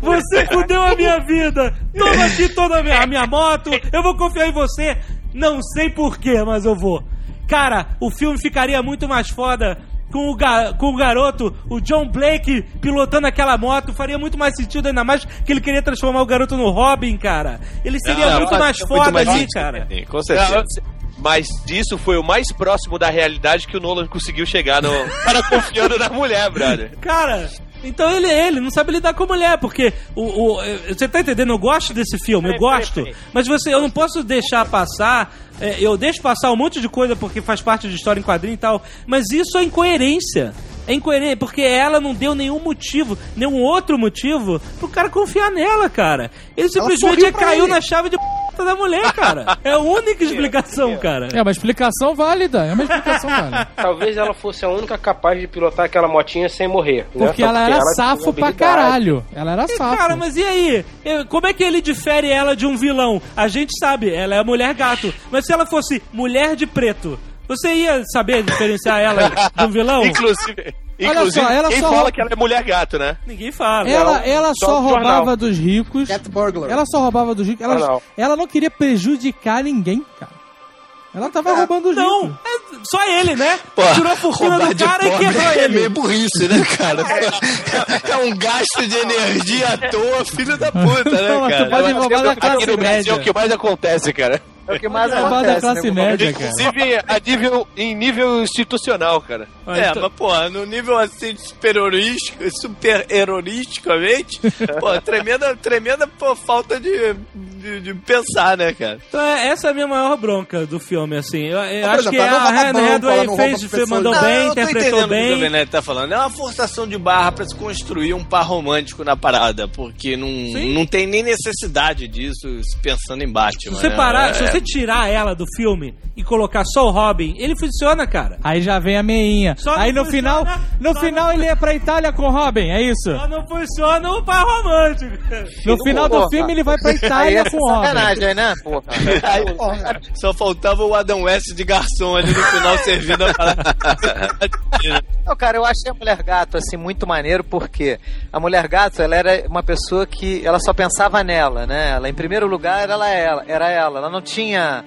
Você 0.00 0.46
fudeu 0.46 0.80
a 0.80 0.94
minha 0.94 1.18
vida! 1.18 1.74
Toma 1.94 2.24
aqui 2.24 2.48
toda 2.48 2.78
a 2.78 2.82
minha, 2.82 3.02
a 3.02 3.06
minha 3.06 3.26
moto, 3.26 3.70
eu 3.92 4.02
vou 4.02 4.16
confiar 4.16 4.48
em 4.48 4.52
você! 4.52 4.96
Não 5.34 5.62
sei 5.62 5.90
porquê, 5.90 6.42
mas 6.42 6.64
eu 6.64 6.74
vou. 6.74 7.02
Cara, 7.48 7.88
o 8.00 8.10
filme 8.10 8.38
ficaria 8.38 8.82
muito 8.82 9.08
mais 9.08 9.28
foda 9.28 9.78
com 10.12 10.30
o, 10.30 10.36
com 10.76 10.86
o 10.92 10.96
garoto, 10.96 11.54
o 11.68 11.80
John 11.80 12.06
Blake, 12.08 12.62
pilotando 12.80 13.26
aquela 13.26 13.56
moto. 13.56 13.92
Faria 13.92 14.18
muito 14.18 14.38
mais 14.38 14.54
sentido, 14.54 14.86
ainda 14.88 15.02
mais 15.02 15.24
que 15.24 15.50
ele 15.52 15.60
queria 15.60 15.82
transformar 15.82 16.20
o 16.22 16.26
garoto 16.26 16.56
no 16.56 16.70
Robin, 16.70 17.16
cara. 17.16 17.58
Ele 17.84 17.98
seria 17.98 18.30
Não, 18.30 18.40
muito 18.40 18.58
mais 18.58 18.78
muito 18.78 18.88
foda 18.88 19.10
mais 19.10 19.26
ali, 19.28 19.38
sentido, 19.40 19.54
cara. 19.54 19.86
Sim, 19.90 20.04
com 20.04 20.22
certeza. 20.22 20.54
Não, 20.54 20.92
Mas 21.18 21.46
isso 21.68 21.96
foi 21.98 22.16
o 22.16 22.22
mais 22.22 22.52
próximo 22.52 22.98
da 22.98 23.08
realidade 23.08 23.66
que 23.66 23.76
o 23.76 23.80
Nolan 23.80 24.06
conseguiu 24.06 24.44
chegar 24.44 24.82
no. 24.82 24.90
Para 25.24 25.42
confiando 25.48 25.98
na 25.98 26.08
mulher, 26.08 26.50
brother. 26.50 26.96
Cara, 27.00 27.48
então 27.84 28.10
ele 28.10 28.26
é 28.26 28.48
ele, 28.48 28.60
não 28.60 28.70
sabe 28.70 28.92
lidar 28.92 29.14
com 29.14 29.26
mulher, 29.26 29.58
porque 29.58 29.92
o, 30.14 30.22
o- 30.54 30.62
eh, 30.62 30.78
você 30.94 31.08
tá 31.08 31.20
entendendo? 31.20 31.50
Eu 31.52 31.58
gosto 31.58 31.92
desse 31.92 32.18
filme, 32.24 32.48
eu 32.48 32.58
gosto, 32.58 33.00
mas 33.32 33.46
você, 33.46 33.72
eu 33.74 33.80
não 33.80 33.90
posso 33.90 34.22
deixar 34.22 34.64
passar, 34.66 35.34
eh, 35.60 35.76
eu 35.80 35.96
deixo 35.96 36.20
passar 36.22 36.50
um 36.52 36.56
monte 36.56 36.80
de 36.80 36.88
coisa 36.88 37.14
porque 37.16 37.40
faz 37.40 37.60
parte 37.60 37.88
de 37.88 37.94
história 37.96 38.20
em 38.20 38.22
quadrinho 38.22 38.54
e 38.54 38.58
tal, 38.58 38.82
mas 39.06 39.30
isso 39.30 39.56
é 39.58 39.64
incoerência. 39.64 40.54
É 40.86 40.92
incoerente, 40.94 41.36
porque 41.36 41.62
ela 41.62 42.00
não 42.00 42.12
deu 42.14 42.34
nenhum 42.34 42.58
motivo, 42.58 43.16
nenhum 43.36 43.60
outro 43.60 43.98
motivo 43.98 44.60
pro 44.78 44.88
cara 44.88 45.08
confiar 45.08 45.50
nela, 45.50 45.88
cara. 45.88 46.30
Ele 46.56 46.68
simplesmente 46.68 47.30
caiu 47.32 47.64
ele. 47.64 47.72
na 47.72 47.80
chave 47.80 48.08
de 48.10 48.16
p 48.18 48.64
da 48.64 48.74
mulher, 48.76 49.12
cara. 49.12 49.56
É 49.64 49.72
a 49.72 49.78
única 49.78 50.22
explicação, 50.22 50.96
cara. 50.98 51.28
É 51.32 51.40
uma 51.40 51.50
explicação 51.50 52.14
válida. 52.14 52.64
É 52.66 52.72
uma 52.74 52.82
explicação 52.82 53.30
válida. 53.30 53.68
Talvez 53.76 54.16
ela 54.16 54.34
fosse 54.34 54.64
a 54.64 54.68
única 54.68 54.98
capaz 54.98 55.40
de 55.40 55.46
pilotar 55.46 55.86
aquela 55.86 56.06
motinha 56.06 56.48
sem 56.48 56.68
morrer. 56.68 57.06
né? 57.14 57.26
Porque 57.26 57.42
Só 57.42 57.48
ela 57.48 57.64
era 57.64 57.80
safo 57.96 58.32
pra 58.32 58.52
caralho. 58.52 59.24
Ela 59.34 59.52
era 59.52 59.64
E, 59.64 59.68
safo. 59.76 59.96
Cara, 59.96 60.16
mas 60.16 60.36
e 60.36 60.44
aí? 60.44 60.84
Eu- 61.04 61.24
Como 61.26 61.46
é 61.46 61.52
que 61.52 61.64
ele 61.64 61.80
difere 61.80 62.28
ela 62.28 62.54
de 62.54 62.66
um 62.66 62.76
vilão? 62.76 63.20
A 63.36 63.48
gente 63.48 63.72
sabe, 63.78 64.12
ela 64.14 64.34
é 64.34 64.38
a 64.40 64.44
mulher 64.44 64.74
gato. 64.74 65.12
Mas 65.30 65.46
se 65.46 65.52
ela 65.52 65.64
fosse 65.64 66.02
mulher 66.12 66.54
de 66.54 66.66
preto, 66.66 67.18
você 67.48 67.72
ia 67.74 68.02
saber 68.12 68.42
diferenciar 68.42 69.00
ela 69.00 69.28
de 69.54 69.64
um 69.64 69.70
vilão? 69.70 70.04
Inclusive, 70.06 70.74
Olha 71.00 71.10
inclusive 71.18 71.44
só, 71.46 71.52
ela 71.52 71.68
quem 71.68 71.78
só 71.80 71.84
fala 71.86 71.96
rouba- 71.96 72.12
que 72.12 72.20
ela 72.20 72.30
é 72.32 72.36
mulher 72.36 72.62
gato, 72.62 72.98
né? 72.98 73.16
Ninguém 73.26 73.50
fala. 73.50 73.88
Ela, 73.88 74.18
ela 74.26 74.52
só 74.54 74.66
só 74.66 74.80
do 74.80 74.88
jornal. 74.88 75.16
roubava 75.16 75.36
dos 75.36 75.56
ricos. 75.58 76.08
Cat 76.08 76.28
Burglar. 76.28 76.70
Ela 76.70 76.84
só 76.86 77.00
roubava 77.00 77.34
dos 77.34 77.46
ricos. 77.46 77.64
Ela, 77.64 77.78
Jornal. 77.78 78.02
ela 78.16 78.36
não 78.36 78.46
queria 78.46 78.70
prejudicar 78.70 79.64
ninguém, 79.64 80.04
cara. 80.20 80.42
Ela 81.14 81.28
tava 81.28 81.52
roubando 81.54 81.90
os 81.90 81.96
Não, 81.96 82.22
ricos. 82.22 82.38
é 82.46 82.78
só 82.90 83.04
ele, 83.18 83.36
né? 83.36 83.58
Pô, 83.74 83.82
Tirou 83.94 84.12
a 84.12 84.16
fortuna 84.16 84.58
do 84.58 84.76
cara 84.84 85.06
e 85.06 85.18
quebrou 85.18 85.42
É 85.50 85.64
ele. 85.64 85.74
meio 85.74 85.90
burrice, 85.90 86.48
né, 86.48 86.64
cara? 86.78 87.02
É 88.10 88.16
um 88.24 88.36
gasto 88.36 88.86
de 88.86 88.96
energia 88.96 89.68
à 89.68 89.76
toa, 89.90 90.24
filho 90.24 90.56
da 90.56 90.70
puta, 90.72 91.10
Não, 91.28 91.48
né, 91.48 91.64
tu 91.64 91.70
pode 91.70 91.82
cara? 91.82 91.98
roubar 91.98 92.22
da 92.22 92.30
Aqui 92.32 92.40
classe 92.40 92.66
no 92.66 92.76
Brasil 92.78 93.12
é 93.12 93.16
o 93.16 93.20
que 93.20 93.34
mais 93.34 93.50
acontece, 93.52 94.12
cara. 94.12 94.40
É 94.68 94.74
o 94.76 94.80
que 94.80 94.88
mais 94.88 95.12
Roubar 95.12 95.30
da 95.30 95.36
acontece, 95.36 95.60
classe 95.60 95.90
né? 95.90 96.02
média, 96.06 96.32
cara. 96.32 96.44
Inclusive 96.46 96.96
a 97.08 97.18
nível, 97.18 97.68
em 97.76 97.94
nível 97.94 98.42
institucional, 98.42 99.20
cara. 99.20 99.48
Ah, 99.66 99.76
É, 99.78 99.90
então- 99.90 100.02
mas, 100.02 100.12
porra, 100.12 100.48
no 100.50 100.64
nível 100.66 100.98
assim, 100.98 101.36
super-heroístico, 101.36 102.44
super-heroisticamente, 102.60 104.40
pô, 104.80 105.00
tremenda, 105.00 105.56
tremenda 105.56 106.06
pô, 106.06 106.34
falta 106.36 106.78
de, 106.80 107.14
de, 107.34 107.80
de 107.80 107.94
pensar, 107.94 108.56
né, 108.56 108.72
cara? 108.72 108.98
Então, 109.08 109.20
é- 109.20 109.48
essa 109.48 109.68
é 109.68 109.70
a 109.70 109.74
minha 109.74 109.86
maior 109.86 110.16
bronca 110.16 110.66
do 110.66 110.78
filme, 110.78 111.16
assim. 111.16 111.44
Eu, 111.46 111.58
eu 111.58 111.90
acho 111.90 112.00
exemplo, 112.08 112.10
que 112.10 112.16
não 112.18 112.24
a 112.24 112.28
ela 112.28 112.94
Hathaway 112.96 113.36
fez, 113.36 113.64
fez- 113.64 113.88
mandou 113.88 114.12
Não, 114.14 114.20
bem, 114.22 114.46
tô 114.46 114.52
interpretou 114.52 114.80
entendendo 114.80 115.04
o 115.04 115.08
que 115.08 115.44
o 115.46 115.50
bem. 115.50 115.66
Tá 115.66 115.82
falando. 115.82 116.12
É 116.12 116.16
uma 116.18 116.30
forçação 116.30 116.86
de 116.86 116.98
barra 116.98 117.32
pra 117.32 117.44
se 117.46 117.54
construir 117.54 118.14
um 118.14 118.24
par 118.24 118.44
romântico 118.46 119.02
na 119.04 119.16
parada, 119.16 119.66
porque 119.68 120.16
não, 120.16 120.26
Sim. 120.28 120.74
não 120.74 120.84
tem 120.86 121.06
nem 121.06 121.22
necessidade 121.22 122.06
disso 122.08 122.48
se 122.62 122.76
pensando 122.78 123.22
em 123.22 123.28
Batman. 123.30 123.76
Se 123.76 123.80
você 123.80 123.88
né? 123.88 123.96
parar, 123.96 124.30
É, 124.30 124.34
se 124.34 124.51
você 124.52 124.60
tirar 124.60 125.08
ela 125.08 125.34
do 125.34 125.44
filme 125.56 125.94
e 126.16 126.22
colocar 126.22 126.62
só 126.64 126.86
o 126.86 126.90
Robin, 126.90 127.34
ele 127.38 127.54
funciona, 127.58 128.06
cara. 128.06 128.38
Aí 128.44 128.60
já 128.60 128.78
vem 128.78 128.96
a 128.98 129.02
meinha. 129.02 129.54
Só 129.58 129.74
Aí 129.76 129.92
no 129.92 130.04
final, 130.04 130.44
funciona- 130.44 130.64
no 130.80 130.92
só 130.94 131.00
final 131.00 131.26
não- 131.28 131.32
ele 131.32 131.44
ia 131.46 131.56
pra 131.56 131.74
Itália 131.74 132.12
com 132.12 132.22
o 132.24 132.30
Robin, 132.30 132.68
é 132.70 132.82
isso? 132.82 133.16
Só 133.16 133.26
não 133.28 133.46
funciona 133.46 134.10
o 134.12 134.22
par 134.22 134.44
romântico. 134.44 135.12
No 135.66 135.76
final 135.84 136.08
do 136.08 136.16
Porra. 136.18 136.28
filme 136.30 136.52
ele 136.52 136.62
vai 136.62 136.76
pra 136.78 136.90
Aí 136.90 136.96
Itália 136.96 137.38
essa 137.40 137.50
com 137.50 137.56
o 137.56 137.68
Robin. 137.68 137.86
sacanagem, 137.86 138.34
né? 138.34 138.54
Porra. 138.62 138.82
Aí, 139.22 139.44
só 140.20 140.34
faltava 140.34 140.84
o 140.84 140.94
Adam 140.94 141.22
West 141.22 141.54
de 141.54 141.64
garçom 141.64 142.16
ali 142.16 142.28
no 142.32 142.42
final 142.42 142.78
servindo 142.78 143.24
a. 143.24 143.32
Não, 145.26 145.36
cara, 145.36 145.56
eu 145.56 145.64
achei 145.64 145.90
a 145.90 145.94
Mulher 145.94 146.22
Gato, 146.22 146.56
assim, 146.56 146.76
muito 146.76 147.06
maneiro, 147.06 147.44
porque 147.44 147.98
a 148.32 148.40
Mulher 148.40 148.66
Gato, 148.68 149.00
ela 149.00 149.14
era 149.16 149.44
uma 149.48 149.62
pessoa 149.62 150.04
que 150.06 150.44
ela 150.44 150.58
só 150.60 150.72
pensava 150.72 151.22
nela, 151.22 151.66
né? 151.66 151.90
Ela, 151.92 152.08
em 152.08 152.14
primeiro 152.14 152.46
lugar, 152.46 152.88
ela 152.88 153.08
ela, 153.08 153.44
era 153.46 153.68
ela. 153.70 153.98
Ela 154.00 154.10
não 154.10 154.20
tinha 154.20 154.41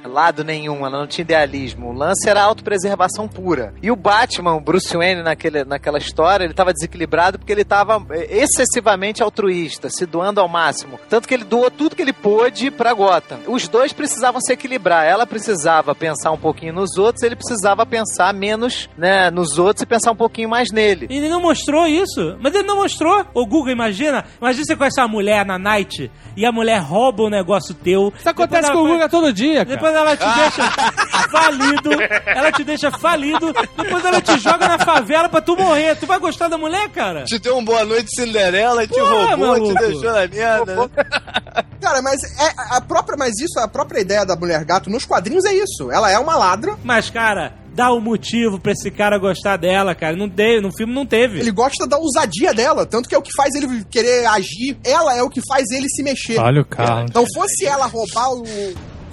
lado 0.06 0.44
nenhum, 0.44 0.86
ela 0.86 1.00
não 1.00 1.08
tinha 1.08 1.24
idealismo. 1.24 1.90
O 1.90 1.94
lance 1.94 2.30
era 2.30 2.44
autopreservação 2.44 3.28
pura. 3.28 3.74
E 3.82 3.90
o 3.92 3.96
Batman, 3.96 4.56
o 4.56 4.60
Bruce 4.60 4.96
Wayne, 4.96 5.24
naquele, 5.24 5.64
naquela 5.64 5.98
história, 5.98 6.44
ele 6.44 6.54
tava 6.54 6.74
desequilibrado 6.74 7.40
porque 7.40 7.52
ele 7.52 7.64
tava 7.64 8.06
eh, 8.12 8.44
excessivamente 8.44 9.24
altruísta, 9.24 9.90
se 9.90 10.06
doando 10.06 10.42
ao 10.42 10.48
máximo. 10.48 11.00
Tanto 11.10 11.28
que 11.28 11.34
ele 11.34 11.44
doou 11.44 11.70
tudo 11.72 11.96
que 11.96 12.02
ele 12.02 12.14
pôde 12.14 12.72
pra 12.72 12.94
Gotham. 12.94 13.40
Os 13.48 13.68
dois 13.68 13.94
precisavam 13.94 14.42
se 14.42 14.52
equilibrar. 14.52 15.06
Ela 15.06 15.26
precisava 15.26 15.96
pensar 15.96 16.32
um 16.32 16.38
pouquinho 16.38 16.74
nos 16.74 16.98
outros, 16.98 17.24
ele 17.24 17.36
precisava 17.36 17.86
pensar 17.86 18.34
menos, 18.34 18.90
né, 18.98 19.30
nos 19.30 19.58
outros 19.58 19.84
e 19.84 19.86
pensar 19.86 20.12
um 20.12 20.16
pouquinho 20.16 20.50
mais 20.50 20.72
nele. 20.72 21.08
Ele 21.10 21.30
não 21.30 21.42
mostrou 21.42 21.86
isso. 21.86 22.38
Mas 22.40 22.54
ele 22.54 22.68
não 22.68 22.78
mostrou. 22.78 23.26
Ô, 23.34 23.46
Google, 23.46 23.72
imagina. 23.72 24.26
Imagina 24.40 24.66
você 24.66 24.76
conhece 24.76 25.00
uma 25.00 25.08
mulher 25.08 25.46
na 25.46 25.58
night 25.58 26.12
e 26.36 26.46
a 26.46 26.52
mulher 26.52 26.80
rouba 26.82 27.24
um 27.24 27.30
negócio 27.30 27.74
teu. 27.74 28.12
Isso 28.18 28.30
acontece 28.30 28.72
com 28.72 28.80
o 28.80 28.88
Guga 28.88 29.10
todo 29.10 29.32
dia, 29.32 29.45
cara. 29.54 29.66
Depois 29.66 29.96
ela 29.96 30.18
te 30.18 30.26
deixa 30.26 30.72
falido. 31.32 31.90
Ela 32.26 32.52
te 32.52 32.64
deixa 32.64 32.92
falido. 32.92 33.54
Depois 33.78 34.06
ela 34.06 34.22
te 34.22 34.38
joga 34.40 34.68
na 34.68 34.80
favela 34.80 35.30
pra 35.30 35.42
tu 35.42 35.56
morrer. 35.56 35.96
Tu 35.96 36.06
vai 36.06 36.20
gostar 36.20 36.48
da 36.48 36.58
mulher, 36.58 36.90
cara? 36.90 37.24
Te 37.26 37.38
deu 37.40 37.58
um 37.58 37.64
boa 37.64 37.84
noite 37.86 38.10
Cinderela, 38.16 38.86
te 38.88 38.94
Porra, 38.94 39.10
roubou, 39.36 39.48
maluco. 39.48 39.74
te 39.74 39.80
deixou 39.86 40.12
na 40.12 40.28
merda. 40.28 40.76
né? 40.76 40.90
Cara, 41.82 42.02
mas 42.02 42.20
é 42.24 42.54
a 42.76 42.82
própria, 42.82 43.16
mas 43.18 43.34
isso, 43.40 43.60
a 43.60 43.68
própria 43.68 44.00
ideia 44.00 44.26
da 44.26 44.36
mulher 44.36 44.64
gato 44.66 44.90
nos 44.90 45.06
quadrinhos 45.06 45.46
é 45.46 45.54
isso. 45.54 45.92
Ela 45.92 46.10
é 46.10 46.18
uma 46.18 46.36
ladra. 46.36 46.76
Mas, 46.84 47.12
cara, 47.12 47.54
dá 47.76 47.94
um 47.94 48.00
motivo 48.02 48.60
pra 48.60 48.72
esse 48.72 48.90
cara 48.90 49.20
gostar 49.20 49.58
dela, 49.58 49.94
cara. 49.94 50.16
Não 50.16 50.28
teve, 50.28 50.62
no 50.62 50.76
filme 50.76 50.92
não 50.94 51.06
teve. 51.06 51.40
Ele 51.42 51.52
gosta 51.52 51.86
da 51.86 51.98
ousadia 51.98 52.56
dela, 52.56 52.88
tanto 52.88 53.08
que 53.08 53.14
é 53.14 53.18
o 53.18 53.22
que 53.22 53.30
faz 53.38 53.54
ele 53.54 53.86
querer 53.86 54.26
agir. 54.26 54.76
Ela 54.84 55.16
é 55.16 55.22
o 55.22 55.30
que 55.30 55.42
faz 55.48 55.70
ele 55.70 55.88
se 55.88 56.02
mexer. 56.02 56.40
Olha 56.40 56.62
o 56.62 56.66
carro. 56.66 57.06
Não 57.14 57.26
fosse 57.32 57.66
ela 57.68 57.86
roubar 57.86 58.32
o 58.32 58.44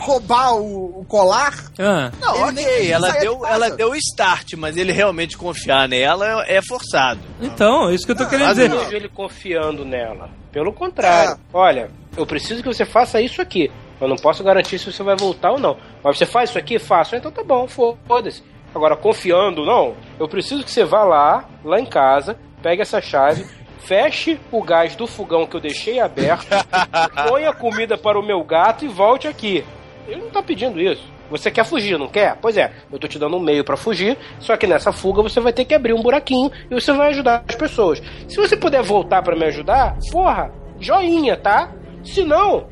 roubar 0.02 0.54
o, 0.56 1.00
o 1.00 1.04
colar, 1.06 1.52
Ah. 1.78 2.10
Não, 2.20 2.48
ok, 2.48 2.90
ela 2.90 3.10
de 3.12 3.20
deu, 3.20 3.38
casa. 3.38 3.54
ela 3.54 3.70
deu 3.70 3.90
o 3.90 3.94
start, 3.96 4.54
mas 4.56 4.76
ele 4.76 4.92
realmente 4.92 5.36
confiar 5.38 5.88
nela 5.88 6.44
é 6.46 6.60
forçado. 6.60 7.20
Então, 7.40 7.88
é 7.88 7.94
isso 7.94 8.04
que 8.04 8.12
eu 8.12 8.16
tô 8.16 8.26
querendo 8.26 8.48
Eu 8.48 8.54
dizer. 8.54 8.68
não 8.68 8.78
vejo 8.80 8.96
ele 8.96 9.08
confiando 9.08 9.84
nela. 9.84 10.28
Pelo 10.50 10.72
contrário. 10.72 11.38
Olha, 11.52 11.90
eu 12.16 12.26
preciso 12.26 12.62
que 12.62 12.68
você 12.68 12.84
faça 12.84 13.20
isso 13.20 13.40
aqui. 13.40 13.70
Eu 14.00 14.08
não 14.08 14.16
posso 14.16 14.42
garantir 14.44 14.78
se 14.78 14.90
você 14.92 15.02
vai 15.02 15.16
voltar 15.16 15.52
ou 15.52 15.58
não. 15.60 15.76
Mas 16.02 16.18
você 16.18 16.26
faz 16.26 16.50
isso 16.50 16.58
aqui? 16.58 16.78
Faço. 16.78 17.14
Então 17.16 17.30
tá 17.30 17.42
bom, 17.44 17.66
foda-se. 17.68 18.42
Agora, 18.74 18.96
confiando, 18.96 19.64
não. 19.64 19.94
Eu 20.18 20.28
preciso 20.28 20.64
que 20.64 20.70
você 20.70 20.84
vá 20.84 21.04
lá, 21.04 21.44
lá 21.64 21.78
em 21.78 21.86
casa, 21.86 22.36
pegue 22.62 22.82
essa 22.82 23.00
chave, 23.00 23.46
feche 23.78 24.38
o 24.50 24.62
gás 24.62 24.96
do 24.96 25.06
fogão 25.06 25.46
que 25.46 25.54
eu 25.56 25.60
deixei 25.60 26.00
aberto, 26.00 26.46
ponha 27.28 27.52
comida 27.52 27.96
para 27.98 28.18
o 28.18 28.24
meu 28.26 28.42
gato 28.44 28.84
e 28.84 28.88
volte 28.88 29.28
aqui. 29.28 29.64
Ele 30.06 30.22
não 30.22 30.30
tá 30.30 30.42
pedindo 30.42 30.80
isso. 30.80 31.02
Você 31.30 31.50
quer 31.50 31.64
fugir, 31.64 31.98
não 31.98 32.08
quer? 32.08 32.36
Pois 32.40 32.56
é, 32.56 32.72
eu 32.92 32.98
tô 32.98 33.08
te 33.08 33.18
dando 33.18 33.36
um 33.36 33.40
meio 33.40 33.64
pra 33.64 33.76
fugir, 33.76 34.18
só 34.38 34.56
que 34.56 34.66
nessa 34.66 34.92
fuga 34.92 35.22
você 35.22 35.40
vai 35.40 35.52
ter 35.52 35.64
que 35.64 35.74
abrir 35.74 35.94
um 35.94 36.02
buraquinho 36.02 36.50
e 36.70 36.74
você 36.74 36.92
vai 36.92 37.08
ajudar 37.08 37.44
as 37.48 37.54
pessoas. 37.54 38.02
Se 38.28 38.36
você 38.36 38.56
puder 38.56 38.82
voltar 38.82 39.22
pra 39.22 39.36
me 39.36 39.46
ajudar, 39.46 39.96
porra, 40.10 40.52
joinha, 40.78 41.36
tá? 41.36 41.72
Se 42.04 42.22
não, 42.22 42.66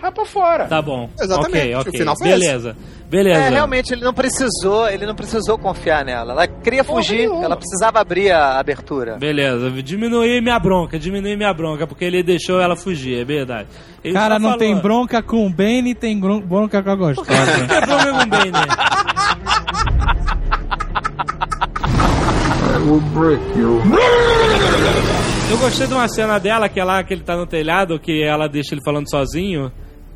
rapa 0.00 0.24
fora. 0.24 0.64
Tá 0.66 0.80
bom. 0.80 1.08
Exatamente, 1.20 1.56
Ok, 1.58 1.74
o 1.74 1.80
ok. 1.80 1.98
final 1.98 2.14
foi 2.18 2.28
Beleza. 2.28 2.76
Beleza. 3.10 3.40
É, 3.40 3.48
realmente, 3.48 3.92
ele 3.92 4.04
não 4.04 4.14
precisou, 4.14 4.88
ele 4.88 5.04
não 5.04 5.14
precisou 5.16 5.58
confiar 5.58 6.04
nela. 6.04 6.32
Ela 6.32 6.46
queria 6.46 6.84
Porra 6.84 7.02
fugir, 7.02 7.18
nenhuma. 7.18 7.44
ela 7.44 7.56
precisava 7.56 7.98
abrir 8.00 8.30
a 8.30 8.58
abertura. 8.58 9.16
Beleza, 9.18 9.68
diminuir 9.82 10.40
minha 10.40 10.58
bronca, 10.60 10.96
diminuir 10.98 11.36
minha 11.36 11.52
bronca, 11.52 11.86
porque 11.88 12.04
ele 12.04 12.22
deixou 12.22 12.60
ela 12.60 12.76
fugir, 12.76 13.20
é 13.20 13.24
verdade. 13.24 13.68
Ele 14.04 14.14
Cara, 14.14 14.38
não 14.38 14.50
falou- 14.50 14.58
tem 14.58 14.76
bronca 14.76 15.20
com 15.22 15.44
o 15.44 15.50
Bane, 15.50 15.92
tem 15.94 16.18
bronca 16.18 16.82
com 16.82 16.90
a 16.90 16.94
gostosa. 16.94 17.26
Por 17.28 17.66
que 17.68 17.80
bronca 17.86 18.12
com 18.12 18.22
o 18.22 18.26
Bane? 18.26 18.50
I 22.72 22.78
will 22.88 23.00
break 23.12 23.42
you. 23.58 23.80
Eu 25.50 25.58
gostei 25.58 25.86
de 25.86 25.94
uma 25.94 26.08
cena 26.08 26.38
dela, 26.38 26.68
que 26.68 26.78
é 26.78 26.84
lá 26.84 27.02
que 27.02 27.12
ele 27.12 27.22
tá 27.22 27.36
no 27.36 27.44
telhado, 27.46 27.98
que 27.98 28.22
ela 28.22 28.48
deixa 28.48 28.74
ele 28.74 28.82
falando 28.84 29.10
sozinho. 29.10 29.72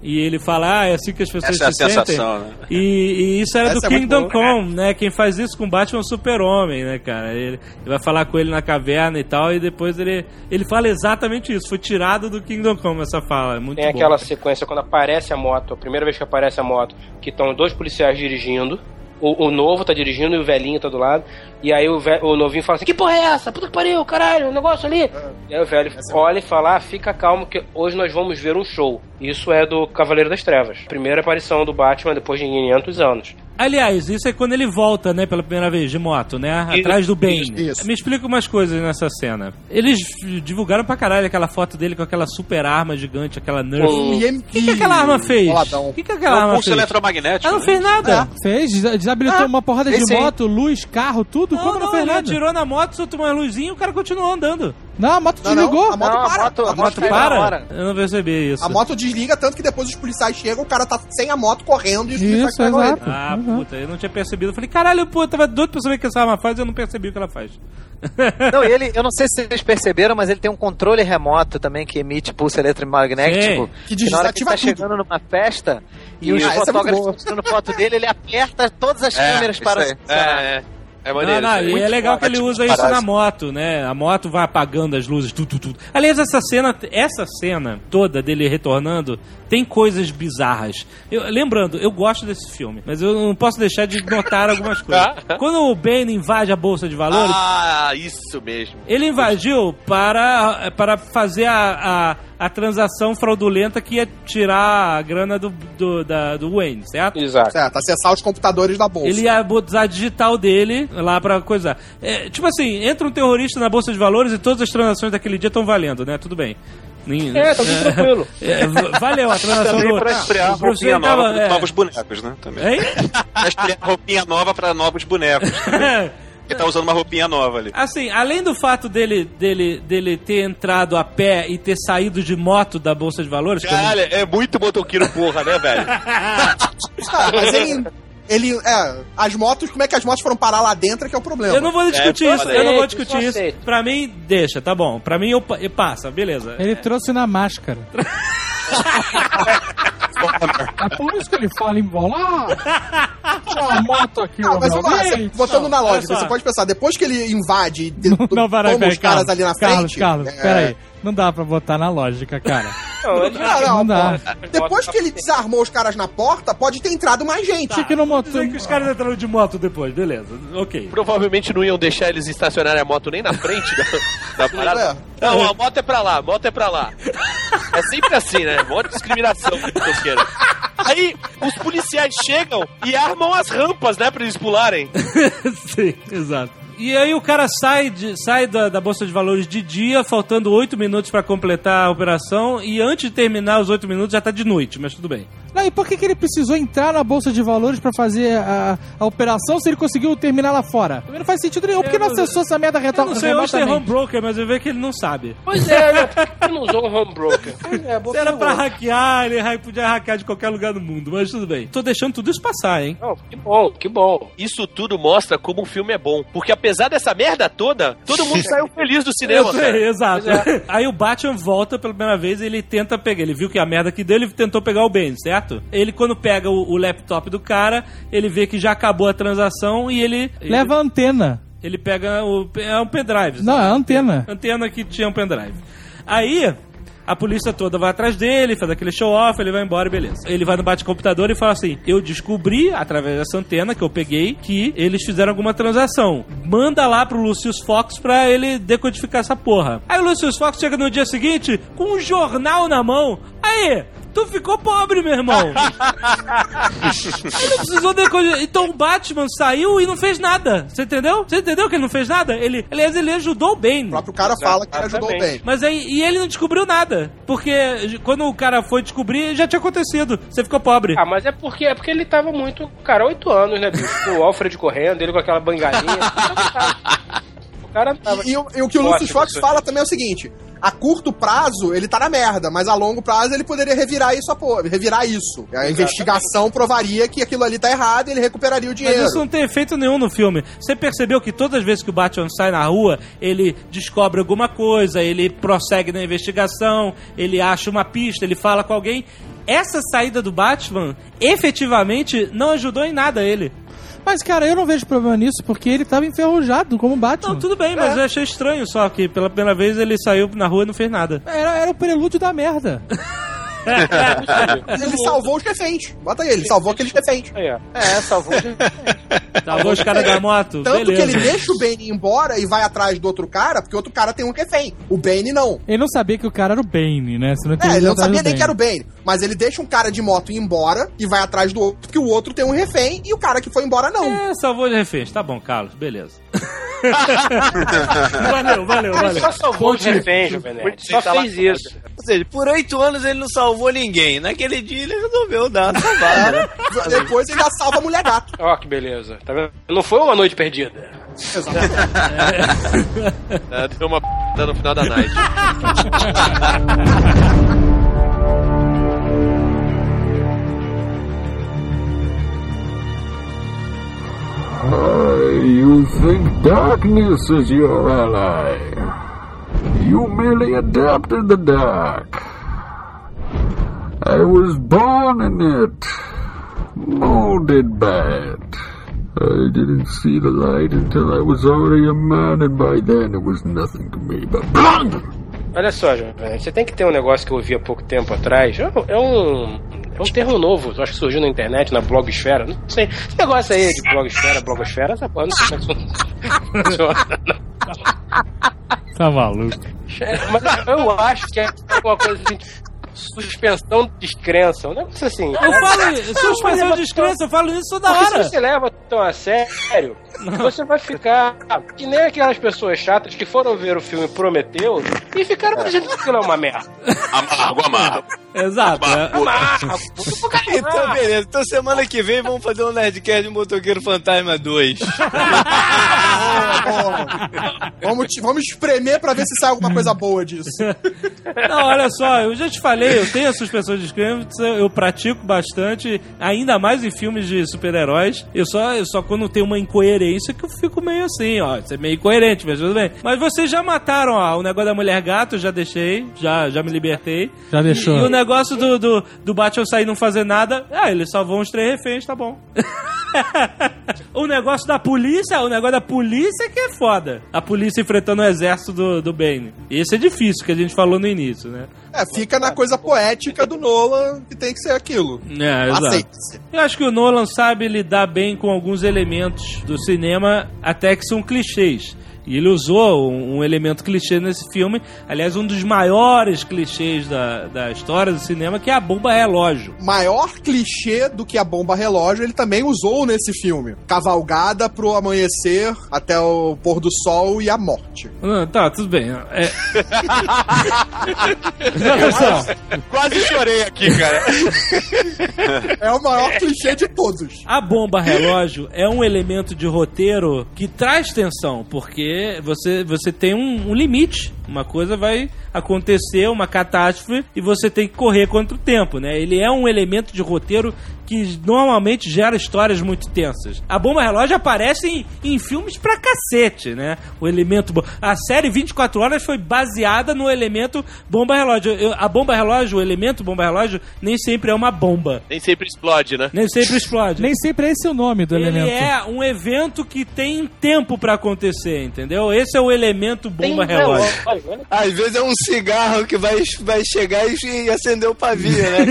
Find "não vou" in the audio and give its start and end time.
141.61-141.91, 142.65-142.87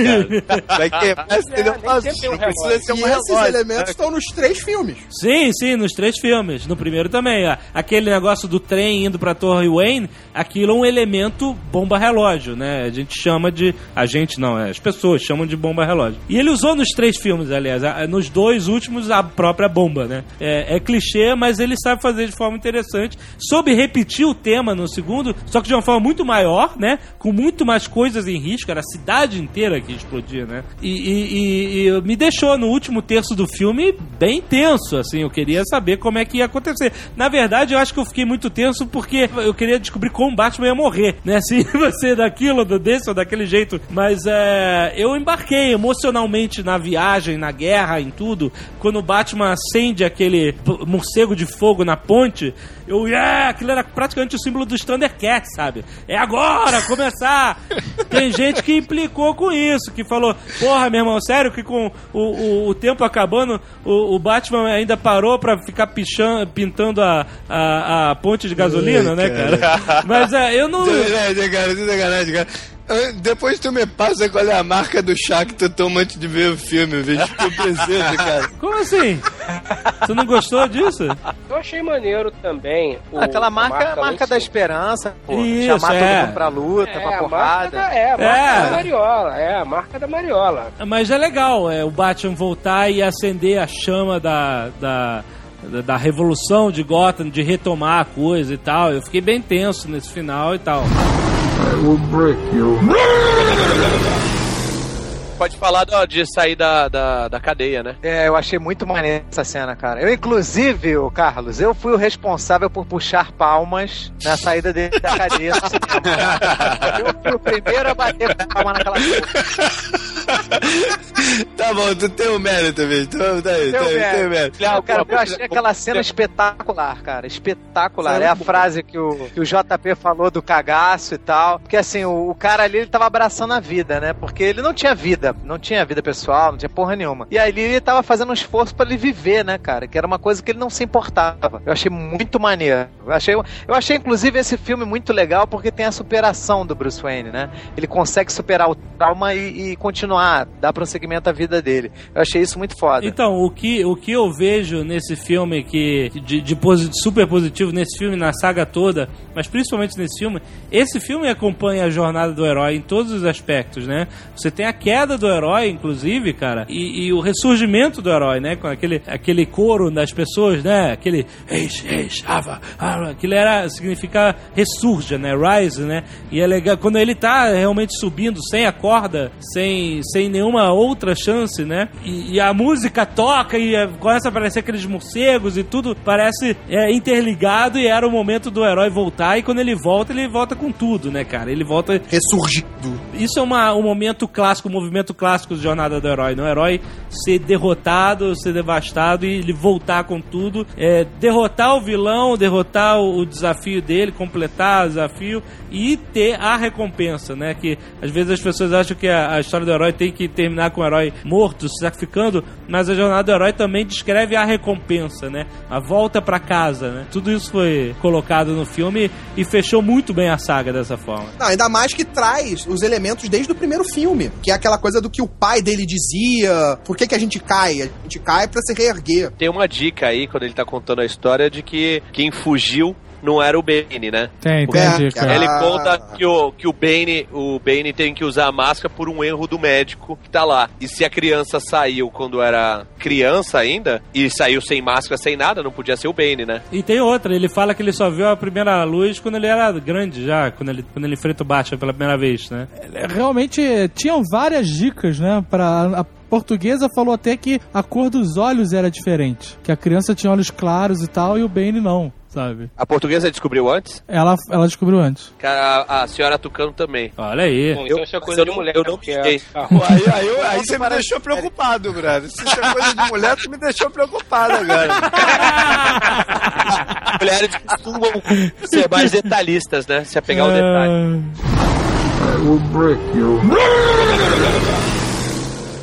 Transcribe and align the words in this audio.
cara? 0.48 0.64
Vai 0.78 0.90
queimar 0.90 1.28
e 1.30 1.34
acender 1.34 1.72
o 1.72 1.80
pavio. 1.80 2.14
Não 2.24 2.38
precisa 2.38 2.80
ser 2.84 2.92
E 2.96 3.04
um 3.04 3.08
esses 3.08 3.28
relógio. 3.30 3.48
elementos 3.48 3.90
estão 3.92 4.12
nos 4.12 4.24
três 4.34 4.60
filmes. 4.60 4.98
Sim, 5.10 5.52
sim, 5.54 5.76
nos 5.76 5.92
três 5.94 6.18
filmes. 6.20 6.66
No 6.68 6.76
primeiro 6.76 7.10
também. 7.10 7.48
ó. 7.48 7.58
Aquele 7.74 8.10
negócio 8.10 8.48
do 8.48 8.60
trem 8.60 9.06
indo 9.06 9.20
pra 9.20 9.34
Torre 9.36 9.68
Wayne, 9.70 10.10
aquilo 10.34 10.72
é 10.72 10.76
um 10.76 10.86
elemento 10.86 11.54
bomba 11.72 11.98
relógio, 11.98 12.56
né? 12.56 12.84
A 12.84 12.90
gente 12.90 13.18
chama 13.20 13.52
de. 13.52 13.74
A 13.96 14.06
gente 14.06 14.40
não, 14.40 14.58
é, 14.60 14.70
as 14.70 14.80
pessoas 14.80 15.22
chamam 15.22 15.46
de 15.46 15.56
bomba 15.56 15.86
relógio. 15.86 16.20
E 16.30 16.38
ele 16.38 16.50
usou 16.50 16.76
nos 16.76 16.90
três 16.90 17.18
filmes, 17.18 17.52
aliás. 17.52 17.82
Nos 18.10 18.30
dois 18.30 18.68
últimos, 18.68 19.10
a 19.12 19.22
própria 19.24 19.68
bomba, 19.70 20.06
né? 20.06 20.24
É, 20.40 20.76
é 20.76 20.80
clichê, 20.80 21.36
mas 21.36 21.60
ele 21.60 21.76
sabe 21.82 22.02
fazer 22.02 22.28
de 22.28 22.36
forma 22.36 22.58
interessante. 22.58 23.18
Soube 23.40 23.74
repetir 23.74 24.26
o 24.26 24.34
tema 24.34 24.74
no 24.76 24.88
segundo, 24.88 25.33
só 25.46 25.62
que 25.62 25.68
de 25.68 25.74
uma 25.74 25.82
forma 25.82 26.00
muito 26.00 26.26
maior, 26.26 26.76
né? 26.78 27.00
Com 27.20 27.32
muito 27.32 27.66
mais 27.66 27.88
coisas 27.88 28.28
em 28.28 28.38
risco. 28.38 28.70
Era 28.72 28.80
a 28.82 28.84
cidade 28.84 29.42
inteira 29.42 29.80
que 29.82 29.92
explodia, 29.94 30.46
né? 30.46 30.64
E, 30.82 30.90
e- 30.90 31.34
e- 31.34 31.88
e 31.88 32.02
me 32.02 32.16
deixou 32.16 32.58
no 32.58 32.68
último 32.68 33.02
terço 33.02 33.36
do 33.36 33.48
filme 33.48 33.94
bem 34.20 34.42
tenso, 34.42 34.98
assim. 34.98 35.22
Eu 35.22 35.30
queria 35.30 35.64
saber 35.66 35.98
como 35.98 36.18
é 36.18 36.26
que 36.26 36.38
ia 36.38 36.46
acontecer. 36.46 36.92
Na 37.16 37.30
verdade, 37.30 37.74
eu 37.74 37.80
acho 37.80 37.94
que 37.94 38.00
eu 38.00 38.06
fiquei 38.06 38.26
muito 38.26 38.50
tenso 38.50 38.86
porque 38.88 39.30
eu 39.38 39.54
queria 39.54 39.80
descobrir 39.80 40.10
como 40.10 40.32
o 40.32 40.36
Batman 40.36 40.68
ia 40.68 40.76
morrer, 40.76 41.16
né? 41.24 41.40
Se 41.48 41.64
você 41.64 42.16
daquilo, 42.16 42.64
do- 42.66 42.80
desse 42.80 43.10
ou 43.10 43.16
daquele 43.16 43.46
jeito. 43.46 43.80
Mas 43.90 44.26
é, 44.26 44.94
eu 44.98 45.16
embarquei 45.16 45.74
emocionalmente 45.74 46.64
na 46.64 46.78
viagem, 46.78 47.38
na 47.38 47.52
guerra, 47.52 48.00
em 48.02 48.10
tudo. 48.12 48.52
Quando 48.80 48.98
o 49.00 49.02
Batman 49.02 49.54
acende 49.54 50.04
aquele 50.04 50.54
morcego 50.86 51.36
de 51.36 51.46
fogo 51.46 51.84
na 51.86 51.96
ponte, 51.96 52.54
eu, 52.88 53.08
yeah, 53.08 53.50
aquilo 53.50 53.72
era 53.72 53.84
praticamente 53.84 54.36
o 54.36 54.40
símbolo 54.40 54.66
dos 54.66 54.82
Sabe? 55.56 55.84
É 56.08 56.18
agora, 56.18 56.82
começar! 56.84 57.60
Tem 58.10 58.32
gente 58.32 58.62
que 58.64 58.78
implicou 58.78 59.34
com 59.36 59.52
isso, 59.52 59.92
que 59.94 60.04
falou, 60.04 60.36
porra, 60.60 60.90
meu 60.90 61.02
irmão, 61.02 61.20
sério 61.22 61.52
que 61.52 61.64
com 61.64 61.92
o, 62.14 62.20
o, 62.20 62.70
o 62.70 62.76
tempo 62.76 63.04
acabando, 63.04 63.60
o, 63.84 64.16
o 64.16 64.20
Batman 64.20 64.68
ainda 64.68 64.96
parou 64.98 65.40
pra 65.40 65.58
ficar 65.64 65.88
pichando, 65.88 66.48
pintando 66.48 67.02
a, 67.02 67.26
a, 67.50 68.12
a 68.12 68.16
ponte 68.16 68.48
de 68.48 68.56
gasolina, 68.56 69.16
né, 69.16 69.30
cara. 69.30 69.58
cara? 69.58 70.04
Mas 70.06 70.34
é, 70.34 70.56
eu 70.56 70.68
não... 70.68 70.86
Depois 73.22 73.60
tu 73.60 73.72
me 73.72 73.86
passa 73.86 74.28
qual 74.30 74.46
é 74.46 74.58
a 74.58 74.64
marca 74.64 75.02
do 75.02 75.14
chá 75.18 75.46
que 75.46 75.54
tu 75.54 75.70
toma 75.70 76.02
antes 76.02 76.20
de 76.20 76.28
ver 76.28 76.52
o 76.52 76.58
filme, 76.58 77.02
vejo 77.02 77.26
que 77.36 77.44
eu 77.46 77.52
preciso, 77.52 78.18
cara. 78.18 78.50
Como 78.60 78.78
assim? 78.82 79.22
Tu 80.06 80.14
não 80.14 80.26
gostou 80.26 80.68
disso? 80.68 81.04
Eu 81.50 81.56
achei 81.56 81.82
maneiro 81.82 82.30
também. 82.42 82.98
o- 83.12 83.20
Aquela 83.20 83.50
marca, 83.50 83.78
a 83.78 83.84
é 83.84 83.92
a 83.94 83.96
marca 83.96 84.28
da 84.28 84.38
esperança, 84.38 85.16
pô. 85.26 85.40
Isso, 85.40 85.80
chamar 85.80 85.96
é. 85.96 86.00
todo 86.18 86.26
mundo 86.26 86.34
pra 86.34 86.48
luta, 86.50 86.90
É, 86.90 86.94
pra 86.94 87.02
a 87.02 87.06
marca 87.10 87.24
porrada. 87.30 87.70
da, 87.72 87.94
é, 87.94 88.12
a 88.12 88.18
marca 88.18 88.34
É. 88.34 88.66
da 88.66 88.72
Mariola. 88.72 89.38
É, 89.38 89.56
a 89.60 89.66
marca 89.66 90.00
da 90.00 90.08
Mariola. 90.08 90.72
Mas 90.86 91.10
é 91.10 91.18
legal 91.18 91.72
é, 91.72 91.84
o 91.86 91.90
Batman 91.90 92.36
voltar 92.36 92.90
e 92.90 93.02
acender 93.02 93.60
a 93.60 93.68
chama 93.68 94.20
da, 94.20 94.68
da, 94.82 95.24
da, 95.64 95.82
da 95.82 95.98
revolução 95.98 96.70
de 96.70 96.84
Gotham, 96.84 97.30
de 97.30 97.42
retomar 97.42 98.02
a 98.02 98.06
coisa 98.06 98.54
e 98.54 98.58
tal. 98.58 98.92
Eu 98.92 99.02
fiquei 99.02 99.22
bem 99.22 99.42
tenso 99.42 99.90
nesse 99.90 100.10
final 100.12 100.54
e 100.54 100.60
tal. 100.60 100.84
I 101.74 101.76
will 101.78 101.98
break 102.10 102.38
you. 102.54 102.78
Pode 105.38 105.58
falar 105.58 105.84
do- 105.86 106.06
de 106.06 106.26
sair 106.34 106.56
da, 106.56 106.88
da, 106.88 107.28
da 107.28 107.40
cadeia, 107.40 107.84
né? 107.84 107.96
É, 108.04 108.28
eu 108.28 108.36
achei 108.36 108.58
muito 108.60 108.86
maneiro 108.88 109.26
essa 109.32 109.44
cena, 109.44 109.76
cara. 109.76 110.02
Eu, 110.02 110.14
inclusive, 110.14 110.96
o 110.98 111.10
Carlos, 111.12 111.60
eu 111.60 111.74
fui 111.74 111.92
o 111.94 111.98
responsável 111.98 112.70
por 112.70 112.86
puxar 112.86 113.32
palmas 113.32 114.12
na 114.24 114.38
saída 114.38 114.72
dele 114.72 115.00
da 115.00 115.18
cadeia. 115.18 115.54
Eu 115.54 117.22
fui 117.22 117.32
o 117.36 117.40
primeiro 117.40 117.90
a 117.90 117.94
bater 117.94 118.36
palma 118.48 118.74
naquela 118.74 118.96
Tá 121.58 121.74
bom, 121.74 121.96
tu 121.96 122.10
tem 122.10 122.28
o 122.30 122.40
mérito, 122.40 122.86
bicho. 122.86 123.08
Tu, 123.08 123.42
tá 123.42 123.50
aí, 123.52 123.72
Tem 123.72 123.80
tá 123.80 123.80
aí, 123.88 123.96
mérito. 123.98 124.16
tem 124.18 124.26
o 124.26 124.30
mérito. 124.30 124.62
Não, 124.64 124.82
cara, 124.82 125.06
eu 125.08 125.18
achei 125.20 125.46
aquela 125.46 125.74
cena 125.74 126.00
espetacular, 126.00 127.02
cara. 127.02 127.28
Espetacular. 127.28 128.22
É 128.22 128.28
a 128.28 128.36
frase 128.36 128.84
que 128.84 128.98
o, 128.98 129.30
que 129.34 129.40
o 129.40 129.44
JP 129.46 129.96
falou 130.00 130.30
do 130.32 130.42
cagaço 130.42 131.16
e 131.16 131.18
tal. 131.18 131.60
Porque 131.60 131.78
assim, 131.78 132.06
o, 132.06 132.30
o 132.30 132.36
cara 132.36 132.64
ali 132.64 132.78
ele 132.80 132.88
tava 132.88 133.06
abraçando 133.06 133.54
a 133.54 133.60
vida, 133.60 134.00
né? 134.00 134.14
Porque 134.14 134.44
ele 134.44 134.62
não 134.62 134.74
tinha 134.74 134.94
vida, 134.96 135.23
não 135.44 135.60
tinha 135.60 135.86
vida 135.86 136.02
pessoal, 136.02 136.52
não 136.52 136.58
tinha 136.58 136.70
porra 136.70 136.96
nenhuma. 136.96 137.28
E 137.30 137.38
ali 137.38 137.62
ele 137.62 137.80
tava 137.80 138.02
fazendo 138.02 138.32
um 138.32 138.34
esforço 138.34 138.74
pra 138.76 138.86
ele 138.86 138.98
viver, 138.98 139.46
né, 139.46 139.58
cara? 139.58 139.88
Que 139.88 139.98
era 139.98 140.08
uma 140.08 140.18
coisa 140.18 140.42
que 140.42 140.52
ele 140.52 140.60
não 140.60 140.70
se 140.70 140.84
importava. 140.84 141.62
Eu 141.66 141.72
achei 141.72 141.92
muito 141.92 142.40
maneiro. 142.40 142.88
Eu 143.06 143.12
achei, 143.14 143.36
eu 143.36 143.76
achei, 143.76 143.98
inclusive, 143.98 144.40
esse 144.40 144.58
filme 144.58 144.84
muito 144.86 145.14
legal 145.14 145.46
porque 145.46 145.72
tem 145.72 145.86
a 145.86 145.92
superação 145.92 146.66
do 146.66 146.74
Bruce 146.74 147.02
Wayne, 147.02 147.30
né? 147.32 147.50
Ele 147.78 147.86
consegue 147.86 148.32
superar 148.34 148.70
o 148.70 148.76
trauma 148.76 149.34
e, 149.36 149.72
e 149.72 149.76
continuar, 149.76 150.48
dar 150.60 150.74
prosseguimento 150.74 151.30
à 151.30 151.32
vida 151.34 151.62
dele. 151.62 151.92
Eu 152.16 152.22
achei 152.22 152.42
isso 152.42 152.58
muito 152.58 152.78
foda. 152.78 153.06
Então, 153.06 153.36
o 153.36 153.52
que, 153.52 153.86
o 153.86 153.96
que 153.96 154.12
eu 154.12 154.32
vejo 154.34 154.84
nesse 154.84 155.16
filme 155.16 155.64
que 155.64 156.10
de, 156.26 156.42
de 156.42 156.56
posi- 156.56 156.90
super 156.94 157.28
positivo 157.28 157.72
nesse 157.72 157.98
filme, 157.98 158.16
na 158.16 158.34
saga 158.34 158.66
toda, 158.66 159.08
mas 159.36 159.48
principalmente 159.48 159.98
nesse 159.98 160.18
filme, 160.18 160.42
esse 160.72 161.00
filme 161.00 161.28
acompanha 161.30 161.86
a 161.86 161.90
jornada 161.90 162.34
do 162.34 162.46
herói 162.46 162.76
em 162.76 162.82
todos 162.82 163.12
os 163.12 163.26
aspectos, 163.26 163.86
né? 163.86 164.08
Você 164.36 164.50
tem 164.50 164.66
a 164.66 164.74
queda 164.74 165.13
do 165.18 165.28
herói, 165.28 165.70
inclusive, 165.70 166.34
cara, 166.34 166.66
e, 166.70 167.06
e 167.06 167.14
o 167.14 167.20
ressurgimento 167.20 168.02
do 168.02 168.10
herói, 168.10 168.40
né? 168.40 168.56
Com 168.56 168.68
aquele, 168.68 169.02
aquele 169.08 169.46
coro 169.46 169.92
das 169.92 170.12
pessoas, 170.12 170.64
né? 170.64 170.92
Aquele 170.92 171.26
Eish, 171.50 171.86
Eish, 171.86 172.24
Ava, 172.26 172.62
Ava, 172.78 173.12
aquilo 173.12 173.34
era, 173.34 173.68
significa 173.70 174.36
ressurja, 174.56 175.18
né? 175.18 175.34
Rise, 175.36 175.84
né? 175.84 176.04
E 176.32 176.40
é 176.40 176.48
legal, 176.48 176.78
quando 176.78 176.98
ele 176.98 177.16
tá 177.16 177.52
realmente 177.52 177.98
subindo 178.00 178.40
sem 178.50 178.66
a 178.66 178.72
corda, 178.72 179.32
sem, 179.54 180.02
sem 180.04 180.30
nenhuma 180.30 180.72
outra 180.72 181.16
chance, 181.16 181.64
né? 181.64 181.90
E, 182.04 182.36
e 182.36 182.40
a 182.40 182.54
música 182.54 183.06
toca 183.06 183.58
e 183.58 183.76
é, 183.76 183.88
começa 184.00 184.28
a 184.28 184.30
aparecer 184.30 184.60
aqueles 184.60 184.86
morcegos 184.86 185.58
e 185.58 185.64
tudo 185.64 185.96
parece 185.96 186.56
é, 186.70 186.92
interligado 186.92 187.80
e 187.80 187.88
era 187.88 188.08
o 188.08 188.12
momento 188.12 188.52
do 188.52 188.64
herói 188.64 188.90
voltar 188.90 189.38
e 189.38 189.44
quando 189.44 189.60
ele 189.60 189.76
volta, 189.76 190.14
ele 190.14 190.28
volta 190.28 190.56
com 190.56 190.72
tudo, 190.72 191.12
né, 191.12 191.24
cara? 191.24 191.52
Ele 191.52 191.64
volta... 191.64 192.02
Ressurgido. 192.08 193.00
Isso 193.14 193.40
é 193.40 193.42
uma, 193.42 193.74
um 193.74 193.82
momento 193.82 194.28
clássico, 194.28 194.70
um 194.70 194.72
movimento 194.72 195.03
clássico 195.12 195.56
de 195.56 195.64
Jornada 195.64 196.00
do 196.00 196.08
Herói, 196.08 196.36
né? 196.36 196.44
O 196.44 196.48
herói 196.48 196.80
ser 197.10 197.40
derrotado, 197.40 198.36
ser 198.36 198.54
devastado 198.54 199.26
e 199.26 199.40
ele 199.40 199.54
voltar 199.54 200.04
com 200.04 200.22
tudo, 200.22 200.68
é, 200.78 201.04
derrotar 201.20 201.76
o 201.76 201.82
vilão, 201.82 202.38
derrotar 202.38 203.00
o, 203.00 203.18
o 203.18 203.26
desafio 203.26 203.82
dele, 203.82 204.12
completar 204.12 204.86
o 204.86 204.90
desafio 204.90 205.42
e 205.72 205.98
ter 205.98 206.40
a 206.40 206.56
recompensa, 206.56 207.36
né? 207.36 207.56
Que 207.56 207.78
às 208.02 208.12
vezes 208.12 208.32
as 208.32 208.42
pessoas 208.42 208.72
acham 208.72 208.96
que 208.96 209.08
a, 209.08 209.34
a 209.34 209.40
história 209.40 209.66
do 209.66 209.72
herói 209.72 209.92
tem 209.92 210.12
que 210.12 210.28
terminar 210.28 210.70
com 210.72 210.82
o 210.82 210.86
herói 210.86 211.12
morto, 211.26 211.68
se 211.68 211.80
sacrificando, 211.80 212.44
mas 212.68 212.90
a 212.90 212.94
jornada 212.94 213.24
do 213.24 213.32
herói 213.32 213.54
também 213.54 213.86
descreve 213.86 214.36
a 214.36 214.46
recompensa, 214.46 215.30
né? 215.30 215.48
A 215.70 215.80
volta 215.80 216.22
pra 216.22 216.40
casa, 216.40 216.92
né? 216.92 217.08
Tudo 217.12 217.32
isso 217.32 217.52
foi 217.52 217.96
colocado 218.02 218.54
no 218.54 218.66
filme 218.66 219.10
e 219.36 219.44
fechou 219.44 219.82
muito 219.82 220.14
bem 220.14 220.30
a 220.30 220.38
saga 220.38 220.72
dessa 220.72 220.98
forma. 220.98 221.30
Não, 221.40 221.48
ainda 221.48 221.68
mais 221.70 221.94
que 221.94 222.06
traz 222.06 222.66
os 222.68 222.82
elementos 222.82 223.28
desde 223.30 223.52
o 223.52 223.56
primeiro 223.56 223.84
filme, 223.84 224.32
que 224.42 224.52
é 224.52 224.54
aquela 224.54 224.78
coisa 224.78 224.93
do 225.02 225.10
que 225.10 225.22
o 225.22 225.28
pai 225.28 225.62
dele 225.62 225.86
dizia, 225.86 226.78
por 226.86 226.96
que, 226.96 227.08
que 227.08 227.16
a 227.16 227.20
gente 227.20 227.40
cai? 227.40 227.82
A 227.82 227.90
gente 228.04 228.20
cai 228.20 228.48
pra 228.48 228.62
se 228.62 228.74
reerguer. 228.74 229.32
Tem 229.32 229.50
uma 229.50 229.68
dica 229.68 230.08
aí, 230.08 230.28
quando 230.28 230.44
ele 230.44 230.54
tá 230.54 230.66
contando 230.66 231.02
a 231.02 231.06
história, 231.06 231.50
de 231.50 231.62
que 231.62 232.02
quem 232.12 232.32
fugiu 232.32 232.96
não 233.24 233.42
era 233.42 233.58
o 233.58 233.64
Bane, 233.64 234.12
né? 234.12 234.30
Tem, 234.42 234.68
tem 234.68 234.98
dica. 234.98 235.34
Ele 235.34 235.48
conta 235.60 235.98
que 236.16 236.26
o, 236.26 236.52
que 236.52 236.68
o 236.68 236.74
Bane, 236.74 237.28
o 237.32 237.60
Bane 237.60 237.94
tem 237.94 238.14
que 238.14 238.26
usar 238.26 238.48
a 238.48 238.52
máscara 238.52 238.94
por 238.94 239.10
um 239.10 239.24
erro 239.24 239.48
do 239.48 239.58
médico 239.58 240.20
que 240.22 240.30
tá 240.30 240.44
lá. 240.44 240.70
E 240.80 240.88
se 240.88 241.06
a 241.06 241.10
criança 241.10 241.60
saiu 241.60 242.10
quando 242.12 242.42
era 242.42 242.86
criança 243.00 243.60
ainda, 243.60 244.02
e 244.14 244.30
saiu 244.30 244.62
sem 244.62 244.82
máscara, 244.82 245.18
sem 245.18 245.38
nada, 245.38 245.64
não 245.64 245.72
podia 245.72 245.96
ser 245.96 246.08
o 246.08 246.14
Bane, 246.14 246.46
né? 246.46 246.62
E 246.72 246.84
tem 246.84 247.00
outra, 247.00 247.34
ele 247.34 247.48
fala 247.48 247.74
que 247.74 247.82
ele 247.82 247.94
só 247.94 248.10
viu 248.10 248.28
a 248.28 248.36
primeira 248.36 248.84
luz 248.84 249.20
quando 249.20 249.36
ele 249.36 249.48
era 249.48 249.72
grande 249.72 250.26
já, 250.26 250.52
quando 250.52 250.70
ele, 250.70 250.84
quando 250.94 251.06
ele 251.06 251.14
enfrenta 251.14 251.44
o 251.44 251.46
Batman 251.46 251.78
pela 251.78 251.94
primeira 251.94 252.18
vez, 252.18 252.50
né? 252.50 252.68
Realmente 253.10 253.62
tinham 253.96 254.22
várias 254.30 254.68
dicas, 254.68 255.20
né? 255.20 255.44
Pra, 255.50 256.00
a 256.00 256.06
portuguesa 256.38 256.90
falou 256.96 257.14
até 257.14 257.38
que 257.38 257.62
a 257.72 257.84
cor 257.84 258.10
dos 258.10 258.38
olhos 258.38 258.74
era 258.74 258.90
diferente. 258.90 259.56
Que 259.62 259.72
a 259.72 259.78
criança 259.78 260.16
tinha 260.16 260.32
olhos 260.32 260.50
claros 260.50 261.04
e 261.04 261.08
tal, 261.08 261.38
e 261.38 261.44
o 261.44 261.48
Bane 261.50 261.80
não. 261.80 262.12
Sabe? 262.28 262.72
A 262.76 262.84
portuguesa 262.84 263.30
descobriu 263.30 263.70
antes? 263.72 264.04
Ela, 264.08 264.36
ela 264.50 264.66
descobriu 264.66 265.00
antes. 265.00 265.32
A, 265.44 266.02
a 266.02 266.08
senhora 266.08 266.40
Tucano 266.40 266.74
também. 266.74 267.14
Olha 267.16 267.44
aí. 267.44 267.76
Bom, 267.76 267.86
então 267.86 268.02
isso 268.04 268.16
é 268.16 268.20
coisa 268.20 268.42
eu 268.42 268.46
de 268.46 268.50
não- 268.50 268.58
mulher. 268.58 268.76
eu 268.76 268.84
não 268.84 268.94
porque 268.94 269.14
sei. 269.22 269.40
a- 269.54 269.60
a- 269.62 269.68
Aí, 269.70 270.04
aí, 270.12 270.28
eu- 270.28 270.48
aí 270.48 270.66
você 270.66 270.80
me 270.80 270.90
deixou 270.90 271.20
preocupado, 271.20 271.94
brother. 271.94 272.28
Se 272.32 272.44
isso 272.44 272.60
é 272.60 272.74
coisa 272.74 272.96
de 272.96 273.12
mulher, 273.12 273.36
tu 273.36 273.52
me 273.52 273.58
deixou 273.58 273.88
preocupado 273.92 274.54
agora. 274.56 274.94
Mulheres 277.22 277.56
costumam 277.68 278.12
ser 278.66 278.90
mais 278.90 279.12
detalhistas, 279.12 279.86
né? 279.86 280.04
Se 280.04 280.18
apegar 280.18 280.48
ao 280.48 280.52
detalhe. 280.52 281.22
I 282.26 282.38
will 282.48 282.60
break 282.72 283.00
you. 283.16 283.40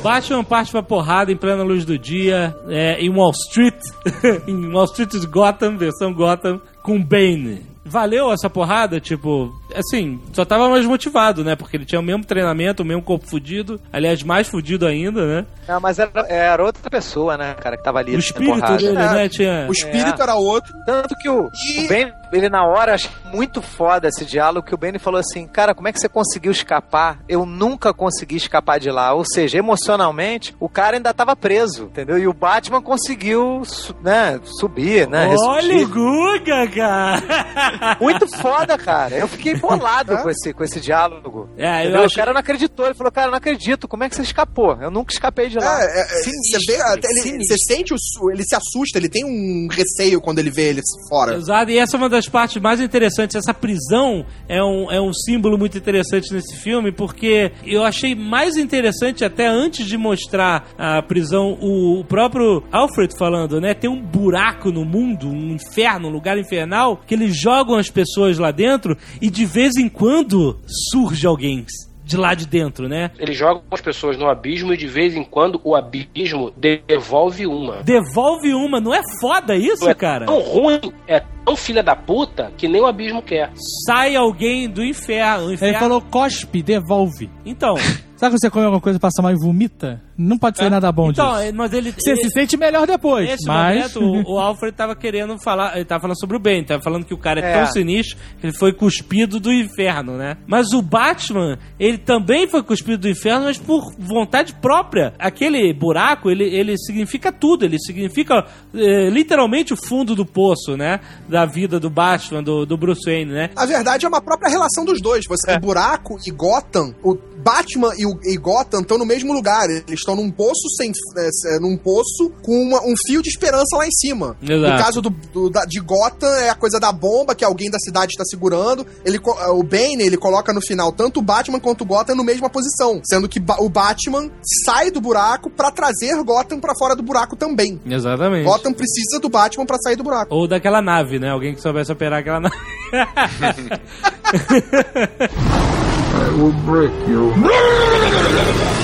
Batman 0.01 0.43
parte 0.43 0.71
pra 0.71 0.81
porrada 0.81 1.31
em 1.31 1.37
plena 1.37 1.63
luz 1.63 1.85
do 1.85 1.97
dia, 1.97 2.55
é, 2.67 2.99
em 2.99 3.09
Wall 3.09 3.31
Street, 3.31 3.79
em 4.47 4.73
Wall 4.73 4.85
Street 4.85 5.11
de 5.11 5.27
Gotham, 5.27 5.77
versão 5.77 6.11
Gotham, 6.11 6.59
com 6.81 7.01
Bane. 7.01 7.69
Valeu 7.83 8.31
essa 8.31 8.49
porrada? 8.49 8.99
Tipo, 8.99 9.51
assim, 9.75 10.19
só 10.33 10.45
tava 10.45 10.69
mais 10.69 10.85
motivado, 10.85 11.43
né? 11.43 11.55
Porque 11.55 11.77
ele 11.77 11.85
tinha 11.85 11.99
o 11.99 12.03
mesmo 12.03 12.23
treinamento, 12.23 12.83
o 12.83 12.85
mesmo 12.85 13.01
corpo 13.01 13.27
fudido. 13.27 13.79
Aliás, 13.91 14.23
mais 14.23 14.47
fudido 14.47 14.85
ainda, 14.85 15.25
né? 15.25 15.45
Não, 15.67 15.79
mas 15.79 15.99
era, 15.99 16.11
era 16.29 16.63
outra 16.63 16.89
pessoa, 16.89 17.37
né, 17.37 17.53
cara, 17.55 17.77
que 17.77 17.83
tava 17.83 17.99
ali. 17.99 18.15
O 18.15 18.19
espírito 18.19 18.77
dele, 18.77 18.93
né? 18.93 19.29
Tinha... 19.29 19.65
O 19.67 19.71
espírito 19.71 20.21
era 20.21 20.35
outro. 20.35 20.71
Tanto 20.85 21.15
que 21.15 21.29
o, 21.29 21.45
o 21.45 21.87
Ben, 21.87 22.11
ele 22.31 22.49
na 22.49 22.65
hora, 22.65 22.93
achei 22.95 23.09
muito 23.33 23.61
foda 23.61 24.07
esse 24.07 24.25
diálogo, 24.25 24.65
que 24.67 24.73
o 24.75 24.77
Ben 24.77 24.97
falou 24.99 25.19
assim, 25.19 25.47
cara, 25.47 25.73
como 25.73 25.87
é 25.87 25.93
que 25.93 25.99
você 25.99 26.09
conseguiu 26.09 26.51
escapar? 26.51 27.19
Eu 27.27 27.45
nunca 27.45 27.93
consegui 27.93 28.35
escapar 28.35 28.79
de 28.79 28.89
lá. 28.89 29.13
Ou 29.13 29.23
seja, 29.25 29.57
emocionalmente, 29.57 30.55
o 30.59 30.69
cara 30.69 30.97
ainda 30.97 31.13
tava 31.13 31.35
preso, 31.35 31.83
entendeu? 31.85 32.17
E 32.17 32.27
o 32.27 32.33
Batman 32.33 32.81
conseguiu, 32.81 33.61
né, 34.03 34.39
subir, 34.59 35.07
né? 35.07 35.27
Olha 35.39 35.61
ressurgir. 35.73 35.85
o 35.85 35.89
Guga, 35.89 36.67
cara! 36.75 37.97
Muito 37.99 38.27
foda, 38.27 38.77
cara. 38.77 39.15
Eu 39.15 39.27
fiquei 39.27 39.55
bolado 39.55 40.17
com 40.17 40.29
esse, 40.29 40.53
com 40.53 40.63
esse 40.63 40.79
diálogo. 40.79 41.49
É, 41.57 41.87
eu 41.87 41.99
acho- 42.03 42.13
O 42.13 42.17
cara 42.17 42.33
não 42.33 42.39
acreditou. 42.39 42.85
Ele 42.85 42.95
falou, 42.95 43.11
cara, 43.11 43.29
não 43.29 43.37
acredito. 43.37 43.87
Como 43.87 44.03
é 44.03 44.09
que 44.09 44.15
você 44.15 44.21
escapou? 44.21 44.77
Eu 44.81 44.91
nunca 44.91 45.13
escapei 45.13 45.49
de 45.49 45.57
lá. 45.57 45.81
É, 45.81 45.85
é, 45.85 46.01
é, 46.01 46.05
Sinistro, 46.23 46.61
você 46.61 46.71
vê, 46.73 46.81
até 46.81 47.07
ele, 47.07 47.21
sinistro. 47.21 47.57
você 47.57 47.73
sente 47.75 47.93
o, 47.93 48.31
ele 48.31 48.43
se 48.43 48.55
assusta, 48.55 48.97
ele 48.97 49.09
tem 49.09 49.23
um 49.25 49.67
receio 49.69 50.21
quando 50.21 50.39
ele 50.39 50.49
vê 50.49 50.69
ele 50.69 50.81
fora. 51.09 51.35
Exato, 51.35 51.71
e 51.71 51.77
essa 51.77 51.95
é 51.95 51.97
uma 51.97 52.09
das 52.09 52.20
partes 52.27 52.61
mais 52.61 52.79
interessantes. 52.81 53.35
Essa 53.35 53.53
prisão 53.53 54.25
é 54.47 54.63
um, 54.63 54.91
é 54.91 55.01
um 55.01 55.13
símbolo 55.13 55.57
muito 55.57 55.77
interessante 55.77 56.33
nesse 56.33 56.55
filme, 56.57 56.91
porque 56.91 57.51
eu 57.65 57.83
achei 57.83 58.15
mais 58.15 58.57
interessante, 58.57 59.23
até 59.23 59.47
antes 59.47 59.85
de 59.85 59.97
mostrar 59.97 60.67
a 60.77 61.01
prisão, 61.01 61.57
o, 61.61 61.99
o 61.99 62.05
próprio 62.05 62.63
Alfred 62.71 63.15
falando, 63.17 63.59
né? 63.59 63.73
Tem 63.73 63.89
um 63.89 64.01
buraco 64.01 64.71
no 64.71 64.85
mundo, 64.85 65.27
um 65.27 65.51
inferno, 65.51 66.07
um 66.07 66.11
lugar 66.11 66.37
infernal, 66.37 67.01
que 67.05 67.13
eles 67.13 67.39
jogam 67.39 67.77
as 67.77 67.89
pessoas 67.89 68.37
lá 68.37 68.51
dentro 68.51 68.97
e 69.21 69.29
de 69.29 69.45
vez 69.45 69.75
em 69.77 69.89
quando 69.89 70.59
surge 70.91 71.25
alguém 71.27 71.65
de 72.03 72.17
lá 72.17 72.33
de 72.33 72.45
dentro, 72.45 72.87
né? 72.87 73.11
Eles 73.17 73.37
jogam 73.37 73.63
as 73.71 73.81
pessoas 73.81 74.17
no 74.17 74.27
abismo 74.27 74.73
e 74.73 74.77
de 74.77 74.87
vez 74.87 75.15
em 75.15 75.23
quando 75.23 75.61
o 75.63 75.75
abismo 75.75 76.51
devolve 76.57 77.45
uma. 77.45 77.83
Devolve 77.83 78.53
uma, 78.53 78.79
não 78.79 78.93
é 78.93 79.01
foda 79.19 79.55
isso, 79.55 79.89
é 79.89 79.93
cara? 79.93 80.25
tão 80.25 80.39
ruim, 80.39 80.79
é 81.07 81.21
tão 81.45 81.55
filha 81.55 81.83
da 81.83 81.95
puta 81.95 82.51
que 82.57 82.67
nem 82.67 82.81
o 82.81 82.85
abismo 82.85 83.21
quer. 83.21 83.51
Sai 83.85 84.15
alguém 84.15 84.69
do 84.69 84.83
inferno. 84.83 85.53
inferno... 85.53 85.73
Ele 85.73 85.79
falou 85.79 86.01
cospe, 86.01 86.61
devolve. 86.61 87.29
Então. 87.45 87.75
Sabe 88.21 88.33
quando 88.33 88.41
você 88.41 88.49
come 88.51 88.65
alguma 88.65 88.81
coisa, 88.81 88.99
passa 88.99 89.19
mal 89.19 89.31
e 89.31 89.35
vomita? 89.35 89.99
Não 90.21 90.37
pode 90.37 90.57
ser 90.57 90.69
nada 90.69 90.91
bom 90.91 91.09
Então, 91.11 91.37
disso. 91.41 91.53
mas 91.55 91.73
ele. 91.73 91.91
Você 91.97 92.11
ele- 92.11 92.21
se 92.23 92.29
sente 92.29 92.55
melhor 92.57 92.85
depois. 92.85 93.27
Nesse 93.27 93.47
mas... 93.47 93.93
momento, 93.95 94.27
o, 94.27 94.35
o 94.35 94.39
Alfred 94.39 94.75
tava 94.75 94.95
querendo 94.95 95.37
falar. 95.43 95.75
Ele 95.75 95.85
tava 95.85 96.01
falando 96.01 96.19
sobre 96.19 96.37
o 96.37 96.39
Ben, 96.39 96.63
tava 96.63 96.81
falando 96.81 97.05
que 97.05 97.13
o 97.13 97.17
cara 97.17 97.39
é, 97.41 97.51
É. 97.51 97.57
tão 97.63 97.71
sinistro 97.73 98.17
que 98.39 98.47
ele 98.47 98.57
foi 98.57 98.73
cuspido 98.73 99.39
do 99.39 99.51
inferno, 99.51 100.17
né? 100.17 100.37
Mas 100.47 100.71
o 100.73 100.81
Batman, 100.81 101.57
ele 101.79 101.97
também 101.97 102.47
foi 102.47 102.61
cuspido 102.63 102.97
do 102.99 103.09
inferno, 103.09 103.45
mas 103.45 103.57
por 103.57 103.81
vontade 103.97 104.53
própria. 104.55 105.13
Aquele 105.17 105.73
buraco, 105.73 106.29
ele, 106.29 106.43
ele 106.43 106.77
significa 106.77 107.31
tudo. 107.31 107.65
Ele 107.65 107.77
significa 107.79 108.45
eh, 108.73 109.09
literalmente 109.09 109.73
o 109.73 109.77
fundo 109.77 110.15
do 110.15 110.25
poço, 110.25 110.77
né? 110.77 110.99
Da 111.27 111.45
vida 111.45 111.79
do 111.79 111.89
Batman, 111.89 112.43
do, 112.43 112.65
do 112.65 112.77
Bruce 112.77 113.01
Wayne, 113.05 113.31
né? 113.31 113.49
Na 113.55 113.65
verdade, 113.65 114.05
é 114.05 114.09
uma 114.09 114.21
própria 114.21 114.49
relação 114.49 114.85
dos 114.85 115.01
dois. 115.01 115.25
Você, 115.27 115.53
O 115.55 115.59
buraco 115.59 116.17
e 116.25 116.31
Gotham, 116.31 116.93
o 117.03 117.15
Batman 117.43 117.91
e, 117.97 118.05
o, 118.05 118.19
e 118.23 118.37
Gotham 118.37 118.81
estão 118.81 118.97
no 118.97 119.05
mesmo 119.05 119.33
lugar. 119.33 119.69
Eles 119.69 119.99
estão 119.99 120.10
num 120.15 120.29
poço 120.31 120.67
sem, 120.77 120.91
é, 121.17 121.55
é, 121.55 121.59
num 121.59 121.77
poço 121.77 122.31
com 122.43 122.53
uma- 122.63 122.81
um 122.85 122.93
fio 123.07 123.21
de 123.21 123.29
esperança 123.29 123.75
lá 123.77 123.85
em 123.87 123.91
cima. 123.91 124.35
Exato. 124.41 124.73
No 124.73 124.77
caso 124.83 125.01
do, 125.01 125.09
do- 125.09 125.49
da- 125.49 125.65
de 125.65 125.79
Gotham, 125.79 126.27
é 126.37 126.49
a 126.49 126.55
coisa 126.55 126.79
da 126.79 126.91
bomba 126.91 127.33
que 127.35 127.43
alguém 127.45 127.69
da 127.69 127.79
cidade 127.79 128.11
está 128.11 128.23
segurando. 128.25 128.85
Ele, 129.05 129.19
co- 129.19 129.37
o 129.53 129.63
Bane, 129.63 130.03
ele 130.03 130.17
coloca 130.17 130.51
no 130.53 130.61
final 130.61 130.91
tanto 130.91 131.19
o 131.19 131.23
Batman 131.23 131.59
quanto 131.59 131.81
o 131.81 131.85
Gotham 131.85 132.15
na 132.15 132.23
mesma 132.23 132.49
posição. 132.49 133.01
Sendo 133.03 133.27
que 133.29 133.39
ba- 133.39 133.57
o 133.59 133.69
Batman 133.69 134.29
sai 134.65 134.91
do 134.91 134.99
buraco 135.01 135.49
pra 135.49 135.71
trazer 135.71 136.15
Gotham 136.23 136.59
pra 136.59 136.73
fora 136.77 136.95
do 136.95 137.03
buraco 137.03 137.35
também. 137.35 137.79
Exatamente. 137.85 138.45
Gotham 138.45 138.73
precisa 138.73 139.19
do 139.21 139.29
Batman 139.29 139.65
pra 139.65 139.77
sair 139.79 139.95
do 139.95 140.03
buraco. 140.03 140.33
Ou 140.33 140.47
daquela 140.47 140.81
nave, 140.81 141.19
né? 141.19 141.29
Alguém 141.29 141.55
que 141.55 141.61
soubesse 141.61 141.91
operar 141.91 142.19
aquela 142.19 142.39
nave. 142.39 142.55
I 146.13 146.29
will 146.37 146.51
break 146.65 146.93
you. 147.09 147.33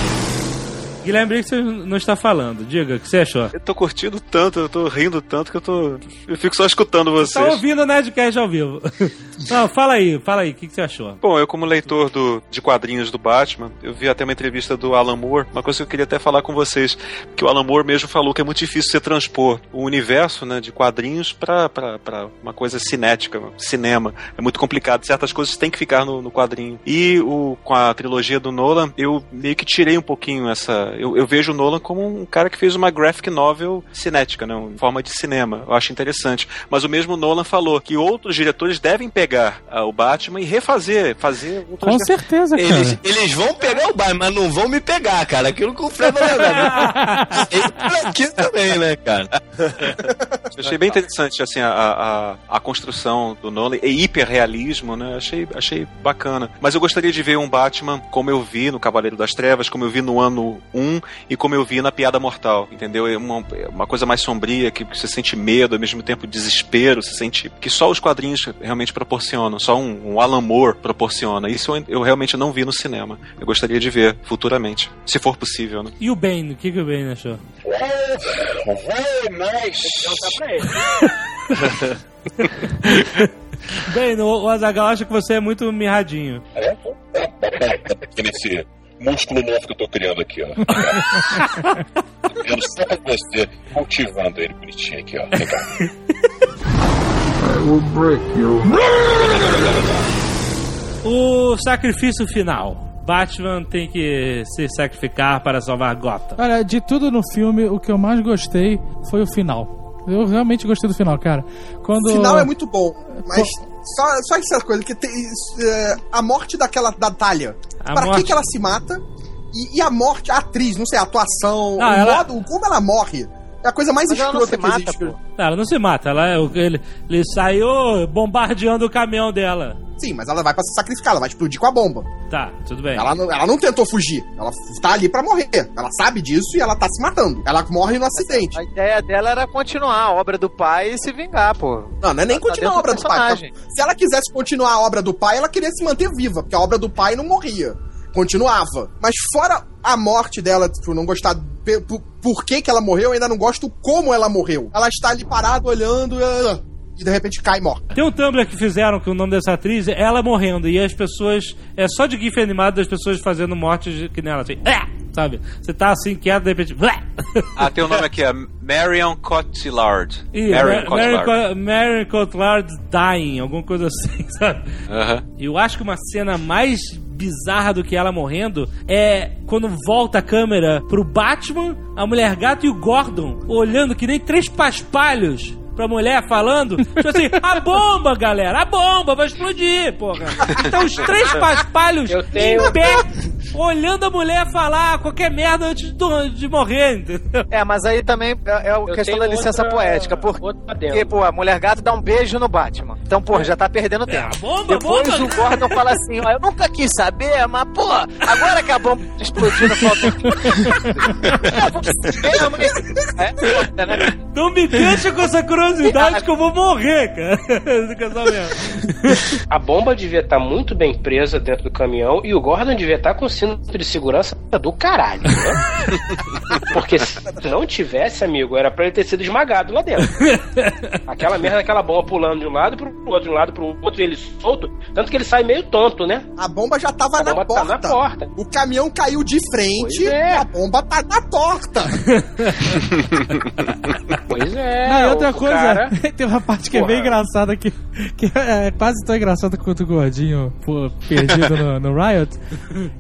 Guilherme 1.07 1.29
Briggs 1.29 1.55
não 1.55 1.95
está 1.95 2.15
falando. 2.15 2.65
Diga, 2.65 2.95
o 2.95 2.99
que 2.99 3.09
você 3.09 3.19
achou? 3.19 3.49
Eu 3.53 3.59
tô 3.61 3.73
curtindo 3.73 4.19
tanto, 4.19 4.59
eu 4.59 4.67
tô 4.67 4.87
rindo 4.89 5.21
tanto 5.21 5.51
que 5.51 5.57
eu 5.57 5.61
tô. 5.61 5.97
Eu 6.27 6.37
fico 6.37 6.55
só 6.55 6.65
escutando 6.65 7.11
vocês. 7.11 7.45
Tá 7.45 7.51
ouvindo 7.51 7.81
o 7.81 7.85
Nerdcast 7.85 8.37
ao 8.37 8.49
vivo. 8.49 8.81
Não, 9.49 9.67
fala 9.69 9.93
aí, 9.93 10.19
fala 10.19 10.41
aí, 10.41 10.51
o 10.51 10.53
que, 10.53 10.67
que 10.67 10.73
você 10.73 10.81
achou? 10.81 11.15
Bom, 11.21 11.39
eu 11.39 11.47
como 11.47 11.65
leitor 11.65 12.09
do, 12.09 12.41
de 12.49 12.61
quadrinhos 12.61 13.11
do 13.11 13.17
Batman, 13.17 13.71
eu 13.81 13.93
vi 13.93 14.09
até 14.09 14.23
uma 14.23 14.33
entrevista 14.33 14.75
do 14.75 14.95
Alan 14.95 15.15
Moore, 15.15 15.47
uma 15.51 15.63
coisa 15.63 15.77
que 15.77 15.83
eu 15.83 15.87
queria 15.87 16.03
até 16.03 16.19
falar 16.19 16.41
com 16.41 16.53
vocês, 16.53 16.97
que 17.35 17.45
o 17.45 17.47
Alan 17.47 17.63
Moore 17.63 17.85
mesmo 17.85 18.09
falou 18.09 18.33
que 18.33 18.41
é 18.41 18.43
muito 18.43 18.57
difícil 18.57 18.91
você 18.91 18.99
transpor 18.99 19.59
o 19.71 19.83
universo 19.83 20.45
né, 20.45 20.59
de 20.59 20.71
quadrinhos 20.71 21.31
pra 21.31 21.69
uma 22.41 22.51
coisa 22.51 22.79
cinética, 22.79 23.41
cinema. 23.57 24.13
É 24.37 24.41
muito 24.41 24.59
complicado, 24.59 25.05
certas 25.05 25.31
coisas 25.31 25.55
têm 25.55 25.69
que 25.69 25.77
ficar 25.77 26.03
no, 26.03 26.21
no 26.21 26.31
quadrinho. 26.31 26.79
E 26.85 27.19
o, 27.19 27.57
com 27.63 27.73
a 27.73 27.93
trilogia 27.93 28.39
do 28.39 28.51
Nolan, 28.51 28.91
eu 28.97 29.23
meio 29.31 29.55
que 29.55 29.65
tirei 29.65 29.97
um 29.97 30.01
pouquinho 30.01 30.49
essa... 30.49 30.93
Eu, 30.97 31.17
eu 31.17 31.27
vejo 31.27 31.51
o 31.51 31.55
Nolan 31.55 31.79
como 31.79 32.05
um 32.05 32.25
cara 32.25 32.49
que 32.49 32.57
fez 32.57 32.75
uma 32.75 32.89
graphic 32.89 33.29
novel 33.29 33.83
cinética, 33.91 34.45
né, 34.45 34.55
em 34.55 34.77
forma 34.77 35.01
de 35.01 35.11
cinema. 35.11 35.63
Eu 35.67 35.73
acho 35.73 35.91
interessante. 35.91 36.47
Mas 36.69 36.83
o 36.83 36.89
mesmo 36.89 37.17
Nolan 37.17 37.43
falou 37.43 37.79
que 37.79 37.97
outros 37.97 38.35
diretores 38.35 38.79
devem 38.79 39.09
pegar 39.09 39.61
ah, 39.69 39.85
o 39.85 39.91
Batman 39.91 40.41
e 40.41 40.45
refazer, 40.45 41.15
fazer 41.17 41.65
outras 41.69 41.93
Com 41.93 41.99
certeza, 42.05 42.55
cara. 42.55 42.69
Eles, 42.69 42.97
eles 43.03 43.33
vão 43.33 43.53
pegar 43.53 43.89
o 43.89 43.93
Batman, 43.93 44.17
mas 44.19 44.35
não 44.35 44.51
vão 44.51 44.67
me 44.67 44.79
pegar, 44.79 45.25
cara. 45.25 45.49
Aquilo 45.49 45.73
que 45.73 45.81
o 45.81 45.89
Fred 45.89 46.17
agora. 46.17 47.27
aqui 48.07 48.29
também, 48.33 48.77
né, 48.77 48.95
cara? 48.95 49.29
Eu 50.55 50.63
achei 50.63 50.77
bem 50.77 50.89
interessante 50.89 51.41
assim, 51.41 51.59
a, 51.59 51.69
a, 51.69 52.57
a 52.57 52.59
construção 52.59 53.37
do 53.41 53.51
Nolan 53.51 53.77
e 53.81 54.03
hiperrealismo, 54.03 54.95
né? 54.95 55.15
Achei, 55.15 55.47
achei 55.53 55.87
bacana. 56.01 56.49
Mas 56.61 56.73
eu 56.73 56.81
gostaria 56.81 57.11
de 57.11 57.23
ver 57.23 57.37
um 57.37 57.49
Batman 57.49 57.99
como 58.11 58.29
eu 58.29 58.41
vi 58.41 58.71
no 58.71 58.79
Cavaleiro 58.79 59.15
das 59.15 59.31
Trevas, 59.31 59.69
como 59.69 59.85
eu 59.85 59.89
vi 59.89 60.01
no 60.01 60.19
ano 60.19 60.61
1 60.73 60.86
e 61.29 61.35
como 61.35 61.55
eu 61.55 61.63
vi 61.65 61.81
na 61.81 61.91
Piada 61.91 62.19
Mortal, 62.19 62.67
entendeu? 62.71 63.07
É 63.07 63.17
uma, 63.17 63.45
é 63.53 63.67
uma 63.67 63.87
coisa 63.87 64.05
mais 64.05 64.21
sombria, 64.21 64.71
que 64.71 64.83
você 64.83 65.07
sente 65.07 65.35
medo, 65.35 65.75
ao 65.75 65.79
mesmo 65.79 66.01
tempo 66.01 66.27
desespero, 66.27 67.01
você 67.01 67.13
sente 67.13 67.49
que 67.61 67.69
só 67.69 67.89
os 67.89 67.99
quadrinhos 67.99 68.41
realmente 68.61 68.93
proporcionam, 68.93 69.59
só 69.59 69.77
um, 69.77 70.13
um 70.13 70.21
Alan 70.21 70.41
Moore 70.41 70.77
proporciona. 70.77 71.49
Isso 71.49 71.75
eu, 71.75 71.83
eu 71.87 72.01
realmente 72.01 72.37
não 72.37 72.51
vi 72.51 72.65
no 72.65 72.73
cinema. 72.73 73.19
Eu 73.39 73.45
gostaria 73.45 73.79
de 73.79 73.89
ver 73.89 74.17
futuramente, 74.23 74.89
se 75.05 75.19
for 75.19 75.37
possível, 75.37 75.83
né? 75.83 75.91
E 75.99 76.09
o 76.09 76.15
Bane, 76.15 76.53
o 76.53 76.55
que, 76.55 76.71
que 76.71 76.79
o 76.79 76.85
Bane 76.85 77.11
achou? 77.11 77.37
Oh, 77.65 78.75
very 78.75 79.29
nice. 79.37 79.87
Bane, 83.93 84.21
o, 84.21 84.43
o 84.43 84.49
Azagal 84.49 84.87
acha 84.87 85.05
que 85.05 85.11
você 85.11 85.35
é 85.35 85.39
muito 85.39 85.71
mirradinho. 85.71 86.43
É? 86.55 86.75
Tá 87.13 87.95
aqui 88.01 88.23
nesse 88.23 88.65
músculo 88.99 89.41
novo 89.41 89.67
que 89.67 89.73
eu 89.73 89.77
tô 89.77 89.87
criando 89.87 90.21
aqui, 90.21 90.43
ó. 90.43 90.47
Vendo 92.47 92.63
só 92.75 92.85
pra 92.85 92.97
você, 93.05 93.47
cultivando 93.73 94.41
ele 94.41 94.53
bonitinho 94.53 94.99
aqui, 94.99 95.17
ó. 95.17 95.23
Legal. 95.23 95.61
I 97.47 97.59
will 97.59 97.81
break 97.93 98.21
you. 98.37 98.61
O 101.05 101.57
sacrifício 101.57 102.27
final. 102.27 102.85
Batman 103.05 103.63
tem 103.63 103.87
que 103.87 104.43
se 104.45 104.67
sacrificar 104.75 105.41
para 105.41 105.61
salvar 105.61 105.95
Gotham. 105.95 106.35
Olha, 106.37 106.61
de 106.61 106.81
tudo 106.81 107.09
no 107.09 107.21
filme, 107.33 107.65
o 107.65 107.79
que 107.79 107.89
eu 107.89 107.97
mais 107.97 108.19
gostei 108.19 108.77
foi 109.09 109.21
o 109.21 109.33
final. 109.33 109.65
Eu 110.05 110.25
realmente 110.25 110.67
gostei 110.67 110.89
do 110.89 110.93
final, 110.93 111.17
cara. 111.17 111.41
Quando... 111.83 112.05
O 112.07 112.11
final 112.11 112.37
é 112.37 112.43
muito 112.43 112.67
bom, 112.67 112.91
mas 113.25 113.47
só, 113.95 114.05
só 114.23 114.35
essa 114.35 114.61
coisa, 114.61 114.83
que 114.83 114.95
tem, 114.95 115.09
é, 115.59 115.95
a 116.11 116.21
morte 116.21 116.57
daquela 116.57 116.91
da 116.91 117.09
Talia. 117.11 117.55
A 117.79 117.93
Pra 117.93 118.15
que, 118.15 118.23
que 118.23 118.31
ela 118.31 118.43
se 118.43 118.59
mata? 118.59 119.01
E, 119.53 119.77
e 119.77 119.81
a 119.81 119.89
morte, 119.89 120.29
a 120.31 120.37
atriz, 120.37 120.75
não 120.77 120.85
sei, 120.85 120.99
a 120.99 121.03
atuação, 121.03 121.77
Ah, 121.81 121.89
o 121.89 121.93
ela- 121.93 122.17
modo, 122.17 122.43
como 122.45 122.65
ela 122.65 122.81
morre. 122.81 123.27
É 123.67 123.69
a 123.69 123.73
coisa 123.73 123.91
mais 123.93 124.07
Mas 124.09 124.19
ela 124.19 124.31
não 124.33 124.41
escrota 124.43 124.55
se 124.55 124.57
que 124.61 124.67
mata, 124.67 124.81
existe. 124.83 124.97
pô. 124.99 125.19
Não, 125.37 125.45
ela 125.45 125.55
não 125.55 125.65
se 125.65 125.77
mata, 125.77 126.09
ela, 126.09 126.27
é 126.29 126.37
ele, 126.55 126.81
ele 127.09 127.21
saiu 127.33 128.07
bombardeando 128.07 128.85
o 128.85 128.89
caminhão 128.89 129.31
dela. 129.31 129.75
Sim, 129.99 130.13
mas 130.13 130.29
ela 130.29 130.43
vai 130.43 130.53
pra 130.53 130.63
se 130.63 130.73
sacrificar, 130.75 131.11
ela 131.11 131.19
vai 131.19 131.27
explodir 131.27 131.59
com 131.59 131.65
a 131.65 131.71
bomba. 131.71 132.03
Tá, 132.29 132.51
tudo 132.67 132.83
bem. 132.83 132.95
Ela 132.95 133.15
não, 133.15 133.31
ela 133.31 133.47
não 133.47 133.57
tentou 133.57 133.83
fugir, 133.89 134.23
ela 134.37 134.51
tá 134.81 134.93
ali 134.93 135.09
pra 135.09 135.23
morrer. 135.23 135.49
Ela 135.75 135.89
sabe 135.97 136.21
disso 136.21 136.55
e 136.55 136.61
ela 136.61 136.75
tá 136.75 136.87
se 136.87 137.01
matando. 137.01 137.41
Ela 137.47 137.65
morre 137.69 137.97
no 137.97 138.05
acidente. 138.05 138.57
A 138.59 138.63
ideia 138.63 139.01
dela 139.01 139.31
era 139.31 139.47
continuar 139.47 139.95
a 139.99 140.11
obra 140.13 140.37
do 140.37 140.49
pai 140.49 140.91
e 140.93 140.97
se 140.99 141.11
vingar, 141.11 141.57
pô. 141.57 141.81
Não, 142.01 142.13
não 142.13 142.23
é 142.23 142.25
nem 142.25 142.35
Ela 142.37 142.39
tá 142.45 142.49
continuar 142.49 142.71
a 142.71 142.75
dentro 142.75 142.79
obra 142.79 142.93
do 142.93 143.01
do 143.01 143.07
pai. 143.07 143.17
personagem. 143.17 143.53
Se 143.75 143.81
ela 143.81 143.95
quisesse 143.95 144.31
continuar 144.31 144.71
a 144.73 144.79
obra 144.81 145.01
do 145.01 145.13
pai, 145.13 145.37
ela 145.39 145.49
queria 145.49 145.71
se 145.71 145.83
manter 145.83 146.09
viva, 146.15 146.41
porque 146.43 146.55
a 146.55 146.59
obra 146.59 146.77
do 146.77 146.89
pai 146.89 147.15
não 147.15 147.25
morria. 147.25 147.73
Continuava. 148.13 148.89
Mas 149.01 149.15
fora 149.33 149.65
a 149.83 149.97
morte 149.97 150.41
dela, 150.41 150.69
tipo, 150.69 150.93
não 150.93 151.05
gostar 151.05 151.35
por, 151.87 152.01
por 152.21 152.45
que, 152.45 152.61
que 152.61 152.69
ela 152.69 152.81
morreu, 152.81 153.05
eu 153.09 153.11
ainda 153.13 153.27
não 153.27 153.37
gosto 153.37 153.69
como 153.81 154.13
ela 154.13 154.29
morreu. 154.29 154.69
Ela 154.73 154.87
está 154.87 155.09
ali 155.09 155.25
parada, 155.25 155.67
olhando, 155.67 156.17
e 156.99 157.03
de 157.03 157.11
repente 157.11 157.41
cai 157.43 157.59
morta. 157.61 157.93
Tem 157.93 158.03
um 158.03 158.11
Tumblr 158.11 158.45
que 158.47 158.57
fizeram 158.57 158.99
que 158.99 159.09
o 159.09 159.13
nome 159.13 159.31
dessa 159.31 159.53
atriz 159.53 159.87
é 159.87 160.01
ela 160.01 160.23
morrendo. 160.23 160.67
E 160.67 160.79
as 160.79 160.93
pessoas. 160.93 161.55
É 161.75 161.87
só 161.87 162.07
de 162.07 162.17
GIF 162.19 162.39
animado 162.41 162.75
das 162.75 162.87
pessoas 162.87 163.19
fazendo 163.19 163.55
mortes 163.55 163.93
de- 163.93 164.09
que 164.09 164.21
nela, 164.21 164.41
assim. 164.41 164.57
"Ah!" 164.65 164.87
Sabe? 165.13 165.39
Você 165.61 165.73
tá 165.73 165.91
assim 165.91 166.15
quieto, 166.15 166.43
de 166.43 166.49
repente. 166.49 166.75
"Ah!" 166.81 167.03
Ah, 167.55 167.69
tem 167.71 167.83
o 167.83 167.87
nome 167.87 168.05
aqui, 168.05 168.23
é 168.23 168.31
Marion 168.33 169.15
Cotillard. 169.15 170.23
E 170.33 170.49
Marion 170.49 170.89
Ma- 170.89 170.95
Mary, 170.95 171.17
Cotillard. 171.17 171.25
Co- 171.25 171.55
Mary 171.59 172.05
Cotillard 172.07 172.67
dying, 172.91 173.39
alguma 173.39 173.63
coisa 173.63 173.87
assim, 173.87 174.25
sabe? 174.39 174.63
Aham. 174.89 175.23
Eu 175.39 175.57
acho 175.57 175.77
que 175.77 175.83
uma 175.83 175.95
cena 176.11 176.37
mais 176.37 176.79
bizarra 177.17 177.73
do 177.73 177.83
que 177.83 177.95
ela 177.95 178.11
morrendo 178.11 178.69
é 178.87 179.31
quando 179.47 179.75
volta 179.85 180.19
a 180.19 180.21
câmera 180.21 180.81
pro 180.87 181.03
Batman, 181.03 181.75
a 181.95 182.05
mulher 182.05 182.35
gato 182.35 182.65
e 182.65 182.69
o 182.69 182.79
Gordon 182.79 183.39
olhando 183.47 183.95
que 183.95 184.05
nem 184.05 184.19
três 184.19 184.47
paspalhos 184.47 185.57
pra 185.77 185.87
mulher 185.87 186.27
falando, 186.27 186.75
tipo 186.75 187.07
assim, 187.07 187.29
a 187.41 187.59
bomba, 187.61 188.13
galera, 188.15 188.63
a 188.63 188.65
bomba 188.65 189.15
vai 189.15 189.27
explodir, 189.27 189.93
porra. 189.97 190.25
Então 190.65 190.83
os 190.83 190.93
três 190.95 191.31
paspalhos 191.35 192.09
Eu 192.11 192.23
tenho- 192.23 192.65
em 192.67 192.71
pé, 192.73 192.89
olhando 193.53 194.05
a 194.05 194.09
mulher 194.09 194.49
falar 194.51 194.97
qualquer 194.99 195.31
merda 195.31 195.67
antes 195.67 195.93
de, 195.93 196.29
de 196.31 196.47
morrer, 196.49 196.97
entendeu? 196.97 197.45
É, 197.51 197.63
mas 197.63 197.85
aí 197.85 198.03
também 198.03 198.35
é, 198.45 198.69
é 198.69 198.71
a 198.71 198.85
questão 198.95 199.17
da 199.19 199.27
licença 199.27 199.61
outra- 199.63 199.77
poética. 199.77 200.17
Porque, 200.17 200.47
adendo. 200.67 201.05
pô, 201.07 201.23
a 201.23 201.31
mulher 201.31 201.59
gato 201.59 201.81
dá 201.81 201.93
um 201.93 202.01
beijo 202.01 202.37
no 202.39 202.47
Batman. 202.49 202.97
Então, 203.05 203.21
pô, 203.21 203.41
já 203.43 203.55
tá 203.55 203.69
perdendo 203.69 204.05
tempo. 204.05 204.35
a 204.35 204.39
bomba, 204.39 204.73
Depois 204.77 205.07
bomba. 205.07 205.23
o 205.23 205.35
Gordon 205.35 205.69
fala 205.69 205.91
assim, 205.91 206.19
ó, 206.25 206.31
eu 206.31 206.39
nunca 206.39 206.67
quis 206.69 206.89
saber, 206.97 207.47
mas, 207.47 207.63
pô, 207.73 207.83
agora 208.27 208.63
que 208.63 208.71
a 208.71 208.79
bomba 208.79 209.01
explodiu, 209.21 209.69
não 209.69 209.75
falta... 209.75 210.07
É, 213.17 213.81
É, 213.81 213.85
né? 213.85 213.97
Não 214.35 214.51
me 214.53 214.67
deixa 214.67 215.11
com 215.11 215.21
essa 215.21 215.41
curiosidade 215.73 216.23
que 216.23 216.31
eu 216.31 216.37
vou 216.37 216.53
morrer, 216.53 217.13
cara. 217.13 217.37
A 219.49 219.59
bomba 219.59 219.95
devia 219.95 220.21
estar 220.21 220.39
muito 220.39 220.75
bem 220.75 220.93
presa 220.97 221.39
dentro 221.39 221.63
do 221.63 221.71
caminhão 221.71 222.21
e 222.23 222.33
o 222.33 222.41
Gordon 222.41 222.75
devia 222.75 222.95
estar 222.95 223.13
com 223.13 223.27
cinto 223.27 223.77
de 223.77 223.85
segurança 223.85 224.35
do 224.35 224.71
caralho, 224.73 225.23
né? 225.23 225.29
Porque 226.73 226.97
se 226.99 227.19
não 227.49 227.65
tivesse, 227.65 228.23
amigo, 228.23 228.57
era 228.57 228.71
pra 228.71 228.85
ele 228.85 228.93
ter 228.93 229.03
sido 229.03 229.21
esmagado 229.21 229.73
lá 229.73 229.81
dentro. 229.81 230.07
Aquela 231.07 231.37
merda, 231.37 231.59
aquela 231.59 231.81
bomba 231.81 232.03
pulando 232.07 232.39
de 232.41 232.47
um 232.47 232.51
lado 232.51 232.77
pro 232.77 232.89
outro, 233.05 233.23
de 233.23 233.29
um 233.29 233.33
lado 233.33 233.53
pro 233.53 233.65
outro, 233.81 234.01
e 234.01 234.03
ele 234.03 234.15
solto. 234.15 234.67
Tanto 234.93 235.09
que 235.09 235.17
ele 235.17 235.23
sai 235.23 235.43
meio 235.43 235.63
tonto, 235.63 236.05
né? 236.05 236.23
A 236.37 236.47
bomba 236.47 236.79
já 236.79 236.91
tava 236.91 237.17
A 237.17 237.23
na, 237.23 237.33
bomba 237.33 237.45
tá 237.45 237.53
porta. 237.53 237.73
na 237.73 237.79
porta. 237.79 238.29
O 238.37 238.45
caminhão 238.45 238.89
caiu 238.89 239.23
de 239.23 239.39
frente 239.51 240.07
é. 240.07 240.33
e 240.33 240.37
a 240.37 240.43
bomba 240.43 240.83
tá 240.83 241.01
na 241.03 241.21
porta. 241.21 241.83
Pois 244.27 244.55
é. 244.55 244.89
Não, 244.89 244.99
e 244.99 245.09
outra 245.09 245.29
o 245.29 245.33
coisa, 245.33 245.56
cara- 245.61 245.89
tem 246.15 246.27
uma 246.27 246.41
parte 246.41 246.69
que 246.69 246.77
é 246.77 246.81
bem 246.85 246.97
Porra. 246.97 246.99
engraçada 247.07 247.55
que, 247.55 247.71
que 248.15 248.31
é 248.35 248.71
quase 248.71 249.03
tão 249.05 249.15
engraçada 249.15 249.57
quanto 249.57 249.83
o 249.83 249.85
gordinho 249.85 250.53
pô, 250.65 250.89
perdido 251.07 251.55
no, 251.57 251.79
no 251.79 251.95
Riot, 251.95 252.29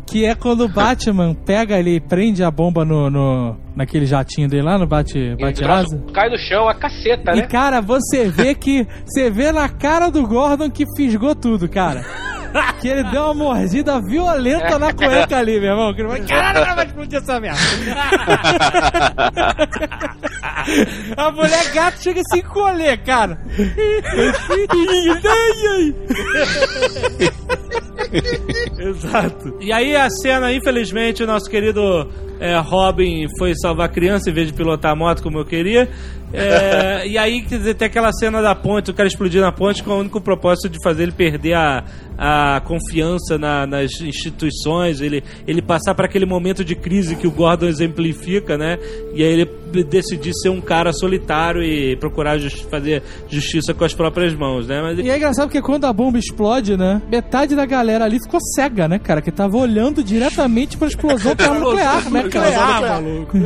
que 0.05 0.25
é 0.25 0.35
quando 0.35 0.61
o 0.65 0.67
Batman 0.69 1.33
pega 1.33 1.75
ali 1.75 1.95
e 1.95 1.99
prende 1.99 2.43
a 2.43 2.51
bomba 2.51 2.83
no, 2.85 3.09
no- 3.09 3.55
naquele 3.77 4.07
jatinho 4.07 4.49
dele 4.49 4.63
lá 4.63 4.77
no 4.79 4.87
bate, 4.87 5.17
e 5.17 5.35
bate 5.35 5.63
asa. 5.63 6.03
Cai 6.11 6.29
no 6.29 6.37
chão 6.37 6.67
a 6.67 6.73
caceta, 6.73 7.33
E 7.33 7.41
né? 7.41 7.47
cara, 7.47 7.79
você 7.79 8.27
vê 8.27 8.55
que 8.55 8.87
você 9.05 9.29
vê 9.29 9.51
na 9.51 9.69
cara 9.69 10.09
do 10.09 10.25
Gordon 10.27 10.69
que 10.71 10.83
fisgou 10.97 11.35
tudo, 11.35 11.69
cara. 11.69 12.03
Que 12.79 12.87
ele 12.87 13.03
deu 13.11 13.23
uma 13.25 13.33
mordida 13.33 13.99
violenta 14.01 14.79
na 14.79 14.93
cueca 14.93 15.37
ali, 15.37 15.59
meu 15.59 15.71
irmão. 15.71 15.93
Que 15.93 16.01
ele 16.01 16.07
vai, 16.07 16.21
caralho, 16.21 16.75
vai 16.75 16.85
explodir 16.85 17.19
essa 17.19 17.39
merda. 17.39 17.59
A 21.17 21.31
mulher 21.31 21.71
gato 21.73 22.01
chega 22.01 22.21
a 22.21 22.23
se 22.23 22.39
encolher, 22.39 22.97
cara. 23.03 23.37
Exato. 28.79 29.57
E 29.59 29.71
aí 29.71 29.95
a 29.95 30.09
cena, 30.09 30.51
infelizmente, 30.53 31.23
o 31.23 31.27
nosso 31.27 31.49
querido 31.49 32.09
é, 32.39 32.57
Robin 32.59 33.27
foi 33.37 33.53
salvar 33.55 33.89
criança 33.89 34.29
em 34.29 34.33
vez 34.33 34.47
de 34.47 34.53
pilotar 34.53 34.91
a 34.91 34.95
moto 34.95 35.21
como 35.21 35.37
eu 35.39 35.45
queria. 35.45 35.89
É, 36.33 37.07
e 37.07 37.17
aí, 37.17 37.41
quer 37.41 37.57
dizer, 37.57 37.73
tem 37.75 37.85
aquela 37.87 38.11
cena 38.11 38.41
da 38.41 38.53
ponte, 38.53 38.91
o 38.91 38.93
cara 38.93 39.07
explodir 39.07 39.41
na 39.41 39.51
ponte 39.51 39.81
com 39.83 39.91
o 39.91 39.99
único 39.99 40.19
propósito 40.19 40.69
de 40.69 40.77
fazer 40.83 41.03
ele 41.03 41.11
perder 41.13 41.53
a, 41.53 41.83
a 42.17 42.61
confiança 42.65 43.37
na- 43.37 43.65
nas 43.65 44.01
instituições, 44.01 44.99
ele, 45.01 45.23
ele 45.47 45.61
passar 45.61 45.95
para 45.95 46.05
aquele 46.05 46.25
momento 46.25 46.63
de 46.65 46.75
crise 46.75 47.15
que 47.15 47.25
o 47.27 47.31
Gordon 47.31 47.67
exemplifica, 47.67 48.57
né? 48.57 48.77
E 49.13 49.23
aí 49.23 49.31
ele 49.33 49.49
decidir 49.83 50.33
ser 50.33 50.49
um 50.49 50.61
cara 50.61 50.91
solitário 50.93 51.61
e 51.63 51.95
procurar 51.97 52.37
jus- 52.37 52.61
fazer 52.69 53.03
justiça 53.29 53.73
com 53.73 53.83
as 53.85 53.93
próprias 53.93 54.33
mãos, 54.35 54.67
né? 54.67 54.81
Mas 54.81 54.99
E 54.99 55.09
é 55.09 55.15
engraçado 55.17 55.47
porque 55.47 55.61
quando 55.61 55.85
a 55.85 55.93
bomba 55.93 56.17
explode, 56.17 56.75
né? 56.77 57.01
Metade 57.09 57.55
da 57.55 57.65
galera 57.65 58.05
ali 58.05 58.19
ficou 58.21 58.39
cega, 58.55 58.87
né, 58.87 58.99
cara? 58.99 59.21
Que 59.21 59.31
tava 59.31 59.57
olhando 59.57 60.03
diretamente 60.03 60.77
pra 60.77 60.87
explosão 60.87 61.35
termonuclear, 61.35 62.03
né, 62.11 62.23
cara? 62.23 62.45
Nuclear, 62.49 62.81
maluco. 63.03 63.37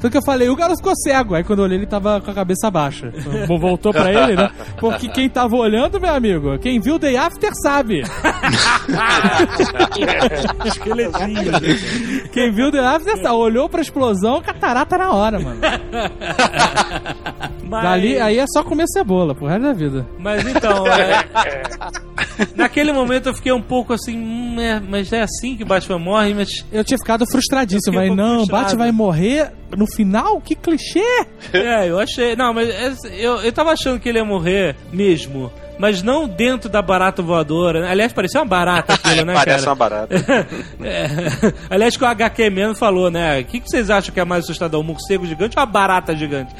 Tanto 0.00 0.10
que 0.10 0.16
eu 0.18 0.22
falei, 0.24 0.48
o 0.48 0.56
garoto 0.56 0.78
ficou 0.78 0.94
cego. 0.96 1.34
Aí 1.34 1.44
quando 1.44 1.60
eu 1.60 1.64
olhei, 1.66 1.78
ele 1.78 1.86
tava 2.00 2.20
com 2.20 2.30
a 2.30 2.34
cabeça 2.34 2.70
baixa. 2.70 3.10
Vo- 3.46 3.58
Voltou 3.58 3.92
pra 3.92 4.12
ele, 4.12 4.36
né? 4.36 4.50
Porque 4.78 5.08
quem 5.08 5.28
tava 5.28 5.56
olhando, 5.56 6.00
meu 6.00 6.12
amigo, 6.12 6.58
quem 6.58 6.80
viu 6.80 6.98
Day 6.98 7.16
After 7.16 7.50
sabe. 7.62 8.02
Esqueletinho. 10.64 11.52
Quem 12.32 12.52
viu 12.52 12.70
The 12.70 12.78
After 12.80 13.16
sabe. 13.16 13.34
Olhou 13.34 13.68
pra 13.68 13.80
explosão, 13.82 14.40
catarata 14.42 14.96
na 14.98 15.10
hora, 15.12 15.38
mano. 15.40 15.60
Mas- 17.68 17.82
Dali, 17.82 18.20
aí 18.20 18.38
é 18.38 18.44
só 18.46 18.62
comer 18.62 18.86
cebola 18.88 19.34
pro 19.34 19.46
resto 19.46 19.62
da 19.62 19.72
vida. 19.72 20.06
Mas 20.18 20.46
então, 20.46 20.86
é, 20.86 21.24
naquele 22.56 22.92
momento 22.92 23.28
eu 23.30 23.34
fiquei 23.34 23.52
um 23.52 23.62
pouco 23.62 23.92
assim, 23.92 24.16
hum, 24.18 24.60
é, 24.60 24.80
mas 24.80 25.12
é 25.12 25.22
assim 25.22 25.56
que 25.56 25.64
Batman 25.64 25.98
morre, 25.98 26.34
mas 26.34 26.64
Eu 26.70 26.84
tinha 26.84 26.98
ficado 26.98 27.24
frustradíssimo. 27.30 27.98
Aí, 27.98 28.10
um 28.10 28.14
não, 28.14 28.36
frustrado. 28.38 28.64
Batman 28.64 28.78
vai 28.84 28.92
morrer 28.92 29.50
no 29.76 29.86
final? 29.86 30.40
Que 30.40 30.54
clichê! 30.54 31.04
É, 31.52 31.88
eu 31.88 31.98
achei. 31.98 32.34
Não, 32.36 32.52
mas 32.52 32.68
é- 32.68 32.92
eu, 33.16 33.36
eu 33.36 33.52
tava 33.52 33.70
achando 33.72 34.00
que 34.00 34.08
ele 34.08 34.18
ia 34.18 34.24
morrer 34.24 34.74
mesmo. 34.92 35.52
Mas 35.76 36.02
não 36.02 36.28
dentro 36.28 36.68
da 36.70 36.80
barata 36.80 37.20
voadora. 37.20 37.80
né? 37.80 37.90
Aliás, 37.90 38.12
parecia 38.12 38.38
uma 38.40 38.46
barata 38.46 38.94
aquilo, 38.94 39.24
né, 39.24 39.34
Parece 39.34 39.64
cara? 39.64 39.70
uma 39.70 39.74
barata. 39.74 40.14
É. 40.82 41.06
Aliás, 41.68 41.96
que 41.96 42.04
o 42.04 42.06
HQ 42.06 42.50
mesmo 42.50 42.74
falou, 42.76 43.10
né? 43.10 43.40
O 43.40 43.44
que, 43.44 43.58
que 43.60 43.68
vocês 43.68 43.90
acham 43.90 44.12
que 44.14 44.20
é 44.20 44.24
mais 44.24 44.44
assustador? 44.44 44.80
Um 44.80 44.84
morcego 44.84 45.26
gigante 45.26 45.56
ou 45.56 45.62
uma 45.62 45.66
barata 45.70 46.14
gigante? 46.14 46.54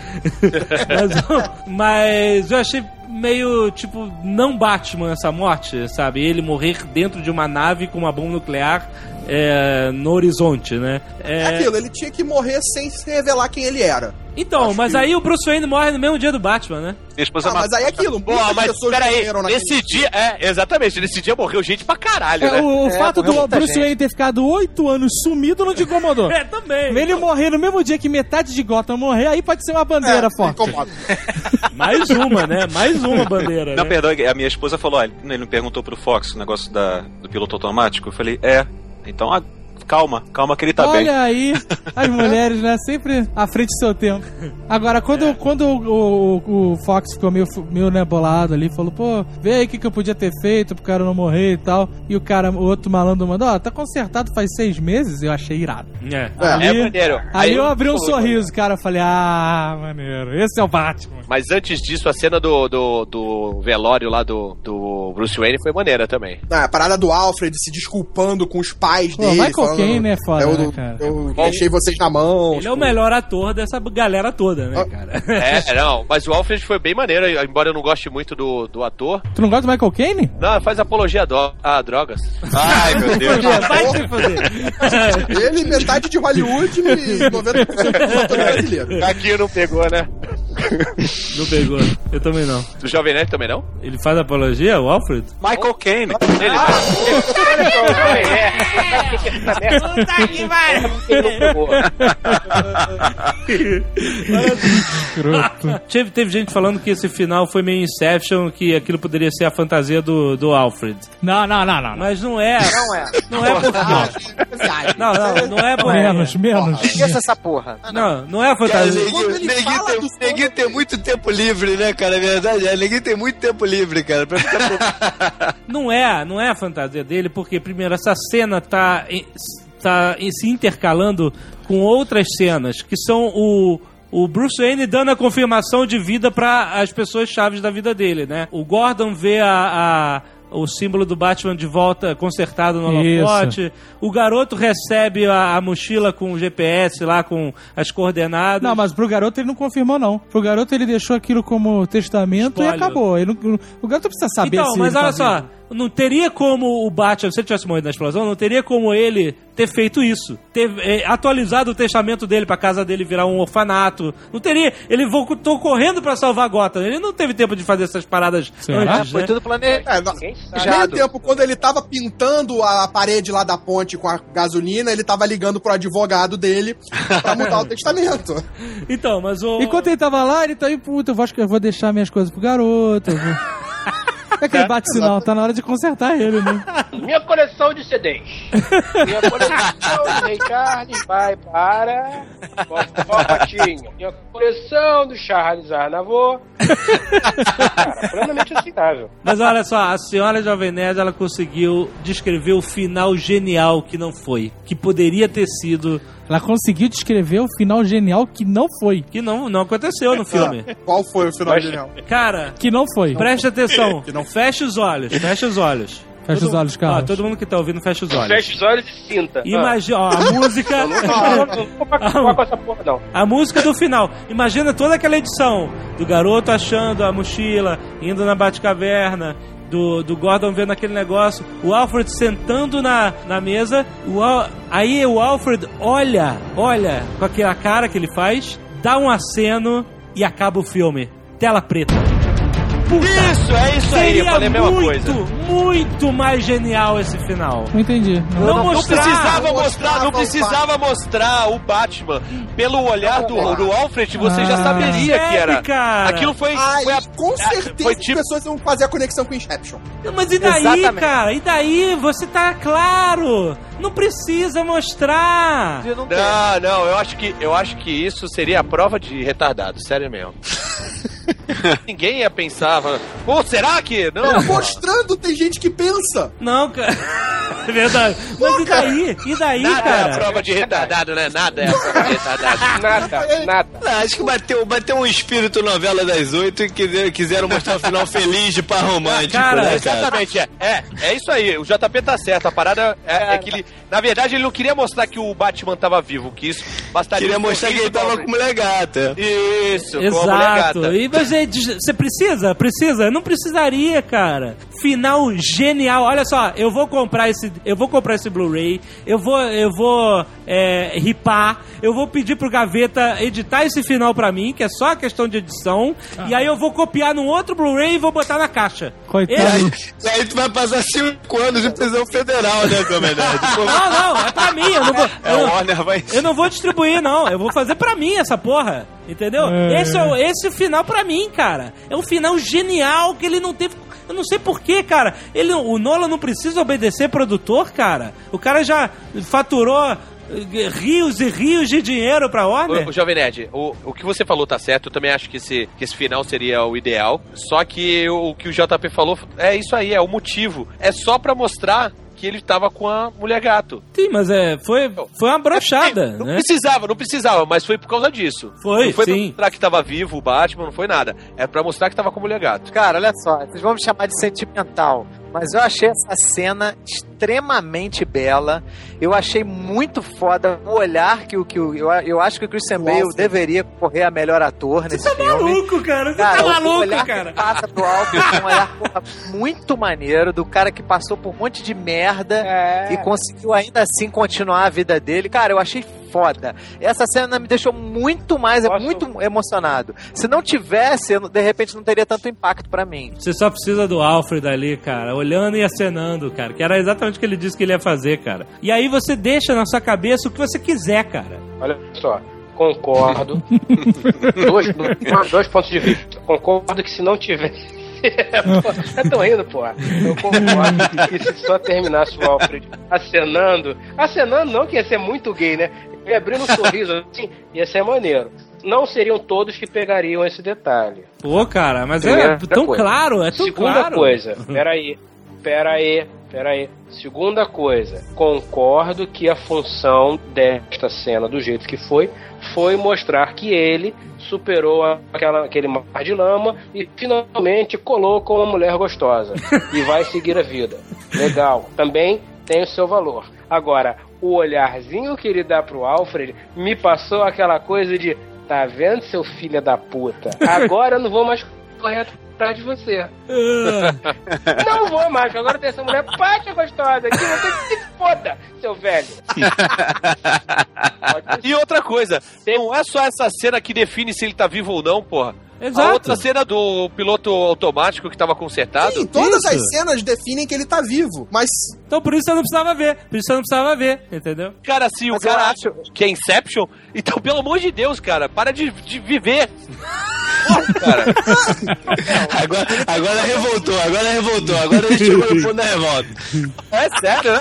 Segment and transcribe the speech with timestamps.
[0.88, 6.20] mas, mas eu achei meio, tipo, não Batman essa morte, sabe?
[6.24, 8.88] Ele morrer dentro de uma nave com uma bomba nuclear
[9.28, 11.00] é, no horizonte, né?
[11.22, 14.14] É É, aquilo, ele tinha que morrer sem se revelar quem ele era.
[14.36, 16.96] Então, Acho mas que- aí o Bruce Wayne morre no mesmo dia do Batman, né?
[17.16, 21.20] Minha esposa Ah, mas aí é aquilo, muitas mas peraí, nesse dia, é, exatamente, nesse
[21.22, 22.60] dia morreu gente pra caralho, É, né?
[22.60, 23.78] o o É, fato do Bruce gente.
[23.78, 26.28] Wayne ter ficado oito anos sumido não te incomodou.
[26.34, 26.96] É, também.
[26.98, 30.26] Ele morrer no mesmo dia que metade de Gotham morrer, aí pode ser uma bandeira
[30.26, 30.60] É, forte.
[30.60, 30.90] incomoda.
[31.72, 32.66] Mais uma, né?
[32.72, 33.76] Mais uma bandeira.
[33.76, 33.88] Não, né?
[33.88, 37.54] perdão, a minha esposa falou, ele me perguntou pro Fox o negócio da, do piloto
[37.54, 38.08] automático.
[38.08, 38.66] Eu falei, é,
[39.06, 39.42] então ah,
[39.86, 41.08] calma, calma que ele tá Olha bem.
[41.08, 41.54] aí,
[41.94, 42.76] as mulheres, né?
[42.84, 44.24] Sempre à frente do seu tempo.
[44.68, 49.24] Agora, quando, quando o, o- o Fox ficou meio, meio né, bolado ali, falou, pô,
[49.40, 51.88] vê aí o que, que eu podia ter feito pro cara não morrer e tal.
[52.08, 55.56] E o cara, o outro malandro mandou, ó, tá consertado faz seis meses, eu achei
[55.58, 55.88] irado.
[56.10, 56.16] É.
[56.16, 56.30] É.
[56.40, 57.20] É maneiro.
[57.32, 61.14] Aí, eu eu- abri um sorriso, cara, eu falei, ah, maneiro, esse é o Batman.
[61.28, 65.72] Mas antes disso, a cena do, do, do velório lá do, do Bruce Wayne foi
[65.72, 66.38] maneira também.
[66.50, 69.32] Ah, a parada do Alfred se desculpando com os pais Pô, dele.
[69.40, 70.96] Michael falando, Caine é foda, eu, né, cara?
[71.00, 72.54] Eu deixei vocês na mão.
[72.54, 74.88] Ele é o tipo, melhor ator dessa galera toda, né, Ah.
[74.90, 75.22] cara?
[75.66, 78.82] É, não, mas o Alfred foi bem maneiro, embora eu não goste muito do, do
[78.84, 79.20] ator.
[79.34, 80.30] Tu não gosta do Michael Caine?
[80.40, 82.20] Não, faz apologia a, do- drogas.
[82.52, 83.44] Ai, meu Deus.
[83.68, 84.38] Vai se fazer.
[85.44, 86.82] Ele, metade de Hollywood e
[87.30, 89.04] 90% do brasileiro.
[89.04, 90.08] Aqui não pegou, né?
[91.36, 91.78] Não pegou.
[92.12, 92.64] Eu também não.
[92.80, 93.64] Do Jovem Nerd também não?
[93.82, 95.24] Ele faz apologia, o Alfred?
[95.42, 96.14] Michael Caine.
[96.40, 96.54] Ele,
[97.54, 101.68] Olha só, Puta que pegou.
[105.88, 109.50] Teve, teve gente falando que esse final foi meio Inception, que aquilo poderia ser a
[109.50, 110.98] fantasia do, do Alfred.
[111.22, 111.90] Não, não, não, não.
[111.90, 111.96] não.
[111.98, 112.58] Mas não é.
[112.58, 113.04] Não é.
[113.30, 114.98] Não é porque.
[114.98, 115.98] Não, não, não é porque.
[115.98, 116.82] Menos, menos.
[116.82, 117.78] Esqueça essa porra.
[117.92, 119.00] Não, não é a fantasia.
[120.20, 122.16] Neguinho, tem, muito tempo livre, né, cara?
[122.16, 122.66] É verdade.
[122.66, 124.26] É, neguinho tem muito tempo livre, cara.
[124.26, 129.06] Pra ficar Não é, não é a fantasia dele, porque primeiro essa cena tá,
[129.84, 131.32] tá se intercalando
[131.68, 133.80] com outras cenas que são o
[134.16, 138.26] o Bruce Wayne dando a confirmação de vida para as pessoas chaves da vida dele,
[138.26, 138.46] né?
[138.52, 140.22] O Gordon vê a, a-
[140.56, 142.92] o símbolo do Batman de volta consertado no
[143.22, 143.72] holofote.
[144.00, 148.62] O garoto recebe a, a mochila com o GPS lá com as coordenadas.
[148.62, 150.16] Não, mas pro garoto ele não confirmou, não.
[150.20, 152.70] Pro garoto ele deixou aquilo como testamento Espólio.
[152.70, 153.18] e acabou.
[153.26, 155.44] Não- o garoto precisa saber Então, se mas olha tá só.
[155.70, 159.34] Não teria como o Batman, se ele tivesse morrido na explosão, não teria como ele
[159.56, 160.36] ter feito isso.
[160.52, 164.12] Ter eh, atualizado o testamento dele pra casa dele virar um orfanato.
[164.32, 164.72] Não teria.
[164.90, 166.82] Ele voltou correndo pra salvar Gotham.
[166.82, 168.98] Ele não teve tempo de fazer essas paradas Será?
[168.98, 169.26] antes, Foi né?
[169.28, 170.10] tudo planejado.
[170.22, 174.18] É, ao mesmo tempo, quando ele tava pintando a parede lá da ponte com a
[174.32, 176.76] gasolina, ele tava ligando pro advogado dele
[177.22, 178.34] pra mudar o testamento.
[178.88, 179.62] Então, mas o.
[179.62, 182.10] Enquanto ele tava lá, ele tá aí, puta, eu acho que eu vou deixar minhas
[182.10, 183.10] coisas pro garoto.
[183.10, 183.34] eu vou-
[184.40, 186.64] É aquele bate-sinal, tá na hora de consertar ele, né?
[186.92, 188.22] Minha coleção de CDs.
[189.06, 192.24] Minha coleção de Charles vai para.
[192.68, 193.90] Ó, Patinho.
[193.96, 196.40] Minha coleção do Charles Arnavô.
[197.56, 199.10] Cara, plenamente aceitável.
[199.22, 204.12] Mas olha só, a senhora Jovem Nerd, ela conseguiu descrever o final genial que não
[204.12, 204.52] foi.
[204.64, 206.00] Que poderia ter sido.
[206.28, 209.02] Ela conseguiu descrever o final genial que não foi.
[209.02, 210.64] Que não, não aconteceu no filme.
[210.84, 211.90] Qual foi o final Mas- genial?
[212.08, 213.14] Cara, Que não foi.
[213.14, 214.00] Preste atenção.
[214.04, 216.02] Que não- Feche os olhos, feche os olhos.
[216.26, 217.02] Fecha Todo- os olhos, Carlos.
[217.02, 218.28] Ó, todo mundo que tá ouvindo, fecha os olhos.
[218.28, 219.42] Fecha os olhos e sinta.
[219.44, 220.86] Imagina, ó, a música.
[220.86, 221.46] Não,
[222.24, 223.00] vou com essa porra, não.
[223.12, 224.08] A música do final.
[224.30, 225.68] Imagina toda aquela edição
[225.98, 229.36] do garoto achando a mochila, indo na Batcaverna,
[229.74, 235.04] do, do Gordon vendo aquele negócio, o Alfred sentando na, na mesa, o Al- aí
[235.04, 239.84] o Alfred olha, olha com aquela cara que ele faz, dá um aceno
[240.14, 241.10] e acaba o filme.
[241.40, 242.13] Tela preta.
[242.86, 245.12] Isso, é isso aí, eu Seria falei a mesma muito, coisa.
[245.48, 247.64] muito mais genial esse final.
[247.72, 248.22] Não entendi.
[248.34, 248.96] Não, Não, mostrar.
[249.02, 252.22] precisava Não mostrar, não precisava mostrar o Batman.
[252.56, 254.62] Pelo olhar do, do Alfred, você já Ah.
[254.62, 255.62] saberia que era.
[255.62, 256.10] Cara?
[256.10, 256.54] Aquilo foi.
[256.56, 258.18] Ai, foi a- com certeza foi as tipo.
[258.18, 259.78] pessoas vão fazer a conexão com Inception.
[260.14, 261.00] Mas e daí, Exatamente.
[261.00, 261.32] cara?
[261.32, 261.98] E daí?
[262.00, 263.56] Você tá claro.
[263.80, 265.82] Não precisa mostrar.
[265.84, 266.06] Eu não.
[266.06, 270.08] Não, não, eu acho que eu acho que isso seria a prova de retardado, sério
[270.10, 270.34] mesmo.
[271.86, 272.82] Ninguém ia pensar,
[273.24, 274.10] pô, será que?
[274.14, 276.32] Não, Mostrando, tem gente que pensa.
[276.40, 276.94] Não, cara.
[277.66, 278.16] É verdade.
[278.38, 279.16] Mas e daí?
[279.24, 280.14] E daí, nada é a cara?
[280.18, 281.30] prova de retardado, né?
[281.32, 282.58] Nada é a prova de retardado.
[282.82, 283.68] Nada, nada.
[283.82, 287.80] Não, acho que bateu, bateu um espírito novela das oito e quiser- quiseram mostrar o
[287.80, 289.96] final feliz de par romântico, Cara, né, cara?
[289.98, 290.48] Exatamente, é.
[290.60, 290.84] é.
[291.00, 292.46] É isso aí, o JP tá certo.
[292.48, 293.64] A parada é, é que ele.
[293.90, 297.26] Na verdade, ele não queria mostrar que o Batman tava vivo, que isso bastaria.
[297.28, 299.14] Queria um mostrar que ele tava com mulher gata.
[299.16, 300.80] Isso, com a mulher Exato.
[300.82, 300.96] gata.
[300.96, 302.54] E você, você precisa?
[302.54, 303.10] Precisa?
[303.10, 304.56] Não precisaria, cara.
[304.80, 306.04] Final genial.
[306.04, 308.80] Olha só, eu vou comprar esse, eu vou comprar esse Blu-ray.
[309.06, 311.60] Eu vou, eu vou é, ripar.
[311.82, 315.28] Eu vou pedir pro Gaveta editar esse final pra mim, que é só a questão
[315.28, 315.94] de edição.
[316.28, 318.92] E aí eu vou copiar num outro Blu-ray e vou botar na caixa.
[319.06, 319.72] Coitado.
[320.02, 323.40] E aí tu vai passar cinco anos de prisão federal, né, Comedade?
[323.56, 324.72] Não, não, é pra mim.
[324.72, 326.04] Eu não vou, É, eu o não- vai...
[326.12, 327.28] Eu não vou distribuir, não.
[327.28, 328.86] Eu vou fazer pra mim essa porra.
[329.08, 329.48] Entendeu?
[329.48, 329.80] É.
[329.82, 331.72] Esse, é o, esse é o final pra mim, cara.
[331.88, 333.74] É um final genial que ele não teve.
[334.08, 335.14] Eu não sei porquê, cara.
[335.34, 338.12] Ele, o Nolan não precisa obedecer produtor, cara.
[338.30, 338.90] O cara já
[339.22, 339.96] faturou
[340.30, 342.86] eh, rios e rios de dinheiro pra Warner.
[342.86, 345.36] O, o Jovem Nerd, o, o que você falou tá certo, eu também acho que
[345.36, 347.20] esse, que esse final seria o ideal.
[347.34, 350.68] Só que o, o que o JP falou é isso aí, é o motivo.
[350.78, 353.82] É só pra mostrar que ele tava com a mulher gato.
[353.94, 356.34] Sim, mas é, foi, foi uma brochada, Não né?
[356.34, 358.52] precisava, não precisava, mas foi por causa disso.
[358.62, 359.12] Foi, não foi sim.
[359.12, 361.14] pra mostrar que tava vivo o Batman, não foi nada.
[361.36, 362.72] É pra mostrar que tava com a mulher gato.
[362.72, 368.04] Cara, olha só, vocês vão me chamar de sentimental, mas eu achei essa cena extremamente
[368.04, 368.62] bela.
[369.00, 372.80] Eu achei muito foda o olhar que o que eu, eu acho que o Christian
[372.80, 373.16] Bale Alfred.
[373.16, 375.30] deveria correr a melhor ator nesse Tá filme.
[375.32, 376.12] maluco, cara.
[376.12, 377.30] Você Cara, tá o maluco, olhar cara.
[377.32, 381.36] que passa pro é um olhar porra, muito maneiro do cara que passou por um
[381.36, 382.92] monte de merda É.
[382.92, 385.28] e conseguiu ainda assim continuar a vida dele.
[385.28, 385.84] Cara, eu achei
[386.14, 386.54] foda.
[386.80, 389.96] Essa cena me deixou muito mais, Posso- muito emocionado.
[390.14, 393.12] Se não tivesse, de repente não teria tanto impacto pra mim.
[393.18, 397.18] Você só precisa do Alfred ali, cara, olhando e acenando, cara, que era exatamente o
[397.20, 398.46] que ele disse que ele ia fazer, cara.
[398.62, 401.40] E aí você deixa na sua cabeça o que você quiser, cara.
[401.60, 402.20] Olha só,
[402.54, 403.42] concordo.
[404.48, 406.20] dois, dois- dois pontos de vista.
[406.20, 407.82] Concordo que se não tivesse.
[408.04, 409.64] Pô, Eu tô rindo, pô.
[409.66, 413.74] Eu concordo que se só terminasse o Alfred acenando.
[413.96, 415.70] Acenando não, que ia ser muito gay, né?
[416.04, 418.30] Ele abrindo um sorriso assim, ia ser maneiro.
[418.62, 421.04] Não seriam todos que pegariam esse detalhe.
[421.20, 422.82] Pô, cara, mas é tão coisa.
[422.82, 423.96] claro, é tão Segunda claro.
[423.96, 424.98] coisa, peraí,
[425.42, 426.70] peraí, peraí.
[426.88, 432.10] Segunda coisa, concordo que a função desta cena, do jeito que foi,
[432.54, 434.82] foi mostrar que ele superou
[435.12, 439.34] aquela, aquele mar de lama e finalmente colou com uma mulher gostosa
[439.72, 440.78] e vai seguir a vida.
[441.14, 443.26] Legal, também tem o seu valor.
[443.48, 448.16] Agora, o olharzinho que ele dá pro Alfred me passou aquela coisa de
[448.48, 450.30] tá vendo, seu filho da puta?
[450.46, 451.44] Agora eu não vou mais
[451.80, 452.98] correr atrás de você.
[453.00, 453.08] Ah,
[454.66, 458.74] Não vou mais, agora tem essa mulher pacha gostosa aqui, você que se foda, seu
[458.74, 459.06] velho.
[461.42, 464.82] E outra coisa, não é só essa cena que define se ele tá vivo ou
[464.82, 465.34] não, porra.
[465.66, 465.80] Exato.
[465.88, 468.92] A outra cena do piloto automático que tava consertado.
[468.94, 469.48] Sim, todas Isso.
[469.54, 471.26] as cenas definem que ele tá vivo.
[471.32, 471.48] Mas
[471.86, 472.96] Então por isso você não precisava ver.
[473.08, 474.52] Por isso você não precisava ver, entendeu?
[474.62, 477.70] Cara, se o Mas eu cara acho- acha que é Inception, então pelo amor de
[477.72, 479.48] Deus, cara, para de, de viver.
[480.46, 481.04] Porra, cara.
[482.42, 486.08] Agora, agora revoltou, agora revoltou, agora ele chegou no ponto da revolta.
[486.70, 487.40] É sério, né?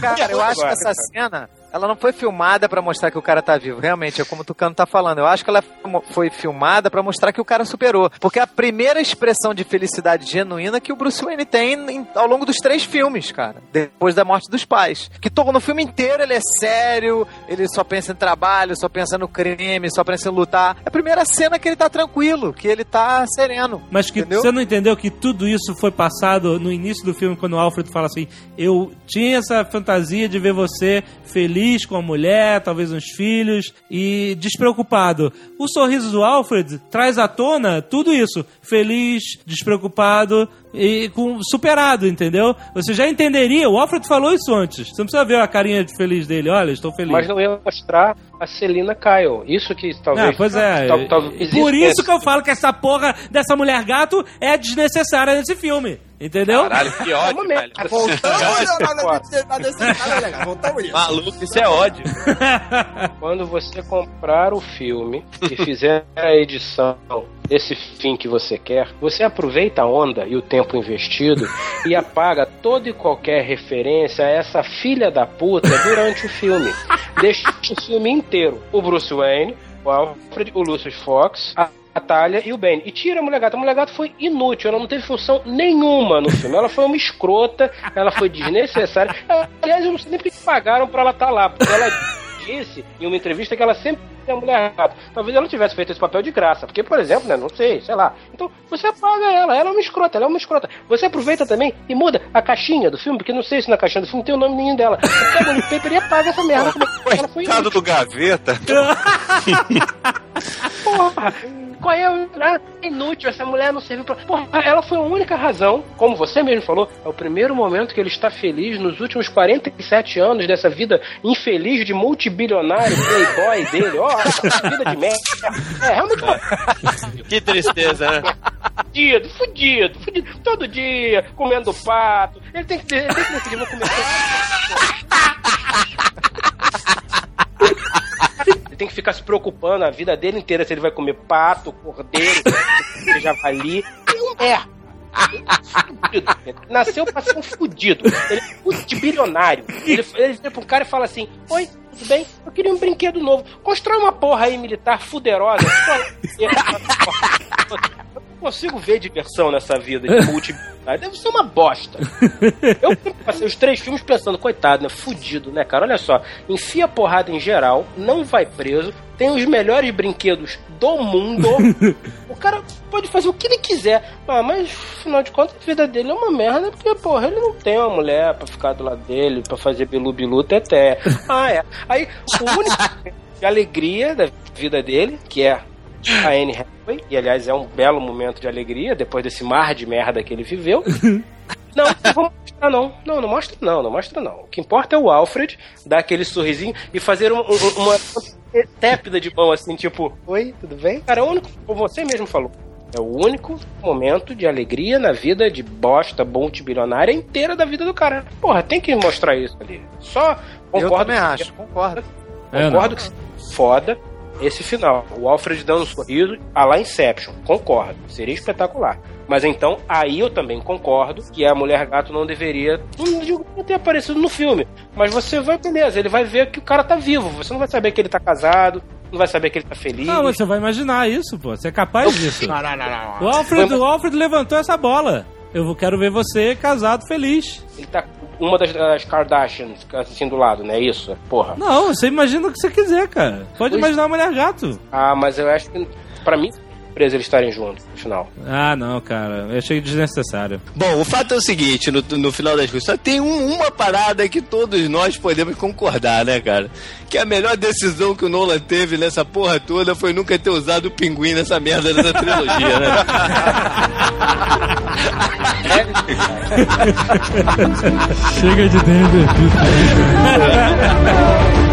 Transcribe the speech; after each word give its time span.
Cara, 0.00 0.32
eu 0.32 0.40
acho 0.40 0.60
que 0.60 0.66
essa 0.66 0.92
cena 1.12 1.50
Ela 1.72 1.86
não 1.88 1.96
foi 1.96 2.12
filmada 2.12 2.68
pra 2.68 2.82
mostrar 2.82 3.10
que 3.10 3.18
o 3.18 3.22
cara 3.22 3.40
tá 3.42 3.56
vivo. 3.56 3.80
Realmente, 3.80 4.20
é 4.20 4.24
como 4.24 4.42
o 4.42 4.44
Tucano 4.44 4.74
tá 4.74 4.86
falando. 4.86 5.18
Eu 5.18 5.26
acho 5.26 5.44
que 5.44 5.50
ela 5.50 5.62
foi 6.10 6.30
filmada 6.30 6.90
pra 6.90 7.02
mostrar 7.02 7.32
que 7.32 7.40
o 7.40 7.44
cara 7.44 7.64
superou. 7.64 8.10
Porque 8.20 8.38
é 8.38 8.42
a 8.42 8.46
primeira 8.46 9.00
expressão 9.00 9.54
de 9.54 9.62
felicidade 9.64 10.26
genuína 10.30 10.80
que 10.80 10.92
o 10.92 10.96
Bruce 10.96 11.24
Wayne 11.24 11.44
tem 11.44 11.74
em- 11.90 12.06
ao 12.14 12.26
longo 12.26 12.44
dos 12.44 12.56
três 12.56 12.82
filmes, 12.84 13.30
cara. 13.32 13.56
Depois 13.72 14.14
da 14.14 14.24
morte 14.24 14.50
dos 14.50 14.64
pais. 14.64 15.10
Que 15.20 15.30
todo 15.30 15.52
no 15.52 15.60
filme 15.60 15.82
inteiro 15.82 16.22
ele 16.22 16.34
é 16.34 16.40
sério, 16.58 17.26
ele 17.48 17.66
só 17.68 17.84
pensa 17.84 18.12
em 18.12 18.16
trabalho, 18.16 18.76
só 18.76 18.88
pensa 18.88 19.16
no 19.16 19.28
crime, 19.28 19.90
só 19.94 20.02
pensa 20.02 20.28
em 20.28 20.32
lutar. 20.32 20.76
É 20.84 20.88
a 20.88 20.90
primeira 20.90 21.24
cena 21.24 21.58
que 21.58 21.68
ele 21.68 21.76
tá 21.76 21.88
tranquilo, 21.88 22.52
que 22.52 22.66
ele 22.68 22.84
tá 22.84 23.24
sereno. 23.26 23.82
Mas 23.90 24.10
que 24.10 24.22
você 24.24 24.50
não 24.50 24.60
entendeu 24.60 24.96
que 24.96 25.10
tudo 25.10 25.46
isso 25.46 25.74
foi 25.76 25.90
passado 25.90 26.58
no 26.58 26.72
início 26.72 27.04
do 27.04 27.14
filme, 27.14 27.36
quando 27.36 27.52
o 27.54 27.58
Alfred 27.58 27.90
fala 27.92 28.06
assim: 28.06 28.26
Eu 28.58 28.92
tinha 29.06 29.38
essa 29.38 29.64
fantasia 29.64 30.28
de 30.28 30.38
ver 30.38 30.52
você 30.52 31.02
feliz 31.24 31.59
com 31.88 31.96
a 31.96 32.02
mulher, 32.02 32.62
talvez 32.62 32.92
uns 32.92 33.10
filhos, 33.16 33.72
e 33.90 34.36
despreocupado. 34.38 35.32
O 35.58 35.68
sorriso 35.68 36.10
do 36.10 36.24
Alfred 36.24 36.78
traz 36.90 37.18
à 37.18 37.28
tona 37.28 37.82
tudo 37.82 38.12
isso: 38.12 38.44
feliz, 38.62 39.22
despreocupado 39.44 40.48
e 40.72 41.08
com, 41.10 41.38
superado, 41.42 42.06
entendeu? 42.06 42.54
Você 42.74 42.94
já 42.94 43.08
entenderia, 43.08 43.68
o 43.68 43.78
Alfred 43.78 44.06
falou 44.06 44.32
isso 44.32 44.54
antes. 44.54 44.88
Você 44.88 44.94
não 45.02 45.06
precisa 45.06 45.24
ver 45.24 45.40
a 45.40 45.48
carinha 45.48 45.84
de 45.84 45.96
feliz 45.96 46.26
dele, 46.26 46.50
olha, 46.50 46.70
estou 46.70 46.92
feliz. 46.92 47.12
Mas 47.12 47.26
não 47.28 47.40
ia 47.40 47.58
mostrar 47.64 48.16
a 48.38 48.46
Celina 48.46 48.94
Kyle. 48.94 49.42
Isso 49.46 49.74
que 49.74 49.90
talvez. 50.02 50.28
Ah, 50.28 50.34
pois 50.36 50.54
é. 50.54 50.86
tal- 50.86 51.08
talvez 51.08 51.50
Por 51.50 51.74
isso 51.74 52.04
que 52.04 52.10
eu 52.10 52.20
falo 52.20 52.42
que 52.42 52.50
essa 52.50 52.72
porra 52.72 53.14
dessa 53.30 53.56
mulher 53.56 53.84
gato 53.84 54.24
é 54.40 54.56
desnecessária 54.56 55.34
nesse 55.34 55.56
filme. 55.56 55.98
Entendeu? 56.20 56.62
Caralho, 56.64 56.92
que 56.92 57.12
ódio, 57.14 57.48
velho. 57.48 57.72
Voltamos. 57.88 58.20
Voltamos 60.44 60.82
nisso. 60.82 60.92
Maluco, 60.92 61.44
isso 61.44 61.58
é 61.58 61.66
ódio. 61.66 62.04
Quando 63.18 63.46
você 63.46 63.82
comprar 63.82 64.52
o 64.52 64.60
filme 64.60 65.24
e 65.50 65.56
fizer 65.64 66.04
a 66.14 66.34
edição 66.34 66.96
desse 67.50 67.74
fim 67.74 68.16
que 68.16 68.28
você 68.28 68.56
quer, 68.56 68.88
você 69.00 69.24
aproveita 69.24 69.82
a 69.82 69.86
onda 69.86 70.24
e 70.24 70.36
o 70.36 70.40
tempo 70.40 70.76
investido 70.76 71.44
e 71.84 71.96
apaga 71.96 72.46
toda 72.46 72.88
e 72.88 72.92
qualquer 72.92 73.42
referência 73.42 74.24
a 74.24 74.28
essa 74.28 74.62
filha 74.62 75.10
da 75.10 75.26
puta 75.26 75.68
durante 75.82 76.26
o 76.26 76.28
filme. 76.28 76.72
Deixa 77.20 77.50
o 77.50 77.82
filme 77.82 78.08
inteiro. 78.08 78.62
O 78.72 78.80
Bruce 78.80 79.12
Wayne, 79.12 79.56
o 79.84 79.90
Alfred, 79.90 80.52
o 80.54 80.62
Lucius 80.62 80.94
Fox, 80.94 81.52
a 81.56 81.68
a 81.92 81.98
Talia 81.98 82.40
e 82.46 82.52
o 82.52 82.56
Ben. 82.56 82.82
E 82.84 82.92
tira 82.92 83.18
a 83.18 83.22
mulher 83.22 83.40
gata. 83.40 83.56
A 83.56 83.58
mulher 83.58 83.74
gata 83.74 83.92
foi 83.92 84.12
inútil, 84.16 84.70
ela 84.70 84.78
não 84.78 84.86
teve 84.86 85.02
função 85.02 85.42
nenhuma 85.44 86.20
no 86.20 86.30
filme. 86.30 86.56
Ela 86.56 86.68
foi 86.68 86.84
uma 86.84 86.96
escrota, 86.96 87.68
ela 87.96 88.12
foi 88.12 88.28
desnecessária. 88.28 89.12
Aliás, 89.60 89.84
eu 89.84 89.90
não 89.90 89.98
sei 89.98 90.10
nem 90.12 90.20
porque 90.20 90.32
pagaram 90.44 90.86
pra 90.86 91.00
ela 91.00 91.10
estar 91.10 91.30
lá, 91.30 91.50
porque 91.50 91.72
ela 91.72 91.90
disse 92.46 92.84
em 93.00 93.06
uma 93.06 93.16
entrevista 93.16 93.56
que 93.56 93.62
ela 93.62 93.74
sempre 93.74 94.00
é 94.30 94.34
a 94.34 94.36
mulher 94.36 94.72
gata. 94.76 94.94
Talvez 95.14 95.36
ela 95.36 95.48
tivesse 95.48 95.74
feito 95.74 95.90
esse 95.92 96.00
papel 96.00 96.22
de 96.22 96.30
graça. 96.30 96.66
Porque, 96.66 96.82
por 96.82 96.98
exemplo, 96.98 97.28
né, 97.28 97.36
não 97.36 97.48
sei, 97.48 97.80
sei 97.80 97.94
lá. 97.94 98.14
Então, 98.32 98.50
você 98.68 98.86
apaga 98.86 99.32
ela, 99.32 99.56
ela 99.56 99.70
é 99.70 99.72
uma 99.72 99.80
escrota, 99.80 100.18
ela 100.18 100.26
é 100.26 100.28
uma 100.28 100.38
escrota. 100.38 100.68
Você 100.88 101.06
aproveita 101.06 101.46
também 101.46 101.74
e 101.88 101.94
muda 101.94 102.22
a 102.32 102.42
caixinha 102.42 102.90
do 102.90 102.98
filme, 102.98 103.18
porque 103.18 103.32
não 103.32 103.42
sei 103.42 103.62
se 103.62 103.70
na 103.70 103.76
caixinha 103.76 104.02
do 104.02 104.08
filme 104.08 104.24
tem 104.24 104.34
o 104.34 104.38
nome 104.38 104.56
nenhum 104.56 104.76
dela. 104.76 104.98
Você 105.00 105.38
pega 105.38 105.50
o 105.50 105.52
newspaper 105.54 105.92
e 105.92 105.96
apaga 105.96 106.30
essa 106.30 106.44
merda. 106.44 106.72
Ela 107.06 107.28
foi 107.28 107.44
Coitado 107.44 107.70
do 107.70 107.82
gaveta. 107.82 108.58
Porra! 110.84 111.34
Qual 111.80 111.94
é 111.94 112.10
o. 112.10 112.28
Ah, 112.40 112.60
inútil, 112.82 113.30
essa 113.30 113.44
mulher 113.44 113.72
não 113.72 113.80
serviu 113.80 114.04
pra. 114.04 114.14
Porra, 114.16 114.46
ela 114.62 114.82
foi 114.82 114.98
a 114.98 115.02
única 115.02 115.34
razão, 115.34 115.82
como 115.96 116.14
você 116.14 116.42
mesmo 116.42 116.62
falou, 116.62 116.90
é 117.04 117.08
o 117.08 117.12
primeiro 117.12 117.54
momento 117.54 117.94
que 117.94 118.00
ele 118.00 118.08
está 118.08 118.30
feliz 118.30 118.78
nos 118.78 119.00
últimos 119.00 119.28
47 119.28 120.20
anos 120.20 120.46
dessa 120.46 120.68
vida 120.68 121.00
infeliz 121.24 121.86
de 121.86 121.94
multibilionário 121.94 122.96
playboy 122.96 123.64
dele. 123.70 123.98
Ó, 123.98 124.10
essa 124.20 124.68
vida 124.68 124.84
de 124.84 124.96
merda. 124.96 125.18
É, 125.82 125.94
realmente. 125.94 126.20
Que 127.30 127.40
tristeza, 127.40 128.10
né? 128.10 128.22
Fudido, 128.76 129.28
fudido, 129.30 130.00
fudido. 130.00 130.38
Todo 130.42 130.66
dia, 130.66 131.24
comendo 131.36 131.72
pato. 131.72 132.42
Ele 132.52 132.64
tem 132.64 132.78
que, 132.78 132.94
ele 132.94 133.14
tem 133.14 133.24
que 133.24 133.32
decidir, 133.32 133.56
vou 133.56 133.66
comer 133.66 133.84
Ele 136.59 136.59
tem 138.80 138.88
que 138.88 138.94
ficar 138.94 139.12
se 139.12 139.22
preocupando 139.22 139.84
a 139.84 139.90
vida 139.90 140.16
dele 140.16 140.38
inteira 140.38 140.64
se 140.64 140.72
ele 140.72 140.80
vai 140.80 140.90
comer 140.90 141.12
pato, 141.12 141.70
cordeiro, 141.70 142.40
javali. 143.20 143.84
É 144.38 144.58
um. 144.58 144.66
Nasceu 146.70 147.04
pra 147.04 147.20
ser 147.20 147.36
um 147.36 147.42
fudido. 147.42 148.08
Ele 148.30 148.40
é 148.40 148.56
multibilionário. 148.64 149.66
Ele, 149.84 150.02
ele 150.14 150.32
vira 150.32 150.58
um 150.58 150.62
cara 150.62 150.84
e 150.84 150.86
fala 150.86 151.04
assim: 151.04 151.28
Oi, 151.50 151.68
tudo 151.90 152.08
bem? 152.08 152.26
Eu 152.46 152.52
queria 152.52 152.72
um 152.72 152.78
brinquedo 152.78 153.20
novo. 153.20 153.44
Constrói 153.62 153.98
uma 153.98 154.12
porra 154.12 154.46
aí 154.46 154.56
militar 154.56 154.98
fuderosa. 154.98 155.66
Consigo 158.40 158.78
ver 158.78 158.98
diversão 158.98 159.50
nessa 159.50 159.78
vida 159.78 160.08
de 160.08 160.26
multibilionário. 160.26 161.00
Deve 161.00 161.16
ser 161.16 161.28
uma 161.28 161.42
bosta. 161.42 161.98
Eu 162.80 162.96
passei 163.24 163.46
os 163.46 163.54
três 163.54 163.80
filmes 163.80 164.02
pensando, 164.02 164.38
coitado, 164.38 164.82
né? 164.82 164.88
Fudido, 164.88 165.52
né, 165.52 165.62
cara? 165.64 165.84
Olha 165.84 165.98
só. 165.98 166.22
Enfia 166.48 166.88
porrada 166.88 167.30
em 167.30 167.38
geral, 167.38 167.86
não 167.96 168.24
vai 168.24 168.46
preso, 168.46 168.94
tem 169.18 169.30
os 169.30 169.44
melhores 169.44 169.90
brinquedos 169.90 170.58
do 170.78 170.96
mundo. 170.96 171.48
o 172.30 172.34
cara 172.34 172.62
pode 172.90 173.08
fazer 173.08 173.28
o 173.28 173.34
que 173.34 173.46
ele 173.46 173.58
quiser. 173.58 174.02
Ah, 174.26 174.42
mas, 174.42 174.70
afinal 174.70 175.22
de 175.22 175.30
contas, 175.30 175.54
a 175.60 175.66
vida 175.66 175.86
dele 175.86 176.10
é 176.10 176.14
uma 176.14 176.30
merda, 176.30 176.70
porque, 176.70 176.94
porra, 176.94 177.26
ele 177.26 177.38
não 177.38 177.52
tem 177.54 177.76
uma 177.76 177.90
mulher 177.90 178.34
pra 178.34 178.46
ficar 178.46 178.72
do 178.72 178.84
lado 178.84 179.04
dele, 179.04 179.42
pra 179.46 179.58
fazer 179.58 179.84
bilu-bilu 179.84 180.42
teté. 180.42 180.98
Ah, 181.28 181.52
é. 181.52 181.62
Aí, 181.86 182.08
o 182.40 182.58
único 182.58 182.76
de 183.38 183.44
alegria 183.44 184.14
da 184.14 184.30
vida 184.54 184.82
dele, 184.82 185.18
que 185.28 185.42
é 185.42 185.60
a 186.24 186.28
Anne 186.30 186.52
Hathaway, 186.56 187.00
e 187.10 187.16
aliás 187.16 187.46
é 187.48 187.54
um 187.54 187.66
belo 187.66 188.00
momento 188.00 188.40
de 188.40 188.48
alegria 188.48 188.94
depois 188.94 189.22
desse 189.24 189.44
mar 189.44 189.74
de 189.74 189.86
merda 189.86 190.22
que 190.22 190.32
ele 190.32 190.42
viveu. 190.42 190.82
Não, 191.76 191.84
não 191.84 192.12
vou 192.12 192.32
mostrar 192.40 192.68
não. 192.68 192.92
Não, 193.06 193.20
não 193.20 193.28
mostra 193.28 193.56
não, 193.60 193.80
não 193.80 193.92
mostra 193.92 194.20
não. 194.20 194.40
O 194.40 194.46
que 194.48 194.60
importa 194.60 194.96
é 194.96 194.98
o 194.98 195.08
Alfred 195.08 195.56
dar 195.86 195.98
aquele 195.98 196.24
sorrisinho 196.24 196.74
e 196.92 196.98
fazer 196.98 197.32
um- 197.32 197.38
um- 197.42 197.82
uma 197.82 197.96
tépida 198.80 199.20
de 199.20 199.32
mão 199.32 199.52
assim, 199.52 199.76
tipo, 199.76 200.12
oi, 200.26 200.52
tudo 200.60 200.74
bem? 200.74 201.00
Cara, 201.00 201.20
é 201.20 201.22
o 201.22 201.26
único, 201.26 201.48
como 201.64 201.78
você 201.78 202.04
mesmo 202.04 202.26
falou, 202.26 202.50
é 202.92 203.00
o 203.00 203.04
único 203.24 203.56
momento 203.80 204.34
de 204.34 204.48
alegria 204.48 204.98
na 204.98 205.12
vida 205.12 205.48
de 205.48 205.62
bosta 205.62 206.24
multibilionária 206.24 207.12
inteira 207.12 207.54
da 207.54 207.64
vida 207.64 207.84
do 207.84 207.94
cara. 207.94 208.24
Porra, 208.40 208.64
tem 208.64 208.80
que 208.80 208.92
mostrar 208.96 209.36
isso 209.36 209.56
ali. 209.60 209.80
Só 210.00 210.36
concordo. 210.72 210.94
Eu 210.94 210.98
também 210.98 211.16
que- 211.16 211.22
acho, 211.42 211.52
concordo. 211.52 212.02
É, 212.52 212.64
Concordo 212.68 212.96
que 212.96 213.10
foda 213.54 213.96
esse 214.42 214.62
final. 214.62 215.06
O 215.18 215.28
Alfred 215.28 215.64
dando 215.64 215.82
um 215.82 215.86
sorriso 215.86 216.36
a 216.54 216.64
lá 216.64 216.78
Inception. 216.78 217.32
Concordo. 217.46 217.98
Seria 218.08 218.34
espetacular. 218.34 218.98
Mas 219.28 219.44
então, 219.44 219.78
aí 219.88 220.18
eu 220.18 220.28
também 220.28 220.60
concordo 220.60 221.22
que 221.32 221.46
a 221.46 221.54
Mulher 221.54 221.86
Gato 221.86 222.12
não 222.12 222.26
deveria. 222.26 222.80
Não 222.98 223.20
digo 223.20 223.46
não 223.56 223.62
ter 223.62 223.74
aparecido 223.74 224.18
no 224.18 224.28
filme. 224.28 224.66
Mas 224.96 225.12
você 225.12 225.40
vai, 225.40 225.56
beleza, 225.56 226.00
ele 226.00 226.08
vai 226.08 226.24
ver 226.24 226.50
que 226.50 226.58
o 226.58 226.62
cara 226.62 226.82
tá 226.82 226.96
vivo. 226.96 227.28
Você 227.30 227.52
não 227.52 227.58
vai 227.60 227.68
saber 227.68 227.92
que 227.92 228.00
ele 228.00 228.08
tá 228.08 228.18
casado, 228.18 228.82
não 229.12 229.18
vai 229.18 229.28
saber 229.28 229.50
que 229.50 229.58
ele 229.58 229.66
tá 229.66 229.76
feliz. 229.76 230.06
Não, 230.06 230.24
mas 230.24 230.36
você 230.36 230.44
vai 230.44 230.58
imaginar 230.58 231.08
isso, 231.08 231.38
pô. 231.38 231.50
Você 231.56 231.68
é 231.68 231.72
capaz 231.72 232.12
disso. 232.14 232.48
Não, 232.48 232.60
não, 232.60 232.76
não, 232.76 232.90
não. 232.90 233.22
O 233.22 233.28
Alfred, 233.28 233.74
o 233.74 233.84
Alfred 233.84 234.16
levantou 234.16 234.58
essa 234.58 234.76
bola. 234.76 235.26
Eu 235.52 235.74
quero 235.74 235.98
ver 235.98 236.10
você 236.10 236.54
casado 236.54 237.06
feliz. 237.08 237.64
Ele 237.76 237.86
tá 237.86 238.04
uma 238.38 238.56
das, 238.56 238.72
das 238.72 239.04
Kardashians 239.04 239.86
assim 239.92 240.28
do 240.28 240.36
lado, 240.36 240.62
né? 240.62 240.78
Isso, 240.80 241.16
porra. 241.28 241.54
Não, 241.58 241.88
você 241.88 242.06
imagina 242.06 242.46
o 242.48 242.52
que 242.52 242.58
você 242.60 242.70
quiser, 242.70 243.08
cara. 243.08 243.46
Pode 243.58 243.70
Pois- 243.72 243.74
imaginar 243.78 244.04
a 244.04 244.08
mulher 244.08 244.32
gato. 244.32 244.78
Ah, 244.92 245.14
mas 245.16 245.38
eu 245.38 245.50
acho 245.50 245.70
que, 245.70 245.86
pra 246.24 246.36
mim, 246.36 246.50
surpresa 246.90 247.16
eles 247.16 247.26
estarem 247.26 247.52
juntos 247.52 247.84
no 247.90 247.96
final. 247.96 248.30
Ah, 248.46 248.74
não, 248.76 249.00
cara. 249.00 249.46
Eu 249.50 249.58
achei 249.58 249.80
desnecessário. 249.80 250.60
Bom, 250.74 251.00
o 251.00 251.04
fato 251.04 251.34
é 251.34 251.36
o 251.36 251.40
seguinte, 251.40 251.90
no, 251.90 252.02
no 252.18 252.32
final 252.32 252.56
das 252.56 252.66
contas, 252.70 252.84
só 252.84 252.96
tem 252.96 253.20
um- 253.20 253.54
uma 253.54 253.70
parada 253.70 254.28
que 254.28 254.40
todos 254.42 254.88
nós 254.88 255.16
podemos 255.16 255.54
concordar, 255.56 256.24
né, 256.24 256.40
cara? 256.40 256.68
Que 257.08 257.16
a 257.18 257.24
melhor 257.24 257.56
decisão 257.56 258.14
que 258.14 258.24
o 258.24 258.28
Nolan 258.28 258.58
teve 258.58 258.96
nessa 258.96 259.24
porra 259.24 259.58
toda 259.60 259.94
foi 259.94 260.12
nunca 260.12 260.38
ter 260.38 260.50
usado 260.50 260.86
o 260.86 260.90
pinguim 260.90 261.34
nessa 261.34 261.58
merda 261.60 261.92
dessa 261.94 262.12
trilogia, 262.12 262.80
né? 262.80 262.90
Chega 268.40 268.68
de 268.68 268.78
Denver. 268.84 269.26